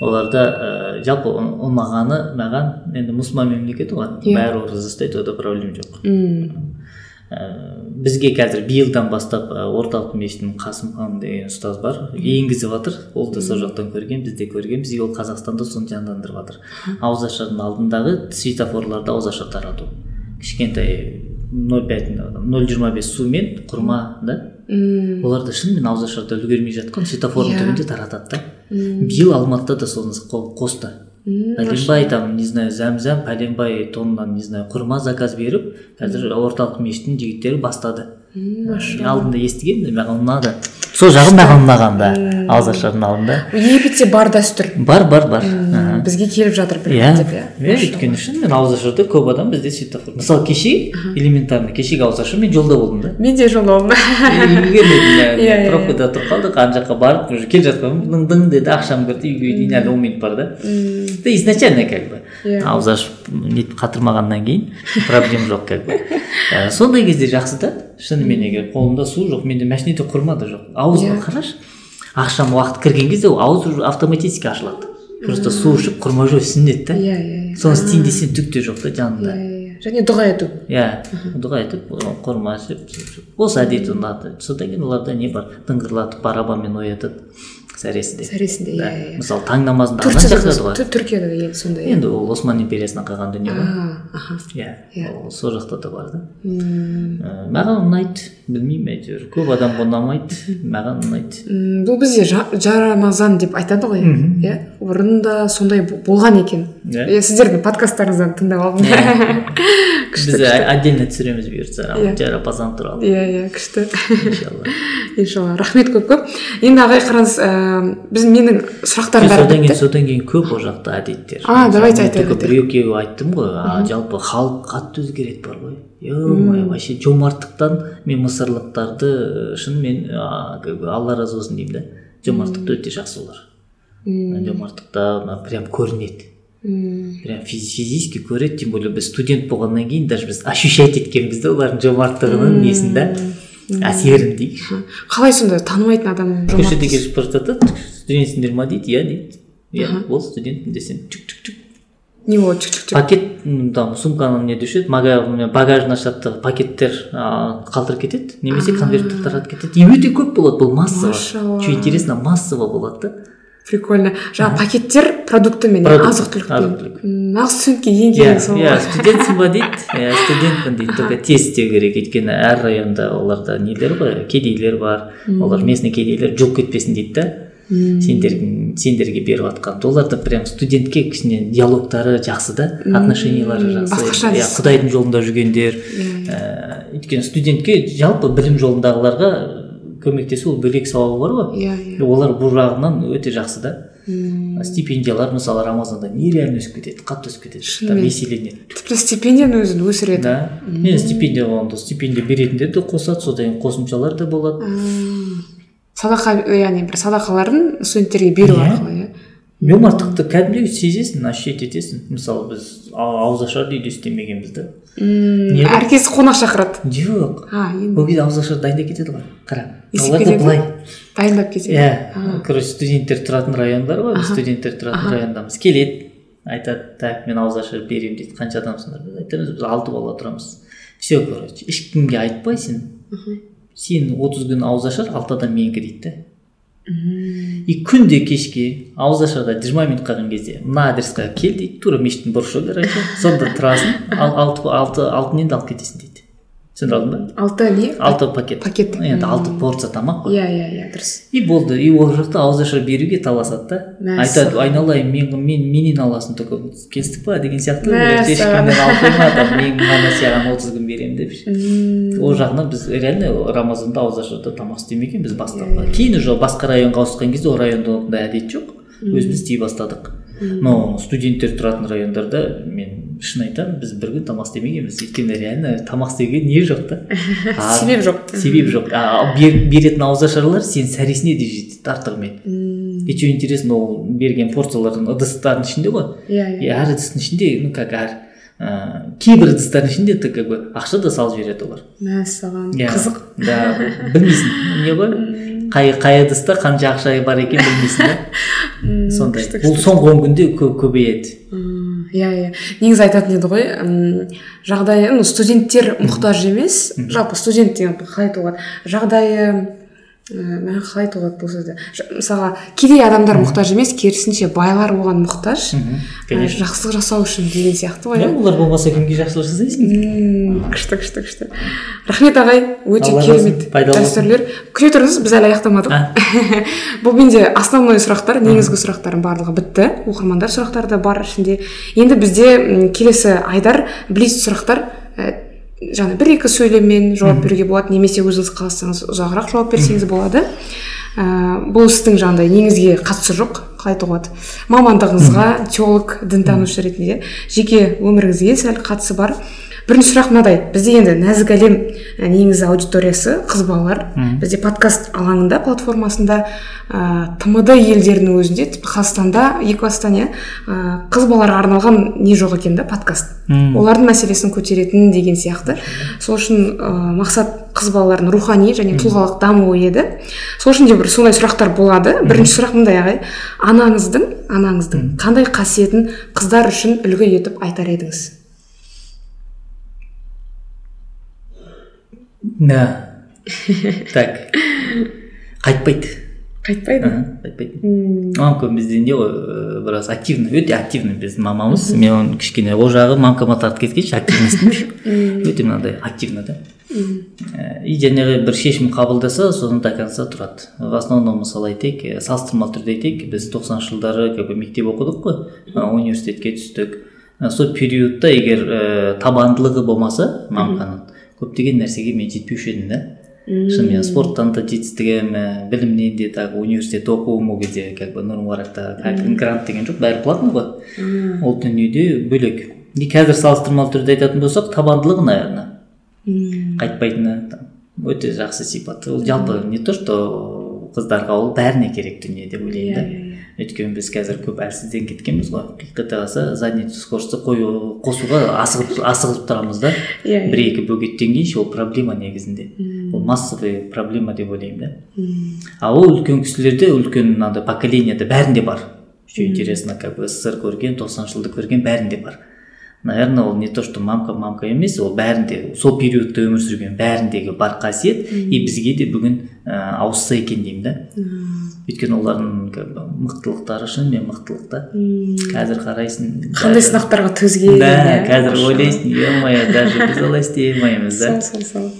[0.00, 6.00] Оларда ә, жалпы ұнағаны маған енді мұсылман мемлекеті ғой бәрі ораза ұстайды ода проблема жоқ.
[7.34, 7.44] Ә,
[8.04, 12.98] бізге қазір биылдан бастап ә, орталық мешіттің қасымхан деген ұстаз бар енгізіп жатыр.
[13.14, 16.60] Ол да сол жақтан көрген біз де көргенбіз и ол қазақстанда соны жандандырып жатыр.
[17.00, 19.88] Ауызашардың алдындағы светофорларда ауызаша тарату.
[20.40, 24.40] Кішкентай нөл пять нөл жиырма бес сумен құрма да?
[24.68, 28.42] Оларды шынымен ауызашарда үлгермей жатқан светофордың түбінде таратады да.
[28.70, 30.14] Биыл алматыда да соны
[30.58, 30.90] қосты.
[31.24, 35.70] Пәленбай там не знаю зәмзәм пәленбай тоннадан не знаю құрма заказ беріп
[36.00, 38.08] қазір орталық мешіттің жігіттері бастады.
[38.34, 40.56] Алдында естігенмін маған ұнады.
[40.92, 42.10] Сол жағы маған ұнаған да.
[42.48, 43.38] Ауызашардың алдында.
[43.52, 44.72] Египетте бар дәстүр.
[44.76, 45.46] Бар бар бар.
[46.04, 47.12] Бізге келіп жатыр иә.
[47.60, 52.76] иә өйткені шынымен ауызашарда көп адам бізде светофор мысалы кеше элементарно кешегі ауызашар мен жолда
[52.76, 53.12] болдым да.
[53.18, 53.96] Мен де жолда болдым.
[54.58, 58.04] Үлгермедім пробкада тұрып қалдық ана жаққа барып уже келе жатқанмын.
[58.12, 60.46] Дың дың деді ақшам кірді үйге дейін әлі он минут бар да.
[60.60, 62.22] Да изначально как бы.
[62.64, 64.66] Ауыз ашып нетіп қатырмағаннан кейін
[65.08, 66.00] проблема жоқ как бы.
[66.70, 67.72] Сондай кезде жақсы да.
[67.98, 70.68] Шынымен егер қолымда су жоқ менде машинеде құрма да жоқ.
[70.74, 71.56] Ауызға қарашы.
[72.14, 74.86] Ақшам уақыт кірген кезде ауыз уже автоматически ашылады.
[75.24, 78.82] Просто су ішіп құрма жеу сүннет та иә иә соны істейін десең түк те жоқ
[78.82, 79.34] та жанында.
[79.84, 80.48] Және дұға ету.
[80.68, 81.04] Иә
[81.34, 81.90] дұға етіп
[82.24, 84.34] құрма ішіп осы әдет ұнады.
[84.40, 85.50] Содан кейін оларда не бар?
[85.68, 87.24] Дыңғырлатып барабанмен оятады.
[87.78, 91.90] Сәресіде сәресінде иә иә мысалы таң намазын да ағынан шақырады ғой түркияда да енді сондай
[91.94, 93.66] енді ол осман империясынан қалған дүние ғой.
[94.14, 96.20] Аха иә ол сол жақта да бар да.
[96.44, 99.26] Маған ұнайды білмеймін әйтеуір.
[99.34, 101.44] Көп адамға ұнамайды маған ұнайды.
[101.88, 104.04] Бұл бізде жарамазан деп айтады ғой.
[104.44, 106.66] Иә бұрында сондай болған екен.
[106.84, 107.20] Иә.
[107.24, 108.86] Сіздердің подкасттарыңыздан тыңдап алдым.
[110.14, 111.88] біз отдельно түсіреміз бұйыртса
[112.18, 114.74] жарапазан туралы иә иә күшті иншалла
[115.16, 120.06] иншалла рахмет көп көп енді ағай қараңыз ііі біз менің сұрақтарым бәрі содан кейін содан
[120.08, 121.42] кейін көп ол жақта әдеттер.
[121.44, 122.50] А, давайте айта мен только кетейік.
[122.50, 125.76] бір екеу айттым ғой жалпы халық қатты өзгереді бар ғой.
[126.00, 130.08] Е вообще жомарттықтан мен мысырлықтарды шынымен
[130.62, 131.84] как бы алла разы болсын деймін да.
[132.24, 133.42] Жомарттықта өте жақсы олар
[134.06, 136.33] жомарттықта прям көрінеді.
[136.64, 137.20] Мм.
[137.22, 141.48] Прям физи- физически көреді тем более біз студент болғаннан кейін даже біз ощущать еткенбіз да
[141.52, 143.04] олардың жомарттығының несін да.
[143.70, 147.58] Әсерін дейікші қалай сонда танымайтын адам көшеде келе бара жатады
[148.04, 148.66] студентсіңдер ма?
[148.66, 148.92] дейді.
[148.92, 149.38] Иә дейді.
[149.72, 151.54] Иә ол студентпін десем чүк чүк чүк
[152.26, 153.42] не болды чүк чүк пакет
[153.74, 158.34] там сумканы не деуші еді багажын ашады да пакеттер а, қалдырып кетеді.
[158.42, 159.80] Немесе конверттер таратып кетеді.
[159.80, 161.12] И өте көп болады бұл массово.
[161.12, 163.33] Что интересно массово болады да.
[163.68, 164.12] Прикольно.
[164.36, 168.82] Жаңағы пакеттер продуктымен Продукт, азық түлікпен нағыз студентке ең иә керегі сол иә ғой.
[168.88, 169.80] студентсің ба дейді?
[169.98, 170.96] Иә студентпін дейді.
[170.98, 171.96] Только тез істеу керек.
[171.98, 174.14] Өйткені әр районда оларда нелер ғой?
[174.28, 175.08] Кедейлер бар.
[175.40, 177.26] Олар местный кедейлер жұлып кетпесін дейді да.
[178.04, 178.36] Сендер
[178.76, 183.94] сендерге беріп жатқан оларда прям студентке кішкене диалогтары жақсы да отношениялары жақсы.
[183.94, 185.78] Басқаша иә құдайдың жолында жүргендер.
[185.80, 189.30] Иә, ііі өйткені студентке жалпы білім жолындағыларға
[190.04, 191.58] көмектесу ол бөлек сауабы бар ғой.
[191.64, 192.02] Иә иә.
[192.04, 193.74] Олар бұл жағынан өте жақсы да.
[194.06, 199.80] М, стипендиялар мысалы рамазанда нереально өсіп кетеді қатты өсіп кетеді там еселенеді тіпті стипендияның өзін
[199.88, 200.22] өсіреді.
[200.22, 200.50] Да.
[200.68, 204.68] Мен стипендия болғанда стипендия беретіндер де қосады содан кейін қосымшалар да болады.
[205.94, 208.64] Садақа яғни бір садақаларын студенттерге беру Иә.
[208.66, 209.08] арқылы иә.
[209.64, 212.06] Жомарттықты кәдімгідей сезесің ощущать етесің.
[212.12, 214.66] Мысалы біз ауызашарды үйде істемегенбіз да
[215.00, 216.84] әркез қонақ шақырады.
[216.86, 217.46] Жоқ.
[217.50, 219.24] Ол кезде ауызашар дайындап кетеді ғой.
[219.48, 219.64] Қара
[219.98, 220.60] олар да былай.
[221.16, 221.74] Дайындап кетеді.
[221.74, 222.42] Иә.
[222.46, 226.10] Короче студенттер тұратын район бар ғой студенттер тұратын райондамыз келеді
[226.44, 228.36] айтады так мен ауызашар беремін дейді.
[228.38, 229.02] Қанша адамсыңдар?
[229.08, 230.50] Біз айтамыз біз алты бала тұрамыз.
[231.00, 232.84] Все короче ешкімге айтпайсың.
[233.74, 236.12] Сен отыз күн ауызашар алты адам менікі дейді да
[236.86, 238.64] и күнде кешке
[238.96, 241.78] ауызашарда жиырма минут қалған кезде мына адресқа кел дейді.
[241.80, 242.60] Тура мешіттің бұрышы
[243.22, 243.94] сонда тұрасың.
[244.18, 246.23] Ал алты алты алтын енді алып кетесің дейді.
[246.74, 248.62] Түсіндіре алдың ба алты не алты пакет.
[248.64, 248.96] Пакет.
[248.98, 250.34] енді алты порция тамақ қой.
[250.34, 251.10] Иә иә иә дұрыс.
[251.30, 251.78] И болды.
[251.80, 253.68] И ол жақта ауызашар беруге таласады
[254.00, 254.16] да.
[254.18, 256.58] Айтады айналайын мен мен менен аласың только
[256.90, 257.94] келістік па деген сияқты.
[257.94, 258.26] Мәссаған.
[258.34, 263.30] ешкімнен алып қойма там мен ғана саған отыз күн беремін деп ол жағынан біз реально
[263.54, 265.92] рамазанда ауызашарда тамақ істемегенбіз бастапқы.
[265.94, 268.74] Кейін уже басқа районға ауысқан кезде ол районда ондай әдет жоқ.
[269.04, 270.23] Өзіміз істей бастадық.
[270.40, 276.10] Но студенттер тұратын райондарда мен шын айтамын біз бір күн тамақ істемегенбіз өйткені реально тамақ
[276.12, 276.98] істеуге не жоқ та?
[277.78, 278.34] Себеп жоқ.
[278.36, 278.88] себеп жоқ.
[278.92, 282.34] А, бер- беретін ауызашарлар сенің сәресіне де жетеді артығымен
[283.06, 286.04] и что интересно ол берген порциялардың ыдыстардың ішінде ғой.
[286.28, 286.74] Иә иә.
[286.82, 288.10] Әр ыдыстың ішінде ну как әр
[288.58, 291.80] ыыы кейбір ыдыстардың ішінде ты как бы ақша да салып жібереді олар.
[292.00, 292.70] Мәссаған.
[292.78, 292.88] Иә.
[292.90, 293.18] қызық.
[293.38, 293.56] да
[294.14, 295.14] білмейсің не ғой?
[295.74, 298.16] Қай қай ыдыста қанша ақша бар екенін білмейсің да?
[299.16, 299.46] Сондай.
[299.64, 301.32] бұл соңғы он күнде кө- көбейеді.
[302.14, 302.50] Иә иә.
[302.80, 304.28] Негізі айтатын еді ғой м,
[304.68, 306.76] жағдайы ну студенттер мұқтаж емес.
[307.10, 308.54] Жалпы студент деген қалай айтуға.
[308.54, 309.48] Болады жағдайы
[310.24, 311.74] ііі мә, қалай айтуға болады бұл сөзді
[312.16, 312.46] мысалға
[312.80, 315.66] кедей адамдар мұқтаж емес керісінше байлар оған мұқтаж.
[316.30, 316.64] Конечно.
[316.64, 318.22] ә, жақсылық жасау үшін деген сияқты ғой.
[318.24, 321.50] Иә олар болмаса кімге жақсылық жасайсың күшті күшті күшті.
[322.08, 325.92] Рахмет ағай өте керемет дәстүрлер күте тұрыңыз біз әлі аяқтамадық.
[327.04, 329.90] Бұл менде основной сұрақтар негізгі сұрақтарым барлығы бітті.
[330.08, 331.60] Оқырмандар сұрақтары да бар ішінде.
[332.00, 334.86] Енді бізде келесі айдар блиц сұрақтар.
[335.20, 335.43] Ә,
[335.96, 340.46] жаңа бір екі сөйлеммен жауап беруге болады немесе өзіңіз қаласаңыз ұзағырақ жауап берсеңіз болады.
[341.14, 341.24] Ә,
[341.74, 343.62] бұл істің жаңағыдай неңізге қатысы жоқ.
[343.84, 344.32] Қалай айтуға болады.
[344.72, 347.20] Мамандығыңызға теолог дінтанушы ретінде
[347.52, 349.36] жеке өміріңізге сәл қатысы бар.
[349.84, 350.56] Бірінші сұрақ мынадай.
[350.72, 351.74] Бізде енді нәзік әлем
[352.16, 354.06] ә, негізі аудиториясы қыз балалар.
[354.40, 356.38] Бізде подкаст алаңында платформасында
[356.88, 360.78] ә, тмд елдерінің өзінде тіпті қазақстанда екібастан иә ә,
[361.12, 363.36] қыз балаларға арналған не жоқ екен да подкаст.
[363.44, 363.76] Мм.
[363.76, 365.76] олардың мәселесін көтеретін деген сияқты.
[366.16, 370.04] Сол үшін ә, мақсат қыз балалардың рухани және тұлғалық дамуы еді.
[370.62, 372.22] Сол үшін де бір сондай сұрақтар болады.
[372.24, 373.18] Бірінші сұрақ мындай ағай.
[373.74, 374.24] Анаңыздың
[374.54, 378.20] анаңыздың қандай қасиетін қыздар үшін үлгі етіп айтар едіңіз?
[382.60, 382.84] Да
[384.12, 384.54] так.
[385.64, 386.08] Қайтпайды.
[386.64, 387.08] Қайтпайды?
[387.42, 387.80] Қайтпайды.
[388.38, 391.90] Мамка бізде не ғой ыыы, біраз активный өте активный біздің мамамыз.
[391.96, 394.86] Мен оны кішкене ол жағы мамкама тартып кеткенше активность.
[395.48, 396.56] Өте мынандай активно да.
[396.94, 400.68] И жаңағы бір шешім қабылдаса соны до конца тұрады.
[400.78, 405.18] В основном мысалы айтайық ә, салыстырмалы түрде айтайық біз тоқсаныншы жылдары как бы мектеп оқыдық
[405.24, 405.40] қой
[405.74, 406.96] университетке түстік.
[407.50, 411.02] Сол периодта егер ә, табандылығы болмаса мамканың
[411.42, 413.02] көптеген нәрсеге мен жетпеуші едім да.
[413.44, 415.34] Шынымен спорттан да жетістігім
[415.72, 419.02] білімнен де так университетте оқуым ол кезде как бы нұрмұбаракта
[419.34, 421.42] грант деген жоқ бәрі платный ғой.
[421.42, 422.70] Ол дүниеде бөлек.
[422.94, 425.73] И қазір салыстырмалы түрде айтатын болсақ табандылығы наверное
[426.26, 427.34] қайтпайтыны
[428.04, 429.06] өте жақсы сипат.
[429.08, 433.30] Ол жалпы не то что қыздарға ол бәріне керек дүние деп ойлаймын да.
[433.54, 435.84] Өйткені біз қазір көп әлсізденіп кеткенбіз ғой.
[435.94, 439.92] Қалса задний скоростьті қою қосуға асығып асығып тұрамыз да.
[440.26, 442.70] Иә бір екі бөгеттен кейін ше ол проблема негізінде.
[443.12, 444.90] Ол массовый проблема деп ойлаймын да.
[445.80, 448.82] А ол үлкен кісілерде үлкен мынандай поколениеде бәрінде бар.
[449.26, 452.40] Что интересно как бы ссср көрген тоқсаныншы жылды көрген бәрінде бар.
[453.04, 457.56] Наверное ол не то что мамка мамка емес ол бәрінде сол периодта өмір сүрген бәріндегі
[457.58, 458.26] бар қасиет.
[458.32, 460.94] И бізге де бүгін ә, ауысса екен деймін да.
[461.84, 464.88] Өйткені олардың как бы мықтылықтары шынымен мықтылық та
[465.52, 470.72] қазір қарайсың қандай сынақтарға төзген да иә, қазір ойлайсың е мое даже біз олай істей
[470.72, 471.34] алмаймыз да.
[471.44, 471.90] Сол сол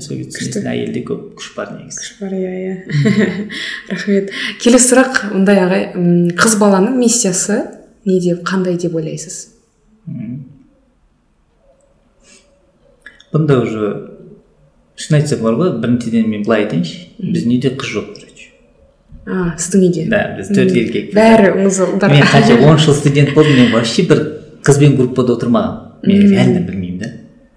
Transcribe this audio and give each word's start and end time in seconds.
сол 0.00 0.24
түсінесің 0.24 0.66
әйелде 0.72 1.04
көп 1.06 1.34
күш 1.38 1.52
бар 1.56 1.74
негізі. 1.76 2.00
Күш 2.00 2.10
бар 2.22 2.32
иә 2.34 2.52
иә. 2.64 2.74
Рахмет. 3.92 4.32
Келесі 4.62 4.90
сұрақ 4.90 5.20
мындай 5.34 5.60
ағай. 5.62 5.86
Қыз 6.38 6.56
баланың 6.60 6.96
миссиясы. 6.98 7.60
Не 8.04 8.20
деп 8.20 8.44
қандай 8.46 8.76
деп 8.80 8.94
ойлайсыз? 8.94 9.54
Бұнда 13.32 13.56
уже 13.64 13.88
шын 15.00 15.18
айтсақ 15.18 15.42
бар 15.42 15.56
ғой 15.58 15.72
біріншіден 15.82 16.28
мен 16.30 16.44
былай 16.46 16.66
айтайыншы. 16.66 17.00
Біздің 17.18 17.56
үйде 17.56 17.72
қыз 17.80 17.96
жоқ 17.96 18.12
короче. 18.14 18.52
А 19.26 19.54
сіздің 19.58 19.86
үйде? 19.88 20.06
Да 20.12 20.22
біз 20.36 20.52
төрт 20.54 20.76
еркек. 20.78 21.10
Бәрі 21.16 21.50
ұлдар 21.64 22.12
мен 22.12 22.28
қанша 22.28 22.60
он 22.62 22.78
жыл 22.78 22.94
студент 22.94 23.34
болдым 23.34 23.58
мен 23.58 23.72
вообще 23.72 24.06
бір 24.06 24.22
қызбен 24.64 24.96
группада 25.00 25.34
отырмағанмын 25.38 26.06
мен 26.06 26.30
реально 26.30 26.62
білмеймін 26.68 26.98
да. 27.00 27.10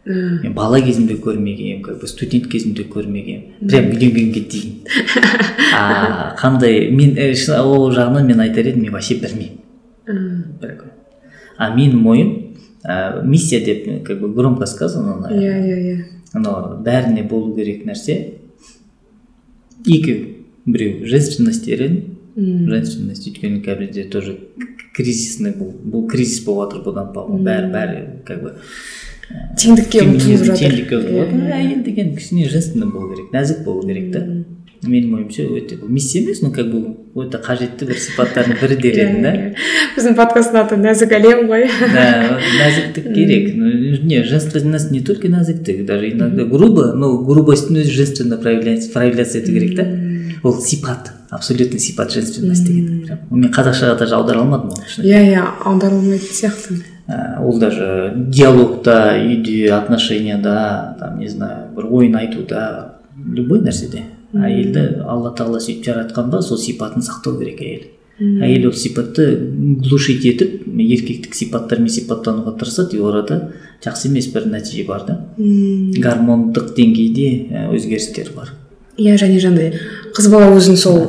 Мен 0.08 0.54
бала 0.56 0.80
кезімде 0.82 1.20
көрмегенмін 1.20 1.84
как 1.84 2.00
бы 2.02 2.08
студент 2.08 2.48
кезімде 2.50 2.88
көрмегенмін. 2.88 3.60
Прям 3.68 3.92
үйленгенге 3.92 4.48
дейін. 4.50 4.82
А 5.78 6.34
қандай 6.40 6.88
мен 6.90 7.18
э, 7.20 7.34
ол 7.60 7.92
жағынан 7.94 8.26
мен 8.26 8.40
айтар 8.42 8.66
едім 8.72 8.88
мен 8.88 8.94
вообще 8.96 9.20
білмеймін. 9.20 9.57
М, 10.08 10.44
бір 10.62 10.76
күн. 10.82 10.92
а 11.58 11.72
менің 11.76 12.06
ойым 12.08 12.30
ә, 12.84 13.24
миссия 13.26 13.64
деп 13.66 14.04
как 14.06 14.20
бы 14.22 14.34
громко 14.34 14.66
сказано 14.66 15.16
наверное. 15.20 15.62
иә 15.62 15.66
иә 15.66 15.96
иә 15.96 16.04
анау 16.34 16.78
бәріне 16.84 17.24
болу 17.24 17.56
керек 17.56 17.86
нәрсе 17.86 18.34
екеу 19.86 20.46
біреу 20.66 21.06
женственность 21.08 21.68
ерен 21.68 22.04
женственность 22.36 23.28
өйткені 23.28 23.64
қазір 23.66 23.80
бізде 23.88 24.04
тоже 24.14 24.38
кризисный 24.96 25.54
бұл 25.58 25.72
бұл 25.84 26.08
кризис 26.10 26.44
болып 26.46 26.74
жатыр 26.74 26.86
бұдан 26.86 27.14
по 27.14 27.26
бәрі 27.30 27.72
бәрі 27.74 28.04
как 28.26 28.44
бы 28.44 28.54
теңдікке 29.58 30.04
ұмтылып 30.06 30.44
жатыр 30.46 30.60
теңдікке 30.62 31.00
ұмтылып 31.00 31.18
жатыр. 31.18 31.42
Иә. 31.42 31.56
әйел 31.58 31.84
деген 31.84 32.14
кішкене 32.16 32.48
женственный 32.50 32.92
болу 32.92 33.10
керек 33.14 33.34
нәзік 33.34 33.64
болу 33.66 33.88
керек 33.88 34.12
та 34.14 34.22
менің 34.88 35.16
ойымша 35.18 35.48
өте 35.50 35.80
бұл 35.82 35.90
миссия 35.90 36.22
емес 36.22 36.42
но 36.42 36.52
как 36.52 36.70
бы 36.72 36.84
өте 37.24 37.40
қажетті 37.44 37.88
бір 37.90 37.98
сипаттардың 38.04 38.58
бірі 38.62 38.76
дер 38.82 38.98
едім 39.04 39.22
да 39.24 39.32
Иә, 39.34 39.44
иә. 39.52 39.68
біздің 39.98 40.16
подкасттың 40.20 40.60
аты 40.62 40.78
нәзік 40.82 41.14
әлем 41.18 41.46
ғой 41.50 41.68
Да, 41.94 42.38
нәзіктік 42.62 43.08
керек. 43.14 43.56
Не, 44.04 44.24
женственность 44.24 44.92
не 44.92 45.02
только 45.02 45.28
нәзіктік, 45.28 45.86
даже 45.86 46.12
иногда 46.12 46.46
грубо, 46.46 46.94
но 46.94 47.18
грубостьтің 47.24 47.82
өзі 47.84 47.92
женственно 47.92 48.38
проявляться 48.38 49.40
ету 49.40 49.52
керек 49.52 49.76
та. 49.76 49.88
Ол 50.44 50.54
сипат, 50.62 51.12
абсолютный 51.30 51.80
сипат 51.80 52.12
женственность 52.14 52.66
деген. 52.66 53.10
Мен 53.32 53.50
қазақшаға 53.52 53.98
даже 53.98 54.16
аудара 54.16 54.40
алмадым 54.40 54.70
оны. 54.78 54.86
шын 54.88 55.04
иә 55.04 55.24
иә 55.34 55.44
аударылмайтын 55.66 56.34
сияқты 56.34 56.84
ол 57.42 57.58
даже 57.60 58.14
диалогта 58.16 59.16
үйде 59.18 59.72
отношенияда 59.72 60.96
там 61.00 61.20
не 61.20 61.28
знаю 61.28 61.74
бір 61.76 61.86
ойын 61.90 62.16
айтуда 62.18 63.00
любой 63.34 63.62
нәрседе 63.62 64.04
әйелді 64.36 65.04
алла 65.08 65.32
тағала 65.38 65.62
сөйтіп 65.64 65.86
жаратқан 65.88 66.32
ба 66.32 66.42
сол 66.42 66.60
сипатын 66.60 67.06
сақтау 67.06 67.38
керек 67.40 67.62
әйел. 67.64 67.86
Әйел 68.18 68.68
ол 68.72 68.74
сипатты 68.74 69.28
глушить 69.84 70.26
етіп 70.26 70.66
еркектік 70.68 71.36
сипаттармен 71.38 71.92
сипаттануға 71.94 72.56
тырысады 72.58 72.98
и 72.98 73.02
орада 73.06 73.40
жақсы 73.86 74.10
емес 74.10 74.32
бір 74.34 74.50
нәтиже 74.52 74.88
бар 74.88 75.06
да. 75.08 75.20
Гормондық 75.38 76.74
деңгейде 76.76 77.70
өзгерістер 77.78 78.34
бар. 78.36 78.54
Иә 78.98 79.16
және 79.22 79.38
жаңағыдай 79.44 79.74
қыз 80.18 80.32
бала 80.34 80.50
өзін 80.58 80.80
сол 80.82 81.04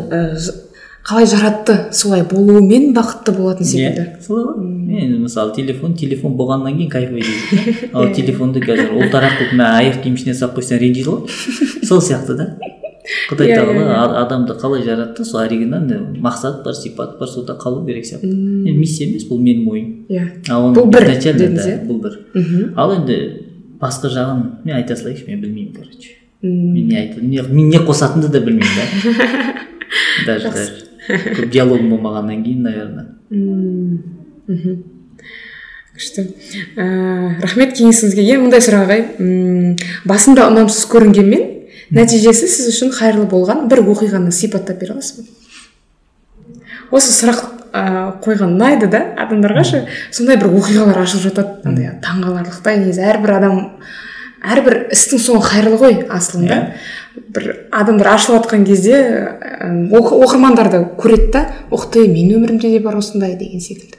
қалай 1.09 1.25
жаратты 1.25 1.79
солай 1.97 2.27
болуымен 2.29 2.93
бақытты 2.93 3.33
болатын 3.33 3.65
секілді. 3.65 4.03
иә 4.05 4.27
солай 4.27 4.45
ғой. 4.45 4.67
Мен 4.89 5.23
мысалы 5.23 5.55
телефон 5.57 5.95
телефон 5.97 6.37
болғаннан 6.37 6.77
кейін 6.77 7.15
дейді 7.17 7.89
ал 7.95 8.13
телефонды 8.13 8.61
қазір 8.61 8.93
ұлтарақ 8.93 9.39
қылып 9.39 9.55
мына 9.57 9.71
аяқ 9.79 10.03
киім 10.03 10.21
ішіне 10.21 10.35
салып 10.35 10.61
қойсаң 10.61 10.83
ренжиді 10.83 11.09
ғой. 11.09 11.25
Сол 11.89 12.05
сияқты 12.05 12.37
да. 12.37 12.51
Құдай 13.31 13.49
Иә, 13.49 13.57
тағала 13.57 13.83
иә, 13.83 13.95
а- 13.95 14.23
адамды 14.25 14.55
қалай 14.61 14.83
жаратты? 14.85 15.25
Сол 15.25 15.41
оригинальный 15.41 15.99
мақсат 16.21 16.63
бар 16.65 16.75
сипат 16.75 17.19
бар 17.19 17.29
сонда 17.29 17.57
қалу 17.61 17.85
керек 17.87 18.05
сияқты. 18.05 18.29
Енді 18.29 18.79
миссия 18.79 19.09
емес 19.09 19.29
бұл 19.29 19.41
менің 19.41 19.69
ойым. 19.71 19.89
Иә. 20.09 20.25
Бұл 20.77 20.91
бір 20.93 21.09
иә? 21.15 21.87
бұл 21.87 22.03
бір. 22.03 22.19
Ал 22.77 22.95
енді 22.97 23.19
басқа 23.81 24.11
жағын 24.13 24.43
мен 24.65 24.77
айта 24.77 24.97
салайыншы 24.97 25.27
мен 25.27 25.41
білмеймін 25.41 25.75
короче. 25.75 26.17
Мен 26.43 26.89
не 26.89 26.97
айта 26.97 27.21
мен 27.21 27.69
не 27.69 27.79
қосатынымды 27.79 28.29
да 28.29 28.41
білмеймін 28.41 28.77
да. 28.77 29.55
Даже 30.27 30.51
даже. 30.51 30.73
Көп 31.09 31.49
диалогым 31.51 31.91
болмағаннан 31.95 32.43
кейін 32.45 32.63
наверное. 32.63 33.07
Күшті. 35.99 36.27
Ә, 36.77 37.41
рахмет 37.43 37.73
кеңесіңізге. 37.79 38.23
Иә 38.23 38.39
мындай 38.43 38.61
сұрақ 38.61 38.85
ағай. 38.85 39.77
Басында 40.07 40.51
ұнамсыз 40.53 40.85
көрінгенмен 40.93 41.58
нәтижесі 41.95 42.49
сіз 42.49 42.69
үшін 42.73 42.91
қайырлы 42.93 43.27
болған 43.31 43.69
бір 43.71 43.83
оқиғаны 43.85 44.33
сипаттап 44.35 44.81
бере 44.81 44.95
аласыз 44.97 45.23
ба? 45.23 45.25
Осы 46.91 47.13
сұрақ 47.13 47.41
ә, 47.73 47.83
қойған 48.25 48.55
ұнайды 48.57 48.89
да 48.93 49.03
адамдарға 49.25 49.65
ше? 49.65 49.83
сондай 50.11 50.37
бір 50.41 50.53
оқиғалар 50.59 51.03
ашылып 51.03 51.29
жатады 51.29 51.69
андай 51.69 51.91
таңғаларлықтай 52.05 52.81
негізі. 52.81 53.03
Әрбір 53.09 53.35
адам 53.37 53.59
әрбір 54.45 54.79
істің 54.95 55.21
соңы 55.25 55.45
қайырлы 55.45 55.81
ғой 55.81 55.99
аслында. 56.09 56.61
Бір 57.35 57.49
адамдар 57.73 58.13
ашылып 58.15 58.47
жатқан 58.47 58.65
кезде 58.69 58.99
оқ- 59.93 60.15
оқырмандар 60.17 60.71
да 60.73 60.83
көреді 60.97 61.33
да 61.33 61.45
ух 61.71 61.91
ты 61.93 62.07
менің 62.09 62.39
өмірімде 62.41 62.71
де 62.73 62.81
бар 62.81 62.97
осындай 63.01 63.37
деген 63.37 63.61
секілді. 63.61 63.99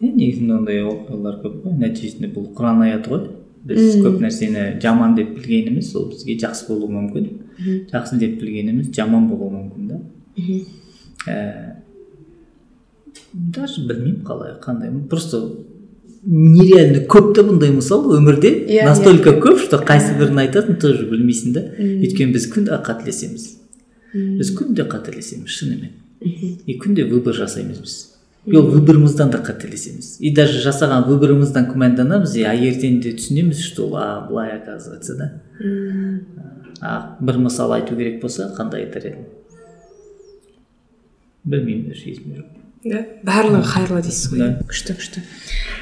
Е 0.00 0.12
негізінде 0.12 0.54
ондай 0.54 0.82
оқиғалар 0.84 1.40
көп 1.42 1.62
қой. 1.64 1.78
Нәтижесінде 1.80 2.30
бұл 2.34 2.52
құран 2.54 2.84
аяты 2.86 3.10
ғой. 3.10 3.26
Біз 3.64 3.98
көп 4.00 4.20
нәрсені 4.22 4.80
жаман 4.82 5.14
деп 5.18 5.34
білгеніміз 5.36 5.94
ол 5.98 6.08
бізге 6.12 6.36
жақсы 6.40 6.68
болуы 6.68 6.90
мүмкін. 6.94 7.26
Жақсы 7.90 8.18
деп 8.20 8.38
білгеніміз 8.40 8.92
жаман 8.96 9.28
болуы 9.28 9.50
мүмкін 9.56 9.88
да. 9.90 10.00
Ә, 11.28 11.36
даже 13.32 13.84
білмеймін 13.86 14.22
қалай 14.24 14.56
қандай. 14.62 14.92
Просто 15.08 15.42
нереально 16.24 17.04
көп 17.08 17.34
та 17.36 17.44
бұндай 17.46 17.72
мысал 17.72 18.04
өмірде. 18.16 18.52
Иә, 18.68 18.84
настолько 18.88 19.36
көп 19.40 19.60
что 19.64 19.80
қайсы 19.84 20.16
бірін 20.18 20.40
айтатынын 20.44 20.80
тоже 20.80 21.06
білмейсің 21.08 21.56
да. 21.56 21.66
Өйткені 21.80 22.32
біз 22.36 22.48
күнде 22.52 22.80
қателесеміз. 22.84 23.46
Біз 24.14 24.54
күнде 24.56 24.88
қателесеміз 24.88 25.48
шынымен. 25.48 25.92
И 26.20 26.78
күнде 26.80 27.04
выбор 27.08 27.36
жасаймыз 27.36 27.80
біз. 27.80 27.98
И 28.46 28.56
ол 28.56 28.70
выборымыздан 28.72 29.30
да 29.30 29.38
қателесеміз 29.44 30.16
и 30.20 30.32
даже 30.34 30.60
жасаған 30.64 31.04
выборымыздан 31.08 31.68
күмәнданамыз 31.72 32.36
и 32.40 32.44
а 32.48 32.54
ертең 32.54 33.00
де 33.04 33.12
түсінеміз 33.18 33.60
что 33.60 33.90
а 33.94 34.26
былай 34.28 34.56
оказывается 34.56 35.16
да 35.16 35.32
а 36.80 37.16
бір 37.20 37.38
мысал 37.38 37.72
айту 37.72 37.96
керек 37.96 38.22
болса 38.22 38.48
қандай 38.56 38.86
айтар 38.86 39.10
едім 39.12 39.28
білмеймін 41.44 41.88
даже 41.92 42.08
есімде 42.08 42.40
жоқ 42.40 42.60
да 42.84 43.04
барлығы 43.28 43.64
қайырлы 43.74 44.02
дейсіз 44.08 44.32
ғой 44.32 44.54
күшті 44.70 44.96
күшті 44.96 45.24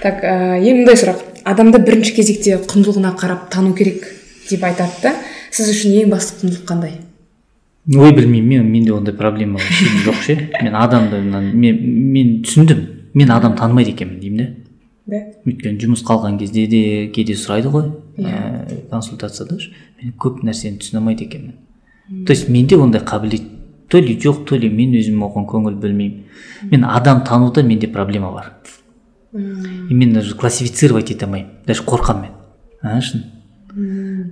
так 0.03 0.25
ә, 0.27 0.59
енді 0.59 0.83
мындай 0.83 0.99
сұрақ 0.99 1.23
адамды 1.47 1.79
бірінші 1.79 2.17
кезекте 2.19 2.59
құндылығына 2.59 3.15
қарап 3.21 3.47
тану 3.55 3.75
керек 3.79 4.03
деп 4.51 4.67
айтады 4.67 4.99
да 5.05 5.15
сіз 5.55 5.71
үшін 5.77 5.95
ең 6.03 6.11
басты 6.11 6.43
құндылық 6.43 6.67
қандай 6.67 6.99
ой 7.89 8.13
білмеймін 8.13 8.49
мен 8.49 8.73
менде 8.73 8.93
ондай 8.93 9.15
проблема 9.15 9.59
вообще 9.59 9.85
жоқ 10.05 10.23
ше. 10.23 10.51
Мен 10.63 10.75
адамды 10.75 11.21
мен 11.23 11.83
мен 12.13 12.43
түсіндім. 12.43 12.87
Мен 13.15 13.31
адам 13.31 13.57
танымайды 13.57 13.95
екенмін 13.97 14.21
деймін 14.21 14.39
да 14.39 14.69
да. 15.09 15.21
Өйткені 15.49 15.81
жұмыс 15.81 16.03
қалған 16.07 16.37
кезде 16.41 16.67
де 16.69 16.83
кейде 17.15 17.37
сұрайды 17.39 17.71
ғой 17.73 17.89
ә, 18.21 18.89
консультацияда 18.91 19.57
мен 20.03 20.13
көп 20.21 20.43
нәрсені 20.45 20.83
түсіне 20.83 21.01
алмайды 21.01 21.25
екенмін. 21.25 21.55
То 22.27 22.33
есть 22.33 22.49
менде 22.49 22.77
ондай 22.77 23.03
қабілет 23.03 23.43
то 23.89 23.99
ли 23.99 24.19
жоқ 24.21 24.45
то 24.45 24.57
ли 24.57 24.69
мен 24.69 24.93
өзім 24.99 25.25
оған 25.25 25.49
көңіл 25.49 25.81
бөлмеймін. 25.81 26.27
Мен 26.71 26.85
адам 26.85 27.25
тануда 27.25 27.63
менде 27.63 27.89
проблема 27.89 28.33
бар. 28.33 28.53
Именно 29.33 30.23
классифицировать 30.39 31.11
ете 31.11 31.25
алмаймын. 31.25 31.51
Даже 31.67 31.83
қорқамын 31.83 32.23
мен. 32.23 32.31
А 32.83 33.01
шын. 33.01 33.25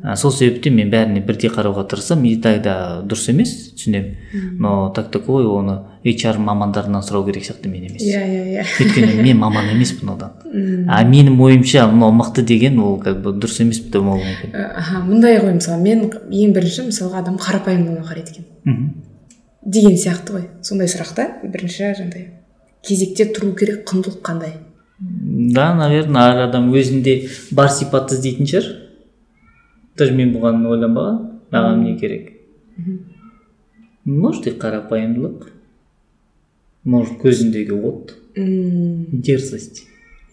А, 0.03 0.17
сол 0.17 0.33
себептен 0.33 0.75
мен 0.77 0.91
бәріне 0.93 1.23
бірдей 1.27 1.51
қарауға 1.51 1.87
тырысамын 1.91 2.29
и 2.31 2.37
тогда 2.43 3.03
дұрыс 3.07 3.31
емес 3.33 3.53
түсінемін. 3.77 4.59
Но 4.61 4.93
так 4.95 5.11
такой 5.11 5.47
оны 5.47 5.79
HR 6.05 6.39
мамандарынан 6.39 7.03
сұрау 7.03 7.27
керек 7.27 7.45
сияқты 7.47 7.69
мен 7.69 7.89
емес. 7.89 8.03
Иә 8.03 8.23
иә 8.23 8.45
иә. 8.57 8.67
Өйткені 8.85 9.23
мен 9.23 9.39
маман 9.45 9.69
емеспін 9.75 10.15
одан. 10.15 10.37
А 10.89 11.03
менің 11.05 11.41
ойымша 11.41 11.87
мынау 11.91 12.15
мықты 12.15 12.43
деген 12.47 12.79
ол 12.81 12.99
как 13.01 13.23
бы 13.23 13.35
дұрыс 13.35 13.61
емес 13.63 13.81
болуы 13.81 14.23
мүмкін. 14.23 14.55
Аха 14.77 15.03
мындай 15.05 15.41
ғой 15.43 15.59
мысалы 15.59 15.83
мен 15.83 16.09
ең 16.11 16.57
бірінші 16.57 16.89
мысалға 16.91 17.25
адам 17.25 17.41
қарапайымдылығына 17.43 18.07
қарайды 18.07 18.37
екен. 18.37 18.49
Мхм. 18.65 18.89
деген 19.67 19.97
сияқты 19.99 20.37
ғой 20.37 20.49
сондай 20.63 20.89
сұрақ 20.91 21.15
та. 21.17 21.29
Бірінші 21.43 21.83
жаңағыдай 21.83 22.29
кезекте 22.87 23.27
тұру 23.35 23.53
керек 23.59 23.85
құндылық 23.89 24.23
қандай? 24.25 24.55
Да 24.99 25.75
наверное 25.77 26.31
әр 26.31 26.43
адам 26.47 26.71
өзінде 26.73 27.17
бар 27.51 27.69
сипатты 27.75 28.17
іздейтін 28.17 28.49
шығар. 28.53 28.69
Даже 29.97 30.15
мен 30.15 30.33
бұған 30.35 30.63
ойланбағанмын 30.67 31.37
маған 31.53 31.83
не 31.85 31.97
керек. 31.99 32.33
Может 34.05 34.47
и 34.47 34.55
қарапайымдылық. 34.55 35.51
Может 36.87 37.19
көзіндегі 37.19 37.75
от. 37.83 38.15
Мм 38.37 39.07
дерзость. 39.11 39.83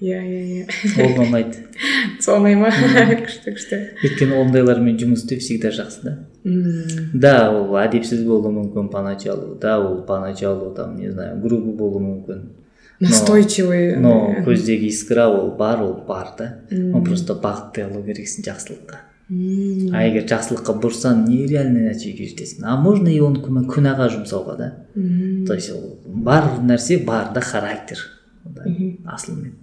Иә 0.04 0.20
иә 0.20 0.66
иә 0.68 1.06
ол 1.06 1.22
ұнайды 1.24 1.62
сол 2.22 2.42
ұнай 2.42 2.58
ма? 2.60 2.70
Күшті 3.24 3.54
күшті. 3.56 3.80
Өйткені 4.04 4.36
ондайлармен 4.42 4.98
жұмыс 5.00 5.24
істеу 5.24 5.40
всегда 5.40 5.72
жақсы 5.74 6.04
да. 6.04 6.14
Мм. 6.44 7.08
Да 7.14 7.34
ол 7.54 7.78
әдепсіз 7.80 8.26
болуы 8.28 8.52
мүмкін 8.58 8.92
поначалу 8.92 9.56
да 9.62 9.78
ол 9.80 10.02
поначалу 10.04 10.74
там 10.76 10.98
не 11.00 11.10
знаю 11.10 11.40
грубый 11.42 11.74
болуы 11.80 12.04
мүмкін. 12.04 12.44
Настойчивый 13.00 13.96
но 13.96 14.36
көздегі 14.46 14.92
искра 14.92 15.30
ол 15.32 15.56
бар 15.58 15.82
ол 15.82 15.96
бар 16.06 16.36
да. 16.38 16.50
Ол 16.70 17.02
просто 17.06 17.40
бағыттай 17.40 17.88
алу 17.88 18.04
керексің 18.04 18.46
жақсылыққа. 18.52 19.02
А 19.94 20.04
егер 20.06 20.28
жақсылыққа 20.30 20.78
бұрсаң 20.84 21.26
нереальный 21.28 21.90
нәтижеге 21.90 22.30
жетесің 22.32 22.68
а 22.68 22.78
можно 22.82 23.10
и 23.10 23.20
оны 23.24 23.42
күнәға 23.44 24.10
жұмсауға 24.16 24.58
да? 24.60 24.70
То 25.48 25.58
есть 25.58 25.72
ол 25.74 26.00
бар 26.06 26.60
нәрсе 26.62 27.00
бар 27.04 27.34
да 27.34 27.42
характер. 27.42 28.00
Асылымен 29.06 29.54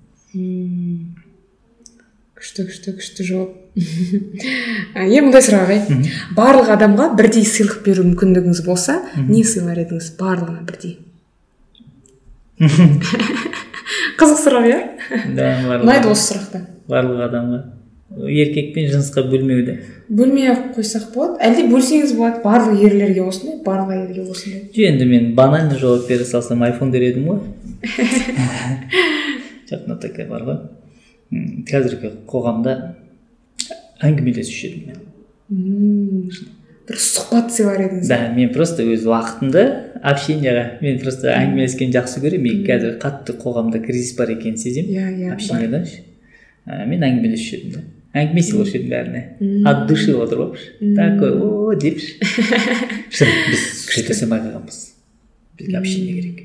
күшті 2.41 2.65
күшті 2.71 2.95
күшті 2.97 3.27
жауап. 3.29 3.57
А, 4.97 5.05
е 5.05 5.21
мындай 5.23 5.45
сұрақ 5.45 5.69
ағай 5.69 6.07
барлық 6.35 6.73
адамға 6.75 7.11
бірдей 7.19 7.45
сыйлық 7.47 7.85
беру 7.85 8.03
мүмкіндігіңіз 8.09 8.63
болса 8.67 8.97
не 9.29 9.45
сыйлар 9.47 9.79
едіңіз? 9.85 10.09
Барлығына 10.19 10.65
бірдей. 10.67 10.97
Қызық 14.21 14.41
сұрақ 14.43 14.67
иә? 14.67 14.81
Да 15.37 15.53
ұнайды 15.79 16.11
осы 16.11 16.33
сұрақты 16.33 16.65
барлық 16.91 17.23
адамға. 17.29 17.61
Еркек 18.11 18.75
пен 18.75 18.89
жынысқа 18.91 19.23
бөлмеуді. 19.31 19.77
Бөлмей 20.11 20.51
ақ 20.51 20.75
қойсақ 20.77 21.13
болады. 21.15 21.39
Әлде 21.47 21.67
бөлсеңіз 21.71 22.15
болады. 22.19 22.41
Барлық 22.43 22.83
ерлерге 22.83 23.23
осындай 23.23 23.61
барлық 23.65 23.93
әйелге 23.95 24.25
осындай. 24.27 24.65
Жоқ 24.75 24.89
енді 24.89 25.07
мен 25.07 25.35
банально 25.37 25.79
жауап 25.79 26.09
бере 26.09 26.25
салсам 26.27 26.63
айфон 26.67 26.91
дер 26.91 27.05
едім 27.07 27.29
ғой. 27.31 27.39
Жоқ 29.71 29.87
мына 29.87 29.99
такая 30.03 30.27
бар 30.27 30.43
ғой. 30.49 30.59
Қазіргі 31.71 32.11
қоғамда 32.27 32.75
әңгімелесуші 34.03 34.73
едім 34.73 34.83
мен. 34.91 36.33
Бір 36.91 36.99
сұхбат 36.99 37.55
сыйлар 37.55 37.85
едіңіз. 37.85 38.11
Да 38.11 38.19
мен 38.35 38.51
просто 38.51 38.83
өз 38.83 39.07
уақытымды 39.07 39.63
общенияға 40.03 40.83
мен 40.83 40.99
просто 40.99 41.31
әңгімелескенді 41.37 42.01
жақсы 42.01 42.25
көремін. 42.27 42.51
И 42.51 42.67
қазір 42.67 42.99
қатты 42.99 43.39
қоғамда 43.39 43.79
кризис 43.87 44.17
бар 44.19 44.35
екенін 44.35 44.59
сеземін. 44.59 44.99
Иә 44.99 45.07
иә 45.15 45.33
общенияда 45.37 45.85
мен 46.91 47.07
әңгімелесуші 47.07 47.61
едім 47.61 47.79
да. 47.79 47.87
Әңгіме 48.17 48.43
сыйлаушы 48.43 48.79
едім 48.79 48.91
бәріне 48.91 49.23
от 49.71 49.85
души 49.89 50.15
отырып 50.19 50.51
алыпшы 50.51 50.95
такой 50.97 51.35
о 51.39 51.75
депші 51.79 52.17
шын 53.15 54.09
біз 54.11 54.23
алмай 54.25 54.43
қалғанбыз 54.43 54.79
бізге 55.61 55.79
общение 55.79 56.15
керек 56.17 56.41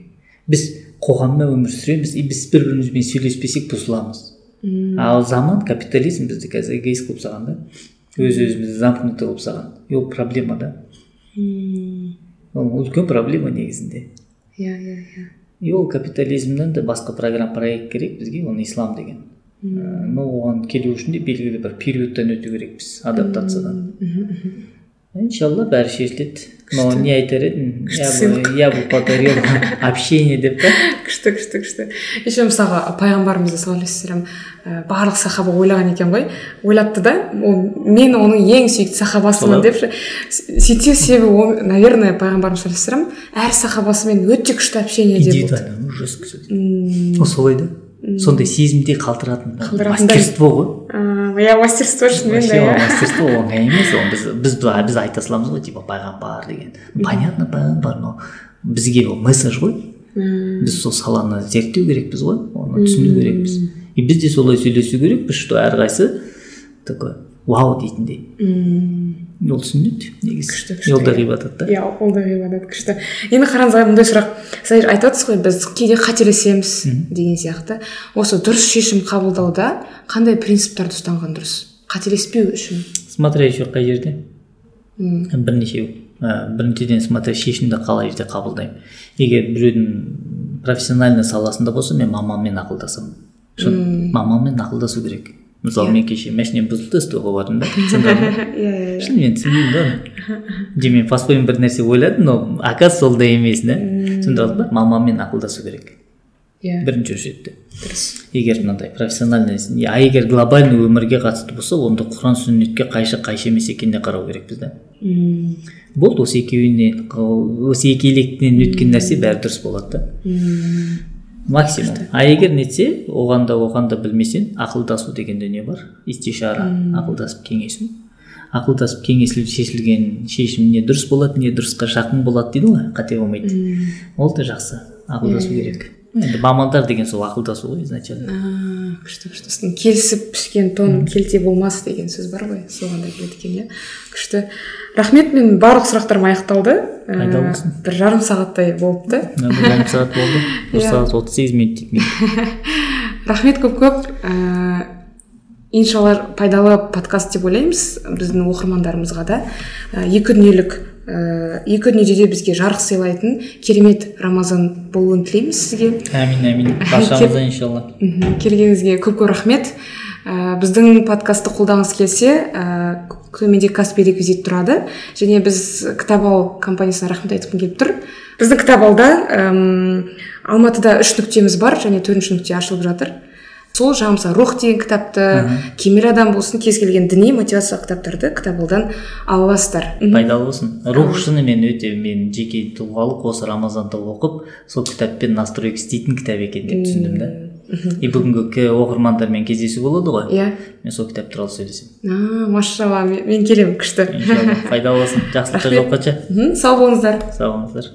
біз 0.51 0.65
қоғамда 1.05 1.47
өмір 1.53 1.73
сүреміз 1.73 2.15
и 2.19 2.25
біз 2.29 2.43
бір 2.53 2.67
бірімізбен 2.69 3.07
сөйлеспесек 3.09 3.69
бұзыламыз 3.73 4.21
ал 5.01 5.25
заман 5.25 5.63
капитализм 5.65 6.29
бізді 6.29 6.51
қазір 6.53 6.79
эгоист 6.79 7.09
қылып 7.09 7.21
тастаған 7.21 7.45
да? 7.49 7.55
Өз 8.15 8.37
өзімізді 8.45 8.77
замкнутый 8.79 9.27
қылып 9.27 9.41
тастаған 9.41 9.71
и 9.89 9.97
ол 9.97 10.09
проблема 10.09 10.57
да? 10.61 10.71
Ол 12.53 12.69
үлкен 12.81 13.09
проблема 13.09 13.49
негізінде 13.53 14.07
иә 14.57 14.77
иә 14.77 14.97
иә 15.01 15.25
и 15.59 15.71
ол 15.73 15.87
капитализмнен 15.89 16.73
де 16.73 16.81
басқа 16.81 17.15
программа 17.15 17.53
проект 17.53 17.91
керек 17.91 18.19
бізге 18.19 18.45
оны 18.45 18.63
ислам 18.63 18.95
деген. 18.95 19.23
Но 19.65 20.25
оған 20.25 20.65
келу 20.69 20.93
үшін 20.95 21.15
де 21.15 21.21
белгілі 21.25 21.61
бір 21.63 21.77
периодтан 21.81 22.33
өту 22.35 22.51
керекпіз 22.53 22.89
адаптациядан. 23.11 23.79
Иншалла 25.15 25.65
бәрі 25.71 25.89
шешіледі. 25.89 26.51
Но 26.73 26.91
не 26.97 27.13
айтар 27.13 27.43
едім 27.45 27.85
я 27.93 28.09
бы 28.09 28.57
я 28.57 28.71
бы 28.71 28.81
подарил 28.89 29.31
общение 29.81 30.37
деп 30.41 30.57
та 30.59 30.71
күшті 31.05 31.35
күшті 31.37 31.61
күшті. 31.61 31.85
Еще 32.25 32.47
мысалға 32.47 32.95
пайғамбарымыз 32.97 33.53
саллаллаху 33.53 34.25
ә, 34.65 34.81
барлық 34.89 35.15
сахаба 35.15 35.53
ойлаған 35.53 35.93
екен 35.93 36.09
ғой. 36.09 36.25
Ойлапты 36.65 37.05
да 37.05 37.13
ол 37.37 37.69
мен 37.85 38.17
оның 38.17 38.49
ең 38.49 38.67
сүйікті 38.73 38.97
сахабасымын 38.97 39.61
депші 39.61 39.91
сөйтсе 40.33 40.95
себебі 40.97 41.29
ол 41.29 41.53
наверное 41.61 42.17
пайғамбарымыз 42.17 42.65
саллаллаху 42.65 43.13
алейхи 43.13 43.45
әр 43.45 43.57
сахабасымен 43.61 44.25
өте 44.25 44.57
күшті 44.57 44.81
болды 44.81 45.61
сөйтіп. 46.09 46.49
Мм. 46.49 47.21
ол 47.21 47.29
солай 47.29 47.61
да? 47.61 47.69
Сондай 48.19 48.45
сезімде 48.45 48.95
қалдыратын 49.01 49.57
Қалдыратындай. 49.59 49.89
мастерство 49.89 50.49
ғой. 50.49 50.67
Иә 51.41 51.57
мастерство 51.59 52.07
шынымен 52.09 52.41
де 52.41 52.59
иә. 52.59 52.77
мастерство 52.79 53.25
оңай 53.27 53.65
емес 53.65 53.93
ол. 53.93 54.05
Біз 54.11 54.25
біз 54.43 54.55
біз 54.61 54.97
айта 55.01 55.21
саламыз 55.21 55.49
ғой 55.51 55.61
типа 55.65 55.81
пайғамбар 55.87 56.47
деген. 56.47 56.73
Понятно 57.03 57.47
пайғамбар 57.51 57.99
но 58.01 58.17
бізге 58.63 59.07
ол 59.07 59.15
месседж 59.15 59.59
ғой. 59.59 59.73
Біз 60.15 60.81
сол 60.81 60.93
саланы 60.95 61.41
зерттеу 61.43 61.85
керекпіз 61.85 62.21
ғой 62.23 62.39
оны 62.53 62.85
түсіну 62.85 63.15
керекпіз. 63.19 63.57
И 63.95 64.01
біз 64.05 64.21
де 64.21 64.29
солай 64.29 64.57
сөйлесу 64.57 64.99
керекпіз 64.99 65.35
что 65.35 65.55
әрқайсысы 65.59 66.21
такой 66.85 67.15
вау 67.45 67.79
дейтіндей. 67.81 69.24
Ол 69.41 69.59
түсінеді 69.61 70.11
негізі 70.23 70.51
Күшті, 70.51 70.77
күшті, 70.79 70.93
ол 70.95 71.03
да 71.03 71.13
ғибадат 71.15 71.57
та 71.59 71.67
иә 71.67 71.81
ол 71.99 72.13
да 72.15 72.23
ғибадат 72.23 72.69
күшті. 72.71 72.95
Енді 73.31 73.49
қараңыз 73.51 73.75
ағай 73.75 73.89
мындай 73.89 74.07
сұрақ. 74.07 74.31
Сіз 74.63 74.87
айтып 74.87 75.09
жатсыз 75.09 75.27
ғой 75.29 75.41
біз 75.43 75.59
кейде 75.75 75.97
қателесеміз 75.99 76.71
деген 77.11 77.35
сияқты. 77.41 77.81
Осы 78.15 78.39
дұрыс 78.39 78.69
шешім 78.71 79.03
қабылдауда 79.07 79.67
қандай 80.07 80.39
принциптарды 80.39 80.95
ұстанған 80.95 81.35
дұрыс? 81.35 81.83
Қателеспеу 81.91 82.55
үшін. 82.55 82.81
Смотря 83.11 83.45
еще 83.45 83.67
қай 83.67 83.85
жерде? 83.85 84.17
Бірнешеу 84.97 86.05
біріншіден 86.19 87.01
смотря 87.03 87.33
шешімді 87.35 87.81
қалай 87.83 88.09
жерде 88.09 88.23
қабылдаймын. 88.31 88.79
Егер 89.19 89.49
біреудің 89.51 90.61
профессиональный 90.63 91.23
саласында 91.27 91.73
болса 91.75 91.95
мен 91.95 92.09
мамаммен 92.09 92.55
ақылдасамын. 92.61 93.15
Шын 93.59 94.11
мамаммен 94.15 94.55
ақылдасу 94.59 95.03
керек. 95.03 95.33
Мысалы 95.65 95.91
мен 95.91 96.05
кеше 96.07 96.31
машинем 96.31 96.69
бұзылды 96.71 97.01
СТО-ға 97.03 97.33
бардым 97.35 97.59
да 97.59 97.67
иә 97.67 98.69
иә 98.69 99.01
шын 99.03 99.19
мен 99.19 99.35
түсінбеймін 99.35 99.73
да 99.73 99.83
оны 99.85 100.81
же 100.81 100.89
мен 100.93 101.07
по-своему 101.09 101.47
бір 101.49 101.59
нәрсе 101.65 101.83
ойладым 101.83 102.25
но 102.25 102.37
оказывается 102.61 102.99
сол 102.99 103.19
да 103.19 103.25
емес 103.25 103.61
да 103.65 103.77
түсіндіріп 103.77 104.57
ба 104.61 104.67
мамаммен 104.71 105.21
ақылдасу 105.25 105.63
керек 105.65 105.95
иә 106.65 106.81
бірінші 106.85 107.15
очередьте 107.17 107.55
дұрыс 107.81 108.03
егер 108.33 108.61
мынандай 108.61 108.89
профессиональный 108.95 109.59
а 109.87 109.99
егер 109.99 110.27
глобальный 110.27 110.79
өмірге 110.85 111.19
қатысты 111.23 111.53
болса 111.55 111.77
онда 111.77 112.07
құран 112.09 112.37
сүннетке 112.39 112.87
қайшы 112.91 113.19
қайшы 113.25 113.49
емес 113.51 113.69
екеніне 113.69 114.01
қарау 114.05 114.25
керекпіз 114.29 114.61
да 114.63 114.71
болды 115.95 116.23
осы 116.23 116.39
екеуіне 116.41 116.93
осы 117.69 117.91
екі 117.93 118.13
електен 118.13 118.61
өткен 118.65 118.95
нәрсе 118.95 119.19
бәрі 119.21 119.43
дұрыс 119.45 119.61
болады 119.63 119.99
да. 119.99 120.35
Максимум. 121.47 121.95
А 122.11 122.23
егер 122.25 122.51
нетсе 122.51 123.05
оған 123.07 123.45
да 123.47 123.55
оған 123.55 123.89
да 123.89 123.97
білмесең 123.97 124.55
ақылдасу 124.57 125.13
деген 125.13 125.39
дүние 125.39 125.63
бар. 125.63 125.85
Истишара 126.05 126.67
ақылдасып 127.01 127.43
кеңесу. 127.47 127.89
Ақылдасып 128.55 129.03
кеңесіліп 129.05 129.49
шешілген 129.51 130.07
шешім 130.31 130.71
не 130.71 130.81
дұрыс 130.85 131.07
болады 131.09 131.39
не 131.39 131.51
дұрысқа 131.51 131.89
жақын 131.91 132.23
болады 132.23 132.55
дейді 132.55 132.73
ғой 132.73 132.87
қате 132.95 133.19
болмайды 133.19 133.91
ол 134.17 134.33
да 134.35 134.47
жақсы. 134.47 134.81
Ақылдасу 135.07 135.49
керек. 135.49 135.91
Енді 136.15 136.39
мамандар 136.39 136.87
деген 136.87 137.05
сол 137.05 137.25
ақылдасу 137.27 137.73
ғой 137.73 137.83
изначально. 137.83 138.39
Күшті 139.03 139.33
күшті. 139.33 139.51
Сосын 139.51 139.75
келісіп 139.75 140.29
пішкен 140.31 140.71
тон 140.77 141.03
келте 141.05 141.41
болмас 141.43 141.81
деген 141.83 142.07
сөз 142.07 142.31
бар 142.31 142.47
ғой 142.47 142.61
соған 142.71 143.03
да 143.03 143.11
келеді 143.11 143.35
екен 143.35 143.57
иә 143.59 143.65
күшті. 144.13 144.45
Рахмет 144.95 145.33
мен 145.35 145.57
барлық 145.59 145.87
сұрақтарым 145.89 146.27
аяқталды. 146.29 146.75
Ә, 147.05 147.53
бір 147.85 147.93
жарым 147.93 148.21
сағаттай 148.25 148.73
болыпты. 148.79 149.21
Жарым 149.37 149.85
сағат 149.91 150.15
болды. 150.15 150.41
Бір 150.71 150.81
Иә. 150.81 150.89
сағат 150.89 151.13
отыз 151.13 151.35
сегіз 151.35 151.53
минут 151.53 151.83
рахмет 153.29 153.59
көп 153.61 153.77
көп. 153.81 154.07
Ә, 154.23 154.87
иншалла 155.75 156.15
пайдалы 156.37 156.77
подкаст 156.93 157.35
деп 157.35 157.45
ойлаймыз 157.45 157.83
біздің 158.07 158.47
оқырмандарымызға 158.49 159.25
да. 159.27 159.41
Ә, 159.93 160.07
екі 160.07 160.33
дүниелік 160.37 160.77
ә, 161.05 161.61
екі 161.65 161.91
дүниеде 161.91 162.15
де 162.23 162.29
бізге 162.31 162.55
жарық 162.57 162.81
сыйлайтын 162.81 163.37
керемет 163.65 164.15
рамазан 164.23 164.89
болуын 164.93 165.25
тілейміз 165.27 165.59
сізге. 165.59 165.91
Әмин 166.15 166.49
әмин 166.53 166.73
баршамызға 166.79 167.45
иншалла. 167.49 167.85
Мхм 167.99 168.39
келгеніңізге 168.41 168.97
көп 169.03 169.19
көп 169.21 169.33
рахмет. 169.35 169.73
Ә, 170.25 170.55
біздің 170.59 171.05
подкастты 171.05 171.53
қолдағыңыз 171.53 171.93
келсе 171.95 172.31
ә, 172.51 172.65
төменде 173.37 173.69
каспи 173.69 174.03
реквизит 174.07 174.43
тұрады. 174.47 174.81
Және 175.15 175.39
біз 175.45 175.59
кітап 176.01 176.25
ал 176.25 176.47
компаниясына 176.63 177.11
рахмет 177.13 177.37
айтқым 177.37 177.61
келіп 177.61 177.77
тұр. 177.79 177.93
Біздің 178.39 178.61
кітап 178.63 178.83
алда 178.83 179.09
әм, 179.31 180.09
алматыда 180.43 180.97
үш 181.03 181.13
нүктеміз 181.19 181.59
бар 181.61 181.77
және 181.79 182.01
төртінші 182.01 182.39
нүкте 182.39 182.57
ашылып 182.57 182.83
жатыр. 182.83 183.13
Сол 183.75 183.93
жаңағы 183.95 184.17
мысалы 184.17 184.35
рух 184.37 184.53
деген 184.61 184.79
кітапты 184.79 185.25
кемел 185.81 186.09
адам 186.11 186.31
болсын 186.35 186.61
кез 186.63 186.79
келген 186.79 187.09
діни 187.11 187.33
мотивациялық 187.35 187.83
кітаптарды 187.85 188.31
кітап 188.37 188.61
алдан 188.63 188.85
ала 189.25 189.49
аласыздар 189.49 189.89
пайдалы 189.99 190.47
болсын. 190.49 190.71
Рух 190.85 191.17
шынымен 191.19 191.65
өте 191.69 191.91
мен 191.99 192.29
жеке 192.35 192.69
тұлғалық 192.77 193.25
осы 193.31 193.49
рамазанда 193.49 193.99
оқып 193.99 194.45
сол 194.71 194.85
кітаппен 194.87 195.35
настройка 195.35 195.81
істейтін 195.81 196.15
кітап 196.21 196.45
екен 196.47 196.69
деп 196.71 196.85
түсіндім 196.87 197.19
да. 197.19 197.31
И 197.99 198.07
бүгінгі 198.13 198.67
оқырмандармен 198.69 199.45
кездесу 199.47 199.81
болады 199.81 200.13
ғой. 200.13 200.29
Иә. 200.29 200.51
Мен 200.85 200.93
сол 200.93 201.09
кітап 201.09 201.31
туралы 201.33 201.49
сөйлесемін 201.49 202.51
машалла 202.53 203.01
мен, 203.09 203.43
келемін 203.47 203.75
күшті. 203.81 204.07
Пайдалы 204.69 205.01
болсын. 205.01 205.27
Жақсылықта 205.35 205.73
жолыққанша. 205.73 206.17
Сау 206.61 206.81
болыңыздар. 206.83 207.21
Сау 207.33 207.55
болыңыздар. 207.55 207.93